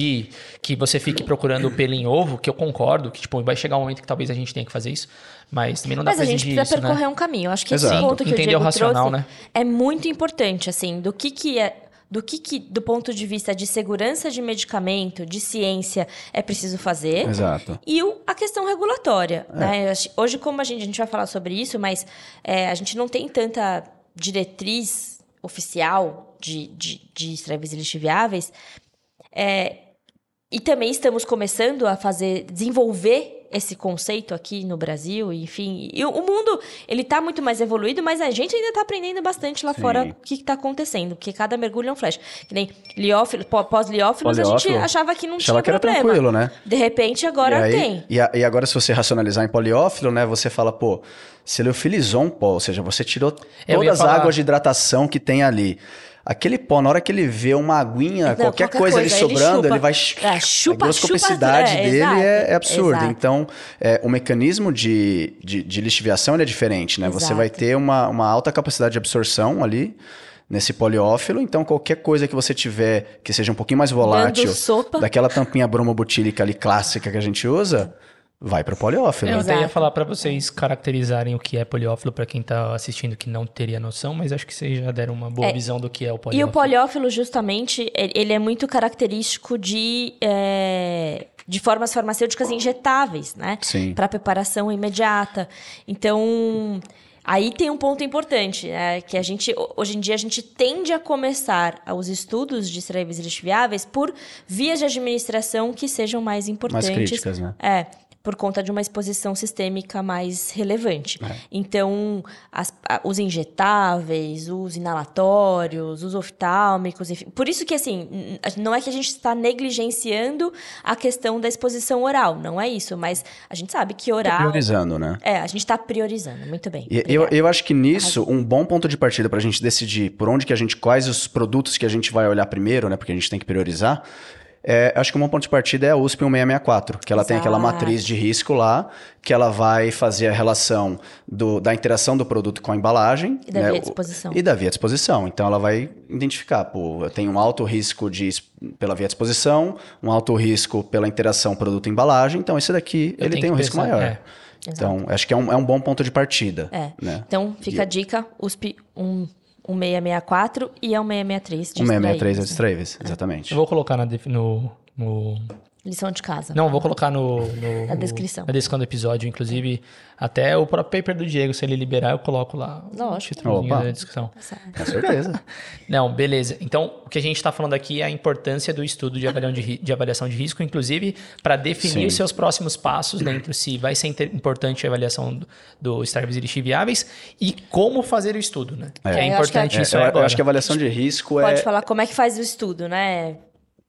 que 0.62 0.74
você 0.76 0.98
fique 0.98 1.22
procurando 1.22 1.68
o 1.68 1.70
pelo 1.70 1.94
em 1.94 2.06
ovo, 2.06 2.38
que 2.38 2.48
eu 2.50 2.54
concordo, 2.54 3.10
que 3.10 3.20
tipo, 3.20 3.42
vai 3.42 3.56
chegar 3.56 3.76
um 3.76 3.80
momento 3.80 4.00
que 4.00 4.06
talvez 4.06 4.30
a 4.30 4.34
gente 4.34 4.52
tenha 4.54 4.64
que 4.66 4.72
fazer 4.72 4.90
isso, 4.90 5.08
mas 5.50 5.82
também 5.82 5.96
não 5.96 6.04
dá 6.04 6.10
Mas 6.10 6.16
pra 6.16 6.24
a 6.24 6.26
gente 6.26 6.40
exigir 6.40 6.54
precisa 6.56 6.74
isso, 6.74 6.82
percorrer 6.82 7.06
né? 7.06 7.08
um 7.08 7.14
caminho. 7.14 7.50
Acho 7.50 7.64
que 7.66 7.74
Exato. 7.74 7.94
esse 7.94 8.02
ponto 8.02 8.24
que 8.24 8.30
Entender 8.30 8.42
o 8.42 8.48
Diego 8.48 8.62
o 8.62 8.64
racional, 8.64 9.08
trouxe 9.10 9.12
né? 9.12 9.26
é 9.52 9.62
muito 9.64 10.08
importante, 10.08 10.68
assim, 10.70 11.00
do 11.00 11.12
que 11.12 11.30
que 11.30 11.58
é... 11.58 11.80
Do 12.10 12.22
que, 12.22 12.38
que, 12.38 12.60
do 12.60 12.80
ponto 12.80 13.12
de 13.12 13.26
vista 13.26 13.52
de 13.52 13.66
segurança 13.66 14.30
de 14.30 14.40
medicamento, 14.40 15.26
de 15.26 15.40
ciência, 15.40 16.06
é 16.32 16.42
preciso 16.42 16.78
fazer. 16.78 17.26
Exato. 17.28 17.76
E 17.84 18.02
o- 18.04 18.18
a 18.24 18.34
questão 18.34 18.66
regulatória. 18.66 19.44
Né? 19.52 19.86
Eu 19.86 19.90
acho- 19.90 20.10
Hoje, 20.16 20.38
como 20.38 20.60
a 20.60 20.64
gente, 20.64 20.82
a 20.82 20.84
gente 20.84 20.98
vai 20.98 21.08
falar 21.08 21.26
sobre 21.26 21.54
isso, 21.60 21.76
mas 21.76 22.06
é, 22.44 22.68
a 22.68 22.74
gente 22.74 22.96
não 22.96 23.08
tem 23.08 23.26
tanta 23.28 23.82
diretriz 24.14 25.18
oficial 25.42 26.36
de, 26.40 26.68
de, 26.68 27.00
de 27.14 27.34
lixiviáveis. 27.74 28.52
É, 29.34 29.78
e 30.54 30.60
também 30.60 30.90
estamos 30.90 31.24
começando 31.24 31.86
a 31.86 31.96
fazer, 31.96 32.44
desenvolver 32.50 33.40
esse 33.52 33.76
conceito 33.76 34.34
aqui 34.34 34.64
no 34.64 34.76
Brasil, 34.76 35.32
enfim. 35.32 35.88
E 35.92 36.04
o, 36.04 36.10
mundo, 36.10 36.58
ele 36.88 37.02
está 37.02 37.20
muito 37.20 37.40
mais 37.40 37.60
evoluído, 37.60 38.02
mas 38.02 38.20
a 38.20 38.28
gente 38.30 38.54
ainda 38.56 38.68
está 38.68 38.80
aprendendo 38.80 39.22
bastante 39.22 39.64
lá 39.64 39.72
Sim. 39.72 39.80
fora 39.80 40.04
o 40.04 40.14
que 40.24 40.34
está 40.34 40.54
acontecendo, 40.54 41.14
porque 41.14 41.32
cada 41.32 41.56
mergulho 41.56 41.88
é 41.88 41.92
um 41.92 41.94
flash. 41.96 42.18
Que 42.48 42.52
nem 42.54 42.68
liófilo, 42.96 43.44
pó- 43.44 43.62
pós-liófilos, 43.62 44.38
a 44.40 44.44
gente 44.44 44.68
achava 44.74 45.14
que 45.14 45.28
não 45.28 45.36
Achava 45.36 45.58
tinha 45.58 45.62
que 45.62 45.70
era 45.70 45.78
problema. 45.80 46.02
tranquilo, 46.04 46.32
né? 46.32 46.50
De 46.66 46.74
repente, 46.74 47.26
agora 47.26 47.60
e, 47.60 47.62
aí- 47.62 47.72
tem. 47.72 48.04
E, 48.10 48.20
a- 48.20 48.30
e 48.34 48.44
agora, 48.44 48.66
se 48.66 48.74
você 48.74 48.92
racionalizar 48.92 49.44
em 49.44 49.48
poliófilo, 49.48 50.10
né? 50.10 50.26
Você 50.26 50.50
fala, 50.50 50.72
pô, 50.72 51.00
se 51.44 51.62
liofilizou 51.62 52.22
um 52.22 52.30
pó, 52.30 52.48
ou 52.54 52.60
seja, 52.60 52.82
você 52.82 53.04
tirou 53.04 53.34
ia 53.68 53.76
todas 53.76 54.00
as 54.00 54.08
águas 54.08 54.34
de 54.34 54.40
hidratação 54.40 55.06
que 55.06 55.20
tem 55.20 55.44
ali. 55.44 55.78
Aquele 56.26 56.56
pó, 56.56 56.80
na 56.80 56.88
hora 56.88 57.00
que 57.02 57.12
ele 57.12 57.26
vê 57.26 57.54
uma 57.54 57.78
aguinha, 57.78 58.28
Não, 58.28 58.36
qualquer, 58.36 58.68
qualquer 58.68 58.78
coisa, 58.78 58.98
coisa, 58.98 59.16
ali 59.16 59.24
ele 59.24 59.34
sobrando, 59.34 59.62
chupa. 59.62 59.68
ele 59.68 59.78
vai. 59.78 59.92
É, 59.92 60.40
chupa, 60.40 60.84
a 60.84 60.88
groscopicidade 60.88 61.70
chupa, 61.70 61.80
é, 61.80 61.84
dele 61.84 61.96
exato, 61.98 62.20
é, 62.20 62.50
é 62.50 62.54
absurda. 62.54 62.96
exato. 62.96 63.10
Então, 63.10 63.46
é, 63.78 64.00
o 64.02 64.08
mecanismo 64.08 64.72
de, 64.72 65.34
de, 65.44 65.62
de 65.62 65.80
lixiviação 65.82 66.34
ele 66.34 66.42
é 66.44 66.46
diferente, 66.46 66.98
né? 66.98 67.10
Você 67.10 67.26
Exato. 67.26 67.36
vai 67.36 67.50
ter 67.50 67.76
uma, 67.76 68.08
uma 68.08 68.26
alta 68.26 68.50
capacidade 68.50 68.92
de 68.92 68.98
absorção 68.98 69.62
ali. 69.62 69.96
Nesse 70.48 70.74
poliófilo, 70.74 71.40
então 71.40 71.64
qualquer 71.64 71.96
coisa 71.96 72.28
que 72.28 72.34
você 72.34 72.52
tiver 72.52 73.18
que 73.24 73.32
seja 73.32 73.50
um 73.50 73.54
pouquinho 73.54 73.78
mais 73.78 73.90
volátil, 73.90 74.52
daquela 75.00 75.26
tampinha 75.26 75.66
bromobutílica 75.66 76.42
ali 76.42 76.52
clássica 76.52 77.10
que 77.10 77.16
a 77.16 77.20
gente 77.20 77.48
usa, 77.48 77.96
vai 78.46 78.62
pro 78.62 78.76
poliófilo. 78.76 79.30
Eu 79.32 79.40
até 79.40 79.58
ia 79.60 79.68
falar 79.70 79.90
pra 79.90 80.04
vocês 80.04 80.50
caracterizarem 80.50 81.34
o 81.34 81.38
que 81.38 81.56
é 81.56 81.64
poliófilo 81.64 82.12
pra 82.12 82.26
quem 82.26 82.42
tá 82.42 82.74
assistindo 82.74 83.16
que 83.16 83.28
não 83.30 83.46
teria 83.46 83.80
noção, 83.80 84.14
mas 84.14 84.32
acho 84.32 84.46
que 84.46 84.52
vocês 84.54 84.78
já 84.84 84.90
deram 84.92 85.14
uma 85.14 85.30
boa 85.30 85.48
É, 85.48 85.52
visão 85.52 85.80
do 85.80 85.88
que 85.88 86.04
é 86.04 86.12
o 86.12 86.16
E 86.16 86.18
poliófilo. 86.18 86.48
o 86.48 86.52
poliófilo, 86.52 87.08
justamente, 87.10 87.90
ele 87.94 88.32
é 88.34 88.38
muito 88.38 88.68
característico 88.68 89.56
de, 89.56 90.12
é, 90.20 91.26
de 91.48 91.58
formas 91.58 91.92
farmacêuticas 91.94 92.50
injetáveis, 92.50 93.34
né? 93.34 93.56
Sim. 93.62 93.94
Para 93.94 94.08
preparação 94.08 94.70
imediata. 94.70 95.48
Então, 95.88 96.80
aí 97.24 97.50
tem 97.50 97.70
um 97.70 97.76
ponto 97.78 98.04
importante, 98.04 98.68
é, 98.68 99.00
que 99.00 99.16
a 99.16 99.22
gente, 99.22 99.54
hoje 99.76 99.96
em 99.96 100.00
dia, 100.00 100.14
a 100.14 100.18
gente 100.18 100.42
tende 100.42 100.92
a 100.92 100.98
começar 100.98 101.80
os 101.96 102.08
estudos 102.08 102.68
de 102.68 102.78
extraíveis 102.78 103.18
lixiviáveis 103.18 103.84
por 103.86 104.12
vias 104.46 104.78
de 104.80 104.84
administração 104.84 105.72
que 105.72 105.88
sejam 105.88 106.20
mais 106.20 106.48
importantes. 106.48 106.90
críticas, 106.90 107.38
né? 107.38 107.54
É, 107.58 107.86
por 108.24 108.34
conta 108.36 108.62
de 108.62 108.70
uma 108.70 108.80
exposição 108.80 109.34
sistêmica 109.34 110.02
mais 110.02 110.50
relevante. 110.50 111.20
É. 111.22 111.36
Então, 111.52 112.24
as- 112.50 112.72
os 113.04 113.18
injetáveis, 113.18 114.48
os 114.48 114.76
inalatórios, 114.76 116.02
os 116.02 116.14
oftálmicos, 116.14 117.10
enfim. 117.10 117.26
Por 117.26 117.50
isso 117.50 117.66
que, 117.66 117.74
assim, 117.74 118.38
não 118.56 118.74
é 118.74 118.80
que 118.80 118.88
a 118.88 118.92
gente 118.92 119.08
está 119.08 119.34
negligenciando 119.34 120.50
a 120.82 120.96
questão 120.96 121.38
da 121.38 121.46
exposição 121.46 122.02
oral, 122.02 122.36
não 122.36 122.58
é 122.58 122.66
isso, 122.66 122.96
mas 122.96 123.22
a 123.48 123.54
gente 123.54 123.70
sabe 123.70 123.92
que 123.92 124.10
oral... 124.10 124.38
Priorizando, 124.38 124.98
né? 124.98 125.18
É, 125.20 125.36
a 125.40 125.46
gente 125.46 125.58
está 125.58 125.76
priorizando, 125.76 126.46
muito 126.46 126.70
bem. 126.70 126.86
E 126.90 127.04
eu, 127.06 127.28
eu 127.30 127.46
acho 127.46 127.62
que 127.62 127.74
nisso, 127.74 128.24
um 128.26 128.42
bom 128.42 128.64
ponto 128.64 128.88
de 128.88 128.96
partida 128.96 129.28
para 129.28 129.38
a 129.38 129.42
gente 129.42 129.62
decidir 129.62 130.08
por 130.12 130.30
onde 130.30 130.46
que 130.46 130.52
a 130.52 130.56
gente, 130.56 130.78
quais 130.78 131.06
os 131.06 131.28
produtos 131.28 131.76
que 131.76 131.84
a 131.84 131.90
gente 131.90 132.10
vai 132.10 132.26
olhar 132.26 132.46
primeiro, 132.46 132.88
né? 132.88 132.96
Porque 132.96 133.12
a 133.12 133.14
gente 133.14 133.28
tem 133.28 133.38
que 133.38 133.44
priorizar. 133.44 134.02
É, 134.66 134.94
acho 134.96 135.12
que 135.12 135.18
um 135.18 135.20
bom 135.20 135.28
ponto 135.28 135.42
de 135.42 135.48
partida 135.50 135.86
é 135.86 135.90
a 135.90 135.96
USP 135.96 136.22
1664, 136.24 136.98
que 136.98 137.12
ela 137.12 137.22
tem 137.22 137.36
aquela 137.36 137.58
Exato. 137.58 137.72
matriz 137.74 138.02
de 138.02 138.14
risco 138.14 138.54
lá, 138.54 138.88
que 139.20 139.32
ela 139.32 139.50
vai 139.50 139.90
fazer 139.90 140.28
a 140.28 140.32
relação 140.32 140.98
do- 141.30 141.60
da 141.60 141.74
interação 141.74 142.16
do 142.16 142.24
produto 142.24 142.62
com 142.62 142.72
a 142.72 142.76
embalagem. 142.76 143.38
E 143.46 143.52
da 143.52 143.60
né, 143.60 143.70
via 143.70 143.78
o- 143.78 143.82
de 143.82 143.88
exposição. 143.88 144.32
E 144.34 144.40
da 144.40 144.54
via 144.54 144.70
de 144.70 144.74
exposição. 144.74 145.28
Então 145.28 145.46
ela 145.46 145.58
vai 145.58 145.90
identificar, 146.08 146.64
pô, 146.64 147.04
eu 147.04 147.10
tenho 147.10 147.30
um 147.30 147.38
alto 147.38 147.62
risco 147.64 148.08
de, 148.10 148.30
pela 148.78 148.94
via 148.94 149.06
de 149.06 149.12
exposição, 149.12 149.76
um 150.02 150.10
alto 150.10 150.34
risco 150.34 150.82
pela 150.82 151.06
interação 151.06 151.54
produto-embalagem, 151.54 152.40
então 152.40 152.56
esse 152.56 152.72
daqui, 152.72 153.14
Eu 153.18 153.26
ele 153.26 153.40
tem 153.40 153.50
um 153.50 153.54
risco 153.54 153.76
pensar, 153.76 153.88
maior. 153.88 154.02
é. 154.02 154.18
Então, 154.66 155.04
acho 155.08 155.26
que 155.26 155.34
é 155.34 155.36
um, 155.36 155.52
é 155.52 155.56
um 155.56 155.64
bom 155.64 155.78
ponto 155.78 156.02
de 156.02 156.10
partida. 156.10 156.70
É. 156.72 156.90
Né? 157.00 157.22
Então, 157.28 157.54
fica 157.60 157.82
a 157.82 157.84
dica, 157.84 158.24
USP 158.40 158.76
1, 158.96 159.28
1664 159.72 160.70
e 160.82 160.94
é 160.94 161.00
um 161.00 161.04
663 161.08 161.72
de 161.72 161.82
Um 161.82 161.86
663 161.86 162.38
é 162.38 162.42
distráveis, 162.42 162.98
exatamente. 163.02 163.50
Eu 163.52 163.56
vou 163.56 163.66
colocar 163.66 163.96
na 163.96 164.04
no, 164.28 164.70
no- 164.96 165.40
Lição 165.84 166.10
de 166.10 166.22
casa. 166.22 166.54
Não, 166.54 166.70
vou 166.70 166.80
colocar 166.80 167.10
no, 167.10 167.46
no- 167.46 167.86
Na 167.88 167.94
descrição. 167.94 168.46
Na 168.46 168.52
descrição 168.54 168.78
do 168.78 168.82
episódio, 168.84 169.28
inclusive, 169.28 169.82
até 170.16 170.56
o 170.56 170.66
próprio 170.66 171.02
paper 171.02 171.14
do 171.14 171.26
Diego, 171.26 171.52
se 171.52 171.62
ele 171.64 171.76
liberar, 171.76 172.12
eu 172.12 172.18
coloco 172.18 172.56
lá 172.56 172.82
o 172.90 172.96
Lógico. 172.96 173.34
títulozinho 173.34 173.74
Opa. 173.74 173.84
da 173.84 173.90
descrição. 173.90 174.30
Com 174.76 174.84
certeza. 174.86 175.38
Não, 175.86 176.10
beleza. 176.10 176.56
Então, 176.60 176.90
o 177.04 177.08
que 177.10 177.18
a 177.18 177.20
gente 177.22 177.36
está 177.36 177.52
falando 177.52 177.74
aqui 177.74 178.00
é 178.00 178.04
a 178.06 178.10
importância 178.10 178.72
do 178.72 178.82
estudo 178.82 179.20
de, 179.20 179.28
avaliação 179.28 179.52
de, 179.52 179.76
de 179.76 179.92
avaliação 179.92 180.26
de 180.28 180.34
risco, 180.36 180.62
inclusive 180.62 181.16
para 181.42 181.56
definir 181.56 181.92
Sim. 181.92 182.06
os 182.06 182.14
seus 182.14 182.32
próximos 182.32 182.76
passos 182.78 183.20
dentro 183.20 183.52
se 183.52 183.76
vai 183.76 183.94
ser 183.94 184.08
importante 184.32 184.86
a 184.86 184.88
avaliação 184.88 185.34
do, 185.36 185.46
do 185.80 186.02
extraíveis 186.02 186.36
lixiviáveis 186.38 187.06
e 187.38 187.52
como 187.68 188.02
fazer 188.02 188.34
o 188.36 188.38
estudo, 188.38 188.74
né? 188.74 188.90
Que 189.02 189.08
é 189.08 189.10
Eu 189.10 189.12
acho 189.12 189.20
que 189.20 189.26
importante 189.34 189.78
é- 189.78 189.82
isso 189.82 189.96
É, 189.98 190.08
eu, 190.08 190.12
eu 190.12 190.22
acho 190.22 190.34
que 190.34 190.40
a 190.40 190.44
avaliação 190.44 190.76
de 190.78 190.88
risco 190.88 191.34
Pode 191.34 191.60
é. 191.60 191.62
falar 191.62 191.82
como 191.82 192.00
é 192.00 192.06
que 192.06 192.14
faz 192.14 192.38
o 192.38 192.40
estudo, 192.40 192.88
né? 192.88 193.36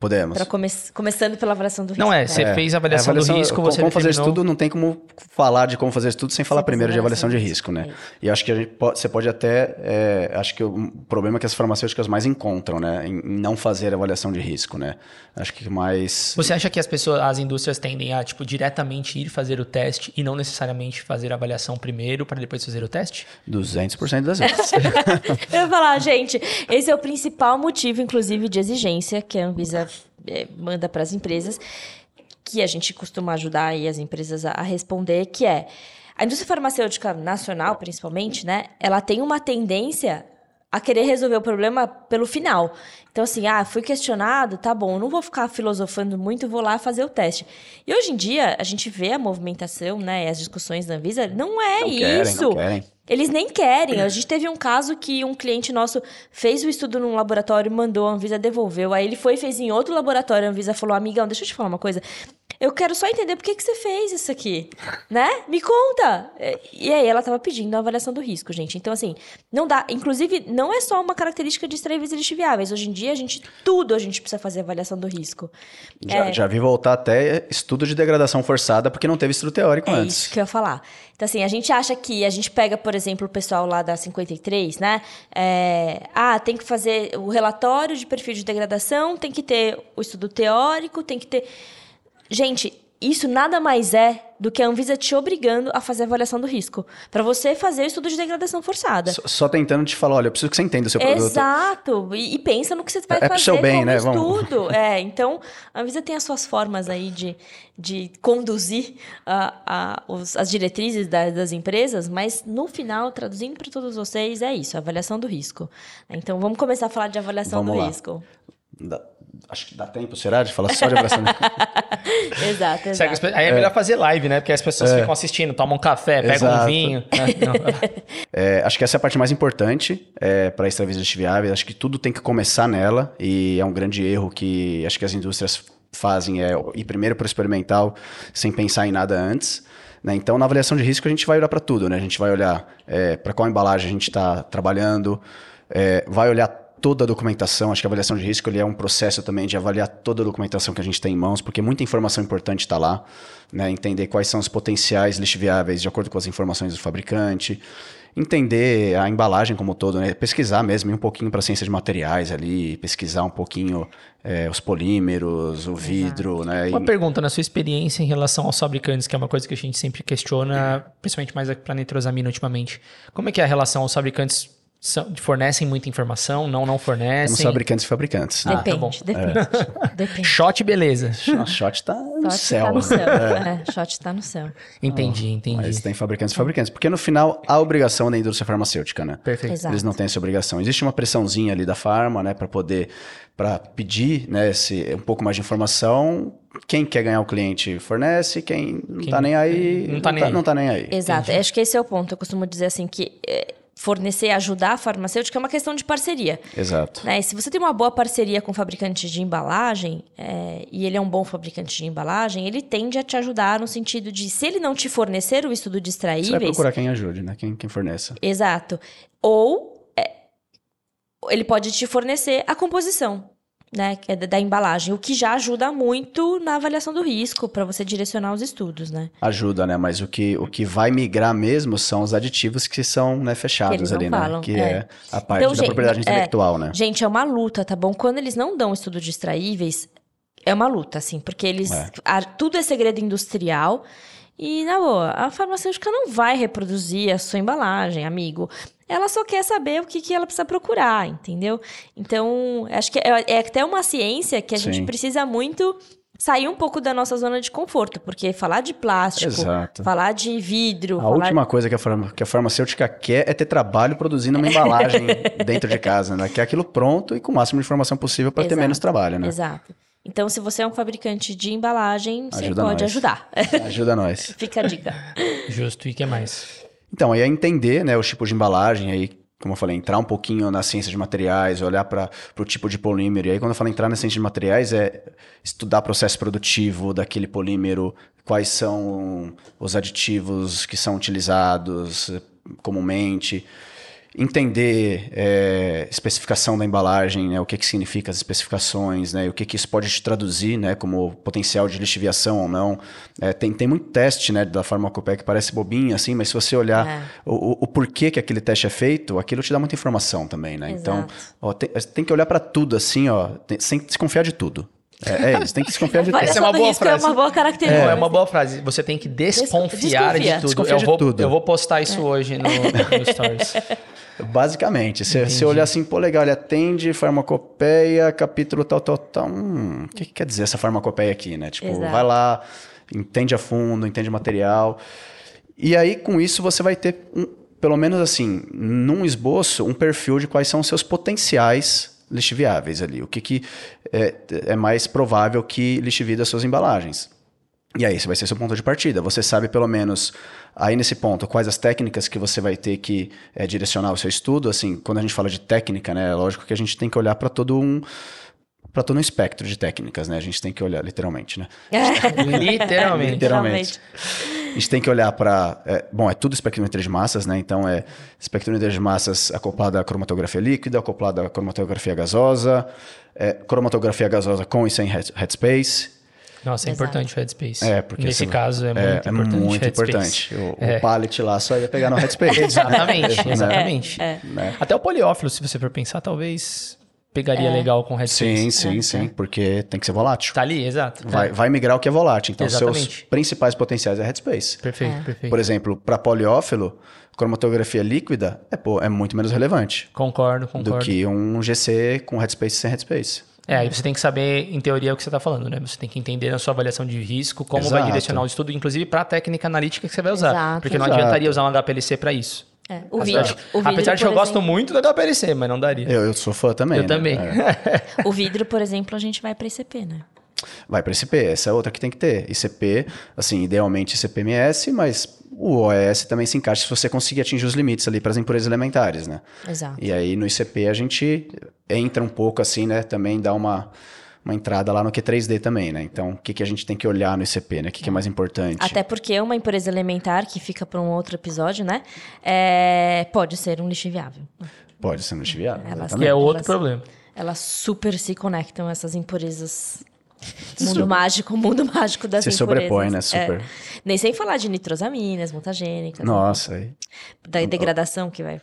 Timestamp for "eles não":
189.73-189.91, 238.17-238.55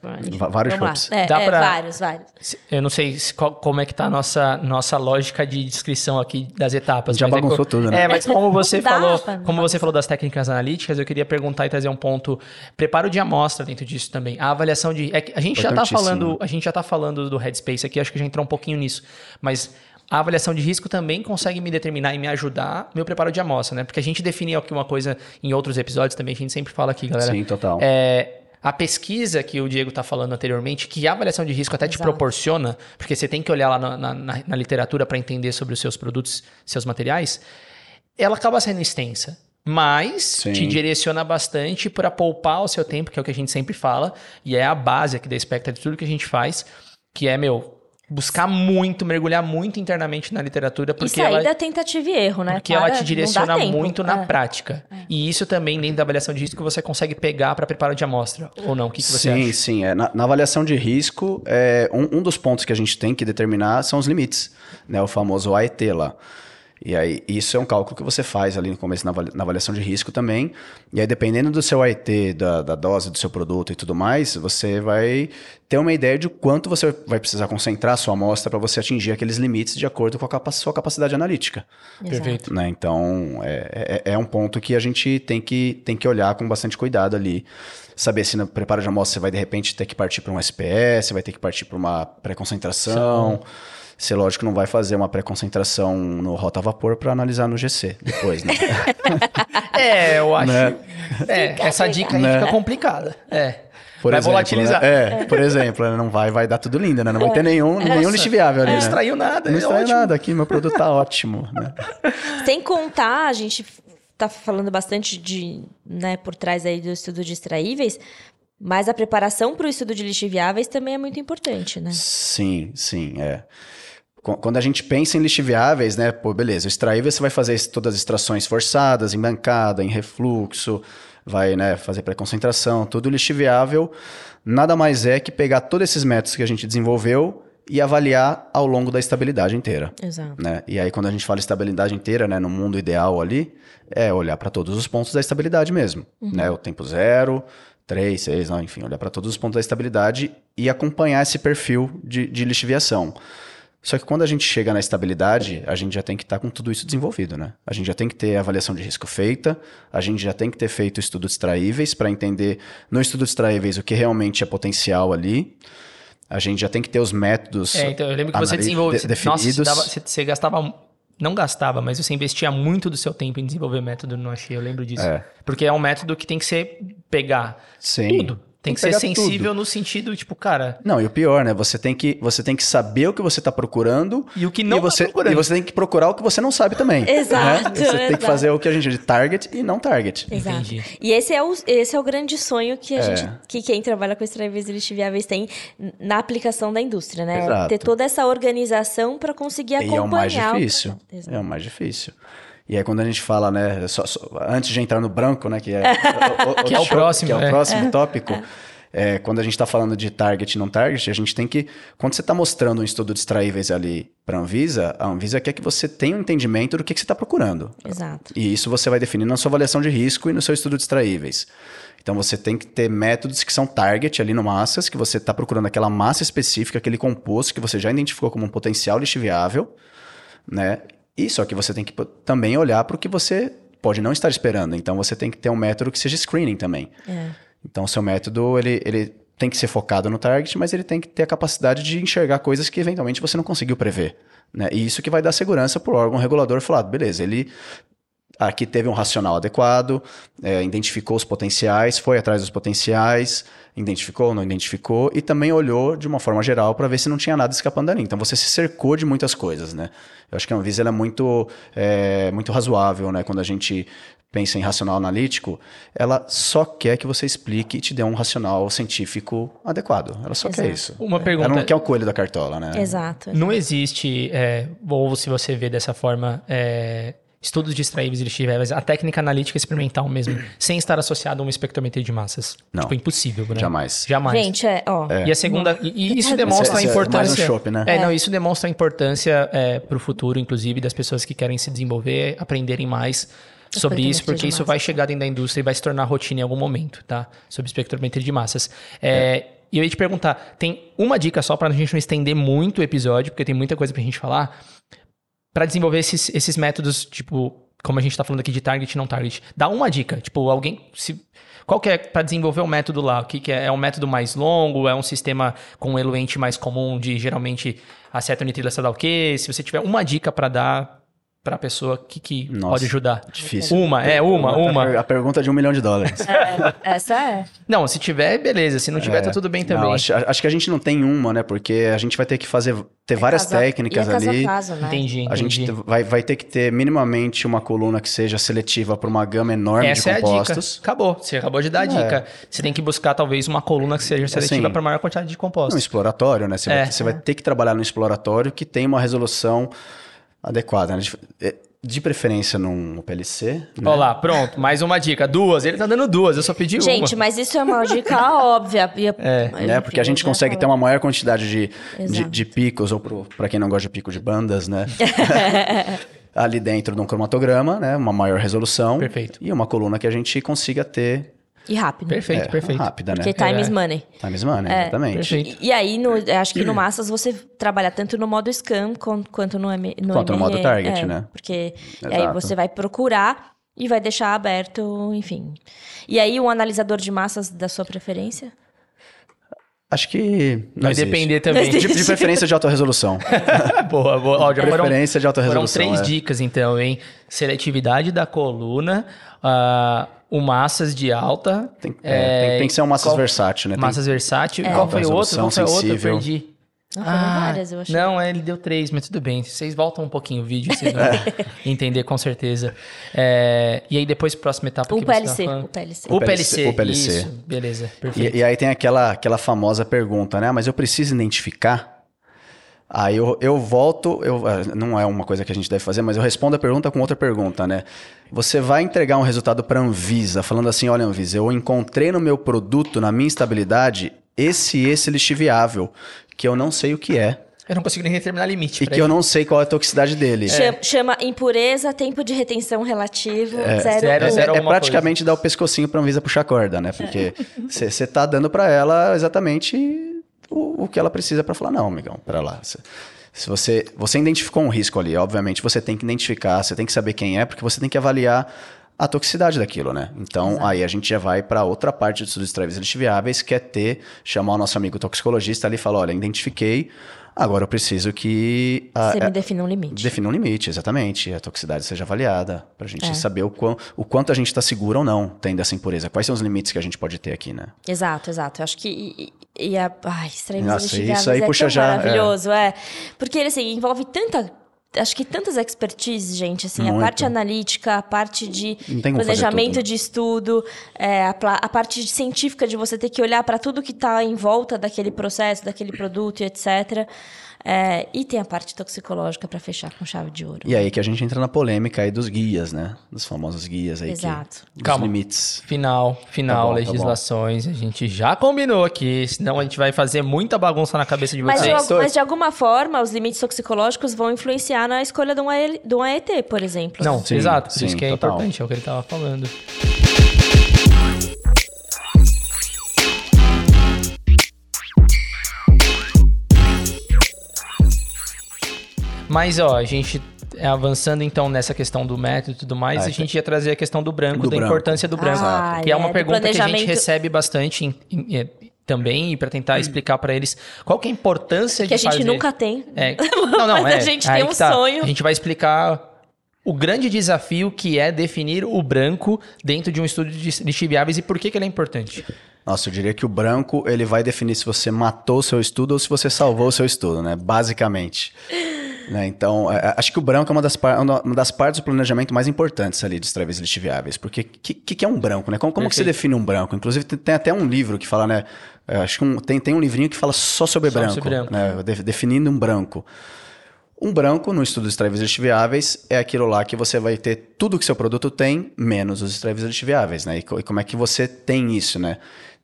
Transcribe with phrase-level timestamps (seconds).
[0.50, 1.10] vários chutes.
[1.10, 2.56] É, Dá é, pra- vários, vários.
[2.70, 6.20] Eu não sei se- qual- como é que tá a nossa, nossa lógica de descrição
[6.20, 7.16] aqui das etapas.
[7.16, 8.02] Já é bagunçou co- tudo, né?
[8.02, 11.24] É, mas como você dá falou, pra como você falou das técnicas analíticas, eu queria
[11.24, 12.38] perguntar e trazer um ponto.
[12.76, 14.38] Preparo de amostra dentro disso também.
[14.38, 15.10] A avaliação de.
[15.16, 17.98] é que a gente já tá falando, a gente já tá falando do headspace aqui,
[17.98, 19.02] acho que já entrou um pouquinho nisso.
[19.40, 19.74] Mas
[20.10, 23.40] a avaliação de risco também consegue me determinar e me ajudar no meu preparo de
[23.40, 23.84] amostra, né?
[23.84, 26.92] Porque a gente definiu aqui uma coisa em outros episódios também, a gente sempre fala
[26.92, 27.32] aqui, galera.
[27.32, 27.78] Sim, total.
[27.80, 31.88] É, a pesquisa que o Diego está falando anteriormente, que a avaliação de risco até
[31.88, 32.02] te Exato.
[32.10, 35.72] proporciona, porque você tem que olhar lá na, na- na- na literatura para entender sobre
[35.74, 37.40] os seus produtos, seus materiais,
[38.18, 39.38] ela acaba sendo extensa.
[39.64, 40.52] Mas Sim.
[40.52, 43.72] te direciona bastante para poupar o seu tempo, que é o que a gente sempre
[43.72, 44.12] fala,
[44.44, 46.66] e é a base aqui da Spectra de tudo que a gente faz,
[47.14, 47.78] que é, meu,
[48.12, 52.44] buscar muito, mergulhar muito internamente na literatura, E porque sair ela, da tentativa e erro,
[52.44, 52.54] né?
[52.54, 54.26] porque ela Para- te não dá direciona muito na É.
[54.26, 54.84] prática.
[55.08, 58.50] E isso também, dentro da avaliação de risco, você consegue pegar para preparo de amostra,
[58.66, 58.86] ou não?
[58.86, 59.52] O que, que você sim, acha?
[59.54, 59.84] sim.
[59.84, 59.94] É.
[59.94, 63.24] Na, na avaliação de risco, é, um, um dos pontos que a gente tem que
[63.24, 64.52] determinar são os limites,
[64.88, 65.00] né?
[65.00, 66.14] O famoso AET lá.
[66.84, 69.44] E aí, isso é um cálculo que você faz ali no começo na avali- na
[69.44, 70.52] avaliação de risco também.
[70.92, 74.34] E aí, dependendo do seu AET, da, da dose do seu produto e tudo mais,
[74.36, 75.28] você vai
[75.68, 79.12] ter uma ideia de quanto você vai precisar concentrar a sua amostra para você atingir
[79.12, 81.64] aqueles limites de acordo com a capa- sua capacidade analítica.
[82.04, 82.10] Exato.
[82.22, 82.52] Perfeito.
[82.54, 82.68] né?
[82.68, 86.46] Então, é, é, é um ponto que a gente tem que, tem que olhar com
[86.48, 87.44] bastante cuidado ali.
[87.94, 90.38] Saber se no preparo de amostra você vai, de repente, ter que partir para um
[90.40, 93.40] SPS, você vai ter que partir para uma pré-concentração.
[94.02, 97.96] Você, lógico, não vai fazer uma pré-concentração no rota a vapor para analisar no GC
[98.02, 98.52] depois, né?
[99.78, 100.52] É, eu acho.
[100.52, 100.74] Né?
[101.28, 102.40] É, essa dica aí Né?
[102.40, 103.14] fica complicada.
[103.30, 103.60] É.
[104.02, 104.82] Por vai exemplo, volatilizar.
[104.82, 105.22] né?
[105.22, 105.96] É, por exemplo, né?
[105.96, 107.12] não vai, vai dar tudo lindo, né?
[107.12, 108.84] Não vai ter nenhum, nenhum lixo viável ali, Não né?
[108.84, 109.48] extraiu nada.
[109.50, 109.98] Não é extraiu ótimo.
[110.00, 111.72] nada aqui, meu produto tá ótimo, né?
[112.44, 113.64] Sem contar, a gente
[114.18, 117.98] tá falando bastante de, né, por trás aí do estudo de extraíveis,
[118.60, 121.90] mas a preparação para o estudo de lixo viáveis também é muito importante, né?
[121.92, 123.44] Sim, sim, é.
[124.22, 126.12] Qu- Quando a gente pensa em lixiviáveis, né?
[126.12, 130.80] Pô, beleza, o extraível você vai fazer todas as extrações forçadas, em bancada, em refluxo,
[131.26, 133.90] vai né, fazer pré-concentração, tudo lixiviável.
[134.44, 138.66] Nada mais é que pegar todos esses métodos que a gente desenvolveu e avaliar ao
[138.66, 139.92] longo da estabilidade inteira.
[140.02, 140.34] Exato.
[140.42, 140.62] Né?
[140.66, 143.54] E aí, quando a gente fala estabilidade inteira, né, no mundo ideal ali,
[143.90, 146.04] é olhar para todos os pontos da estabilidade mesmo.
[146.20, 146.50] Né?
[146.50, 147.42] O tempo zero,
[147.86, 152.00] 3, 6, não, enfim, olhar para todos os pontos da estabilidade e acompanhar esse perfil
[152.02, 153.14] de, de lixiviação.
[153.82, 156.48] Só que quando a gente chega na estabilidade, a gente já tem que estar com
[156.48, 157.52] tudo isso desenvolvido, né?
[157.66, 159.58] A gente já tem que ter avaliação de risco feita,
[159.92, 162.58] a gente já tem que ter feito estudos extraíveis para entender
[162.90, 165.56] no estudo extraíveis o que realmente é potencial ali.
[166.30, 169.00] A gente já tem que ter os métodos É, então eu lembro que você desenvolveu.
[169.00, 169.64] de- você- Nossa, você, definidos.
[169.66, 170.74] dava- você- você gastava.
[171.20, 174.60] Não gastava, mas você investia muito do seu tempo em desenvolver método no Achei, eu
[174.60, 175.04] lembro disso.
[175.04, 175.24] É.
[175.44, 176.78] Porque é um método que tem que ser
[177.10, 178.16] pegar Sim.
[178.18, 178.40] tudo.
[178.62, 179.54] Tem que, ser sensível tudo.
[179.54, 180.78] no sentido, tipo, cara.
[180.84, 181.52] Não, e o pior, né?
[181.52, 184.62] Você tem que, você tem que saber o que você está procurando E o que
[184.62, 185.32] não e tá você, procurando.
[185.32, 187.04] E você tem que procurar o que você não sabe também.
[187.10, 187.74] Exato, né?
[187.74, 188.24] Você tem que exato.
[188.26, 190.28] fazer o que a gente chama de target e não target.
[190.30, 190.56] Exato.
[190.58, 190.82] Entendi.
[191.00, 193.16] E esse é, o, esse é o grande sonho que a É.
[193.16, 195.48] gente, que quem trabalha com extraíveis e lixo viáveis tem
[195.98, 197.44] na aplicação da indústria, né?
[197.44, 197.68] Exato.
[197.68, 199.96] Ter toda essa organização para conseguir E acompanhar.
[199.96, 200.94] é o mais o difícil.
[201.12, 201.36] Exato.
[201.36, 202.12] É o mais difícil.
[202.68, 205.60] E aí quando a gente fala, né, só- só- antes de entrar no branco, né,
[205.60, 205.82] que é
[206.46, 207.48] o, o- Que é o show- próximo, que é o é.
[207.50, 208.32] próximo tópico,
[208.94, 211.66] é, quando a gente está falando de target e não target, a gente tem que,
[211.96, 215.52] quando você está mostrando um estudo de extraíveis ali para a Anvisa, a Anvisa quer
[215.54, 217.70] que você tenha um entendimento do que, que você está procurando.
[217.84, 218.32] Exato.
[218.36, 220.82] E isso você vai definir na sua avaliação de risco e no seu estudo de
[220.82, 221.46] extraíveis.
[222.02, 225.32] Então você tem que ter métodos que são target ali no massas, que você está
[225.32, 229.74] procurando aquela massa específica, aquele composto que você já identificou como um potencial lixiviável,
[230.46, 230.78] né?
[231.16, 231.92] E só que você tem que
[232.24, 234.74] também olhar para o que você pode não estar esperando.
[234.76, 236.90] Então você tem que ter um método que seja screening também.
[237.06, 237.30] É.
[237.64, 241.00] Então o seu método ele, ele tem que ser focado no target, mas ele tem
[241.00, 244.16] que ter a capacidade de enxergar coisas que eventualmente você não conseguiu prever.
[244.52, 244.68] Né?
[244.70, 247.50] E isso que vai dar segurança para o órgão regulador falar, beleza, ele
[248.48, 250.02] aqui teve um racional adequado,
[250.42, 253.44] é, identificou os potenciais, foi atrás dos potenciais,
[253.76, 257.16] identificou ou não identificou, e também olhou de uma forma geral para ver se não
[257.16, 258.02] tinha nada escapando dali.
[258.02, 259.90] Então você se cercou de muitas coisas, né?
[260.30, 263.22] Eu acho que a Anvisa ela é muito, é, muito razoável, né?
[263.22, 263.86] Quando a gente
[264.32, 265.60] pensa em racional analítico,
[265.94, 270.18] ela só quer que você explique e te dê um racional científico adequado.
[270.24, 270.74] Ela só quer Exato.
[270.74, 270.96] isso.
[270.98, 271.48] Uma Ela pergunta.
[271.50, 272.80] não quer o coelho da cartola, né?
[272.80, 273.30] Exato.
[273.34, 278.70] Não existe, é, ou se você vê dessa forma, é, estudos de extraíveis e lixiviáveis,
[278.70, 282.56] a técnica analítica experimental mesmo, sem estar associado a uma espectrometria de massas.
[282.72, 282.82] Não.
[282.84, 283.56] Tipo, impossível, né?
[283.60, 284.06] Jamais.
[284.08, 284.38] Jamais.
[284.44, 285.08] Gente, é, ó.
[285.26, 287.46] E a segunda, e, e isso demonstra Esse- a esse é mais um importância.
[287.46, 287.84] chopp, né?
[287.88, 291.58] É, não, isso demonstra a importância é, para o futuro, inclusive, das pessoas que querem
[291.58, 293.28] se desenvolver, aprenderem mais
[293.70, 296.42] sobre isso, porque isso vai chegar dentro da indústria e vai se tornar rotina em
[296.42, 297.26] algum momento, tá?
[297.48, 298.70] Sobre espectrometria de massas.
[299.00, 302.34] É, E eu ia te perguntar, tem uma dica só para a gente não estender
[302.36, 304.62] muito o episódio, porque tem muita coisa pra gente falar,
[305.52, 308.96] para desenvolver esses, esses métodos, tipo, como a gente tá falando aqui de target e
[308.96, 309.42] não target.
[309.56, 311.24] Dá uma dica, tipo, alguém se
[311.66, 313.20] qual que é para desenvolver o método lá?
[313.20, 313.66] O que, que é?
[313.66, 314.88] É um método mais longo?
[314.88, 317.80] É um sistema com um eluente mais comum de geralmente
[318.12, 319.36] acetonitrila sei lá o quê?
[319.38, 321.01] Se você tiver uma dica para dar
[321.44, 323.20] para a pessoa, que, que Nossa, pode ajudar?
[323.32, 323.76] Difícil.
[323.76, 324.98] Uma, é uma, uma.
[324.98, 326.24] A pergunta de um milhão de dólares.
[326.84, 327.44] Essa é.
[327.66, 328.78] Não, se tiver, beleza.
[328.78, 329.82] Se não tiver, tá tudo bem também.
[329.84, 331.42] Não, acho, acho que a gente não tem uma, né?
[331.42, 334.44] Porque a gente vai ter que fazer ter várias Caso a- técnicas é ali.
[334.44, 334.86] caso, né?
[334.86, 335.82] Entendi, A gente entendi.
[335.84, 339.88] vai, vai ter que ter minimamente uma coluna que seja seletiva para uma gama enorme
[339.88, 340.30] Essa é de a dica.
[340.38, 340.78] compostos.
[340.80, 341.16] Acabou.
[341.20, 342.24] Você acabou de dar a dica.
[342.48, 345.34] Você tem que buscar, talvez, uma coluna que seja seletiva Assim, para maior quantidade de
[345.34, 345.74] Um compostos.
[345.82, 346.56] exploratório, né?
[346.56, 346.76] Você, É.
[346.82, 349.68] vai, você vai ter que trabalhar no exploratório que tem uma resolução
[350.42, 350.96] adequada.
[350.96, 351.02] Né?
[351.02, 351.16] De,
[351.84, 353.54] de preferência num PLC.
[353.54, 353.66] Né?
[353.84, 354.60] Olha lá, pronto.
[354.60, 355.26] Mais uma dica.
[355.26, 355.64] Duas.
[355.64, 356.36] Ele tá dando duas.
[356.36, 357.24] Eu só pedi Gente, uma.
[357.24, 358.92] mas isso é uma dica óbvia.
[359.18, 359.80] É, né?
[359.80, 361.70] Porque a gente consegue ter uma maior quantidade de,
[362.06, 363.00] de, de picos, ou
[363.36, 364.86] para quem não gosta de pico de bandas, né?
[366.34, 367.96] Ali dentro de um cromatograma, né?
[367.96, 368.98] Uma maior resolução.
[368.98, 369.38] Perfeito.
[369.42, 371.34] E uma coluna que a gente consiga ter
[371.68, 372.08] E rápido.
[372.08, 372.78] Perfeito, é, perfeito.
[372.78, 373.16] rápida, né?
[373.16, 373.60] Porque time É.
[373.60, 374.04] is money.
[374.18, 375.14] Time is money, É, exatamente.
[375.14, 375.58] perfeito.
[375.62, 379.22] E, e aí, no, acho que no Massas você trabalha tanto no modo scan com-
[379.22, 381.24] quanto no, M, no Quanto no modo target, é, né?
[381.32, 381.74] Porque
[382.10, 385.54] aí você vai procurar e vai deixar aberto, enfim.
[386.08, 388.52] E aí, um analisador de massas da sua preferência?
[389.90, 390.68] Acho que.
[390.74, 391.04] não Vai existe.
[391.10, 391.68] depender também.
[391.70, 393.18] De, de preferência de alta resolução.
[393.90, 394.38] boa, boa.
[394.38, 395.82] Ó, já foram, preferência de alta foram resolução.
[395.82, 396.02] três é.
[396.02, 396.98] dicas, então, hein?
[397.28, 399.04] Seletividade da coluna,
[399.42, 401.70] ah, o massas de alta.
[401.78, 403.76] Tem, é, tem, tem que ser um massas qual- versátil, né?
[403.76, 404.64] Tem- Massas versátil.
[404.64, 404.72] É.
[404.72, 405.36] Qual foi o outro?
[405.36, 405.88] Qual foi o outro?
[405.88, 406.46] Eu perdi.
[406.94, 407.94] Não, foram várias, eu achei.
[407.96, 409.42] Não, é, ele deu três, mas tudo bem.
[409.42, 411.02] Vocês voltam um pouquinho o vídeo, vocês vão
[411.64, 412.74] entender com certeza.
[413.14, 415.64] É, e aí depois, próxima etapa O que você PLC, falando?
[415.64, 416.08] o PLC.
[416.10, 417.18] O PLC, O PLC.
[417.18, 418.36] Isso, beleza, perfeito.
[418.36, 420.50] E, e aí tem aquela, aquela famosa pergunta, né?
[420.52, 422.01] Mas eu preciso identificar?
[422.94, 426.02] Aí eu, eu volto, eu, ah, não é uma coisa que a gente deve fazer,
[426.02, 427.84] mas eu respondo a pergunta com outra pergunta, né?
[428.30, 432.20] Você vai entregar um resultado para a Anvisa, falando assim, olha Anvisa, eu encontrei no
[432.20, 435.90] meu produto, na minha estabilidade, esse e esse lixiviável,
[436.36, 438.84] que eu não sei o que é, Eu não consigo nem determinar limite.
[438.84, 439.14] e que eu ele.
[439.14, 440.50] não sei qual é a toxicidade dele.
[440.50, 444.28] Chama, chama impureza, tempo de retenção relativo, zero, zero, um.
[444.28, 444.52] É, zero.
[444.52, 446.92] é alguma praticamente dar o pescocinho pra Anvisa puxar a corda, né?
[446.92, 447.32] Porque
[447.70, 450.11] você tá dando pra ela exatamente
[450.52, 452.60] o, o que ela precisa pra falar, não, amigão, pera lá.
[452.62, 456.92] Se você, você identificou um risco ali, obviamente você tem que identificar, você tem que
[456.92, 458.52] saber quem é, porque você tem que avaliar
[459.02, 460.10] a toxicidade daquilo, né?
[460.16, 463.58] Então, aí a gente já vai para outra parte dos estudos extraíveis lixiviáveis, que é
[463.58, 466.88] ter, chamar o nosso amigo toxicologista ali e falar, olha, identifiquei
[467.34, 468.90] Agora eu preciso que.
[468.94, 470.04] A, Você a, me defina um limite.
[470.04, 471.32] Defina um limite, exatamente.
[471.32, 473.14] A toxicidade seja avaliada, para a gente É.
[473.14, 476.10] saber o, quão, o quanto a gente está seguro ou não tendo essa impureza.
[476.10, 477.68] Quais são os limites que a gente pode ter aqui, né?
[477.88, 478.60] Exato, exato.
[478.60, 479.32] Eu acho que.
[479.58, 479.90] E, e- a.
[480.04, 480.30] Ai,
[480.60, 481.96] Nossa, investigáveis isso aí é puxa já, é.
[481.96, 482.74] maravilhoso, é.
[483.18, 484.61] Porque ele assim, envolve tanta.
[484.94, 487.00] Acho que tantas expertises, gente, assim, a Muito.
[487.00, 490.62] parte analítica, a parte de planejamento de estudo,
[490.94, 494.22] é, a, a parte de científica de você ter que olhar para tudo que está
[494.22, 497.08] em volta daquele processo, daquele produto e etc.
[497.64, 500.60] É, e tem a parte toxicológica para fechar com chave de ouro.
[500.64, 502.96] E aí que a gente entra na polêmica aí dos guias, né?
[503.10, 504.10] Dos famosos guias aí.
[504.10, 504.64] Exato.
[504.66, 505.04] Que, dos Calma.
[505.06, 505.62] limites.
[505.66, 507.66] Final, final, Tá bom, tá legislações.
[507.66, 511.42] A gente já combinou aqui, senão a gente vai fazer muita bagunça na cabeça de
[511.42, 512.00] Mas de, vocês.
[512.00, 516.62] mas de alguma forma, os limites toxicológicos vão influenciar na escolha de um, AET, por
[516.62, 517.04] exemplo.
[517.04, 518.30] Não, Sim, exato, por sim, isso que é total.
[518.30, 519.48] importante, é o que ele tava falando.
[529.32, 530.20] Mas, ó, a gente
[530.56, 533.70] é, avançando então nessa questão do método e tudo mais, Ah, a gente ia trazer
[533.70, 534.66] a questão do branco, Do da branco.
[534.72, 535.40] importância do branco.
[535.42, 538.46] Ah, que é uma é, do pergunta que a gente recebe bastante em- em- é,
[538.84, 542.12] também, para tentar explicar para eles qual que é a importância Que a de gente
[542.12, 542.24] fazer...
[542.24, 542.84] nunca tem.
[542.94, 543.16] É,
[543.56, 544.72] não, não, Mas a é, gente aí tem um que tá.
[544.72, 545.02] sonho.
[545.02, 546.10] A gente vai explicar
[546.64, 551.22] o grande desafio que é definir o branco dentro de um estudo de lixiviáveis e
[551.22, 552.24] por que, que ele é importante.
[552.66, 555.92] Nossa, eu diria que o branco ele vai definir se você matou o seu estudo
[555.92, 557.34] ou se você salvou o seu estudo, né?
[557.34, 558.32] Basicamente.
[559.12, 559.26] Né?
[559.26, 560.74] Então, é, é, acho que o branco é uma das,
[561.22, 564.16] uma das partes do planejamento mais importantes ali dos travês lixiviáveis.
[564.16, 565.58] Porque o que, que, é um branco, né?
[565.58, 566.16] Como, como que você Perfeito.
[566.16, 566.74] define um branco?
[566.74, 568.44] Inclusive, tem, até um livro que fala, né?
[568.88, 571.14] é, acho que um- tem, tem um livrinho que fala só sobre Só branco.
[571.14, 571.52] sobre branco.
[571.52, 571.82] né?
[571.84, 573.04] De- definindo um branco.
[574.00, 577.78] Um branco, no estudo dos travês lixiviáveis, é aquilo lá que você vai ter tudo
[577.78, 580.38] que seu produto tem, menos os travês lixiviáveis, né?
[580.38, 582.16] E, e como é que você tem isso, né?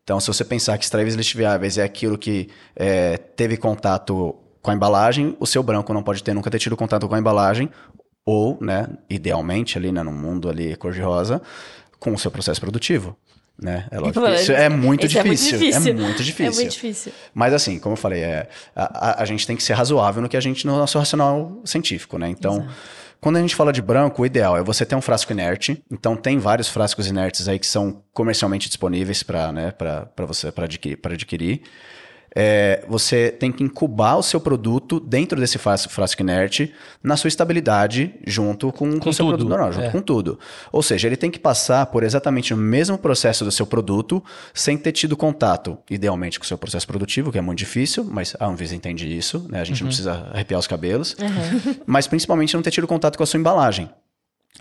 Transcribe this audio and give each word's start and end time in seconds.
Então, 0.02 0.18
se 0.18 0.26
você 0.26 0.44
pensar 0.44 0.78
que 0.78 0.84
extraíveis 0.84 1.14
lixiviáveis 1.14 1.76
é 1.76 1.84
aquilo 1.84 2.16
que 2.16 2.48
é, 2.74 3.18
teve 3.18 3.58
contato 3.58 4.34
com 4.62 4.70
a 4.70 4.74
embalagem, 4.74 5.36
o 5.40 5.46
seu 5.46 5.62
branco 5.62 5.92
não 5.94 6.02
pode 6.02 6.22
ter 6.22 6.34
nunca 6.34 6.50
ter 6.50 6.58
tido 6.58 6.76
contato 6.76 7.08
com 7.08 7.14
a 7.14 7.18
embalagem, 7.18 7.70
ou, 8.24 8.58
né, 8.60 8.86
idealmente 9.08 9.78
ali, 9.78 9.90
né, 9.90 10.02
no 10.02 10.12
mundo 10.12 10.48
ali 10.50 10.76
cor-de-rosa, 10.76 11.40
com 11.98 12.12
o 12.12 12.18
seu 12.18 12.30
processo 12.30 12.60
produtivo. 12.60 13.16
Né? 13.60 13.88
É 13.90 13.98
lógico 13.98 14.24
isso 14.28 14.52
é 14.52 14.68
muito 14.68 15.04
Isso 15.06 15.18
é 15.18 15.24
muito 15.24 15.36
difícil. 15.40 15.58
difícil. 15.58 15.90
É 15.90 15.94
muito 15.94 16.22
difícil. 16.22 16.46
É 16.52 16.54
muito 16.54 16.70
difícil. 16.70 17.12
Mas 17.34 17.52
assim, 17.52 17.78
como 17.80 17.94
eu 17.94 17.96
falei, 17.96 18.20
é, 18.22 18.48
a, 18.76 19.08
a- 19.10 19.22
a 19.22 19.24
gente 19.24 19.44
tem 19.44 19.56
que 19.56 19.62
ser 19.64 19.72
razoável 19.72 20.22
no 20.22 20.28
que 20.28 20.36
a 20.36 20.40
gente, 20.40 20.64
no 20.64 20.76
nosso 20.76 20.96
racional 20.96 21.60
científico, 21.64 22.18
né? 22.18 22.28
Então, 22.28 22.68
quando 23.20 23.36
a 23.36 23.40
gente 23.40 23.56
fala 23.56 23.72
de 23.72 23.82
branco, 23.82 24.22
o 24.22 24.26
ideal 24.26 24.56
é 24.56 24.62
você 24.62 24.86
ter 24.86 24.94
um 24.94 25.00
frasco 25.00 25.32
inerte. 25.32 25.82
Então, 25.90 26.14
tem 26.14 26.38
vários 26.38 26.68
frascos 26.68 27.08
inertes 27.08 27.48
aí 27.48 27.58
que 27.58 27.66
são 27.66 28.00
comercialmente 28.12 28.68
disponíveis 28.68 29.24
para 29.24 29.50
né, 29.50 29.72
pra- 29.72 30.06
pra 30.06 30.24
você 30.24 30.52
para 30.52 30.66
adquirir. 30.66 30.96
Pra 30.98 31.14
adquirir. 31.14 31.62
É, 32.40 32.84
você 32.86 33.32
tem 33.32 33.50
que 33.50 33.64
incubar 33.64 34.16
o 34.16 34.22
seu 34.22 34.40
produto 34.40 35.00
dentro 35.00 35.40
desse 35.40 35.58
frasco, 35.58 35.92
frasco 35.92 36.22
inerte 36.22 36.72
na 37.02 37.16
sua 37.16 37.26
estabilidade 37.26 38.14
junto 38.24 38.70
com, 38.70 38.96
com 39.00 39.10
o 39.10 39.12
seu 39.12 39.26
tudo, 39.26 39.38
produto 39.38 39.48
normal, 39.48 39.72
junto 39.72 39.86
é. 39.86 39.90
com 39.90 40.00
tudo. 40.00 40.38
Ou 40.70 40.80
seja, 40.80 41.08
ele 41.08 41.16
tem 41.16 41.32
que 41.32 41.38
passar 41.40 41.86
por 41.86 42.04
exatamente 42.04 42.54
o 42.54 42.56
mesmo 42.56 42.96
processo 42.96 43.44
do 43.44 43.50
seu 43.50 43.66
produto 43.66 44.22
sem 44.54 44.78
ter 44.78 44.92
tido 44.92 45.16
contato, 45.16 45.76
idealmente, 45.90 46.38
com 46.38 46.44
o 46.44 46.46
seu 46.46 46.56
processo 46.56 46.86
produtivo, 46.86 47.32
que 47.32 47.38
é 47.38 47.40
muito 47.40 47.58
difícil, 47.58 48.04
mas 48.04 48.36
a 48.38 48.46
Anvisa 48.46 48.76
entende 48.76 49.12
isso, 49.12 49.44
né? 49.48 49.60
A 49.60 49.64
gente 49.64 49.82
não 49.82 49.88
precisa 49.88 50.28
arrepiar 50.32 50.60
os 50.60 50.68
cabelos. 50.68 51.16
Mas 51.84 52.06
principalmente 52.06 52.54
não 52.54 52.62
ter 52.62 52.70
tido 52.70 52.86
contato 52.86 53.16
com 53.16 53.24
a 53.24 53.26
sua 53.26 53.40
embalagem. 53.40 53.90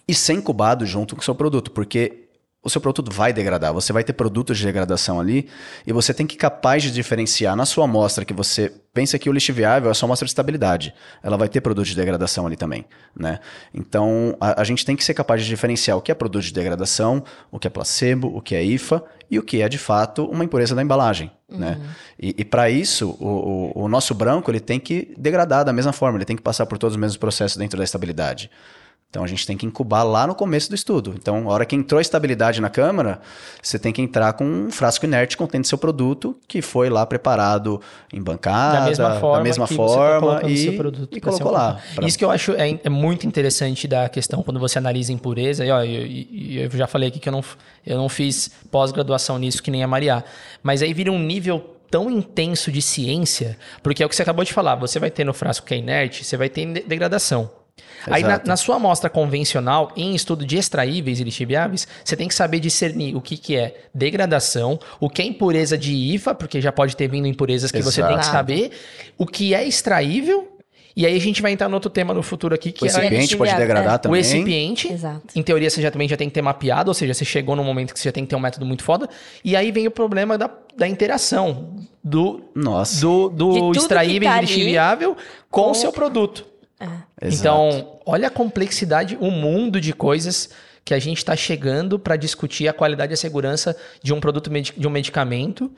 E 0.08 0.16
ser 0.16 0.34
incubado 0.34 0.84
junto 0.84 1.16
com 1.16 1.22
o 1.22 1.24
seu 1.24 1.36
produto, 1.36 1.70
porque 1.70 2.27
o 2.68 2.70
seu 2.70 2.82
produto 2.82 3.12
vai 3.12 3.32
degradar, 3.34 3.74
você 3.74 3.92
vai 3.94 4.04
ter 4.04 4.14
produtos 4.14 4.58
de 4.58 4.66
degradação 4.66 5.20
ali, 5.20 5.48
e 5.86 5.94
você 5.94 6.14
tem 6.14 6.26
que 6.28 6.34
ser 6.36 6.40
capaz 6.40 6.84
de 6.84 6.92
diferenciar 6.92 7.56
na 7.56 7.66
sua 7.66 7.86
amostra 7.86 8.24
que 8.26 8.34
você 8.34 8.72
pensa 8.94 9.18
que 9.18 9.30
o 9.30 9.34
lixo 9.34 9.54
viável 9.54 9.90
é 9.90 9.94
só 9.94 10.06
amostra 10.06 10.26
de 10.26 10.32
estabilidade. 10.32 10.94
Ela 11.24 11.38
vai 11.38 11.48
ter 11.48 11.62
produto 11.62 11.86
de 11.86 11.96
degradação 11.96 12.46
ali 12.46 12.56
também, 12.56 12.86
né? 13.16 13.40
Então, 13.74 14.36
a, 14.40 14.62
a 14.62 14.64
gente 14.64 14.86
tem 14.86 14.96
que 14.96 15.04
ser 15.04 15.14
capaz 15.14 15.42
de 15.42 15.48
diferenciar 15.48 15.98
o 15.98 16.02
que 16.02 16.12
é 16.12 16.16
produto 16.16 16.44
de 16.44 16.54
degradação, 16.54 17.24
o 17.52 17.60
que 17.60 17.68
é 17.68 17.70
placebo, 17.70 18.28
o 18.36 18.42
que 18.42 18.56
é 18.56 18.64
IFA 18.64 19.04
e 19.30 19.38
o 19.40 19.44
que 19.44 19.62
é, 19.62 19.70
de 19.70 19.78
fato, 19.78 20.26
uma 20.26 20.44
impureza 20.44 20.74
da 20.76 20.82
embalagem, 20.82 21.32
né? 21.50 21.80
E, 22.20 22.36
e 22.40 22.46
para 22.46 22.70
isso, 22.70 23.16
o, 23.20 23.72
o- 23.76 23.84
o 23.84 23.88
nosso 23.88 24.14
branco, 24.14 24.50
ele 24.52 24.60
tem 24.60 24.80
que 24.80 25.14
degradar 25.18 25.64
da 25.64 25.72
mesma 25.74 25.94
forma, 25.94 26.18
ele 26.18 26.26
tem 26.26 26.36
que 26.36 26.42
passar 26.44 26.66
por 26.66 26.78
todos 26.78 26.96
os 26.96 27.00
mesmos 27.00 27.18
processos 27.18 27.56
dentro 27.58 27.78
da 27.78 27.84
estabilidade. 27.84 28.50
Então 29.10 29.24
a 29.24 29.28
gente 29.28 29.48
tem 29.48 29.56
que 29.56 29.66
incubar 29.66 30.04
lá 30.04 30.28
no 30.28 30.36
começo 30.36 30.68
do 30.70 30.76
estudo. 30.76 31.16
Então, 31.18 31.50
a 31.50 31.54
hora 31.54 31.66
que 31.66 31.76
entrou 31.76 31.98
a 31.98 32.02
estabilidade 32.02 32.60
na 32.60 32.70
câmara, 32.70 33.22
você 33.64 33.80
tem 33.80 33.94
que 33.94 34.02
entrar 34.02 34.34
com 34.34 34.44
um 34.44 34.70
frasco 34.70 35.06
inerte 35.06 35.38
contendo 35.38 35.66
seu 35.66 35.78
produto 35.78 36.38
que 36.46 36.62
foi 36.62 36.90
lá 36.90 37.06
preparado 37.06 37.82
em 38.12 38.22
bancada, 38.22 38.80
da 38.82 38.86
mesma 38.86 39.06
forma, 39.22 39.38
da 39.38 39.44
mesma 39.44 39.66
tá 39.68 39.74
forma 39.76 40.20
colocando 40.20 40.50
e, 40.52 40.78
e 41.18 41.22
colocou 41.22 41.52
lá. 41.54 41.80
pra- 41.96 42.06
Isso 42.06 42.18
que 42.18 42.26
eu 42.26 42.30
acho 42.30 42.52
é, 42.52 42.80
é 42.84 42.90
muito 42.90 43.26
interessante 43.26 43.88
da 43.88 44.10
questão 44.10 44.44
quando 44.44 44.60
você 44.60 44.78
analisa 44.78 45.14
impureza. 45.14 45.66
E, 45.66 45.72
ó, 45.72 45.82
eu, 45.84 46.06
e- 46.06 46.60
eu 46.60 46.70
já 46.72 46.86
falei 46.86 47.08
aqui 47.08 47.18
que 47.20 47.30
eu 47.30 47.34
não, 47.34 47.44
eu 47.86 47.98
não 47.98 48.10
fiz 48.10 48.52
pós-graduação 48.70 49.40
nisso 49.40 49.64
que 49.64 49.72
nem 49.72 49.84
a 49.84 49.88
Maria. 49.88 50.24
Mas 50.62 50.82
aí 50.82 50.94
vira 50.94 51.12
um 51.14 51.20
nível 51.20 51.76
tão 51.90 52.12
intenso 52.12 52.70
de 52.70 52.82
ciência, 52.82 53.58
porque 53.82 54.04
é 54.04 54.06
o 54.06 54.10
que 54.10 54.16
você 54.18 54.22
acabou 54.22 54.44
de 54.44 54.52
falar. 54.52 54.76
Você 54.76 55.00
vai 55.00 55.10
ter 55.10 55.24
no 55.24 55.34
frasco 55.34 55.66
que 55.66 55.74
é 55.74 55.78
inerte, 55.78 56.26
você 56.26 56.36
vai 56.36 56.50
ter 56.50 56.66
de- 56.66 56.84
Aí 58.06 58.22
na, 58.24 58.30
Exato. 58.30 58.48
na 58.48 58.56
sua 58.58 58.76
amostra 58.78 59.10
convencional, 59.10 59.92
em 59.96 60.16
estudo 60.16 60.46
de 60.46 60.58
extraíveis 60.58 61.20
e 61.20 61.24
lixiviáveis, 61.24 61.88
você 62.04 62.16
tem 62.16 62.28
que 62.28 62.36
saber 62.36 62.60
discernir 62.60 63.16
o 63.16 63.22
que, 63.22 63.38
que 63.38 63.56
é 63.56 63.76
degradação, 63.94 64.80
o 65.00 65.10
que 65.10 65.22
é 65.22 65.26
impureza 65.26 65.78
de 65.78 65.94
IFA, 65.94 66.34
porque 66.34 66.62
já 66.62 66.72
pode 66.72 66.96
ter 66.96 67.08
vindo 67.08 67.28
impurezas 67.28 67.72
que 67.72 67.82
você 67.82 68.02
tem 68.02 68.14
que 68.16 68.22
Exato. 68.22 68.32
saber, 68.32 68.72
o 69.18 69.26
que 69.26 69.54
é 69.54 69.68
extraível, 69.68 70.54
e 70.96 71.06
aí 71.06 71.16
a 71.16 71.20
gente 71.20 71.44
vai 71.44 71.52
entrar 71.52 71.70
no 71.70 71.76
outro 71.76 71.92
tema 71.92 72.12
no 72.12 72.24
futuro 72.24 72.56
aqui, 72.56 72.72
que 72.72 72.84
O 72.84 72.88
é 72.88 72.90
recipiente 72.90 73.38
pode 73.38 73.52
lixiviável, 73.52 73.60
degradar 73.60 73.94
é. 73.94 73.96
o 73.98 74.00
também. 74.00 74.22
recipiente. 74.22 74.92
Exato. 74.92 75.22
Em 75.36 75.44
teoria, 75.44 75.70
você 75.70 75.80
já 75.80 75.92
também 75.92 76.08
já 76.08 76.18
tem 76.18 76.28
que 76.28 76.34
ter 76.34 76.42
mapeado, 76.42 76.90
ou 76.90 76.94
seja, 76.96 77.14
você 77.14 77.24
chegou 77.24 77.56
num 77.56 77.64
momento 77.64 77.94
que 77.94 78.00
você 78.00 78.10
já 78.10 78.12
tem 78.12 78.24
que 78.24 78.30
ter 78.32 78.36
um 78.36 78.40
método 78.40 78.66
muito 78.66 78.84
foda. 78.84 79.08
E 79.44 79.56
aí 79.56 79.72
vem 79.72 79.86
o 79.86 79.92
problema 79.92 80.40
da, 80.40 80.50
da 80.76 80.88
interação 80.88 81.76
do, 82.04 82.42
Nossa. 82.56 83.00
do, 83.00 83.30
do 83.30 83.88
tá 83.88 84.04
e 84.04 84.18
lixiviável 84.18 85.16
com 85.52 85.64
com- 85.66 85.72
o 85.72 85.76
seu 85.76 85.92
produto. 85.92 86.46
Exato. 87.22 87.40
Então, 87.40 88.00
olha 88.06 88.28
a 88.28 88.32
complexidade, 88.32 89.18
o 89.20 89.32
mundo 89.32 89.82
de 89.82 89.94
coisas 89.94 90.50
que 90.86 90.94
a 90.94 91.00
gente 91.00 91.18
está 91.18 91.36
chegando 91.36 92.00
para 92.00 92.16
discutir 92.16 92.68
a 92.68 92.74
qualidade 92.74 93.12
e 93.12 93.16
a 93.16 93.18
segurança 93.18 93.76
de 94.02 94.14
um 94.14 94.20
produto, 94.20 94.50
de 94.50 94.88
um 94.88 94.90
medicamento 94.90 95.72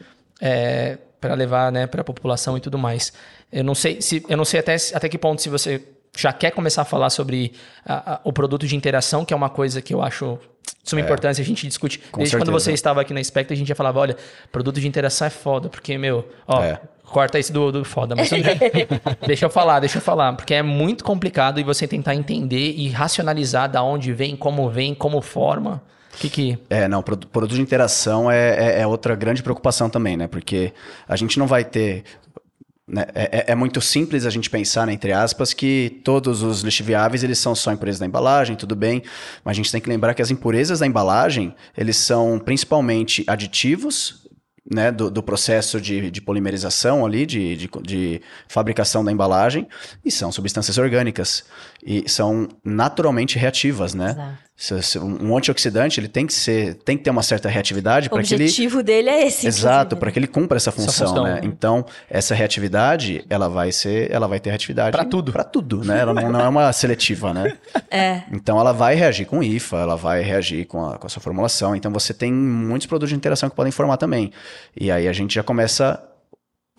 para 1.20 1.34
levar 1.34 1.72
né, 1.72 1.88
para 1.88 2.02
a 2.02 2.04
população 2.04 2.58
e 2.58 2.62
tudo 2.62 2.78
mais. 2.78 3.12
Eu 3.52 3.64
não 3.64 3.74
sei 3.74 4.02
se 4.02 4.24
eu 4.30 4.38
não 4.38 4.46
sei 4.46 4.60
até, 4.60 4.76
até 4.94 5.10
que 5.10 5.18
ponto 5.18 5.42
se 5.42 5.50
você 5.50 5.82
já 6.18 6.34
quer 6.34 6.52
começar 6.52 6.82
a 6.82 6.86
falar 6.86 7.10
sobre 7.10 7.54
a- 7.86 8.14
a- 8.16 8.20
o 8.24 8.34
produto 8.34 8.66
de 8.68 8.76
interação, 8.76 9.24
que 9.26 9.34
é 9.34 9.38
uma 9.38 9.50
coisa 9.50 9.82
que 9.82 9.94
eu 9.94 10.02
acho 10.02 10.40
de 10.84 10.90
suma 10.90 11.02
importância, 11.02 11.42
a 11.42 11.46
gente 11.46 11.68
discute. 11.68 12.00
Com 12.12 12.20
Desde 12.20 12.36
quando 12.36 12.46
certeza. 12.48 12.66
você 12.66 12.72
estava 12.74 13.02
aqui 13.02 13.14
na 13.14 13.24
Spectre, 13.24 13.54
a 13.54 13.58
gente 13.58 13.68
já 13.68 13.76
falava, 13.76 14.00
olha, 14.00 14.18
produto 14.52 14.80
de 14.80 14.88
interação 14.88 15.28
é 15.28 15.30
foda, 15.30 15.70
porque, 15.70 15.98
meu, 15.98 16.28
ó, 16.48 16.62
É. 16.64 16.80
corta 17.04 17.40
isso 17.40 17.52
do, 17.54 17.72
do 17.72 17.84
foda, 17.86 18.16
mas 18.16 18.30
tudo 18.30 18.44
bem. 18.44 18.58
deixa 19.26 19.46
eu 19.46 19.50
falar, 19.50 19.80
deixa 19.80 19.98
eu 19.98 20.02
falar, 20.02 20.34
porque 20.34 20.54
é 20.54 20.62
muito 20.62 21.04
complicado 21.04 21.60
e 21.60 21.64
você 21.64 21.88
tentar 21.88 22.16
entender 22.16 22.74
e 22.76 22.88
racionalizar 22.90 23.70
da 23.70 23.82
onde 23.84 24.14
vem, 24.14 24.36
como 24.36 24.70
vem, 24.70 24.94
como 24.94 25.22
forma. 25.22 25.82
Que 26.18 26.30
que... 26.30 26.58
É, 26.70 26.88
não, 26.88 27.02
produ- 27.04 27.28
produto 27.28 27.56
de 27.56 27.62
interação 27.62 28.30
é, 28.30 28.78
é- 28.78 28.82
é 28.82 28.88
outra 28.88 29.16
grande 29.16 29.42
preocupação 29.44 29.90
também, 29.90 30.18
né? 30.18 30.28
Porque 30.28 30.74
a 31.08 31.16
gente 31.16 31.38
não 31.40 31.46
vai 31.48 31.64
ter. 31.64 32.04
Né, 32.90 33.06
é, 33.14 33.52
é, 33.52 33.56
muito 33.56 33.80
simples 33.80 34.26
a 34.26 34.30
gente 34.30 34.50
pensar, 34.50 34.88
né, 34.88 34.94
entre 34.94 35.12
aspas, 35.12 35.54
que 35.54 36.02
todos 36.04 36.42
os 36.42 36.62
lixiviáveis 36.62 37.24
eles 37.24 37.38
são 37.38 37.54
só 37.54 37.72
impurezas 37.72 38.00
da 38.00 38.06
embalagem, 38.06 38.56
tudo 38.56 38.76
bem, 38.76 39.04
mas 39.44 39.52
a 39.52 39.56
gente 39.56 39.72
tem 39.72 39.80
que 39.80 39.88
lembrar 39.88 40.14
que 40.14 40.22
as 40.22 40.32
impurezas 40.32 40.80
da 40.80 40.88
embalagem 40.88 41.54
eles 41.78 41.98
são 41.98 42.40
principalmente 42.40 43.24
aditivos 43.28 44.28
né, 44.70 44.92
do, 44.92 45.10
do, 45.10 45.24
processo 45.24 45.82
de, 45.82 46.12
de 46.12 46.22
polimerização 46.22 47.06
ali, 47.06 47.26
de, 47.26 47.56
de, 47.56 47.70
de, 47.82 48.22
fabricação 48.48 49.04
da 49.04 49.12
embalagem, 49.12 49.68
e 50.06 50.12
são 50.12 50.32
substâncias 50.32 50.78
orgânicas. 50.78 51.44
E 51.84 52.08
são 52.08 52.48
naturalmente 52.64 53.38
reativas, 53.40 53.96
né? 53.96 54.12
Exato. 54.12 54.49
Um 55.02 55.38
antioxidante, 55.38 56.02
ele 56.02 56.10
tem 56.10 56.28
que 56.28 56.34
ser, 56.34 56.76
tem 56.76 56.98
que 56.98 57.04
ter 57.04 57.10
uma 57.10 57.24
certa 57.24 57.48
reatividade 57.48 58.10
para 58.10 58.22
que 58.22 58.34
ele... 58.34 58.44
O 58.44 58.48
objetivo 58.48 58.84
dele 58.84 59.10
é 59.10 59.26
esse. 59.26 59.48
Exato, 59.48 59.96
para 59.96 60.12
que 60.12 60.20
ele 60.20 60.28
cumpra 60.28 60.58
essa 60.58 60.70
função, 60.70 60.90
essa 60.90 61.06
função 61.06 61.24
né? 61.24 61.36
né? 61.36 61.42
Então, 61.44 61.86
essa 62.10 62.36
reatividade, 62.36 63.24
ela 63.30 63.48
vai 63.48 63.72
ser, 63.72 64.12
ela 64.12 64.28
vai 64.28 64.38
ter 64.38 64.50
reatividade... 64.50 64.92
Para 64.92 65.06
tudo. 65.06 65.32
Para 65.32 65.46
tudo, 65.46 65.84
né? 65.86 66.00
Ela 66.02 66.14
não, 66.14 66.30
não, 66.30 66.42
é 66.42 66.50
uma 66.50 66.74
seletiva, 66.74 67.34
né? 67.34 67.58
É. 67.92 68.24
Então, 68.32 68.60
ela 68.60 68.72
vai 68.72 68.94
reagir 68.94 69.26
com 69.26 69.42
IFA, 69.42 69.78
ela 69.78 69.96
vai 69.96 70.22
reagir 70.22 70.66
com 70.66 70.86
a, 70.86 70.98
com 70.98 71.08
a 71.08 71.10
sua 71.10 71.22
formulação. 71.22 71.76
Então, 71.76 71.92
você 71.92 72.14
tem 72.14 72.32
muitos 72.32 72.86
produtos 72.86 73.10
de 73.10 73.16
interação 73.16 73.50
que 73.50 73.56
podem 73.56 73.72
formar 73.72 73.98
também. 73.98 74.32
E 74.80 74.92
aí, 74.92 75.08
a 75.08 75.14
gente 75.14 75.34
já 75.34 75.42
começa 75.42 76.00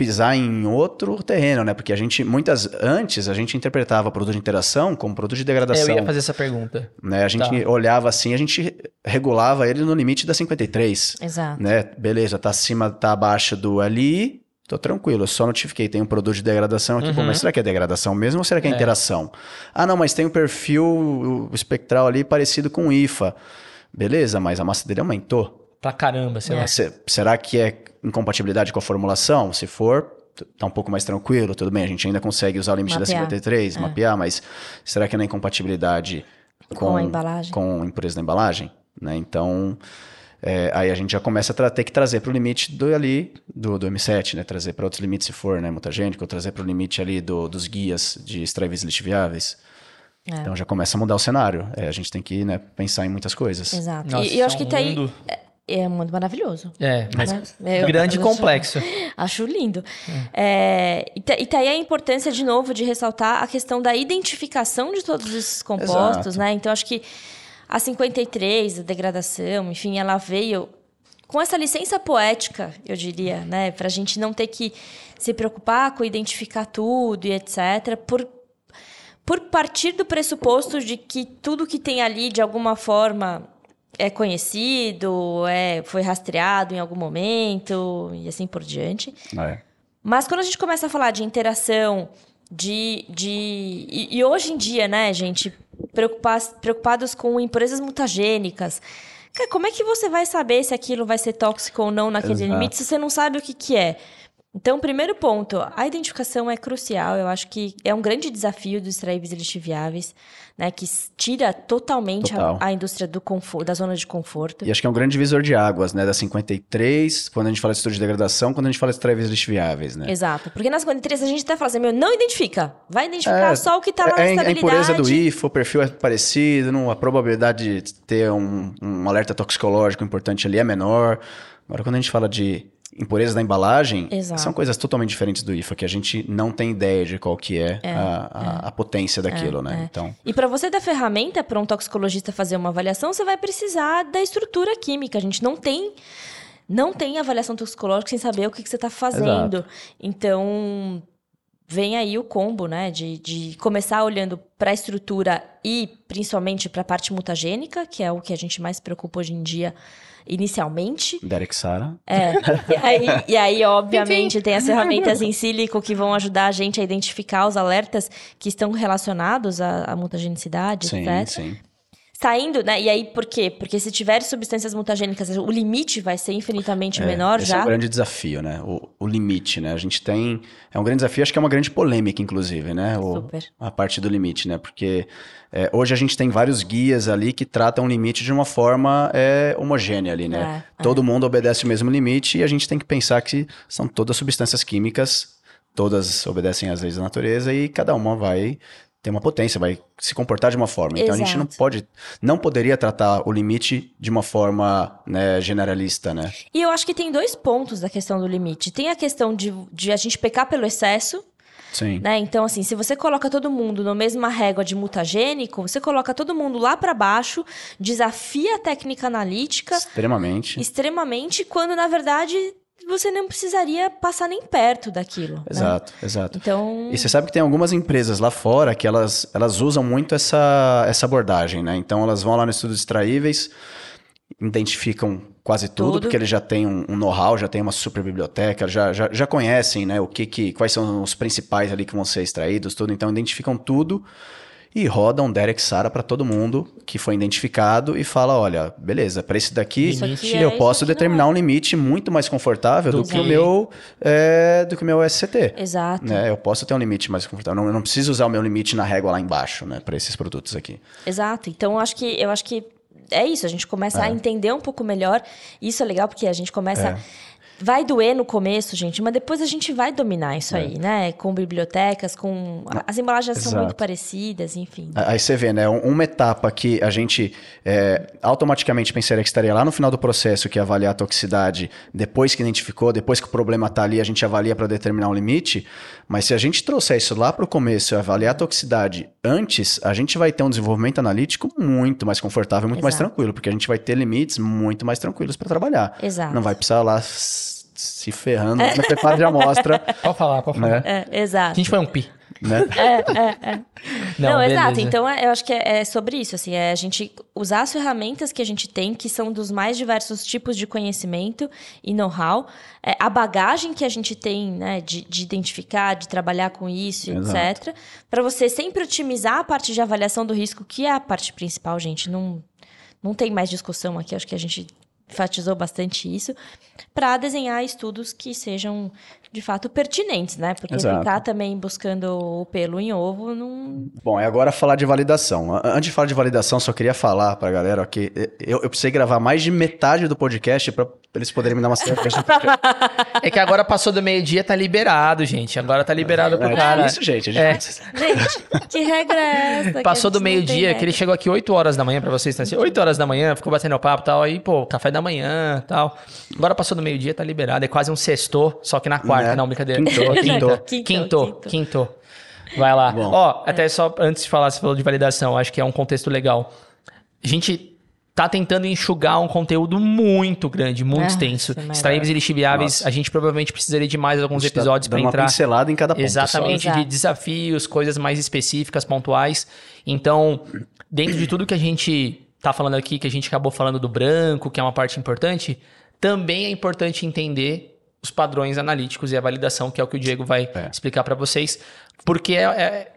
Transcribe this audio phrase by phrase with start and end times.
[0.00, 1.74] pisar em outro terreno, né?
[1.74, 5.88] Porque a gente, muitas antes, a gente interpretava produto de interação como produto de degradação.
[5.88, 6.90] É, eu ia fazer essa pergunta.
[7.02, 7.22] Né?
[7.22, 7.68] A gente tá.
[7.68, 8.74] olhava assim, a gente
[9.04, 11.16] regulava ele no limite da 53.
[11.20, 11.62] Exato.
[11.62, 11.84] Né?
[11.98, 16.36] Beleza, tá acima, tá abaixo do ali, tô tranquilo, eu só notifiquei, tem um produto
[16.36, 17.16] de degradação aqui, uhum.
[17.16, 19.30] pô, mas será que é degradação mesmo ou será que é, é, interação?
[19.74, 23.36] Ah, não, mas tem um perfil espectral ali parecido com o IFA.
[23.92, 25.59] Beleza, mas a massa dele aumentou.
[25.80, 26.60] Pra caramba, sei é.
[26.60, 26.66] lá.
[26.66, 29.52] Será que é incompatibilidade com a formulação?
[29.52, 30.12] Se for,
[30.58, 33.20] tá um pouco mais tranquilo, tudo bem, a gente ainda consegue usar o limite mapear.
[33.20, 33.80] da 53, é.
[33.80, 34.42] mapear, mas
[34.84, 36.24] será que não é incompatibilidade
[36.68, 37.52] com, com a embalagem?
[37.52, 38.70] Com a impureza da embalagem?
[39.00, 39.16] Né?
[39.16, 39.78] Então,
[40.42, 43.34] é, aí a gente já começa a ter que trazer para o limite do ali
[43.54, 44.44] do, do M7, né?
[44.44, 45.70] Trazer para outros limites se for, né?
[45.70, 49.58] Mutagênico, ou trazer para o limite ali do, dos guias de extraíveis lixiviáveis.
[50.26, 50.34] É.
[50.36, 51.68] Então já começa a mudar o cenário.
[51.76, 53.72] É, a gente tem que né, pensar em muitas coisas.
[53.72, 54.10] Exato.
[54.10, 54.94] Nossa, e, eu acho que tá aí
[55.72, 56.72] é muito maravilhoso.
[56.80, 57.84] É, mas né?
[57.84, 58.78] grande e complexo.
[59.16, 59.84] Acho, lindo.
[60.34, 60.40] É.
[60.42, 63.94] É, e, tá, e tá aí a importância, de novo, de ressaltar a questão da
[63.94, 66.38] identificação de todos esses compostos, Exato.
[66.38, 66.52] né?
[66.52, 67.02] Então, acho que
[67.68, 70.68] a 53, a degradação, enfim, ela veio
[71.30, 73.70] com essa licença poética, eu diria, né?
[73.70, 74.72] Para a gente não ter que
[75.16, 78.26] se preocupar com identificar tudo e etc., por,
[79.24, 83.48] por partir do pressuposto de que tudo que tem ali, de alguma forma,
[84.00, 89.14] é conhecido, é, foi rastreado em algum momento e assim por diante.
[89.38, 89.58] É.
[90.02, 92.08] Mas quando a gente começa a falar de interação,
[92.50, 93.04] de.
[93.08, 95.52] de e, e hoje em dia, né, gente,
[95.92, 98.80] preocupados com empresas mutagênicas.
[99.50, 102.52] Como é que você vai saber se aquilo vai ser tóxico ou não naquele Exato.
[102.52, 103.96] limite se você não sabe o que, que é?
[104.52, 107.16] Então, primeiro ponto, a identificação é crucial.
[107.16, 110.12] Eu acho que é um grande desafio dos extraíveis lixiviáveis,
[110.58, 110.84] né, que
[111.16, 112.58] tira totalmente Total.
[112.60, 114.64] a, a, indústria do conforto, da zona de conforto.
[114.64, 117.60] E acho que é um grande divisor de águas, né, da 53, quando a gente
[117.60, 120.10] fala de estudo de degradação, quando a gente fala de extraíveis lixiviáveis, né?
[120.10, 120.50] Exato.
[120.50, 122.74] Porque na 53 a gente até fala assim, meu, não identifica.
[122.88, 124.58] Vai identificar é, só o que está lá é, na estabilidade.
[124.58, 129.08] A impureza do IFO, o perfil é parecido, não, a probabilidade de ter um, um
[129.08, 131.20] alerta toxicológico importante ali é menor.
[131.68, 132.66] Agora, quando a gente fala de
[132.98, 134.40] impurezas da embalagem Exato.
[134.40, 137.58] são coisas totalmente diferentes do IFA, que a gente não tem ideia de qual que
[137.58, 138.68] é, é, a, a, é.
[138.68, 139.80] a, potência daquilo, é, né?
[139.82, 139.84] É.
[139.84, 140.14] Então...
[140.24, 144.20] E para você dar ferramenta para um toxicologista fazer uma avaliação, você vai precisar da
[144.20, 145.18] estrutura química.
[145.18, 145.92] A gente não tem
[146.68, 149.56] não tem avaliação toxicológica sem saber o que, que você está fazendo.
[149.56, 149.64] Exato.
[149.98, 151.02] Então,
[151.66, 152.92] vem aí o combo, né?
[152.92, 158.12] De, de começar olhando para a estrutura e principalmente para a parte mutagênica, que é
[158.12, 159.74] o que a gente mais se preocupa hoje em dia
[160.26, 161.18] inicialmente.
[161.22, 161.94] Derek Sara.
[162.06, 162.32] É.
[162.68, 166.80] E aí, e aí obviamente, tem as ferramentas em sílico que vão ajudar a gente
[166.80, 171.28] a identificar os alertas que estão relacionados à, à mutagenicidade, sim, etc.
[171.28, 171.56] Sim
[172.20, 172.80] saindo, né?
[172.80, 173.48] E aí, por quê?
[173.50, 177.60] Porque se tiver substâncias mutagênicas, o limite vai ser infinitamente é, menor esse já.
[177.60, 178.60] é um grande desafio, né?
[178.62, 179.72] O, o, limite, né?
[179.72, 180.42] A gente tem...
[180.70, 182.98] É um grande desafio, acho que é uma grande polêmica, inclusive, né?
[182.98, 183.44] O, Super.
[183.58, 184.58] A parte do limite, né?
[184.58, 185.08] Porque
[185.50, 189.10] é, hoje a gente tem vários guias ali que tratam o limite de uma forma
[189.14, 190.62] é, homogênea ali, né?
[190.78, 191.04] É, Todo é.
[191.04, 194.62] mundo obedece o mesmo limite e a gente tem que pensar que são todas substâncias
[194.62, 195.40] químicas
[195.74, 198.58] todas obedecem às leis da natureza e cada uma vai
[199.02, 200.98] tem uma potência, vai se comportar de uma forma.
[200.98, 201.22] Então Exato.
[201.22, 201.88] a gente não pode,
[202.20, 206.32] não poderia tratar o limite de uma forma né, generalista, né?
[206.52, 208.70] E eu acho que tem dois pontos da questão do limite.
[208.70, 211.24] Tem a questão de, de a gente pecar pelo excesso.
[211.72, 212.00] Sim.
[212.00, 212.18] Né?
[212.18, 216.34] Então, assim, se você coloca todo mundo na mesma régua de mutagênico, você coloca todo
[216.34, 217.44] mundo lá para baixo,
[217.78, 219.76] desafia a técnica analítica.
[219.76, 220.60] Extremamente.
[220.60, 222.36] Extremamente, quando na verdade
[222.86, 225.36] você não precisaria passar nem perto daquilo.
[225.36, 225.44] Né?
[225.50, 225.98] Exato, né?
[226.02, 226.38] exato.
[226.38, 226.88] Então...
[226.92, 230.84] E você sabe que tem algumas empresas lá fora que elas, elas usam muito essa,
[230.88, 231.76] essa abordagem, né?
[231.76, 233.50] Então elas vão lá no estudo extraíveis,
[234.40, 236.02] identificam quase tudo, tudo.
[236.02, 239.26] porque eles já têm um, um know-how, já têm uma super biblioteca, já, já, já
[239.26, 240.00] conhecem, né?
[240.00, 242.92] O que, que quais são os principais ali que vão ser extraídos, tudo.
[242.92, 244.04] Então identificam tudo
[244.74, 249.22] e roda um Derek Sara para todo mundo que foi identificado e fala, olha, beleza,
[249.22, 251.26] para esse daqui é, eu isso posso determinar é.
[251.26, 253.68] um limite muito mais confortável do, Do que o meu
[254.00, 255.54] é, do que o meu SCT.
[255.56, 256.04] Exato.
[256.04, 256.30] Né?
[256.30, 257.60] Eu posso ter um limite mais confortável.
[257.60, 260.14] Não, eu não preciso usar o meu limite na régua lá embaixo, né, para esses
[260.14, 260.80] produtos aqui.
[261.04, 261.50] Exato.
[261.50, 262.64] Então, eu acho que eu acho que
[263.10, 263.44] é isso.
[263.44, 265.22] A gente começa a entender um pouco melhor.
[265.60, 266.98] Isso é legal porque a gente começa.
[267.62, 271.12] Vai doer no começo, gente, mas depois a gente vai dominar isso aí, né?
[271.12, 272.64] Com bibliotecas, com.
[272.86, 273.64] As embalagens são Exato.
[273.64, 274.90] muito parecidas, enfim.
[274.94, 275.68] Aí você vê, né?
[275.68, 277.34] um- Uma etapa que a gente
[277.64, 281.70] é, automaticamente pensaria que estaria lá no final do processo, que é avaliar a toxicidade,
[281.92, 285.14] depois que identificou, depois que o problema está ali, a gente avalia para determinar um
[285.14, 285.66] limite.
[286.08, 289.78] Mas se a gente trouxer isso lá para o começo e avaliar a toxicidade antes,
[289.82, 293.10] a gente vai ter um desenvolvimento analítico muito mais confortável, muito mais Exato.
[293.10, 295.96] tranquilo, porque a gente vai ter limites muito mais tranquilos para trabalhar.
[296.02, 296.34] Exato.
[296.34, 297.00] Não vai precisar lá
[298.00, 300.80] se ferrando na preparo de amostra, Pode falar, pode falar.
[300.80, 301.04] né?
[301.10, 301.56] É, A exato.
[301.56, 302.08] gente foi um pi.
[302.40, 302.60] né?
[304.18, 304.52] Não, beleza.
[304.54, 304.80] exato.
[304.80, 307.72] Então, é- eu acho que é, é sobre isso, assim, é a gente usar as
[307.72, 311.50] ferramentas que a gente tem, que são dos mais diversos tipos de conhecimento
[311.82, 312.46] e know-how,
[312.82, 317.10] é, a bagagem que a gente tem, né, de, de identificar, de trabalhar com isso,
[317.10, 317.36] Exato.
[317.68, 317.74] etc,
[318.10, 321.78] para você sempre otimizar a parte de avaliação do risco, que é a parte principal,
[321.78, 322.08] gente.
[322.08, 322.42] Não,
[323.02, 324.66] não tem mais discussão aqui, acho que a gente
[325.10, 326.34] enfatizou bastante isso,
[326.94, 328.90] para desenhar estudos que sejam
[329.32, 330.54] de fato pertinentes, né?
[330.54, 330.98] Porque Exato.
[330.98, 335.60] ficar também buscando o pelo em ovo não, Bom, é agora falar de validação.
[335.64, 338.90] Antes de falar de validação, só queria falar pra galera ó, que eu, eu precisei
[338.90, 342.24] gravar mais de metade do podcast pra eles poderem me dar uma cerveja.
[343.22, 345.58] É que agora passou do meio-dia, tá liberado, gente.
[345.58, 346.86] Agora tá liberado pro É cara.
[346.86, 347.36] isso, gente.
[347.36, 347.54] É.
[347.54, 349.82] Gente, que regra é essa?
[349.82, 352.36] Passou do meio-dia, que ele chegou aqui 8 horas da manhã pra vocês.
[352.36, 352.42] Tá?
[352.42, 354.22] assim, 8 horas da manhã, ficou batendo papo e tal.
[354.22, 355.96] Aí, pô, café da manhã tal.
[356.36, 357.64] Agora passou do meio-dia, tá liberado.
[357.64, 359.19] É quase um sexto, só que na quarta.
[359.22, 359.36] Né?
[359.36, 359.82] Não, brincadeira.
[359.82, 360.58] Quintou, É quintou.
[360.58, 361.88] Quinto, Quintou, quinto.
[362.56, 362.90] Vai lá.
[362.92, 363.10] Bom.
[363.12, 366.10] Ó, até só antes de falar, você falou de validação, acho que é um contexto
[366.10, 366.52] legal.
[367.22, 367.68] A gente
[368.14, 371.54] tá tentando enxugar um conteúdo muito grande, muito Ah, extenso.
[371.56, 375.08] é Extraíveis e lixiviáveis, a gente provavelmente precisaria de mais alguns tá episódios pra uma
[375.08, 375.24] entrar.
[375.26, 376.04] pincelada em cada ponto.
[376.04, 376.78] Exatamente, Exato.
[376.80, 379.46] de desafios, coisas mais específicas, pontuais.
[379.86, 380.40] Então,
[380.90, 383.88] dentro de tudo que a gente tá falando aqui, que a gente acabou falando do
[383.88, 385.58] branco, que é uma parte importante,
[386.00, 387.69] também é importante entender
[388.02, 390.68] os padrões analíticos e a validação, que é o que o Diego vai É.
[390.72, 391.58] explicar para vocês,
[392.04, 392.92] porque é- é-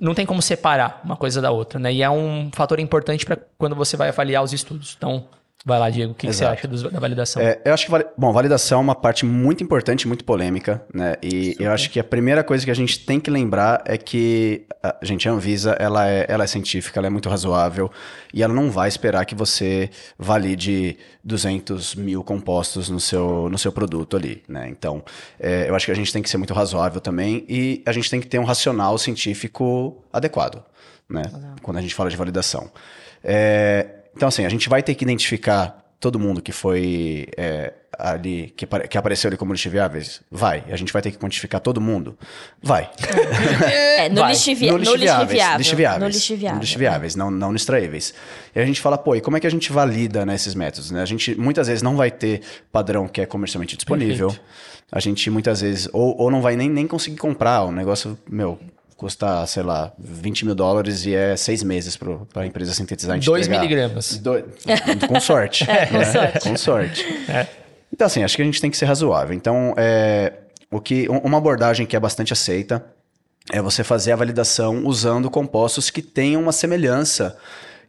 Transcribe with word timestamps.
não 0.00 0.14
tem 0.14 0.24
como 0.24 0.40
separar 0.40 1.00
uma 1.04 1.16
coisa 1.16 1.40
da 1.42 1.50
outra, 1.50 1.78
né? 1.80 1.92
E 1.92 2.02
é 2.02 2.10
um 2.10 2.50
fator 2.52 2.78
importante 2.78 3.26
para 3.26 3.36
quando 3.58 3.74
você 3.74 3.96
vai 3.96 4.08
avaliar 4.10 4.42
os 4.44 4.52
estudos. 4.52 4.94
Então, 4.96 5.26
vai 5.64 5.78
lá, 5.78 5.88
Diego, 5.88 6.12
o 6.12 6.14
que, 6.14 6.26
que 6.26 6.32
você 6.32 6.44
acha 6.44 6.68
dos- 6.68 6.82
da 6.82 7.00
validação? 7.00 7.40
É, 7.42 7.60
eu 7.64 7.72
acho 7.72 7.86
que, 7.86 7.92
bom, 8.18 8.32
validação 8.32 8.78
é 8.78 8.82
uma 8.82 8.94
parte 8.94 9.24
muito 9.24 9.64
importante, 9.64 10.06
muito 10.06 10.24
polêmica, 10.24 10.84
né? 10.92 11.16
E 11.22 11.56
eu 11.58 11.72
acho 11.72 11.88
que 11.90 11.98
a 11.98 12.04
primeira 12.04 12.44
coisa 12.44 12.64
que 12.64 12.70
a 12.70 12.74
gente 12.74 12.98
tem 13.06 13.18
que 13.18 13.30
lembrar 13.30 13.82
é 13.86 13.96
que, 13.96 14.66
a, 14.82 14.96
gente, 15.02 15.28
a 15.28 15.32
Anvisa, 15.32 15.72
ela 15.80 16.06
é, 16.08 16.26
ela 16.28 16.44
é 16.44 16.46
científica, 16.46 17.00
ela 17.00 17.06
é 17.06 17.10
muito 17.10 17.28
razoável 17.30 17.90
e 18.32 18.42
ela 18.42 18.52
não 18.52 18.70
vai 18.70 18.88
esperar 18.88 19.24
que 19.24 19.34
você 19.34 19.88
valide 20.18 20.98
200 21.24 21.94
mil 21.94 22.22
compostos 22.22 22.90
no 22.90 23.00
seu, 23.00 23.48
no 23.48 23.56
seu 23.56 23.72
produto 23.72 24.16
ali, 24.16 24.42
né? 24.46 24.68
Então, 24.68 25.02
é, 25.40 25.68
eu 25.68 25.74
acho 25.74 25.86
que 25.86 25.92
a 25.92 25.96
gente 25.96 26.12
tem 26.12 26.22
que 26.22 26.28
ser 26.28 26.36
muito 26.36 26.52
razoável 26.52 27.00
também 27.00 27.44
e 27.48 27.82
a 27.86 27.92
gente 27.92 28.10
tem 28.10 28.20
que 28.20 28.26
ter 28.26 28.38
um 28.38 28.44
racional 28.44 28.98
científico 28.98 30.04
adequado, 30.12 30.62
né? 31.08 31.22
Quando 31.62 31.78
a 31.78 31.80
gente 31.80 31.94
fala 31.94 32.10
de 32.10 32.16
validação. 32.16 32.70
É, 33.22 33.86
então, 34.16 34.28
assim, 34.28 34.44
a 34.44 34.48
gente 34.48 34.68
vai 34.68 34.82
ter 34.82 34.94
que 34.94 35.04
identificar 35.04 35.82
todo 36.00 36.18
mundo 36.18 36.42
que 36.42 36.52
foi 36.52 37.26
é, 37.36 37.72
ali, 37.98 38.52
que, 38.56 38.66
que 38.66 38.98
apareceu 38.98 39.28
ali 39.28 39.36
como 39.38 39.52
lixo 39.52 39.70
viáveis? 39.70 40.20
Vai. 40.30 40.62
A 40.68 40.76
gente 40.76 40.92
vai 40.92 41.00
ter 41.00 41.10
que 41.10 41.16
quantificar 41.18 41.60
todo 41.60 41.80
mundo? 41.80 42.18
Vai. 42.62 42.90
É, 43.72 44.08
no 44.10 44.20
Vai. 44.20 44.32
lixivia- 44.32 44.70
no 44.72 44.78
no 44.78 44.84
lixo 44.84 44.98
viáveis. 44.98 45.30
lixiviável. 45.30 45.76
Viáveis. 45.76 46.00
No 46.02 46.08
lixiviável. 46.08 46.56
No 46.56 46.60
lixo 46.60 46.78
viáveis, 46.78 47.16
não, 47.16 47.30
não 47.30 47.50
no 47.50 47.56
extraíveis. 47.56 48.12
E 48.54 48.60
a 48.60 48.66
gente 48.66 48.80
fala, 48.80 48.98
pô, 48.98 49.14
e 49.16 49.20
como 49.20 49.36
é 49.36 49.40
que 49.40 49.46
a 49.46 49.50
gente 49.50 49.72
valida 49.72 50.26
né, 50.26 50.34
esses 50.34 50.54
métodos? 50.54 50.90
Né? 50.90 51.00
A 51.00 51.06
gente 51.06 51.34
muitas 51.40 51.66
vezes 51.68 51.82
não 51.82 51.96
vai 51.96 52.10
ter 52.10 52.42
padrão 52.70 53.08
que 53.08 53.20
é 53.22 53.26
comercialmente 53.26 53.76
disponível. 53.76 54.28
Perfeito. 54.28 54.48
A 54.92 55.00
gente 55.00 55.30
muitas 55.30 55.60
vezes, 55.62 55.88
ou, 55.92 56.14
ou 56.20 56.30
não 56.30 56.42
vai 56.42 56.54
nem, 56.54 56.68
nem 56.68 56.86
conseguir 56.86 57.16
comprar. 57.16 57.62
O 57.64 57.72
negócio, 57.72 58.18
meu, 58.28 58.58
custa, 59.04 59.46
sei 59.46 59.62
lá, 59.62 59.92
20 59.98 60.46
mil 60.46 60.54
dólares 60.54 61.04
e 61.04 61.14
é 61.14 61.36
seis 61.36 61.62
meses 61.62 61.94
para 61.94 62.16
a 62.36 62.46
empresa 62.46 62.72
sintetizar. 62.72 63.12
a 63.12 63.16
gente 63.16 63.26
2 63.26 63.46
entregar. 63.46 63.62
miligramas. 63.62 64.16
Do- 64.16 64.42
Com 65.06 65.20
sorte. 65.20 65.70
É, 65.70 65.84
com 65.86 65.98
né? 65.98 66.04
sorte. 66.06 66.48
Com 66.48 66.56
sorte. 66.56 67.06
Então, 67.92 68.06
assim, 68.06 68.24
acho 68.24 68.34
que 68.34 68.40
a 68.40 68.44
gente 68.46 68.62
tem 68.62 68.70
que 68.70 68.76
ser 68.78 68.86
razoável. 68.86 69.34
Então, 69.36 69.74
é, 69.76 70.32
o 70.70 70.80
que, 70.80 71.06
um- 71.10 71.18
uma 71.18 71.36
abordagem 71.36 71.84
que 71.84 71.94
é 71.94 72.00
bastante 72.00 72.32
aceita 72.32 72.82
é 73.52 73.60
você 73.60 73.84
fazer 73.84 74.12
a 74.12 74.16
validação 74.16 74.86
usando 74.86 75.28
compostos 75.30 75.90
que 75.90 76.00
tenham 76.00 76.40
uma 76.40 76.52
semelhança 76.52 77.36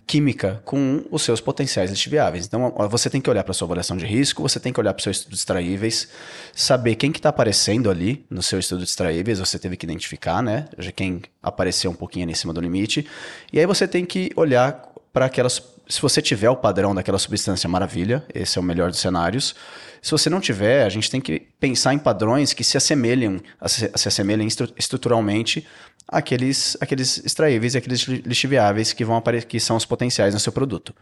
química 0.07 0.61
com 0.63 1.03
os 1.09 1.23
seus 1.23 1.41
potenciais 1.41 1.89
lixiviáveis. 1.89 2.45
Então, 2.45 2.71
você 2.89 3.09
tem 3.09 3.19
que 3.19 3.29
olhar 3.29 3.43
para 3.43 3.53
sua 3.53 3.65
avaliação 3.65 3.97
de 3.97 4.05
risco, 4.05 4.43
você 4.43 4.59
tem 4.59 4.71
que 4.71 4.79
olhar 4.79 4.93
para 4.93 4.99
o 4.99 5.03
seu 5.03 5.11
estudo 5.11 5.31
de 5.31 5.37
extraíveis, 5.37 6.07
saber 6.53 6.95
quem 6.95 7.11
que 7.11 7.19
está 7.19 7.29
aparecendo 7.29 7.89
ali 7.89 8.25
no 8.29 8.43
seu 8.43 8.59
estudo 8.59 8.83
de 8.83 8.89
extraíveis, 8.89 9.39
você 9.39 9.57
teve 9.57 9.75
que 9.75 9.85
identificar, 9.85 10.43
né? 10.43 10.67
Quem 10.95 11.21
apareceu 11.41 11.89
um 11.89 11.95
pouquinho 11.95 12.25
ali 12.25 12.33
em 12.33 12.35
cima 12.35 12.53
do 12.53 12.61
limite. 12.61 13.07
E 13.51 13.59
aí 13.59 13.65
você 13.65 13.87
tem 13.87 14.05
que 14.05 14.31
olhar 14.35 14.89
para 15.11 15.25
aquelas... 15.25 15.61
Se 15.87 16.01
você 16.01 16.19
tiver 16.21 16.49
o 16.49 16.55
padrão 16.55 16.95
daquela 16.95 17.19
substância, 17.19 17.69
maravilha, 17.69 18.23
esse 18.33 18.57
é 18.57 18.61
o 18.61 18.63
melhor 18.63 18.89
dos 18.89 18.99
cenários. 18.99 19.55
Se 20.01 20.11
você 20.11 20.29
não 20.31 20.39
tiver, 20.39 20.83
a 20.83 20.89
gente 20.89 21.11
tem 21.11 21.21
que 21.21 21.47
pensar 21.59 21.93
em 21.93 21.99
padrões 21.99 22.53
que 22.53 22.63
se 22.63 22.75
assemelhem, 22.75 23.39
se, 23.67 23.91
se 23.95 24.07
assemelhem 24.07 24.47
estru- 24.47 24.73
estruturalmente 24.77 25.65
àqueles, 26.07 26.77
àqueles 26.79 27.23
extraíveis 27.25 27.75
e 27.75 27.77
aqueles 27.77 28.01
li- 28.01 28.23
lixiviáveis 28.25 28.93
que, 28.93 29.03
vão 29.05 29.21
que 29.47 29.59
são 29.59 29.75
os 29.75 29.85
potenciais 29.85 30.33
no 30.33 30.39
seu 30.39 30.51
produto. 30.51 30.93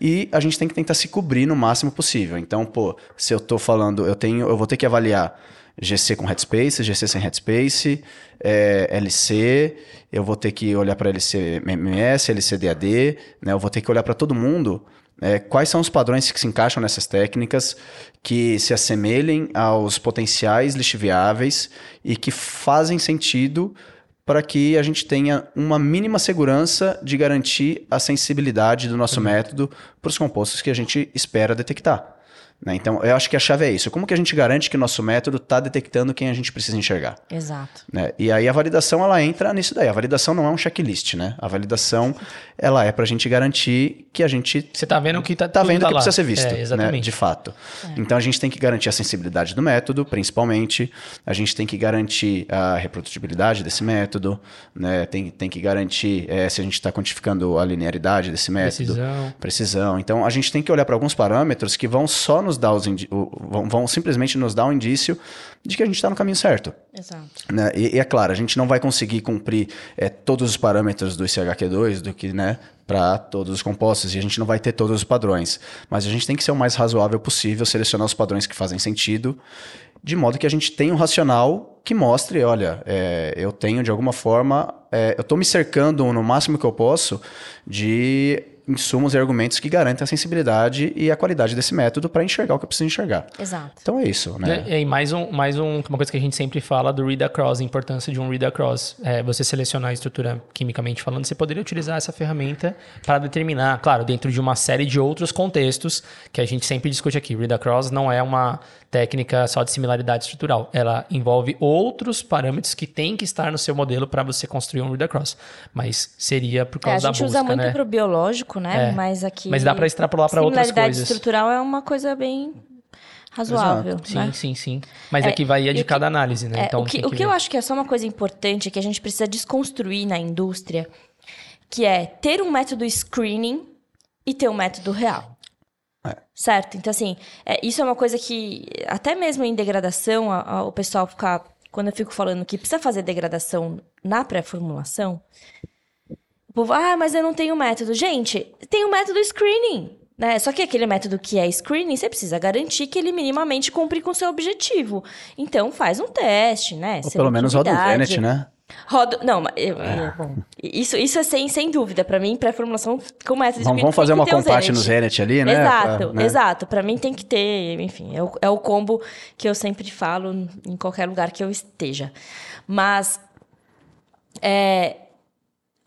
E 0.00 0.28
a 0.30 0.38
gente 0.38 0.58
tem 0.58 0.68
que 0.68 0.74
tentar 0.74 0.94
se 0.94 1.08
cobrir 1.08 1.44
no 1.46 1.56
máximo 1.56 1.90
possível. 1.90 2.38
Então, 2.38 2.64
pô, 2.64 2.96
se 3.16 3.34
eu 3.34 3.40
tô 3.40 3.58
falando, 3.58 4.06
eu 4.06 4.14
tenho, 4.14 4.48
eu 4.48 4.56
vou 4.56 4.66
ter 4.66 4.76
que 4.76 4.86
avaliar 4.86 5.38
GC 5.80 6.16
com 6.16 6.24
headspace, 6.24 6.82
GC 6.84 7.08
sem 7.08 7.20
headspace, 7.20 8.02
é, 8.42 8.88
LC, 8.90 9.76
eu 10.12 10.22
vou 10.22 10.36
ter 10.36 10.52
que 10.52 10.74
olhar 10.76 10.94
para 10.96 11.08
LC 11.10 11.60
MMS, 11.64 12.30
LC 12.30 12.56
DAD, 12.58 13.18
né? 13.42 13.52
Eu 13.52 13.58
vou 13.58 13.70
ter 13.70 13.80
que 13.80 13.90
olhar 13.90 14.02
para 14.02 14.14
todo 14.14 14.34
mundo. 14.34 14.84
é, 15.20 15.40
quais 15.40 15.68
são 15.68 15.80
os 15.80 15.88
padrões 15.88 16.30
que 16.30 16.38
se 16.38 16.46
encaixam 16.46 16.80
nessas 16.80 17.04
técnicas, 17.06 17.76
que 18.22 18.56
se 18.60 18.72
assemelhem 18.72 19.48
aos 19.52 19.98
potenciais 19.98 20.76
lixiviáveis 20.76 21.70
e 22.04 22.16
que 22.16 22.30
fazem 22.30 23.00
sentido 23.00 23.74
para 24.28 24.42
que 24.42 24.76
a 24.76 24.82
gente 24.82 25.06
tenha 25.06 25.44
uma 25.56 25.78
mínima 25.78 26.18
segurança 26.18 27.00
de 27.02 27.16
garantir 27.16 27.86
a 27.90 27.98
sensibilidade 27.98 28.86
do 28.86 28.94
nosso 28.94 29.22
método 29.22 29.70
para 30.02 30.10
os 30.10 30.18
compostos 30.18 30.60
que 30.60 30.68
a 30.68 30.74
gente 30.74 31.08
espera 31.14 31.54
detectar. 31.54 32.17
Né? 32.64 32.74
Então, 32.74 33.00
eu 33.04 33.14
acho 33.14 33.30
que 33.30 33.36
a 33.36 33.38
chave 33.38 33.64
é 33.66 33.70
isso. 33.70 33.90
Como 33.90 34.06
que 34.06 34.12
a 34.12 34.16
gente 34.16 34.34
garante 34.34 34.68
que 34.68 34.76
o 34.76 34.80
nosso 34.80 35.00
método 35.02 35.36
está 35.36 35.60
detectando 35.60 36.12
quem 36.12 36.28
a 36.28 36.32
gente 36.32 36.52
precisa 36.52 36.76
enxergar? 36.76 37.16
Exato. 37.30 37.84
Né? 37.92 38.12
E 38.18 38.32
aí 38.32 38.48
a 38.48 38.52
validação, 38.52 39.02
ela 39.02 39.22
entra 39.22 39.52
nisso 39.54 39.74
daí. 39.74 39.88
A 39.88 39.92
validação 39.92 40.34
não 40.34 40.44
é 40.44 40.50
um 40.50 40.58
checklist, 40.58 41.14
né? 41.14 41.36
A 41.38 41.46
validação, 41.46 42.14
ela 42.58 42.84
é 42.84 42.90
para 42.90 43.04
a 43.04 43.06
gente 43.06 43.28
garantir 43.28 44.08
que 44.12 44.24
a 44.24 44.28
gente... 44.28 44.68
Você 44.72 44.84
está 44.84 44.98
vendo 44.98 45.22
que 45.22 45.34
está 45.34 45.48
tá 45.48 45.62
vendo 45.62 45.82
tá 45.82 45.88
que 45.88 45.94
lá. 45.94 46.00
precisa 46.00 46.16
ser 46.16 46.24
visto, 46.24 46.46
É, 46.46 46.52
né? 46.54 46.60
exatamente. 46.60 47.04
De 47.04 47.12
fato. 47.12 47.54
Então, 47.96 48.18
a 48.18 48.20
gente 48.20 48.40
tem 48.40 48.50
que 48.50 48.58
garantir 48.58 48.88
a 48.88 48.92
sensibilidade 48.92 49.54
do 49.54 49.62
método, 49.62 50.04
principalmente. 50.04 50.90
A 51.24 51.32
gente 51.32 51.54
tem 51.54 51.64
que 51.66 51.76
garantir 51.78 52.44
a 52.48 52.76
reprodutibilidade 52.76 53.62
desse 53.62 53.84
método, 53.84 54.38
né? 54.74 55.06
Tem, 55.06 55.30
tem 55.30 55.48
que 55.48 55.60
garantir 55.60 56.26
eh, 56.28 56.48
se 56.48 56.60
a 56.60 56.64
gente 56.64 56.74
está 56.74 56.90
quantificando 56.90 57.56
a 57.58 57.64
linearidade 57.64 58.30
desse 58.32 58.50
método. 58.50 58.94
Precisão. 58.94 59.34
Precisão. 59.38 59.98
Então, 60.00 60.26
a 60.26 60.30
gente 60.30 60.50
tem 60.50 60.60
que 60.60 60.72
olhar 60.72 60.84
para 60.84 60.96
alguns 60.96 61.14
parâmetros 61.14 61.76
que 61.76 61.86
vão 61.86 62.08
só 62.08 62.42
nos 62.48 62.58
dar 62.58 62.72
os 62.72 62.86
vão, 63.10 63.68
vão 63.68 63.86
simplesmente 63.86 64.36
nos 64.36 64.54
dar 64.54 64.66
um 64.66 64.72
indício 64.72 65.16
de 65.64 65.76
que 65.76 65.82
a 65.82 65.86
gente 65.86 65.94
está 65.94 66.10
no 66.10 66.16
caminho 66.16 66.36
certo. 66.36 66.72
Exato. 66.92 67.24
né? 67.52 67.70
E, 67.74 67.96
e 67.96 67.98
é 67.98 68.04
claro, 68.04 68.32
a 68.32 68.34
gente 68.34 68.56
não 68.56 68.66
vai 68.66 68.80
conseguir 68.80 69.20
cumprir 69.20 69.68
eh, 69.96 70.08
todos 70.08 70.50
os 70.50 70.56
parâmetros 70.56 71.16
do 71.16 71.24
ICHQ2 71.24 72.00
do 72.00 72.12
que, 72.12 72.32
né, 72.32 72.58
para 72.86 73.18
todos 73.18 73.52
os 73.52 73.62
compostos 73.62 74.14
e 74.14 74.18
a 74.18 74.22
gente 74.22 74.38
não 74.38 74.46
vai 74.46 74.58
ter 74.58 74.72
todos 74.72 74.96
os 74.96 75.04
padrões, 75.04 75.60
mas 75.90 76.06
a 76.06 76.10
gente 76.10 76.26
tem 76.26 76.34
que 76.34 76.42
ser 76.42 76.50
o 76.50 76.56
mais 76.56 76.74
razoável 76.74 77.20
possível, 77.20 77.66
selecionar 77.66 78.06
os 78.06 78.14
padrões 78.14 78.46
que 78.46 78.56
fazem 78.56 78.78
sentido, 78.78 79.38
de 80.02 80.16
modo 80.16 80.38
que 80.38 80.46
a 80.46 80.50
gente 80.50 80.72
tenha 80.72 80.92
um 80.92 80.96
racional 80.96 81.80
que 81.84 81.94
mostre, 81.94 82.42
olha, 82.42 82.82
eh, 82.86 83.34
eu 83.36 83.52
tenho 83.52 83.82
de 83.82 83.90
alguma 83.90 84.12
forma, 84.12 84.74
eh, 84.90 85.14
eu 85.18 85.22
estou 85.22 85.36
me 85.36 85.44
cercando 85.44 86.10
no 86.12 86.22
máximo 86.22 86.58
que 86.58 86.64
eu 86.64 86.72
posso 86.72 87.20
de 87.66 88.42
insumos 88.68 89.14
e 89.14 89.18
argumentos 89.18 89.58
que 89.58 89.68
garantem 89.68 90.04
a 90.04 90.06
sensibilidade 90.06 90.92
e 90.94 91.10
a 91.10 91.16
qualidade 91.16 91.54
desse 91.54 91.74
método 91.74 92.08
para 92.08 92.22
enxergar 92.22 92.54
o 92.54 92.58
que 92.58 92.64
eu 92.64 92.68
preciso 92.68 92.86
enxergar. 92.86 93.26
Exato. 93.38 93.72
Então 93.80 93.98
é 93.98 94.04
isso, 94.04 94.38
né? 94.38 94.64
É, 94.68 94.80
E 94.80 94.84
mais, 94.84 95.12
um, 95.12 95.30
mais 95.30 95.58
um, 95.58 95.82
uma 95.88 95.96
coisa 95.96 96.10
que 96.10 96.18
a 96.18 96.20
gente 96.20 96.36
sempre 96.36 96.60
fala 96.60 96.92
do 96.92 97.06
read 97.06 97.24
across, 97.24 97.60
a 97.60 97.64
importância 97.64 98.12
de 98.12 98.20
um 98.20 98.28
read 98.28 98.44
across. 98.44 98.96
É, 99.02 99.22
você 99.22 99.42
selecionar 99.42 99.90
a 99.90 99.92
estrutura 99.92 100.42
quimicamente 100.52 101.02
falando, 101.02 101.24
você 101.24 101.34
poderia 101.34 101.60
utilizar 101.60 101.96
essa 101.96 102.12
ferramenta 102.12 102.76
para 103.04 103.18
determinar, 103.18 103.78
claro, 103.80 104.04
dentro 104.04 104.30
de 104.30 104.38
uma 104.38 104.54
série 104.54 104.84
de 104.84 105.00
outros 105.00 105.32
contextos 105.32 106.02
que 106.32 106.40
a 106.40 106.44
gente 106.44 106.66
sempre 106.66 106.90
discute 106.90 107.16
aqui. 107.16 107.34
Read 107.34 107.52
across 107.54 107.90
não 107.90 108.12
é 108.12 108.22
uma 108.22 108.60
técnica 108.90 109.46
só 109.46 109.62
de 109.62 109.70
similaridade 109.70 110.24
estrutural. 110.24 110.70
Ela 110.72 111.04
envolve 111.10 111.56
outros 111.60 112.22
parâmetros 112.22 112.74
que 112.74 112.86
têm 112.86 113.16
que 113.16 113.24
estar 113.24 113.52
no 113.52 113.58
seu 113.58 113.74
modelo 113.74 114.06
para 114.06 114.22
você 114.22 114.46
construir 114.46 114.80
um 114.82 114.90
read 114.90 115.04
across. 115.04 115.36
Mas 115.74 116.14
seria 116.16 116.64
por 116.64 116.78
É, 116.78 116.80
causa 116.80 117.08
a 117.08 117.10
da 117.10 117.14
gente 117.14 117.24
busca, 117.26 117.38
usa 117.40 117.44
muito 117.44 117.60
né? 117.60 117.70
pro 117.70 117.84
biológico, 117.84 118.58
né? 118.60 118.88
É. 118.88 118.92
Mas 118.92 119.24
aqui. 119.24 119.48
Mas 119.48 119.62
dá 119.62 119.74
para 119.74 119.86
extrapolar 119.86 120.30
para 120.30 120.40
outras 120.42 120.66
Similaridade 120.68 120.96
coisas. 120.96 121.10
estrutural 121.10 121.50
é 121.50 121.60
uma 121.60 121.82
coisa 121.82 122.16
bem 122.16 122.54
razoável. 123.30 123.96
Sim, 124.04 124.14
né? 124.14 124.30
sim, 124.32 124.54
sim. 124.54 124.80
Mas 125.10 125.24
É, 125.24 125.28
aqui 125.28 125.44
varia 125.44 125.70
e 125.70 125.74
de 125.74 125.80
o 125.80 125.84
que- 125.84 125.88
cada 125.88 126.06
análise, 126.06 126.48
né? 126.48 126.60
É, 126.60 126.64
então 126.66 126.82
o 126.82 126.84
que, 126.84 126.98
tem 126.98 127.06
o 127.06 127.10
que 127.10 127.24
eu 127.24 127.30
acho 127.30 127.50
que 127.50 127.56
é 127.56 127.60
só 127.60 127.74
uma 127.74 127.84
coisa 127.84 128.06
importante 128.06 128.70
que 128.70 128.78
a 128.78 128.82
gente 128.82 129.00
precisa 129.00 129.26
desconstruir 129.28 130.06
na 130.06 130.18
indústria, 130.18 130.88
que 131.70 131.84
é 131.84 132.06
ter 132.06 132.40
um 132.40 132.50
método 132.50 132.84
screening 132.88 133.66
e 134.26 134.34
ter 134.34 134.48
um 134.48 134.54
método 134.54 134.90
real. 134.90 135.36
É. 136.06 136.16
Certo? 136.34 136.76
Então, 136.76 136.90
assim, 136.90 137.16
é, 137.44 137.58
isso 137.66 137.80
é 137.80 137.84
uma 137.84 137.94
coisa 137.96 138.18
que, 138.18 138.64
até 138.86 139.14
mesmo 139.14 139.44
em 139.44 139.54
degradação, 139.54 140.30
a- 140.30 140.42
a- 140.42 140.62
o 140.64 140.72
pessoal 140.72 141.06
fica. 141.06 141.44
Quando 141.70 141.88
eu 141.88 141.92
fico 141.92 142.12
falando 142.14 142.44
que 142.46 142.56
precisa 142.56 142.78
fazer 142.78 143.02
degradação 143.02 143.80
na 144.02 144.24
pré-formulação, 144.24 145.20
o 146.48 146.52
povo, 146.52 146.72
ah, 146.72 146.96
mas 146.96 147.14
eu 147.14 147.22
não 147.22 147.34
tenho 147.34 147.54
método. 147.54 147.92
Gente, 147.94 148.40
tem 148.70 148.84
o 148.84 148.90
método 148.90 149.22
screening. 149.22 149.96
Né? 150.16 150.36
Só 150.40 150.50
que 150.50 150.62
aquele 150.62 150.86
método 150.86 151.16
que 151.18 151.38
é 151.38 151.48
screening, 151.50 151.96
você 151.96 152.08
precisa 152.08 152.38
garantir 152.40 152.86
que 152.88 152.98
ele 152.98 153.12
minimamente 153.12 153.70
cumpre 153.70 154.00
com 154.00 154.10
o 154.10 154.14
seu 154.14 154.28
objetivo. 154.30 155.04
Então, 155.36 155.70
faz 155.70 156.00
um 156.00 156.08
teste, 156.08 156.74
né? 156.74 157.00
Ou 157.04 157.10
pelo 157.12 157.30
menos 157.30 157.54
roda 157.54 157.70
o. 157.70 157.92
Venet, 157.92 158.20
né? 158.20 158.46
Roda... 158.86 159.18
Não, 159.22 159.40
mas... 159.40 159.52
eu- 159.56 159.76
bom, 160.16 160.36
isso, 160.62 160.96
isso 160.96 161.18
é 161.18 161.22
sem, 161.22 161.48
sem 161.48 161.70
dúvida. 161.70 162.04
Pra 162.04 162.18
mim, 162.20 162.36
pré-formulação 162.36 162.98
com 163.26 163.36
método 163.36 163.64
Vamos, 163.64 163.80
vamos 163.80 163.96
fazer 163.96 164.12
uma 164.12 164.24
Zenit. 164.26 164.72
no 164.72 164.78
Zenet 164.78 165.22
ali, 165.22 165.44
né? 165.44 165.52
Exato, 165.52 165.96
Pra- 165.98 166.12
né? 166.12 166.24
exato. 166.24 166.66
Pra 166.66 166.82
mim 166.82 166.98
tem 166.98 167.14
que 167.14 167.24
ter, 167.24 167.80
enfim, 167.80 168.14
é 168.16 168.22
o, 168.22 168.32
é 168.42 168.48
o 168.50 168.58
combo 168.58 169.00
que 169.36 169.48
eu 169.48 169.54
sempre 169.54 169.90
falo 169.90 170.48
em 170.66 170.76
qualquer 170.76 171.06
lugar 171.08 171.30
que 171.32 171.42
eu 171.42 171.50
esteja. 171.50 172.12
Mas 172.66 173.18
é, 174.42 174.96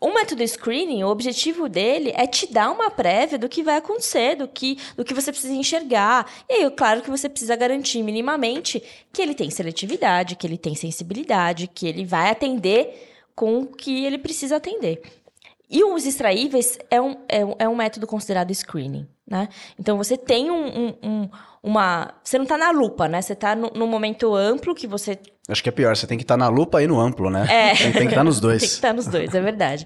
o 0.02 0.12
método 0.12 0.42
screening, 0.46 1.04
o 1.04 1.08
objetivo 1.08 1.68
dele 1.68 2.12
é 2.16 2.26
te 2.26 2.52
dar 2.52 2.70
uma 2.70 2.90
prévia 2.90 3.38
do 3.38 3.48
que 3.48 3.62
vai 3.62 3.76
acontecer, 3.76 4.34
do 4.36 4.48
que, 4.48 4.76
do 4.96 5.04
que 5.04 5.14
você 5.14 5.30
precisa 5.30 5.52
enxergar. 5.54 6.28
E 6.48 6.54
aí, 6.64 6.70
claro 6.72 7.02
que 7.02 7.10
você 7.10 7.28
precisa 7.28 7.54
garantir 7.54 8.02
minimamente 8.02 8.82
que 9.12 9.22
ele 9.22 9.34
tem 9.34 9.48
seletividade, 9.48 10.34
que 10.36 10.46
ele 10.46 10.58
tem 10.58 10.74
sensibilidade, 10.74 11.68
que 11.68 11.86
ele 11.86 12.04
vai 12.04 12.30
atender 12.30 13.10
com 13.34 13.60
o 13.60 13.66
que 13.66 14.04
ele 14.04 14.18
precisa 14.18 14.56
atender. 14.56 15.00
E 15.70 15.82
os 15.84 16.04
extraíveis 16.04 16.78
é 16.90 17.00
um, 17.00 17.16
é 17.28 17.44
um, 17.44 17.54
é 17.60 17.68
um 17.68 17.76
método 17.76 18.06
considerado 18.06 18.52
screening, 18.52 19.06
né? 19.26 19.48
Então, 19.78 19.96
você 19.96 20.18
tem 20.18 20.50
um, 20.50 20.66
um- 20.66 20.94
um- 21.02 21.28
uma... 21.62 22.14
Você 22.22 22.38
não 22.38 22.44
está 22.44 22.58
na 22.58 22.70
lupa, 22.70 23.08
né? 23.08 23.22
Você 23.22 23.34
está 23.34 23.54
no, 23.54 23.70
num 23.74 23.86
momento 23.86 24.34
amplo 24.34 24.74
que 24.74 24.86
você 24.86 25.18
Acho 25.48 25.60
que 25.60 25.68
é 25.68 25.72
pior, 25.72 25.96
você 25.96 26.06
tem 26.06 26.16
que 26.16 26.22
estar 26.22 26.36
na 26.36 26.48
lupa 26.48 26.80
e 26.80 26.86
no 26.86 27.00
amplo, 27.00 27.28
né? 27.28 27.44
É. 27.50 27.74
Tem, 27.74 27.92
tem 27.92 28.02
que 28.02 28.12
estar 28.12 28.22
nos 28.22 28.38
Tem 28.40 28.50
que 28.50 28.58
dois. 28.58 28.62
estar 28.62 28.94
nos 28.94 29.06
dois, 29.08 29.34
é 29.34 29.40
verdade. 29.40 29.84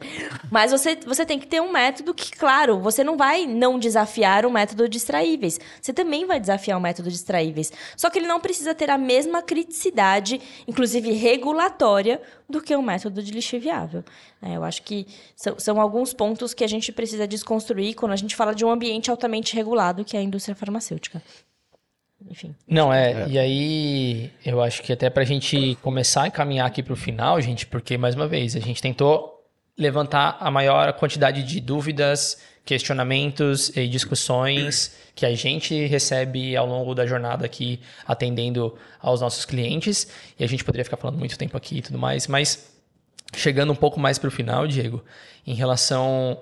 Mas 0.50 0.70
você, 0.70 0.98
você 1.06 1.24
tem 1.24 1.38
que 1.38 1.46
ter 1.46 1.62
um 1.62 1.72
método 1.72 2.12
que, 2.12 2.30
claro, 2.30 2.78
você 2.78 3.02
não 3.02 3.16
vai 3.16 3.46
não 3.46 3.78
desafiar 3.78 4.44
o 4.44 4.50
método 4.50 4.86
de 4.86 4.98
extraíveis. 4.98 5.58
Você 5.80 5.94
também 5.94 6.26
vai 6.26 6.38
desafiar 6.38 6.76
o 6.76 6.80
método 6.80 7.08
de 7.08 7.16
extraíveis. 7.16 7.72
Só 7.96 8.10
que 8.10 8.18
ele 8.18 8.26
não 8.26 8.38
precisa 8.38 8.74
ter 8.74 8.90
a 8.90 8.98
mesma 8.98 9.40
criticidade, 9.40 10.42
inclusive 10.68 11.10
regulatória, 11.12 12.20
do 12.46 12.60
que 12.60 12.76
o 12.76 12.82
método 12.82 13.22
de 13.22 13.32
lixo 13.32 13.58
viável. 13.58 14.04
É, 14.42 14.56
eu 14.56 14.62
acho 14.62 14.82
que 14.82 15.06
são, 15.34 15.58
são 15.58 15.80
alguns 15.80 16.12
pontos 16.12 16.52
que 16.52 16.64
a 16.64 16.68
gente 16.68 16.92
precisa 16.92 17.26
desconstruir 17.26 17.94
quando 17.94 18.12
a 18.12 18.16
gente 18.16 18.36
fala 18.36 18.54
de 18.54 18.62
um 18.62 18.70
ambiente 18.70 19.10
altamente 19.10 19.56
regulado, 19.56 20.04
que 20.04 20.18
é 20.18 20.20
a 20.20 20.22
indústria 20.22 20.54
farmacêutica. 20.54 21.22
Enfim. 22.30 22.54
Não, 22.66 22.92
é, 22.92 23.26
e 23.28 23.38
aí 23.38 24.30
eu 24.44 24.60
acho 24.60 24.82
que 24.82 24.92
até 24.92 25.08
pra 25.08 25.24
gente 25.24 25.76
começar 25.82 26.24
a 26.24 26.30
caminhar 26.30 26.66
aqui 26.66 26.82
pro 26.82 26.96
final, 26.96 27.40
gente, 27.40 27.66
porque, 27.66 27.96
mais 27.96 28.14
uma 28.14 28.26
vez, 28.26 28.56
a 28.56 28.60
gente 28.60 28.82
tentou 28.82 29.44
levantar 29.78 30.36
a 30.40 30.50
maior 30.50 30.92
quantidade 30.94 31.42
de 31.42 31.60
dúvidas, 31.60 32.38
questionamentos 32.64 33.68
e 33.76 33.86
discussões 33.86 34.96
que 35.14 35.24
a 35.24 35.34
gente 35.34 35.86
recebe 35.86 36.56
ao 36.56 36.66
longo 36.66 36.94
da 36.94 37.06
jornada 37.06 37.46
aqui, 37.46 37.80
atendendo 38.06 38.76
aos 39.00 39.20
nossos 39.20 39.44
clientes, 39.44 40.08
e 40.38 40.44
a 40.44 40.46
gente 40.46 40.64
poderia 40.64 40.84
ficar 40.84 40.96
falando 40.96 41.18
muito 41.18 41.38
tempo 41.38 41.56
aqui 41.56 41.78
e 41.78 41.82
tudo 41.82 41.98
mais, 41.98 42.26
mas 42.26 42.74
chegando 43.34 43.72
um 43.72 43.76
pouco 43.76 44.00
mais 44.00 44.18
pro 44.18 44.30
final, 44.30 44.66
Diego, 44.66 45.02
em 45.46 45.54
relação 45.54 46.38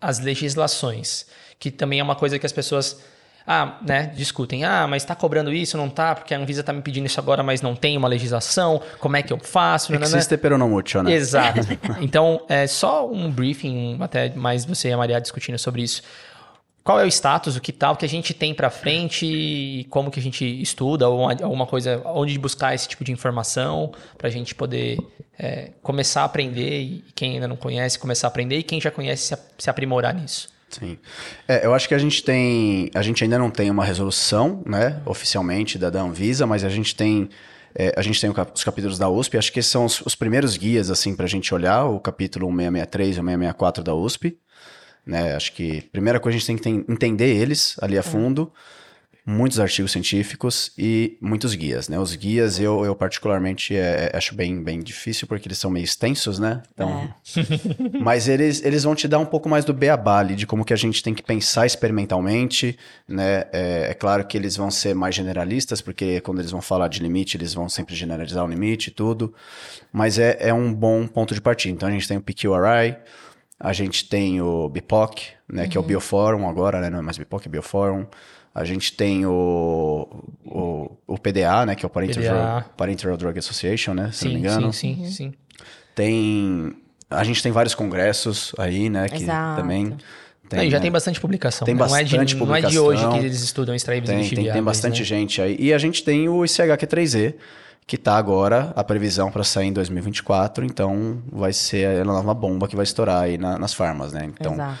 as 0.00 0.18
legislações, 0.18 1.26
que 1.58 1.70
também 1.70 2.00
é 2.00 2.02
uma 2.02 2.16
coisa 2.16 2.38
que 2.38 2.44
as 2.44 2.52
pessoas 2.52 3.02
ah, 3.46 3.78
né, 3.86 4.10
discutem. 4.16 4.64
Ah, 4.64 4.86
mas 4.88 5.02
está 5.02 5.14
cobrando 5.14 5.52
isso, 5.52 5.76
não 5.76 5.90
tá? 5.90 6.14
Porque 6.14 6.32
a 6.32 6.38
Anvisa 6.38 6.60
está 6.60 6.72
me 6.72 6.80
pedindo 6.80 7.06
isso 7.06 7.20
agora, 7.20 7.42
mas 7.42 7.60
não 7.60 7.76
tem 7.76 7.96
uma 7.96 8.08
legislação. 8.08 8.80
Como 8.98 9.16
é 9.16 9.22
que 9.22 9.32
eu 9.32 9.38
faço? 9.38 9.94
Existe 9.94 10.38
pero 10.38 10.56
no 10.56 10.68
mucho, 10.68 11.02
né? 11.02 11.12
Exato. 11.12 11.60
Então, 12.00 12.40
é 12.48 12.66
só 12.66 13.08
um 13.08 13.30
briefing, 13.30 13.98
até 14.00 14.30
mais 14.34 14.64
você 14.64 14.88
e 14.88 14.92
a 14.92 14.96
Maria 14.96 15.20
discutindo 15.20 15.58
sobre 15.58 15.82
isso. 15.82 16.02
Qual 16.82 17.00
é 17.00 17.04
o 17.04 17.08
status, 17.08 17.56
o 17.56 17.60
que 17.60 17.72
tal, 17.72 17.94
o 17.94 17.96
que 17.96 18.04
a 18.04 18.08
gente 18.08 18.34
tem 18.34 18.54
para 18.54 18.68
frente, 18.68 19.24
e 19.24 19.84
como 19.84 20.10
que 20.10 20.20
a 20.20 20.22
gente 20.22 20.44
estuda, 20.60 21.08
ou 21.08 21.28
alguma 21.28 21.66
coisa, 21.66 22.02
onde 22.04 22.38
buscar 22.38 22.74
esse 22.74 22.88
tipo 22.88 23.04
de 23.04 23.12
informação, 23.12 23.92
para 24.18 24.28
a 24.28 24.30
gente 24.30 24.54
poder 24.54 24.98
é, 25.38 25.70
começar 25.82 26.22
a 26.22 26.24
aprender, 26.24 26.80
e 26.80 27.04
quem 27.14 27.34
ainda 27.34 27.48
não 27.48 27.56
conhece, 27.56 27.98
começar 27.98 28.26
a 28.26 28.28
aprender, 28.28 28.58
e 28.58 28.62
quem 28.62 28.80
já 28.80 28.90
conhece, 28.90 29.34
se 29.58 29.70
aprimorar 29.70 30.14
nisso. 30.14 30.53
Sim. 30.78 30.98
É, 31.46 31.64
eu 31.66 31.74
acho 31.74 31.88
que 31.88 31.94
a 31.94 31.98
gente 31.98 32.22
tem. 32.22 32.90
A 32.94 33.02
gente 33.02 33.22
ainda 33.24 33.38
não 33.38 33.50
tem 33.50 33.70
uma 33.70 33.84
resolução, 33.84 34.62
né, 34.66 35.00
oficialmente 35.06 35.78
da, 35.78 35.90
da 35.90 36.00
Anvisa, 36.02 36.46
mas 36.46 36.64
a 36.64 36.68
gente 36.68 36.94
tem. 36.96 37.28
é, 37.74 37.92
a 37.96 38.02
gente 38.02 38.20
tem 38.20 38.30
os 38.54 38.64
capítulos 38.64 38.98
da 38.98 39.08
USP, 39.08 39.36
acho 39.38 39.52
que 39.52 39.62
são 39.62 39.84
os, 39.84 40.00
os 40.02 40.14
primeiros 40.14 40.56
guias, 40.56 40.90
assim, 40.90 41.14
pra 41.14 41.26
gente 41.26 41.52
olhar, 41.54 41.84
o 41.86 41.98
capítulo 42.00 42.46
1663 42.52 43.16
e 43.16 43.20
o 43.20 43.24
664 43.24 43.82
da 43.84 43.94
USP. 43.94 44.38
Né? 45.06 45.34
Acho 45.34 45.52
que 45.52 45.84
a 45.86 45.90
primeira 45.92 46.18
coisa 46.18 46.36
a 46.36 46.38
gente 46.40 46.46
tem 46.46 46.56
que 46.56 46.62
ten- 46.62 46.84
entender 46.88 47.34
eles 47.36 47.76
ali 47.80 47.98
a 47.98 48.02
fundo. 48.02 48.50
Muitos 49.26 49.58
artigos 49.58 49.90
científicos 49.90 50.70
e 50.76 51.16
muitos 51.18 51.54
guias, 51.54 51.88
né? 51.88 51.98
Os 51.98 52.14
guias 52.14 52.60
eu, 52.60 52.84
eu 52.84 52.94
particularmente 52.94 53.74
é, 53.74 54.10
é- 54.12 54.16
acho 54.16 54.34
bem, 54.34 54.62
bem 54.62 54.80
difícil 54.80 55.26
porque 55.26 55.48
eles 55.48 55.56
são 55.56 55.70
meio 55.70 55.84
extensos, 55.84 56.38
né? 56.38 56.62
Então, 56.74 57.08
mas 58.02 58.28
eles, 58.28 58.62
eles 58.62 58.84
vão 58.84 58.94
te 58.94 59.08
dar 59.08 59.18
um 59.18 59.24
pouco 59.24 59.48
mais 59.48 59.64
do 59.64 59.72
beabá 59.72 60.18
ali, 60.18 60.34
de 60.34 60.46
como 60.46 60.62
que 60.62 60.74
a 60.74 60.76
gente 60.76 61.02
tem 61.02 61.14
que 61.14 61.22
pensar 61.22 61.64
experimentalmente, 61.64 62.78
né? 63.08 63.44
É, 63.50 63.88
é 63.90 63.94
claro 63.94 64.26
que 64.26 64.36
eles 64.36 64.56
vão 64.56 64.70
ser 64.70 64.94
mais 64.94 65.14
generalistas, 65.14 65.80
porque 65.80 66.20
quando 66.20 66.40
eles 66.40 66.50
vão 66.50 66.60
falar 66.60 66.88
de 66.88 67.00
limite, 67.00 67.38
eles 67.38 67.54
vão 67.54 67.66
sempre 67.66 67.94
generalizar 67.94 68.44
o 68.44 68.48
limite 68.48 68.88
e 68.88 68.92
tudo. 68.92 69.32
Mas 69.90 70.18
é, 70.18 70.36
é 70.38 70.52
um 70.52 70.70
bom 70.72 71.06
ponto 71.06 71.34
de 71.34 71.40
partida. 71.40 71.74
Então 71.74 71.88
a 71.88 71.92
gente 71.92 72.06
tem 72.06 72.18
o 72.18 72.20
PQRI, 72.20 72.96
a 73.58 73.72
gente 73.72 74.06
tem 74.06 74.42
o 74.42 74.68
BIPOC, 74.68 75.28
né? 75.48 75.66
Que 75.66 75.78
é 75.78 75.80
o 75.80 75.82
Bioforum 75.82 76.46
agora, 76.46 76.78
né? 76.80 76.90
Não 76.90 76.98
é 76.98 77.02
mais 77.02 77.16
BIPOC, 77.16 77.46
é 77.46 77.50
Bioforum. 77.50 78.06
A 78.54 78.64
gente 78.64 78.92
tem 78.92 79.26
o, 79.26 80.06
o, 80.44 80.90
o 81.06 81.18
PDA, 81.18 81.66
né? 81.66 81.74
Que 81.74 81.84
é 81.84 81.88
o 81.88 81.90
Parental. 81.90 82.22
Drug, 82.22 82.64
Parental 82.76 83.16
Drug 83.16 83.38
Association, 83.38 83.94
né? 83.94 84.10
Se 84.12 84.24
não 84.26 84.32
me 84.32 84.38
Sim, 84.38 84.40
engano. 84.40 84.72
sim, 84.72 84.96
sim, 85.04 85.10
sim. 85.10 85.32
Tem. 85.94 86.72
A 87.10 87.22
gente 87.24 87.42
tem 87.42 87.52
vários 87.52 87.74
congressos 87.74 88.52
aí, 88.58 88.88
né? 88.88 89.08
Que 89.08 89.22
Exato. 89.22 89.60
também. 89.60 89.96
Não, 90.52 90.62
e 90.62 90.70
já 90.70 90.76
né, 90.78 90.82
tem 90.82 90.92
bastante 90.92 91.20
publicação. 91.20 91.64
Tem 91.64 91.74
né? 91.74 91.78
não, 91.84 91.96
é 91.96 92.04
de, 92.04 92.16
bastante 92.16 92.36
não 92.36 92.54
é 92.54 92.60
de 92.60 92.78
hoje 92.78 93.00
publicação. 93.00 93.12
que 93.12 93.18
eles 93.26 93.40
estudam 93.42 93.74
extraíveis 93.74 94.10
Tem, 94.28 94.44
tem, 94.44 94.52
tem 94.52 94.62
bastante 94.62 95.00
né? 95.00 95.04
gente 95.04 95.40
aí. 95.42 95.56
E 95.58 95.72
a 95.72 95.78
gente 95.78 96.04
tem 96.04 96.28
o 96.28 96.44
ICH-Q3E, 96.44 97.34
que 97.86 97.96
tá 97.96 98.16
agora, 98.16 98.72
a 98.76 98.84
previsão 98.84 99.30
para 99.32 99.42
sair 99.42 99.68
em 99.68 99.72
2024, 99.72 100.64
então 100.64 101.22
vai 101.32 101.52
ser 101.52 102.00
a 102.00 102.04
nova 102.04 102.32
bomba 102.34 102.68
que 102.68 102.76
vai 102.76 102.84
estourar 102.84 103.22
aí 103.22 103.36
na- 103.36 103.58
nas 103.58 103.74
farmas, 103.74 104.12
né? 104.12 104.24
Então, 104.26 104.54
Exato. 104.54 104.78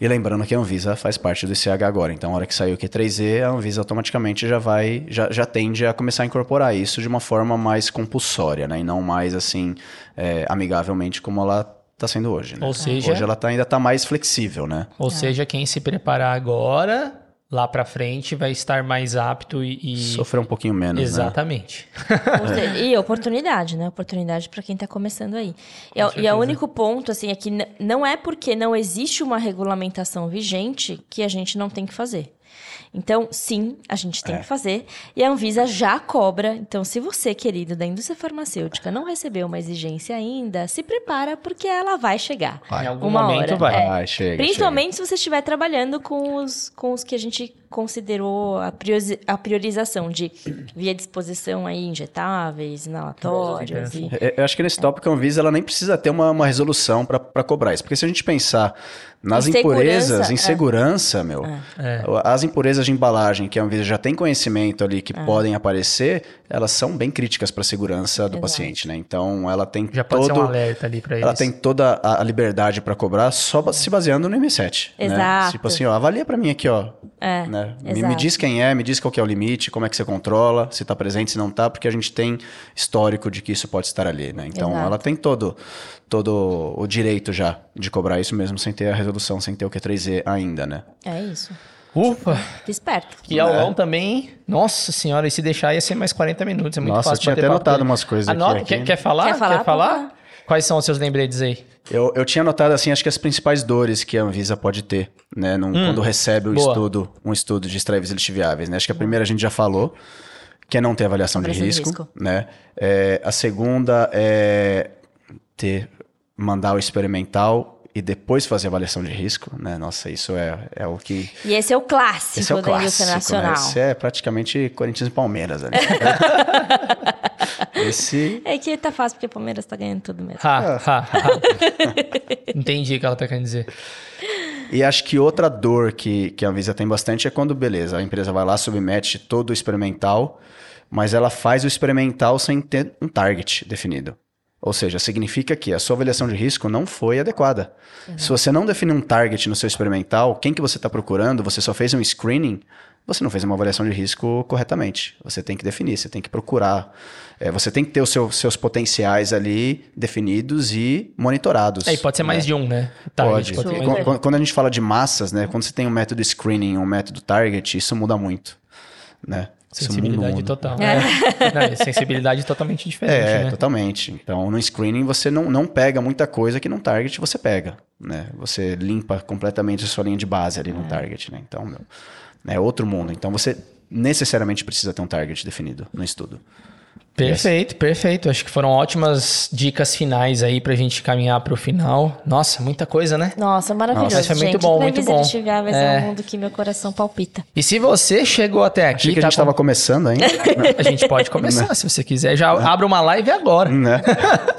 E 0.00 0.06
lembrando 0.08 0.44
que 0.44 0.54
a 0.54 0.58
Anvisa 0.58 0.94
faz 0.96 1.16
parte 1.16 1.46
do 1.46 1.52
ICH 1.52 1.82
agora, 1.84 2.12
então 2.12 2.32
a 2.32 2.36
hora 2.36 2.46
que 2.46 2.54
sair 2.54 2.72
o 2.72 2.78
Q3E, 2.78 3.42
a 3.42 3.48
Anvisa 3.48 3.80
automaticamente 3.80 4.46
já 4.46 4.58
vai, 4.58 5.04
já, 5.08 5.30
já 5.30 5.46
tende 5.46 5.86
a 5.86 5.92
começar 5.92 6.22
a 6.22 6.26
incorporar 6.26 6.74
isso 6.76 7.00
de 7.00 7.08
uma 7.08 7.20
forma 7.20 7.56
mais 7.56 7.88
compulsória, 7.90 8.68
né? 8.68 8.80
E 8.80 8.84
não 8.84 9.00
mais 9.02 9.34
assim, 9.34 9.74
é, 10.16 10.44
amigavelmente 10.48 11.20
como 11.22 11.40
ela 11.40 11.72
está 11.94 12.06
sendo 12.06 12.30
hoje, 12.30 12.58
né? 12.58 12.66
Ou 12.66 12.74
seja- 12.74 13.10
Hoje 13.12 13.22
ela 13.22 13.34
tá, 13.34 13.48
ainda 13.48 13.62
está 13.62 13.78
mais 13.78 14.04
flexível, 14.04 14.66
né? 14.66 14.86
Ou 14.98 15.10
seja, 15.10 15.46
quem 15.46 15.64
se 15.64 15.80
preparar 15.80 16.36
agora, 16.36 17.12
lá 17.50 17.68
pra 17.68 17.84
frente, 17.84 18.34
vai 18.34 18.50
estar 18.50 18.82
mais 18.82 19.14
apto 19.14 19.62
e... 19.62 19.78
e- 19.82 19.96
Sofrer 20.14 20.40
um 20.40 20.44
pouquinho 20.44 20.74
menos, 20.74 20.96
né? 20.96 21.02
Exatamente. 21.04 21.88
Seja, 22.48 22.78
E 22.78 22.96
oportunidade, 22.96 23.76
né? 23.76 23.88
Oportunidade 23.88 24.48
para 24.48 24.62
quem 24.62 24.74
está 24.74 24.86
começando 24.86 25.34
aí. 25.34 25.54
E, 25.94 26.00
Com 26.00 26.06
o- 26.06 26.08
e 26.08 26.12
certeza. 26.12 26.34
o 26.34 26.40
único 26.40 26.66
ponto, 26.68 27.12
assim, 27.12 27.30
é 27.30 27.34
que 27.36 27.50
não 27.78 28.04
é 28.04 28.16
porque 28.16 28.56
não 28.56 28.74
existe 28.74 29.22
uma 29.22 29.38
regulamentação 29.38 30.28
vigente 30.28 31.00
que 31.08 31.22
a 31.22 31.28
gente 31.28 31.56
não 31.56 31.70
tem 31.70 31.86
que 31.86 31.94
fazer. 31.94 32.32
Então, 32.94 33.28
sim, 33.30 33.76
a 33.88 33.94
gente 33.96 34.22
tem 34.24 34.34
É. 34.36 34.38
que 34.38 34.44
fazer. 34.46 34.86
E 35.14 35.22
a 35.22 35.30
Anvisa 35.30 35.66
já 35.66 35.98
cobra. 35.98 36.54
Então, 36.54 36.82
se 36.84 36.98
você, 37.00 37.34
querido, 37.34 37.76
da 37.76 37.84
indústria 37.84 38.16
farmacêutica, 38.16 38.90
não 38.90 39.04
recebeu 39.04 39.46
uma 39.46 39.58
exigência 39.58 40.16
ainda, 40.16 40.66
se 40.66 40.82
prepara 40.82 41.36
porque 41.36 41.66
ela 41.68 41.96
vai 41.96 42.18
chegar. 42.18 42.60
Em 42.70 42.86
algum 42.86 43.06
Uma 43.08 43.22
momento 43.22 43.50
hora. 43.50 43.56
vai. 43.56 43.74
É. 43.82 43.86
Vai, 43.88 44.06
chega, 44.06 44.36
Principalmente 44.36 44.96
se 44.96 45.04
você 45.06 45.14
estiver 45.14 45.42
trabalhando 45.42 46.00
com 46.00 46.36
os, 46.36 46.68
com 46.70 46.92
os 46.92 47.04
que 47.04 47.14
a 47.14 47.18
gente 47.18 47.54
considerou 47.68 48.58
a, 48.58 48.70
priori- 48.72 49.18
a 49.26 49.36
priorização 49.36 50.08
de 50.08 50.30
via 50.74 50.94
disposição 50.94 51.66
aí 51.66 51.84
injetáveis, 51.86 52.86
inalatórios. 52.86 53.94
E... 53.94 54.08
É, 54.20 54.34
Eu 54.36 54.44
acho 54.44 54.56
que 54.56 54.62
nesse 54.62 54.80
tópico 54.80 55.08
a 55.08 55.12
Anvisa 55.12 55.40
ela 55.40 55.50
nem 55.52 55.62
precisa 55.62 55.98
ter 55.98 56.10
uma, 56.10 56.30
uma 56.30 56.46
resolução 56.46 57.04
para 57.04 57.42
cobrar 57.44 57.74
isso. 57.74 57.82
Porque 57.82 57.96
se 57.96 58.04
a 58.04 58.08
gente 58.08 58.22
pensar 58.24 58.74
nas 59.22 59.46
impurezas, 59.46 60.30
em 60.30 60.34
é. 60.34 60.36
segurança, 60.36 61.24
meu, 61.24 61.44
É. 61.78 62.02
as 62.24 62.44
impurezas 62.44 62.84
de 62.86 62.92
embalagem 62.92 63.48
que 63.48 63.58
a 63.58 63.62
Anvisa 63.62 63.82
já 63.82 63.98
tem 63.98 64.14
conhecimento 64.14 64.84
ali 64.84 64.98
É. 64.98 65.00
que 65.02 65.12
podem 65.12 65.54
aparecer, 65.54 66.22
elas 66.48 66.70
são 66.70 66.96
bem 66.96 67.10
críticas 67.10 67.50
para 67.50 67.62
a 67.62 67.64
segurança 67.64 68.22
do 68.24 68.34
Exato. 68.36 68.40
paciente, 68.40 68.86
né? 68.86 68.94
Então 68.94 69.50
ela 69.50 69.66
tem 69.66 69.88
Já 69.92 70.04
pode 70.04 70.28
todo, 70.28 70.34
ser 70.36 70.40
um 70.40 70.46
alerta 70.46 70.86
ali 70.86 71.00
pra 71.00 71.16
eles. 71.16 71.24
ela 71.24 71.34
tem 71.34 71.50
toda 71.50 72.00
a 72.02 72.22
liberdade 72.22 72.80
para 72.80 72.94
cobrar 72.94 73.30
só 73.32 73.72
se 73.72 73.90
baseando 73.90 74.28
no 74.28 74.36
M7. 74.36 74.90
Né? 74.98 75.06
Exato. 75.06 75.52
Tipo 75.52 75.66
assim, 75.66 75.84
ó, 75.84 75.92
avalia 75.92 76.24
para 76.24 76.36
mim 76.36 76.50
aqui, 76.50 76.68
ó. 76.68 76.90
É, 77.20 77.46
né? 77.46 77.74
Me, 77.82 78.02
me 78.02 78.14
diz 78.14 78.36
quem 78.36 78.62
é, 78.62 78.74
me 78.74 78.82
diz 78.82 79.00
qual 79.00 79.10
que 79.10 79.18
é 79.18 79.22
o 79.22 79.26
limite, 79.26 79.70
como 79.70 79.86
é 79.86 79.88
que 79.88 79.96
você 79.96 80.04
controla, 80.04 80.68
se 80.70 80.84
tá 80.84 80.94
presente, 80.94 81.30
se 81.32 81.38
não 81.38 81.50
tá, 81.50 81.68
porque 81.70 81.88
a 81.88 81.90
gente 81.90 82.12
tem 82.12 82.38
histórico 82.74 83.30
de 83.30 83.40
que 83.42 83.52
isso 83.52 83.66
pode 83.66 83.86
estar 83.86 84.06
ali, 84.06 84.32
né? 84.32 84.46
Então 84.46 84.70
Exato. 84.70 84.86
ela 84.86 84.98
tem 84.98 85.16
todo, 85.16 85.56
todo 86.08 86.74
o 86.76 86.86
direito 86.86 87.32
já 87.32 87.58
de 87.74 87.90
cobrar 87.90 88.20
isso 88.20 88.34
mesmo 88.34 88.58
sem 88.58 88.72
ter 88.72 88.88
a 88.90 88.94
resolução, 88.94 89.40
sem 89.40 89.54
ter 89.54 89.64
o 89.64 89.70
Q3E 89.70 90.22
ainda, 90.24 90.66
né? 90.66 90.82
É 91.04 91.20
isso. 91.22 91.50
Ufa! 91.94 92.36
Fica 92.36 92.70
esperto. 92.70 93.16
Que 93.22 93.40
aulão 93.40 93.72
também. 93.72 94.34
Nossa 94.46 94.92
senhora, 94.92 95.26
e 95.26 95.30
se 95.30 95.40
deixar 95.40 95.72
ia 95.74 95.80
ser 95.80 95.94
mais 95.94 96.12
40 96.12 96.44
minutos. 96.44 96.76
É 96.76 96.80
muito 96.80 96.92
Nossa, 96.94 97.08
eu 97.08 97.12
fácil 97.12 97.22
tinha 97.22 97.34
bater 97.34 97.50
até 97.50 97.70
dele. 97.72 97.82
umas 97.84 98.04
coisas 98.04 98.28
aqui, 98.28 98.36
Anota, 98.36 98.56
aqui. 98.60 98.64
Quer, 98.66 98.84
quer 98.84 98.96
falar? 98.96 99.26
Quer 99.32 99.38
falar? 99.38 99.58
Quer 99.58 99.64
falar? 99.64 100.14
Quais 100.46 100.64
são 100.66 100.76
os 100.76 100.84
seus 100.84 100.98
lembretes 100.98 101.40
aí? 101.40 101.64
Eu, 101.90 102.12
eu 102.14 102.24
tinha 102.24 102.44
notado, 102.44 102.72
assim, 102.72 102.92
acho 102.92 103.02
que 103.02 103.08
as 103.08 103.16
principais 103.18 103.62
dores 103.62 104.04
que 104.04 104.18
a 104.18 104.22
Anvisa 104.22 104.56
pode 104.56 104.82
ter, 104.82 105.10
né? 105.34 105.56
num- 105.56 105.72
quando 105.72 106.00
recebe 106.00 106.48
um 106.48 106.52
Hum. 106.52 106.54
boa. 106.56 106.68
estudo, 106.68 107.10
um 107.24 107.32
estudo 107.32 107.66
de 107.68 107.76
extraíveis 107.76 108.10
lixiviáveis, 108.12 108.68
né? 108.68 108.76
Acho 108.76 108.86
que 108.86 108.92
a 108.92 108.94
primeira 108.94 109.22
a 109.22 109.26
gente 109.26 109.40
já 109.40 109.50
falou, 109.50 109.94
que 110.68 110.76
é 110.76 110.80
não 110.80 110.94
ter 110.94 111.04
avaliação, 111.06 111.40
de, 111.40 111.46
Avaliação 111.50 111.68
de 111.82 111.88
risco, 111.88 112.02
risco. 112.02 112.08
né? 112.20 112.46
É, 112.76 113.20
a 113.24 113.32
segunda 113.32 114.10
é 114.12 114.90
ter, 115.56 115.88
mandar 116.36 116.74
o 116.74 116.78
experimental 116.78 117.82
e 117.94 118.02
depois 118.02 118.44
fazer 118.44 118.66
a 118.66 118.68
avaliação 118.68 119.02
de 119.02 119.10
risco, 119.10 119.50
né? 119.58 119.78
Nossa, 119.78 120.10
isso 120.10 120.36
é, 120.36 120.68
é 120.76 120.86
o 120.86 120.98
que... 120.98 121.30
E 121.42 121.54
esse 121.54 121.72
é 121.72 121.76
o 121.76 121.80
clássico 121.80 122.40
Esse 122.40 122.52
é 122.52 122.54
o 122.54 122.60
da 122.60 122.78
indústria 122.78 123.06
clássico, 123.06 123.32
né? 123.32 123.42
nacional. 123.42 123.54
Esse 123.54 123.80
é 123.80 123.94
praticamente 123.94 124.70
Corinthians 124.76 125.08
e 125.08 125.10
Palmeiras, 125.10 125.62
né? 125.62 125.70
Esse... 127.74 128.42
É 128.44 128.58
que 128.58 128.76
tá 128.76 128.92
fácil 128.92 129.16
porque 129.16 129.26
o 129.26 129.30
Palmeiras 129.30 129.64
tá 129.64 129.76
ganhando 129.76 130.02
tudo 130.02 130.22
mesmo. 130.22 130.40
Ha, 130.42 130.76
ha, 130.76 130.98
ha. 130.98 131.08
Entendi 132.54 132.96
o 132.96 133.00
que 133.00 133.06
ela 133.06 133.16
tá 133.16 133.26
querendo 133.26 133.44
dizer. 133.44 133.66
E 134.70 134.82
acho 134.82 135.04
que 135.04 135.18
outra 135.18 135.48
dor 135.48 135.92
que, 135.92 136.32
que 136.32 136.44
a 136.44 136.50
Anvisa 136.50 136.74
tem 136.74 136.86
bastante 136.86 137.26
é 137.26 137.30
quando, 137.30 137.54
beleza, 137.54 137.96
a 137.96 138.02
empresa 138.02 138.30
vai 138.30 138.44
lá, 138.44 138.58
submete 138.58 139.18
todo 139.18 139.50
o 139.50 139.52
experimental, 139.54 140.38
mas 140.90 141.14
ela 141.14 141.30
faz 141.30 141.64
o 141.64 141.66
experimental 141.66 142.38
sem 142.38 142.60
ter 142.60 142.92
um 143.00 143.08
target 143.08 143.66
definido. 143.66 144.14
Ou 144.66 144.72
seja, 144.72 144.98
significa 144.98 145.54
que 145.54 145.72
a 145.72 145.78
sua 145.78 145.94
avaliação 145.94 146.26
de 146.26 146.34
risco 146.34 146.68
não 146.68 146.84
foi 146.84 147.20
adequada. 147.20 147.72
Se 148.18 148.28
você 148.28 148.50
não 148.50 148.66
define 148.66 148.90
um 148.90 149.00
target 149.00 149.48
no 149.48 149.54
seu 149.54 149.68
experimental, 149.68 150.34
quem 150.34 150.52
que 150.52 150.60
você 150.60 150.76
está 150.76 150.90
procurando, 150.90 151.40
você 151.40 151.60
só 151.60 151.72
fez 151.72 151.94
um 151.94 152.02
screening, 152.02 152.58
você 153.06 153.22
não 153.22 153.30
fez 153.30 153.44
uma 153.44 153.54
avaliação 153.54 153.88
de 153.88 153.92
risco 153.94 154.44
corretamente. 154.48 155.14
Você 155.22 155.40
tem 155.40 155.56
que 155.56 155.62
definir, 155.64 155.96
você 155.96 156.08
tem 156.08 156.20
que 156.20 156.28
procurar. 156.28 156.92
É, 157.38 157.48
você 157.52 157.70
tem 157.70 157.84
que 157.84 157.92
ter 157.92 158.00
os 158.00 158.10
seu- 158.10 158.28
seus 158.32 158.56
potenciais 158.56 159.32
ali 159.32 159.84
definidos 159.96 160.72
e 160.74 161.14
monitorados. 161.16 161.86
É, 161.86 161.94
e 161.94 161.98
pode 161.98 162.16
ser 162.16 162.24
mais 162.24 162.38
né? 162.40 162.46
de 162.46 162.52
um, 162.54 162.66
né? 162.66 162.90
Pode. 163.14 163.52
Target, 163.52 163.54
pode 163.54 163.68
mais- 163.68 163.84
Quando, 163.84 164.04
quando- 164.04 164.18
quando 164.18 164.34
a 164.34 164.38
gente 164.38 164.52
fala 164.52 164.68
de 164.68 164.80
massas, 164.80 165.30
né? 165.30 165.46
Quando 165.46 165.62
você 165.62 165.72
tem 165.72 165.86
um 165.86 165.90
método 165.90 166.20
screening, 166.24 166.76
um 166.76 166.84
método 166.86 167.20
target, 167.20 167.78
isso 167.78 167.94
muda 167.94 168.16
muito, 168.16 168.58
né? 169.24 169.50
Isso 169.72 169.84
Sensibilidade 169.84 170.42
total. 170.42 170.76
É. 170.80 171.52
Não, 171.52 171.60
é 171.62 171.76
sensibilidade 171.76 172.44
totalmente 172.46 172.88
diferente, 172.88 173.28
É, 173.28 173.44
né? 173.44 173.50
totalmente. 173.50 174.12
Então, 174.12 174.50
no 174.50 174.60
screening 174.62 175.04
você 175.04 175.30
não, 175.30 175.50
não 175.50 175.66
pega 175.66 176.00
muita 176.00 176.26
coisa 176.26 176.58
que 176.60 176.68
no 176.68 176.78
target 176.78 177.20
você 177.20 177.36
pega, 177.36 177.76
né? 178.00 178.28
Você 178.38 178.74
limpa 178.76 179.18
completamente 179.20 179.84
a 179.84 179.86
sua 179.88 180.04
linha 180.04 180.16
de 180.16 180.24
base 180.26 180.58
ali 180.60 180.72
no 180.72 180.84
É. 180.84 180.88
target, 180.88 181.30
né? 181.32 181.40
Então, 181.46 181.64
meu, 181.66 181.80
é 182.46 182.58
outro 182.58 182.86
mundo. 182.86 183.12
Então, 183.12 183.30
você 183.30 183.56
necessariamente 183.90 184.64
precisa 184.64 184.92
ter 184.94 185.02
um 185.02 185.06
target 185.06 185.44
definido 185.44 185.86
no 185.92 186.02
estudo. 186.02 186.40
Perfeito, 187.16 187.76
perfeito. 187.76 188.28
Acho 188.28 188.44
que 188.44 188.50
foram 188.50 188.68
ótimas 188.68 189.48
dicas 189.52 189.94
finais 189.96 190.42
aí 190.42 190.60
pra 190.60 190.74
gente 190.74 191.02
caminhar 191.02 191.40
pro 191.40 191.56
final. 191.56 192.20
Nossa, 192.26 192.62
muita 192.62 192.84
coisa, 192.84 193.16
né? 193.16 193.32
Nossa, 193.36 193.74
maravilhoso, 193.74 194.16
Nossa, 194.16 194.26
foi 194.28 194.36
muito 194.36 194.52
gente. 194.52 194.62
bom, 194.62 194.76
Pra 194.76 194.82
muito 194.84 195.02
bom. 195.02 195.18
Lixiviáveis 195.18 195.74
é. 195.76 195.96
É. 195.96 195.98
um 195.98 196.02
mundo 196.08 196.22
que 196.22 196.36
meu 196.36 196.50
coração 196.50 196.92
palpita. 196.92 197.42
E 197.54 197.62
se 197.62 197.78
você 197.78 198.24
chegou 198.26 198.62
até 198.64 198.88
aqui, 198.88 198.96
Achei 198.96 199.12
que 199.14 199.18
a 199.20 199.22
tá 199.22 199.26
gente 199.28 199.32
estava 199.32 199.52
com- 199.52 199.56
começando 199.58 200.08
ainda, 200.08 200.26
a 200.78 200.82
gente 200.82 201.08
pode 201.08 201.30
começar, 201.30 201.74
se 201.74 201.88
você 201.88 202.04
quiser. 202.04 202.36
Já 202.36 202.50
abra 202.52 202.84
uma 202.84 203.00
live 203.00 203.30
agora. 203.30 203.70
né? 203.70 204.00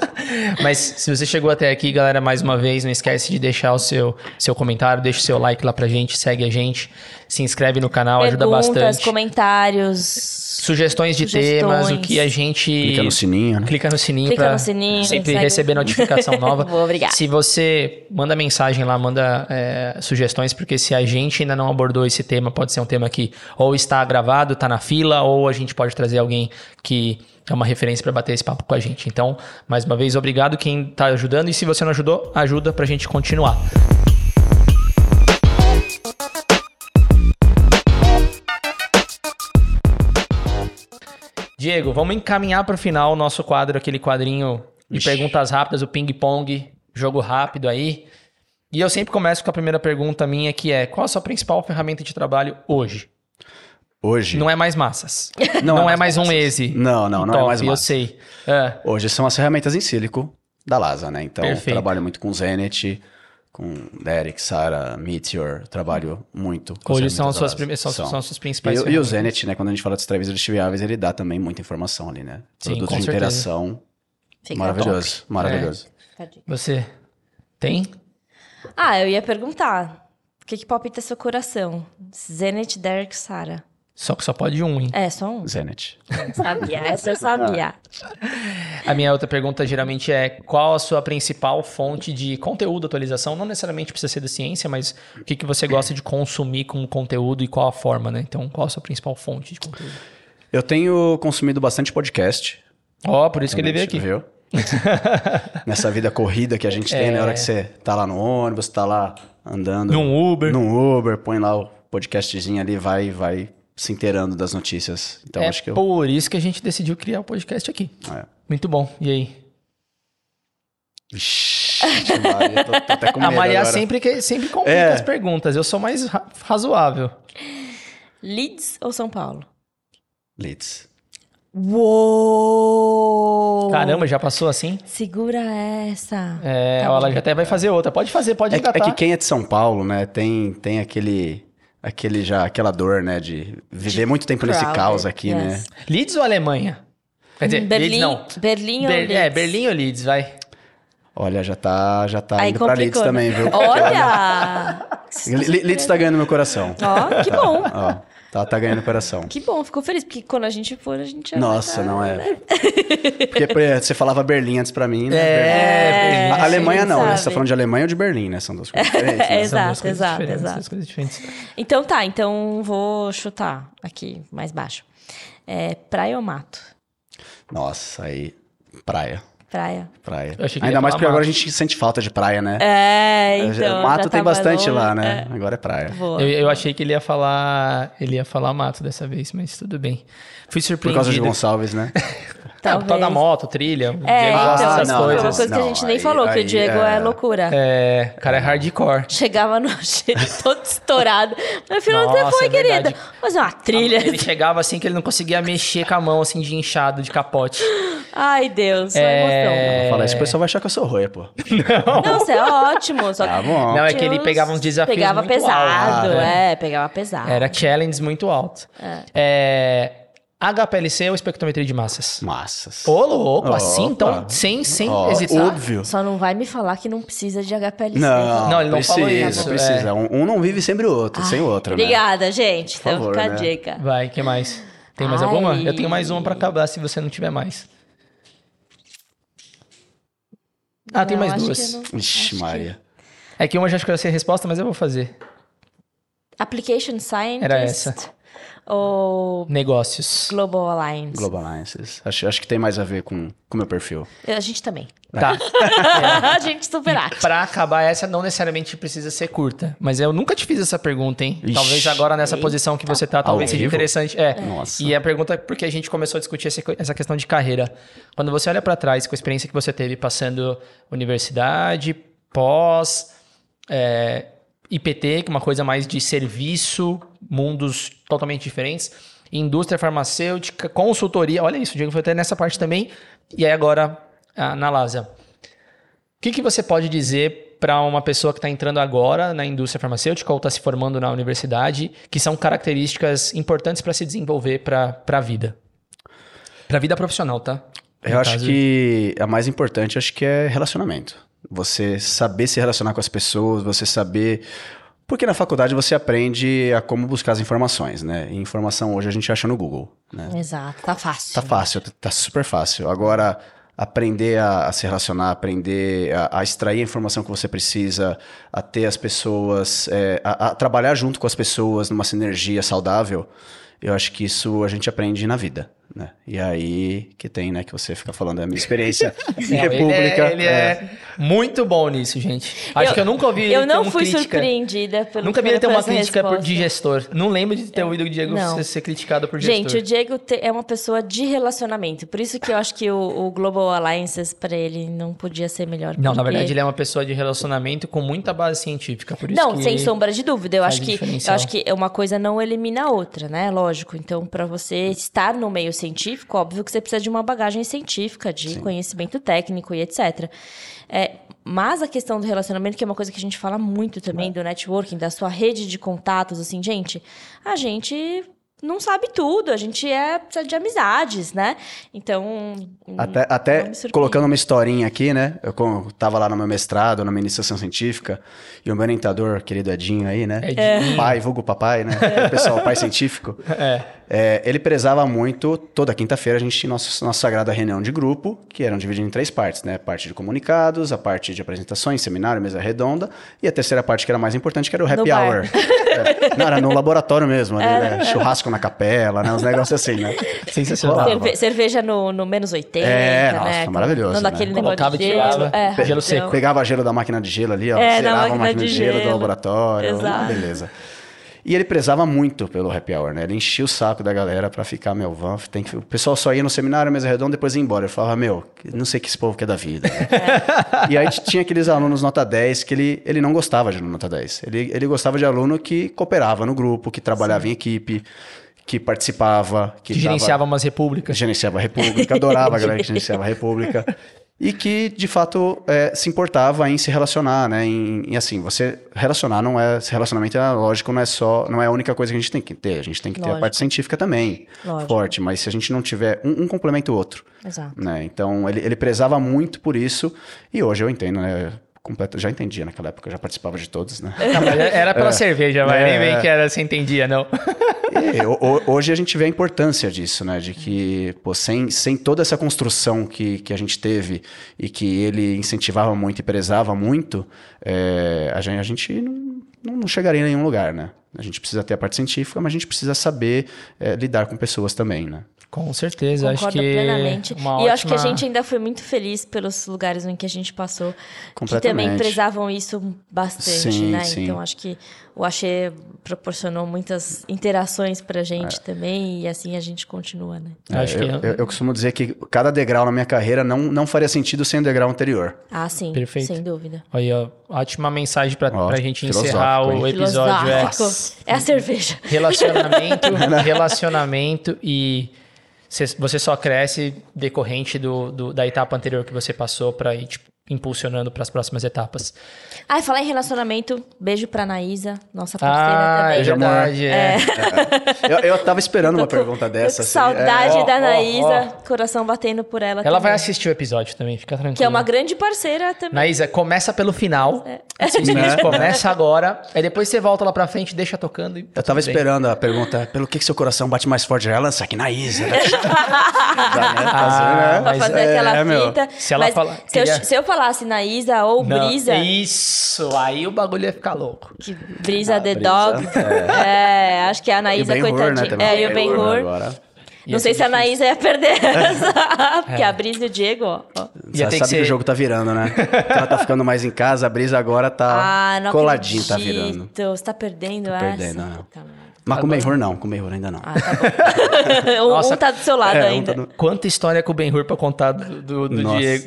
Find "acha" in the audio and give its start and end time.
256.94-257.16, 309.32-309.48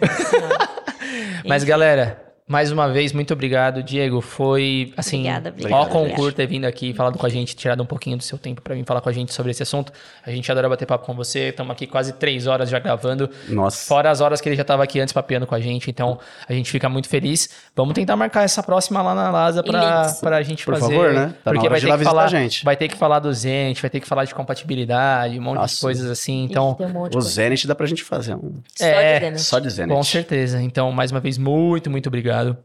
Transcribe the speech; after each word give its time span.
Mas, 1.46 1.64
galera, 1.64 2.32
mais 2.52 2.70
uma 2.70 2.90
vez, 2.90 3.14
muito 3.14 3.34
obrigado, 3.34 3.82
Diego. 3.82 4.20
Foi, 4.20 4.92
assim, 4.98 5.20
obrigada, 5.20 5.50
obrigada, 5.52 5.76
ó 5.76 5.86
concurso 5.86 6.34
ter 6.34 6.46
vindo 6.46 6.66
aqui, 6.66 6.94
falado 6.94 7.18
com 7.18 7.26
a 7.26 7.30
gente, 7.30 7.56
tirado 7.56 7.82
um 7.82 7.86
pouquinho 7.86 8.18
do 8.18 8.24
seu 8.24 8.38
tempo 8.38 8.62
para 8.62 8.76
vir 8.76 8.84
falar 8.84 9.00
com 9.00 9.08
a 9.08 9.14
gente 9.14 9.34
sobre 9.34 9.52
esse 9.52 9.64
assunto. 9.64 9.94
A 10.26 10.30
gente 10.32 10.52
adora 10.52 10.68
bater 10.68 10.86
papo 10.86 11.06
com 11.06 11.14
você. 11.14 11.48
Estamos 11.48 11.72
aqui 11.72 11.88
quase 11.88 12.12
três 12.12 12.48
horas 12.48 12.70
já 12.70 12.78
gravando. 12.78 13.30
Nossa. 13.48 13.88
Fora 13.88 14.12
as 14.12 14.20
horas 14.20 14.42
que 14.42 14.50
ele 14.50 14.58
já 14.58 14.64
estava 14.64 14.84
aqui 14.84 15.00
antes 15.00 15.14
papeando 15.14 15.48
com 15.48 15.56
a 15.56 15.62
gente. 15.62 15.90
Então, 15.90 16.20
a 16.46 16.52
gente 16.52 16.70
fica 16.70 16.90
muito 16.90 17.08
feliz. 17.08 17.50
Vamos 17.74 17.94
tentar 17.94 18.18
marcar 18.18 18.44
essa 18.44 18.62
próxima 18.62 19.02
lá 19.02 19.16
na 19.16 19.32
Lasa 19.32 19.64
para 19.64 20.38
a 20.38 20.44
gente 20.44 20.66
Por 20.66 20.74
fazer. 20.74 20.94
Por 20.94 21.06
favor, 21.06 21.14
né? 21.14 21.34
Tá 21.42 21.52
porque 21.52 21.70
vai 21.70 21.80
ter, 21.80 21.98
que 21.98 22.04
falar, 22.04 22.28
gente. 22.28 22.66
vai 22.66 22.76
ter 22.76 22.88
que 22.90 22.98
falar 22.98 23.20
do 23.20 23.34
Zenit, 23.34 23.82
vai 23.82 23.90
ter 23.90 24.00
que 24.02 24.08
falar 24.08 24.26
de 24.26 24.36
compatibilidade, 24.36 25.40
um 25.40 25.42
monte 25.42 25.56
Nossa. 25.56 25.76
de 25.76 25.82
coisas 25.82 26.12
assim. 26.12 26.44
Então, 26.44 26.76
um 26.80 27.18
o 27.18 27.22
Zenit 27.22 27.66
dá 27.68 27.74
pra 27.74 27.88
gente 27.88 28.04
fazer 28.04 28.36
um... 28.36 28.62
É, 28.80 29.38
só 29.38 29.58
de 29.58 29.70
Zenit. 29.70 29.96
Com 29.96 30.04
certeza. 30.04 30.62
Então, 30.62 30.92
mais 30.92 31.12
uma 31.12 31.22
vez, 31.22 31.38
muito, 31.38 31.90
muito 31.90 32.08
obrigado. 32.08 32.58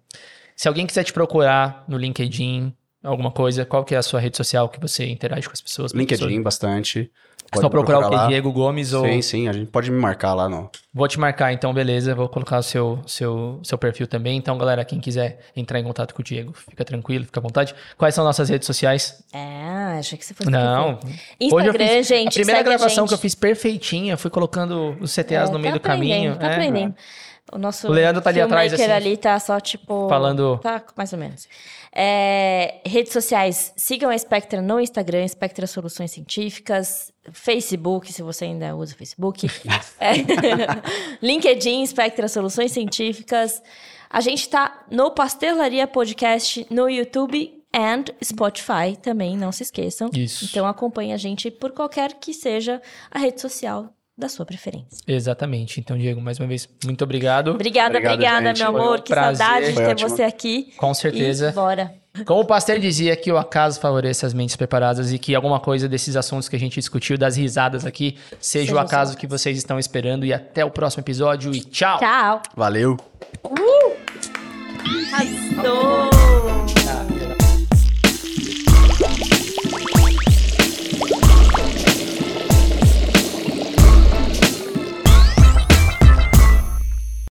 Se 0.56 0.66
alguém 0.66 0.86
quiser 0.86 1.04
te 1.04 1.12
procurar 1.12 1.84
no 1.86 1.96
LinkedIn, 1.96 2.74
alguma 3.02 3.30
coisa, 3.30 3.64
qual 3.64 3.84
que 3.84 3.94
é 3.94 3.98
a 3.98 4.02
sua 4.02 4.18
rede 4.18 4.36
social 4.36 4.68
que 4.68 4.80
você 4.80 5.06
interage 5.06 5.46
com 5.46 5.52
as 5.52 5.60
pessoas? 5.60 5.92
LinkedIn, 5.92 6.42
bastante. 6.42 7.10
Pode 7.50 7.62
Só 7.62 7.68
procurar, 7.68 8.00
procurar 8.00 8.24
o 8.24 8.26
quê? 8.26 8.32
Diego 8.32 8.52
Gomes 8.52 8.92
ou... 8.92 9.04
Sim, 9.04 9.22
sim, 9.22 9.48
a 9.48 9.52
gente 9.52 9.66
pode 9.66 9.90
me 9.90 9.98
marcar 9.98 10.34
lá 10.34 10.48
no... 10.48 10.68
Vou 10.92 11.06
te 11.06 11.18
marcar, 11.20 11.52
então, 11.52 11.72
beleza. 11.72 12.14
Vou 12.14 12.28
colocar 12.28 12.58
o 12.58 12.62
seu, 12.62 12.98
seu, 13.06 13.60
seu 13.62 13.78
perfil 13.78 14.06
também. 14.06 14.36
Então, 14.36 14.56
galera, 14.58 14.84
quem 14.84 14.98
quiser 14.98 15.38
entrar 15.54 15.78
em 15.78 15.84
contato 15.84 16.14
com 16.14 16.22
o 16.22 16.24
Diego, 16.24 16.52
fica 16.52 16.84
tranquilo, 16.84 17.24
fica 17.24 17.38
à 17.38 17.42
vontade. 17.42 17.74
Quais 17.96 18.14
são 18.14 18.24
nossas 18.24 18.48
redes 18.48 18.66
sociais? 18.66 19.22
É, 19.32 19.98
achei 19.98 20.18
que 20.18 20.24
você 20.24 20.34
fosse... 20.34 20.50
Não. 20.50 20.98
Instagram, 21.38 21.88
fiz, 21.88 22.06
gente, 22.06 22.28
A 22.28 22.32
primeira 22.32 22.62
gravação 22.62 23.04
a 23.04 23.08
que 23.08 23.14
eu 23.14 23.18
fiz 23.18 23.34
perfeitinha, 23.34 24.16
fui 24.16 24.30
colocando 24.30 24.96
os 25.00 25.14
CTAs 25.14 25.50
é, 25.50 25.52
no 25.52 25.58
meio 25.58 25.74
tá 25.74 25.78
do 25.78 25.80
caminho. 25.80 26.36
Tá 26.36 26.48
é, 26.48 26.52
aprendendo. 26.52 26.94
O 27.52 27.58
nosso 27.58 27.86
o 27.86 27.92
Leandro 27.92 28.20
tá 28.20 28.30
ali 28.30 28.40
atrás, 28.40 28.72
assim. 28.72 28.90
ali 28.90 29.16
tá 29.16 29.38
só, 29.38 29.60
tipo... 29.60 30.08
Falando... 30.08 30.58
Tá, 30.58 30.82
mais 30.96 31.12
ou 31.12 31.18
menos. 31.18 31.46
É, 31.98 32.82
redes 32.84 33.10
sociais, 33.10 33.72
sigam 33.74 34.10
a 34.10 34.18
Spectra 34.18 34.60
no 34.60 34.78
Instagram, 34.78 35.26
Spectra 35.26 35.66
Soluções 35.66 36.10
Científicas, 36.10 37.10
Facebook, 37.32 38.12
se 38.12 38.20
você 38.20 38.44
ainda 38.44 38.76
usa 38.76 38.94
Facebook, 38.94 39.46
é, 39.98 40.12
LinkedIn, 41.24 41.86
Spectra 41.86 42.28
Soluções 42.28 42.70
Científicas. 42.72 43.62
A 44.10 44.20
gente 44.20 44.46
tá 44.46 44.84
no 44.90 45.10
Pastelaria 45.10 45.86
Podcast 45.86 46.66
no 46.68 46.86
YouTube 46.86 47.64
and 47.72 48.04
Spotify 48.22 48.94
também, 49.00 49.34
não 49.34 49.50
se 49.50 49.62
esqueçam. 49.62 50.10
Isso. 50.14 50.44
Então 50.44 50.66
acompanhe 50.66 51.14
a 51.14 51.16
gente 51.16 51.50
por 51.50 51.72
qualquer 51.72 52.12
que 52.20 52.34
seja 52.34 52.82
a 53.10 53.18
rede 53.18 53.40
social 53.40 53.95
da 54.16 54.28
sua 54.28 54.46
preferência. 54.46 54.98
Exatamente. 55.06 55.80
Então, 55.80 55.96
Diego, 55.96 56.20
mais 56.20 56.38
uma 56.38 56.46
vez, 56.46 56.68
muito 56.84 57.02
obrigado. 57.04 57.50
Obrigada, 57.50 57.98
Obrigado, 57.98 58.14
obrigada, 58.14 58.46
gente. 58.48 58.58
meu 58.62 58.72
Foi 58.72 58.80
um 58.80 58.84
amor. 58.84 59.00
que 59.02 59.10
prazer. 59.10 59.36
saudade 59.46 59.66
de 59.68 59.74
ter 59.74 59.88
ótimo. 59.88 60.08
você 60.08 60.22
aqui. 60.22 60.72
Com 60.76 60.94
certeza. 60.94 61.50
E 61.50 61.52
bora. 61.52 61.94
Como 62.24 62.40
o 62.40 62.46
Pasteur 62.46 62.78
dizia 62.78 63.14
que 63.14 63.30
o 63.30 63.36
acaso 63.36 63.78
favorece 63.78 64.24
as 64.24 64.32
mentes 64.32 64.56
preparadas 64.56 65.12
e 65.12 65.18
que 65.18 65.34
alguma 65.34 65.60
coisa 65.60 65.86
desses 65.86 66.16
assuntos 66.16 66.48
que 66.48 66.56
a 66.56 66.58
gente 66.58 66.80
discutiu, 66.80 67.18
das 67.18 67.36
risadas 67.36 67.84
aqui, 67.84 68.16
seja 68.40 68.74
o 68.74 68.78
acaso 68.78 69.18
que 69.18 69.26
vocês 69.26 69.58
estão 69.58 69.78
esperando. 69.78 70.24
E 70.24 70.32
até 70.32 70.64
o 70.64 70.70
próximo 70.70 71.02
episódio 71.02 71.54
e 71.54 71.60
tchau! 71.60 71.98
Tchau. 71.98 72.40
Valeu! 72.56 72.96
Arrasou. 75.12 77.15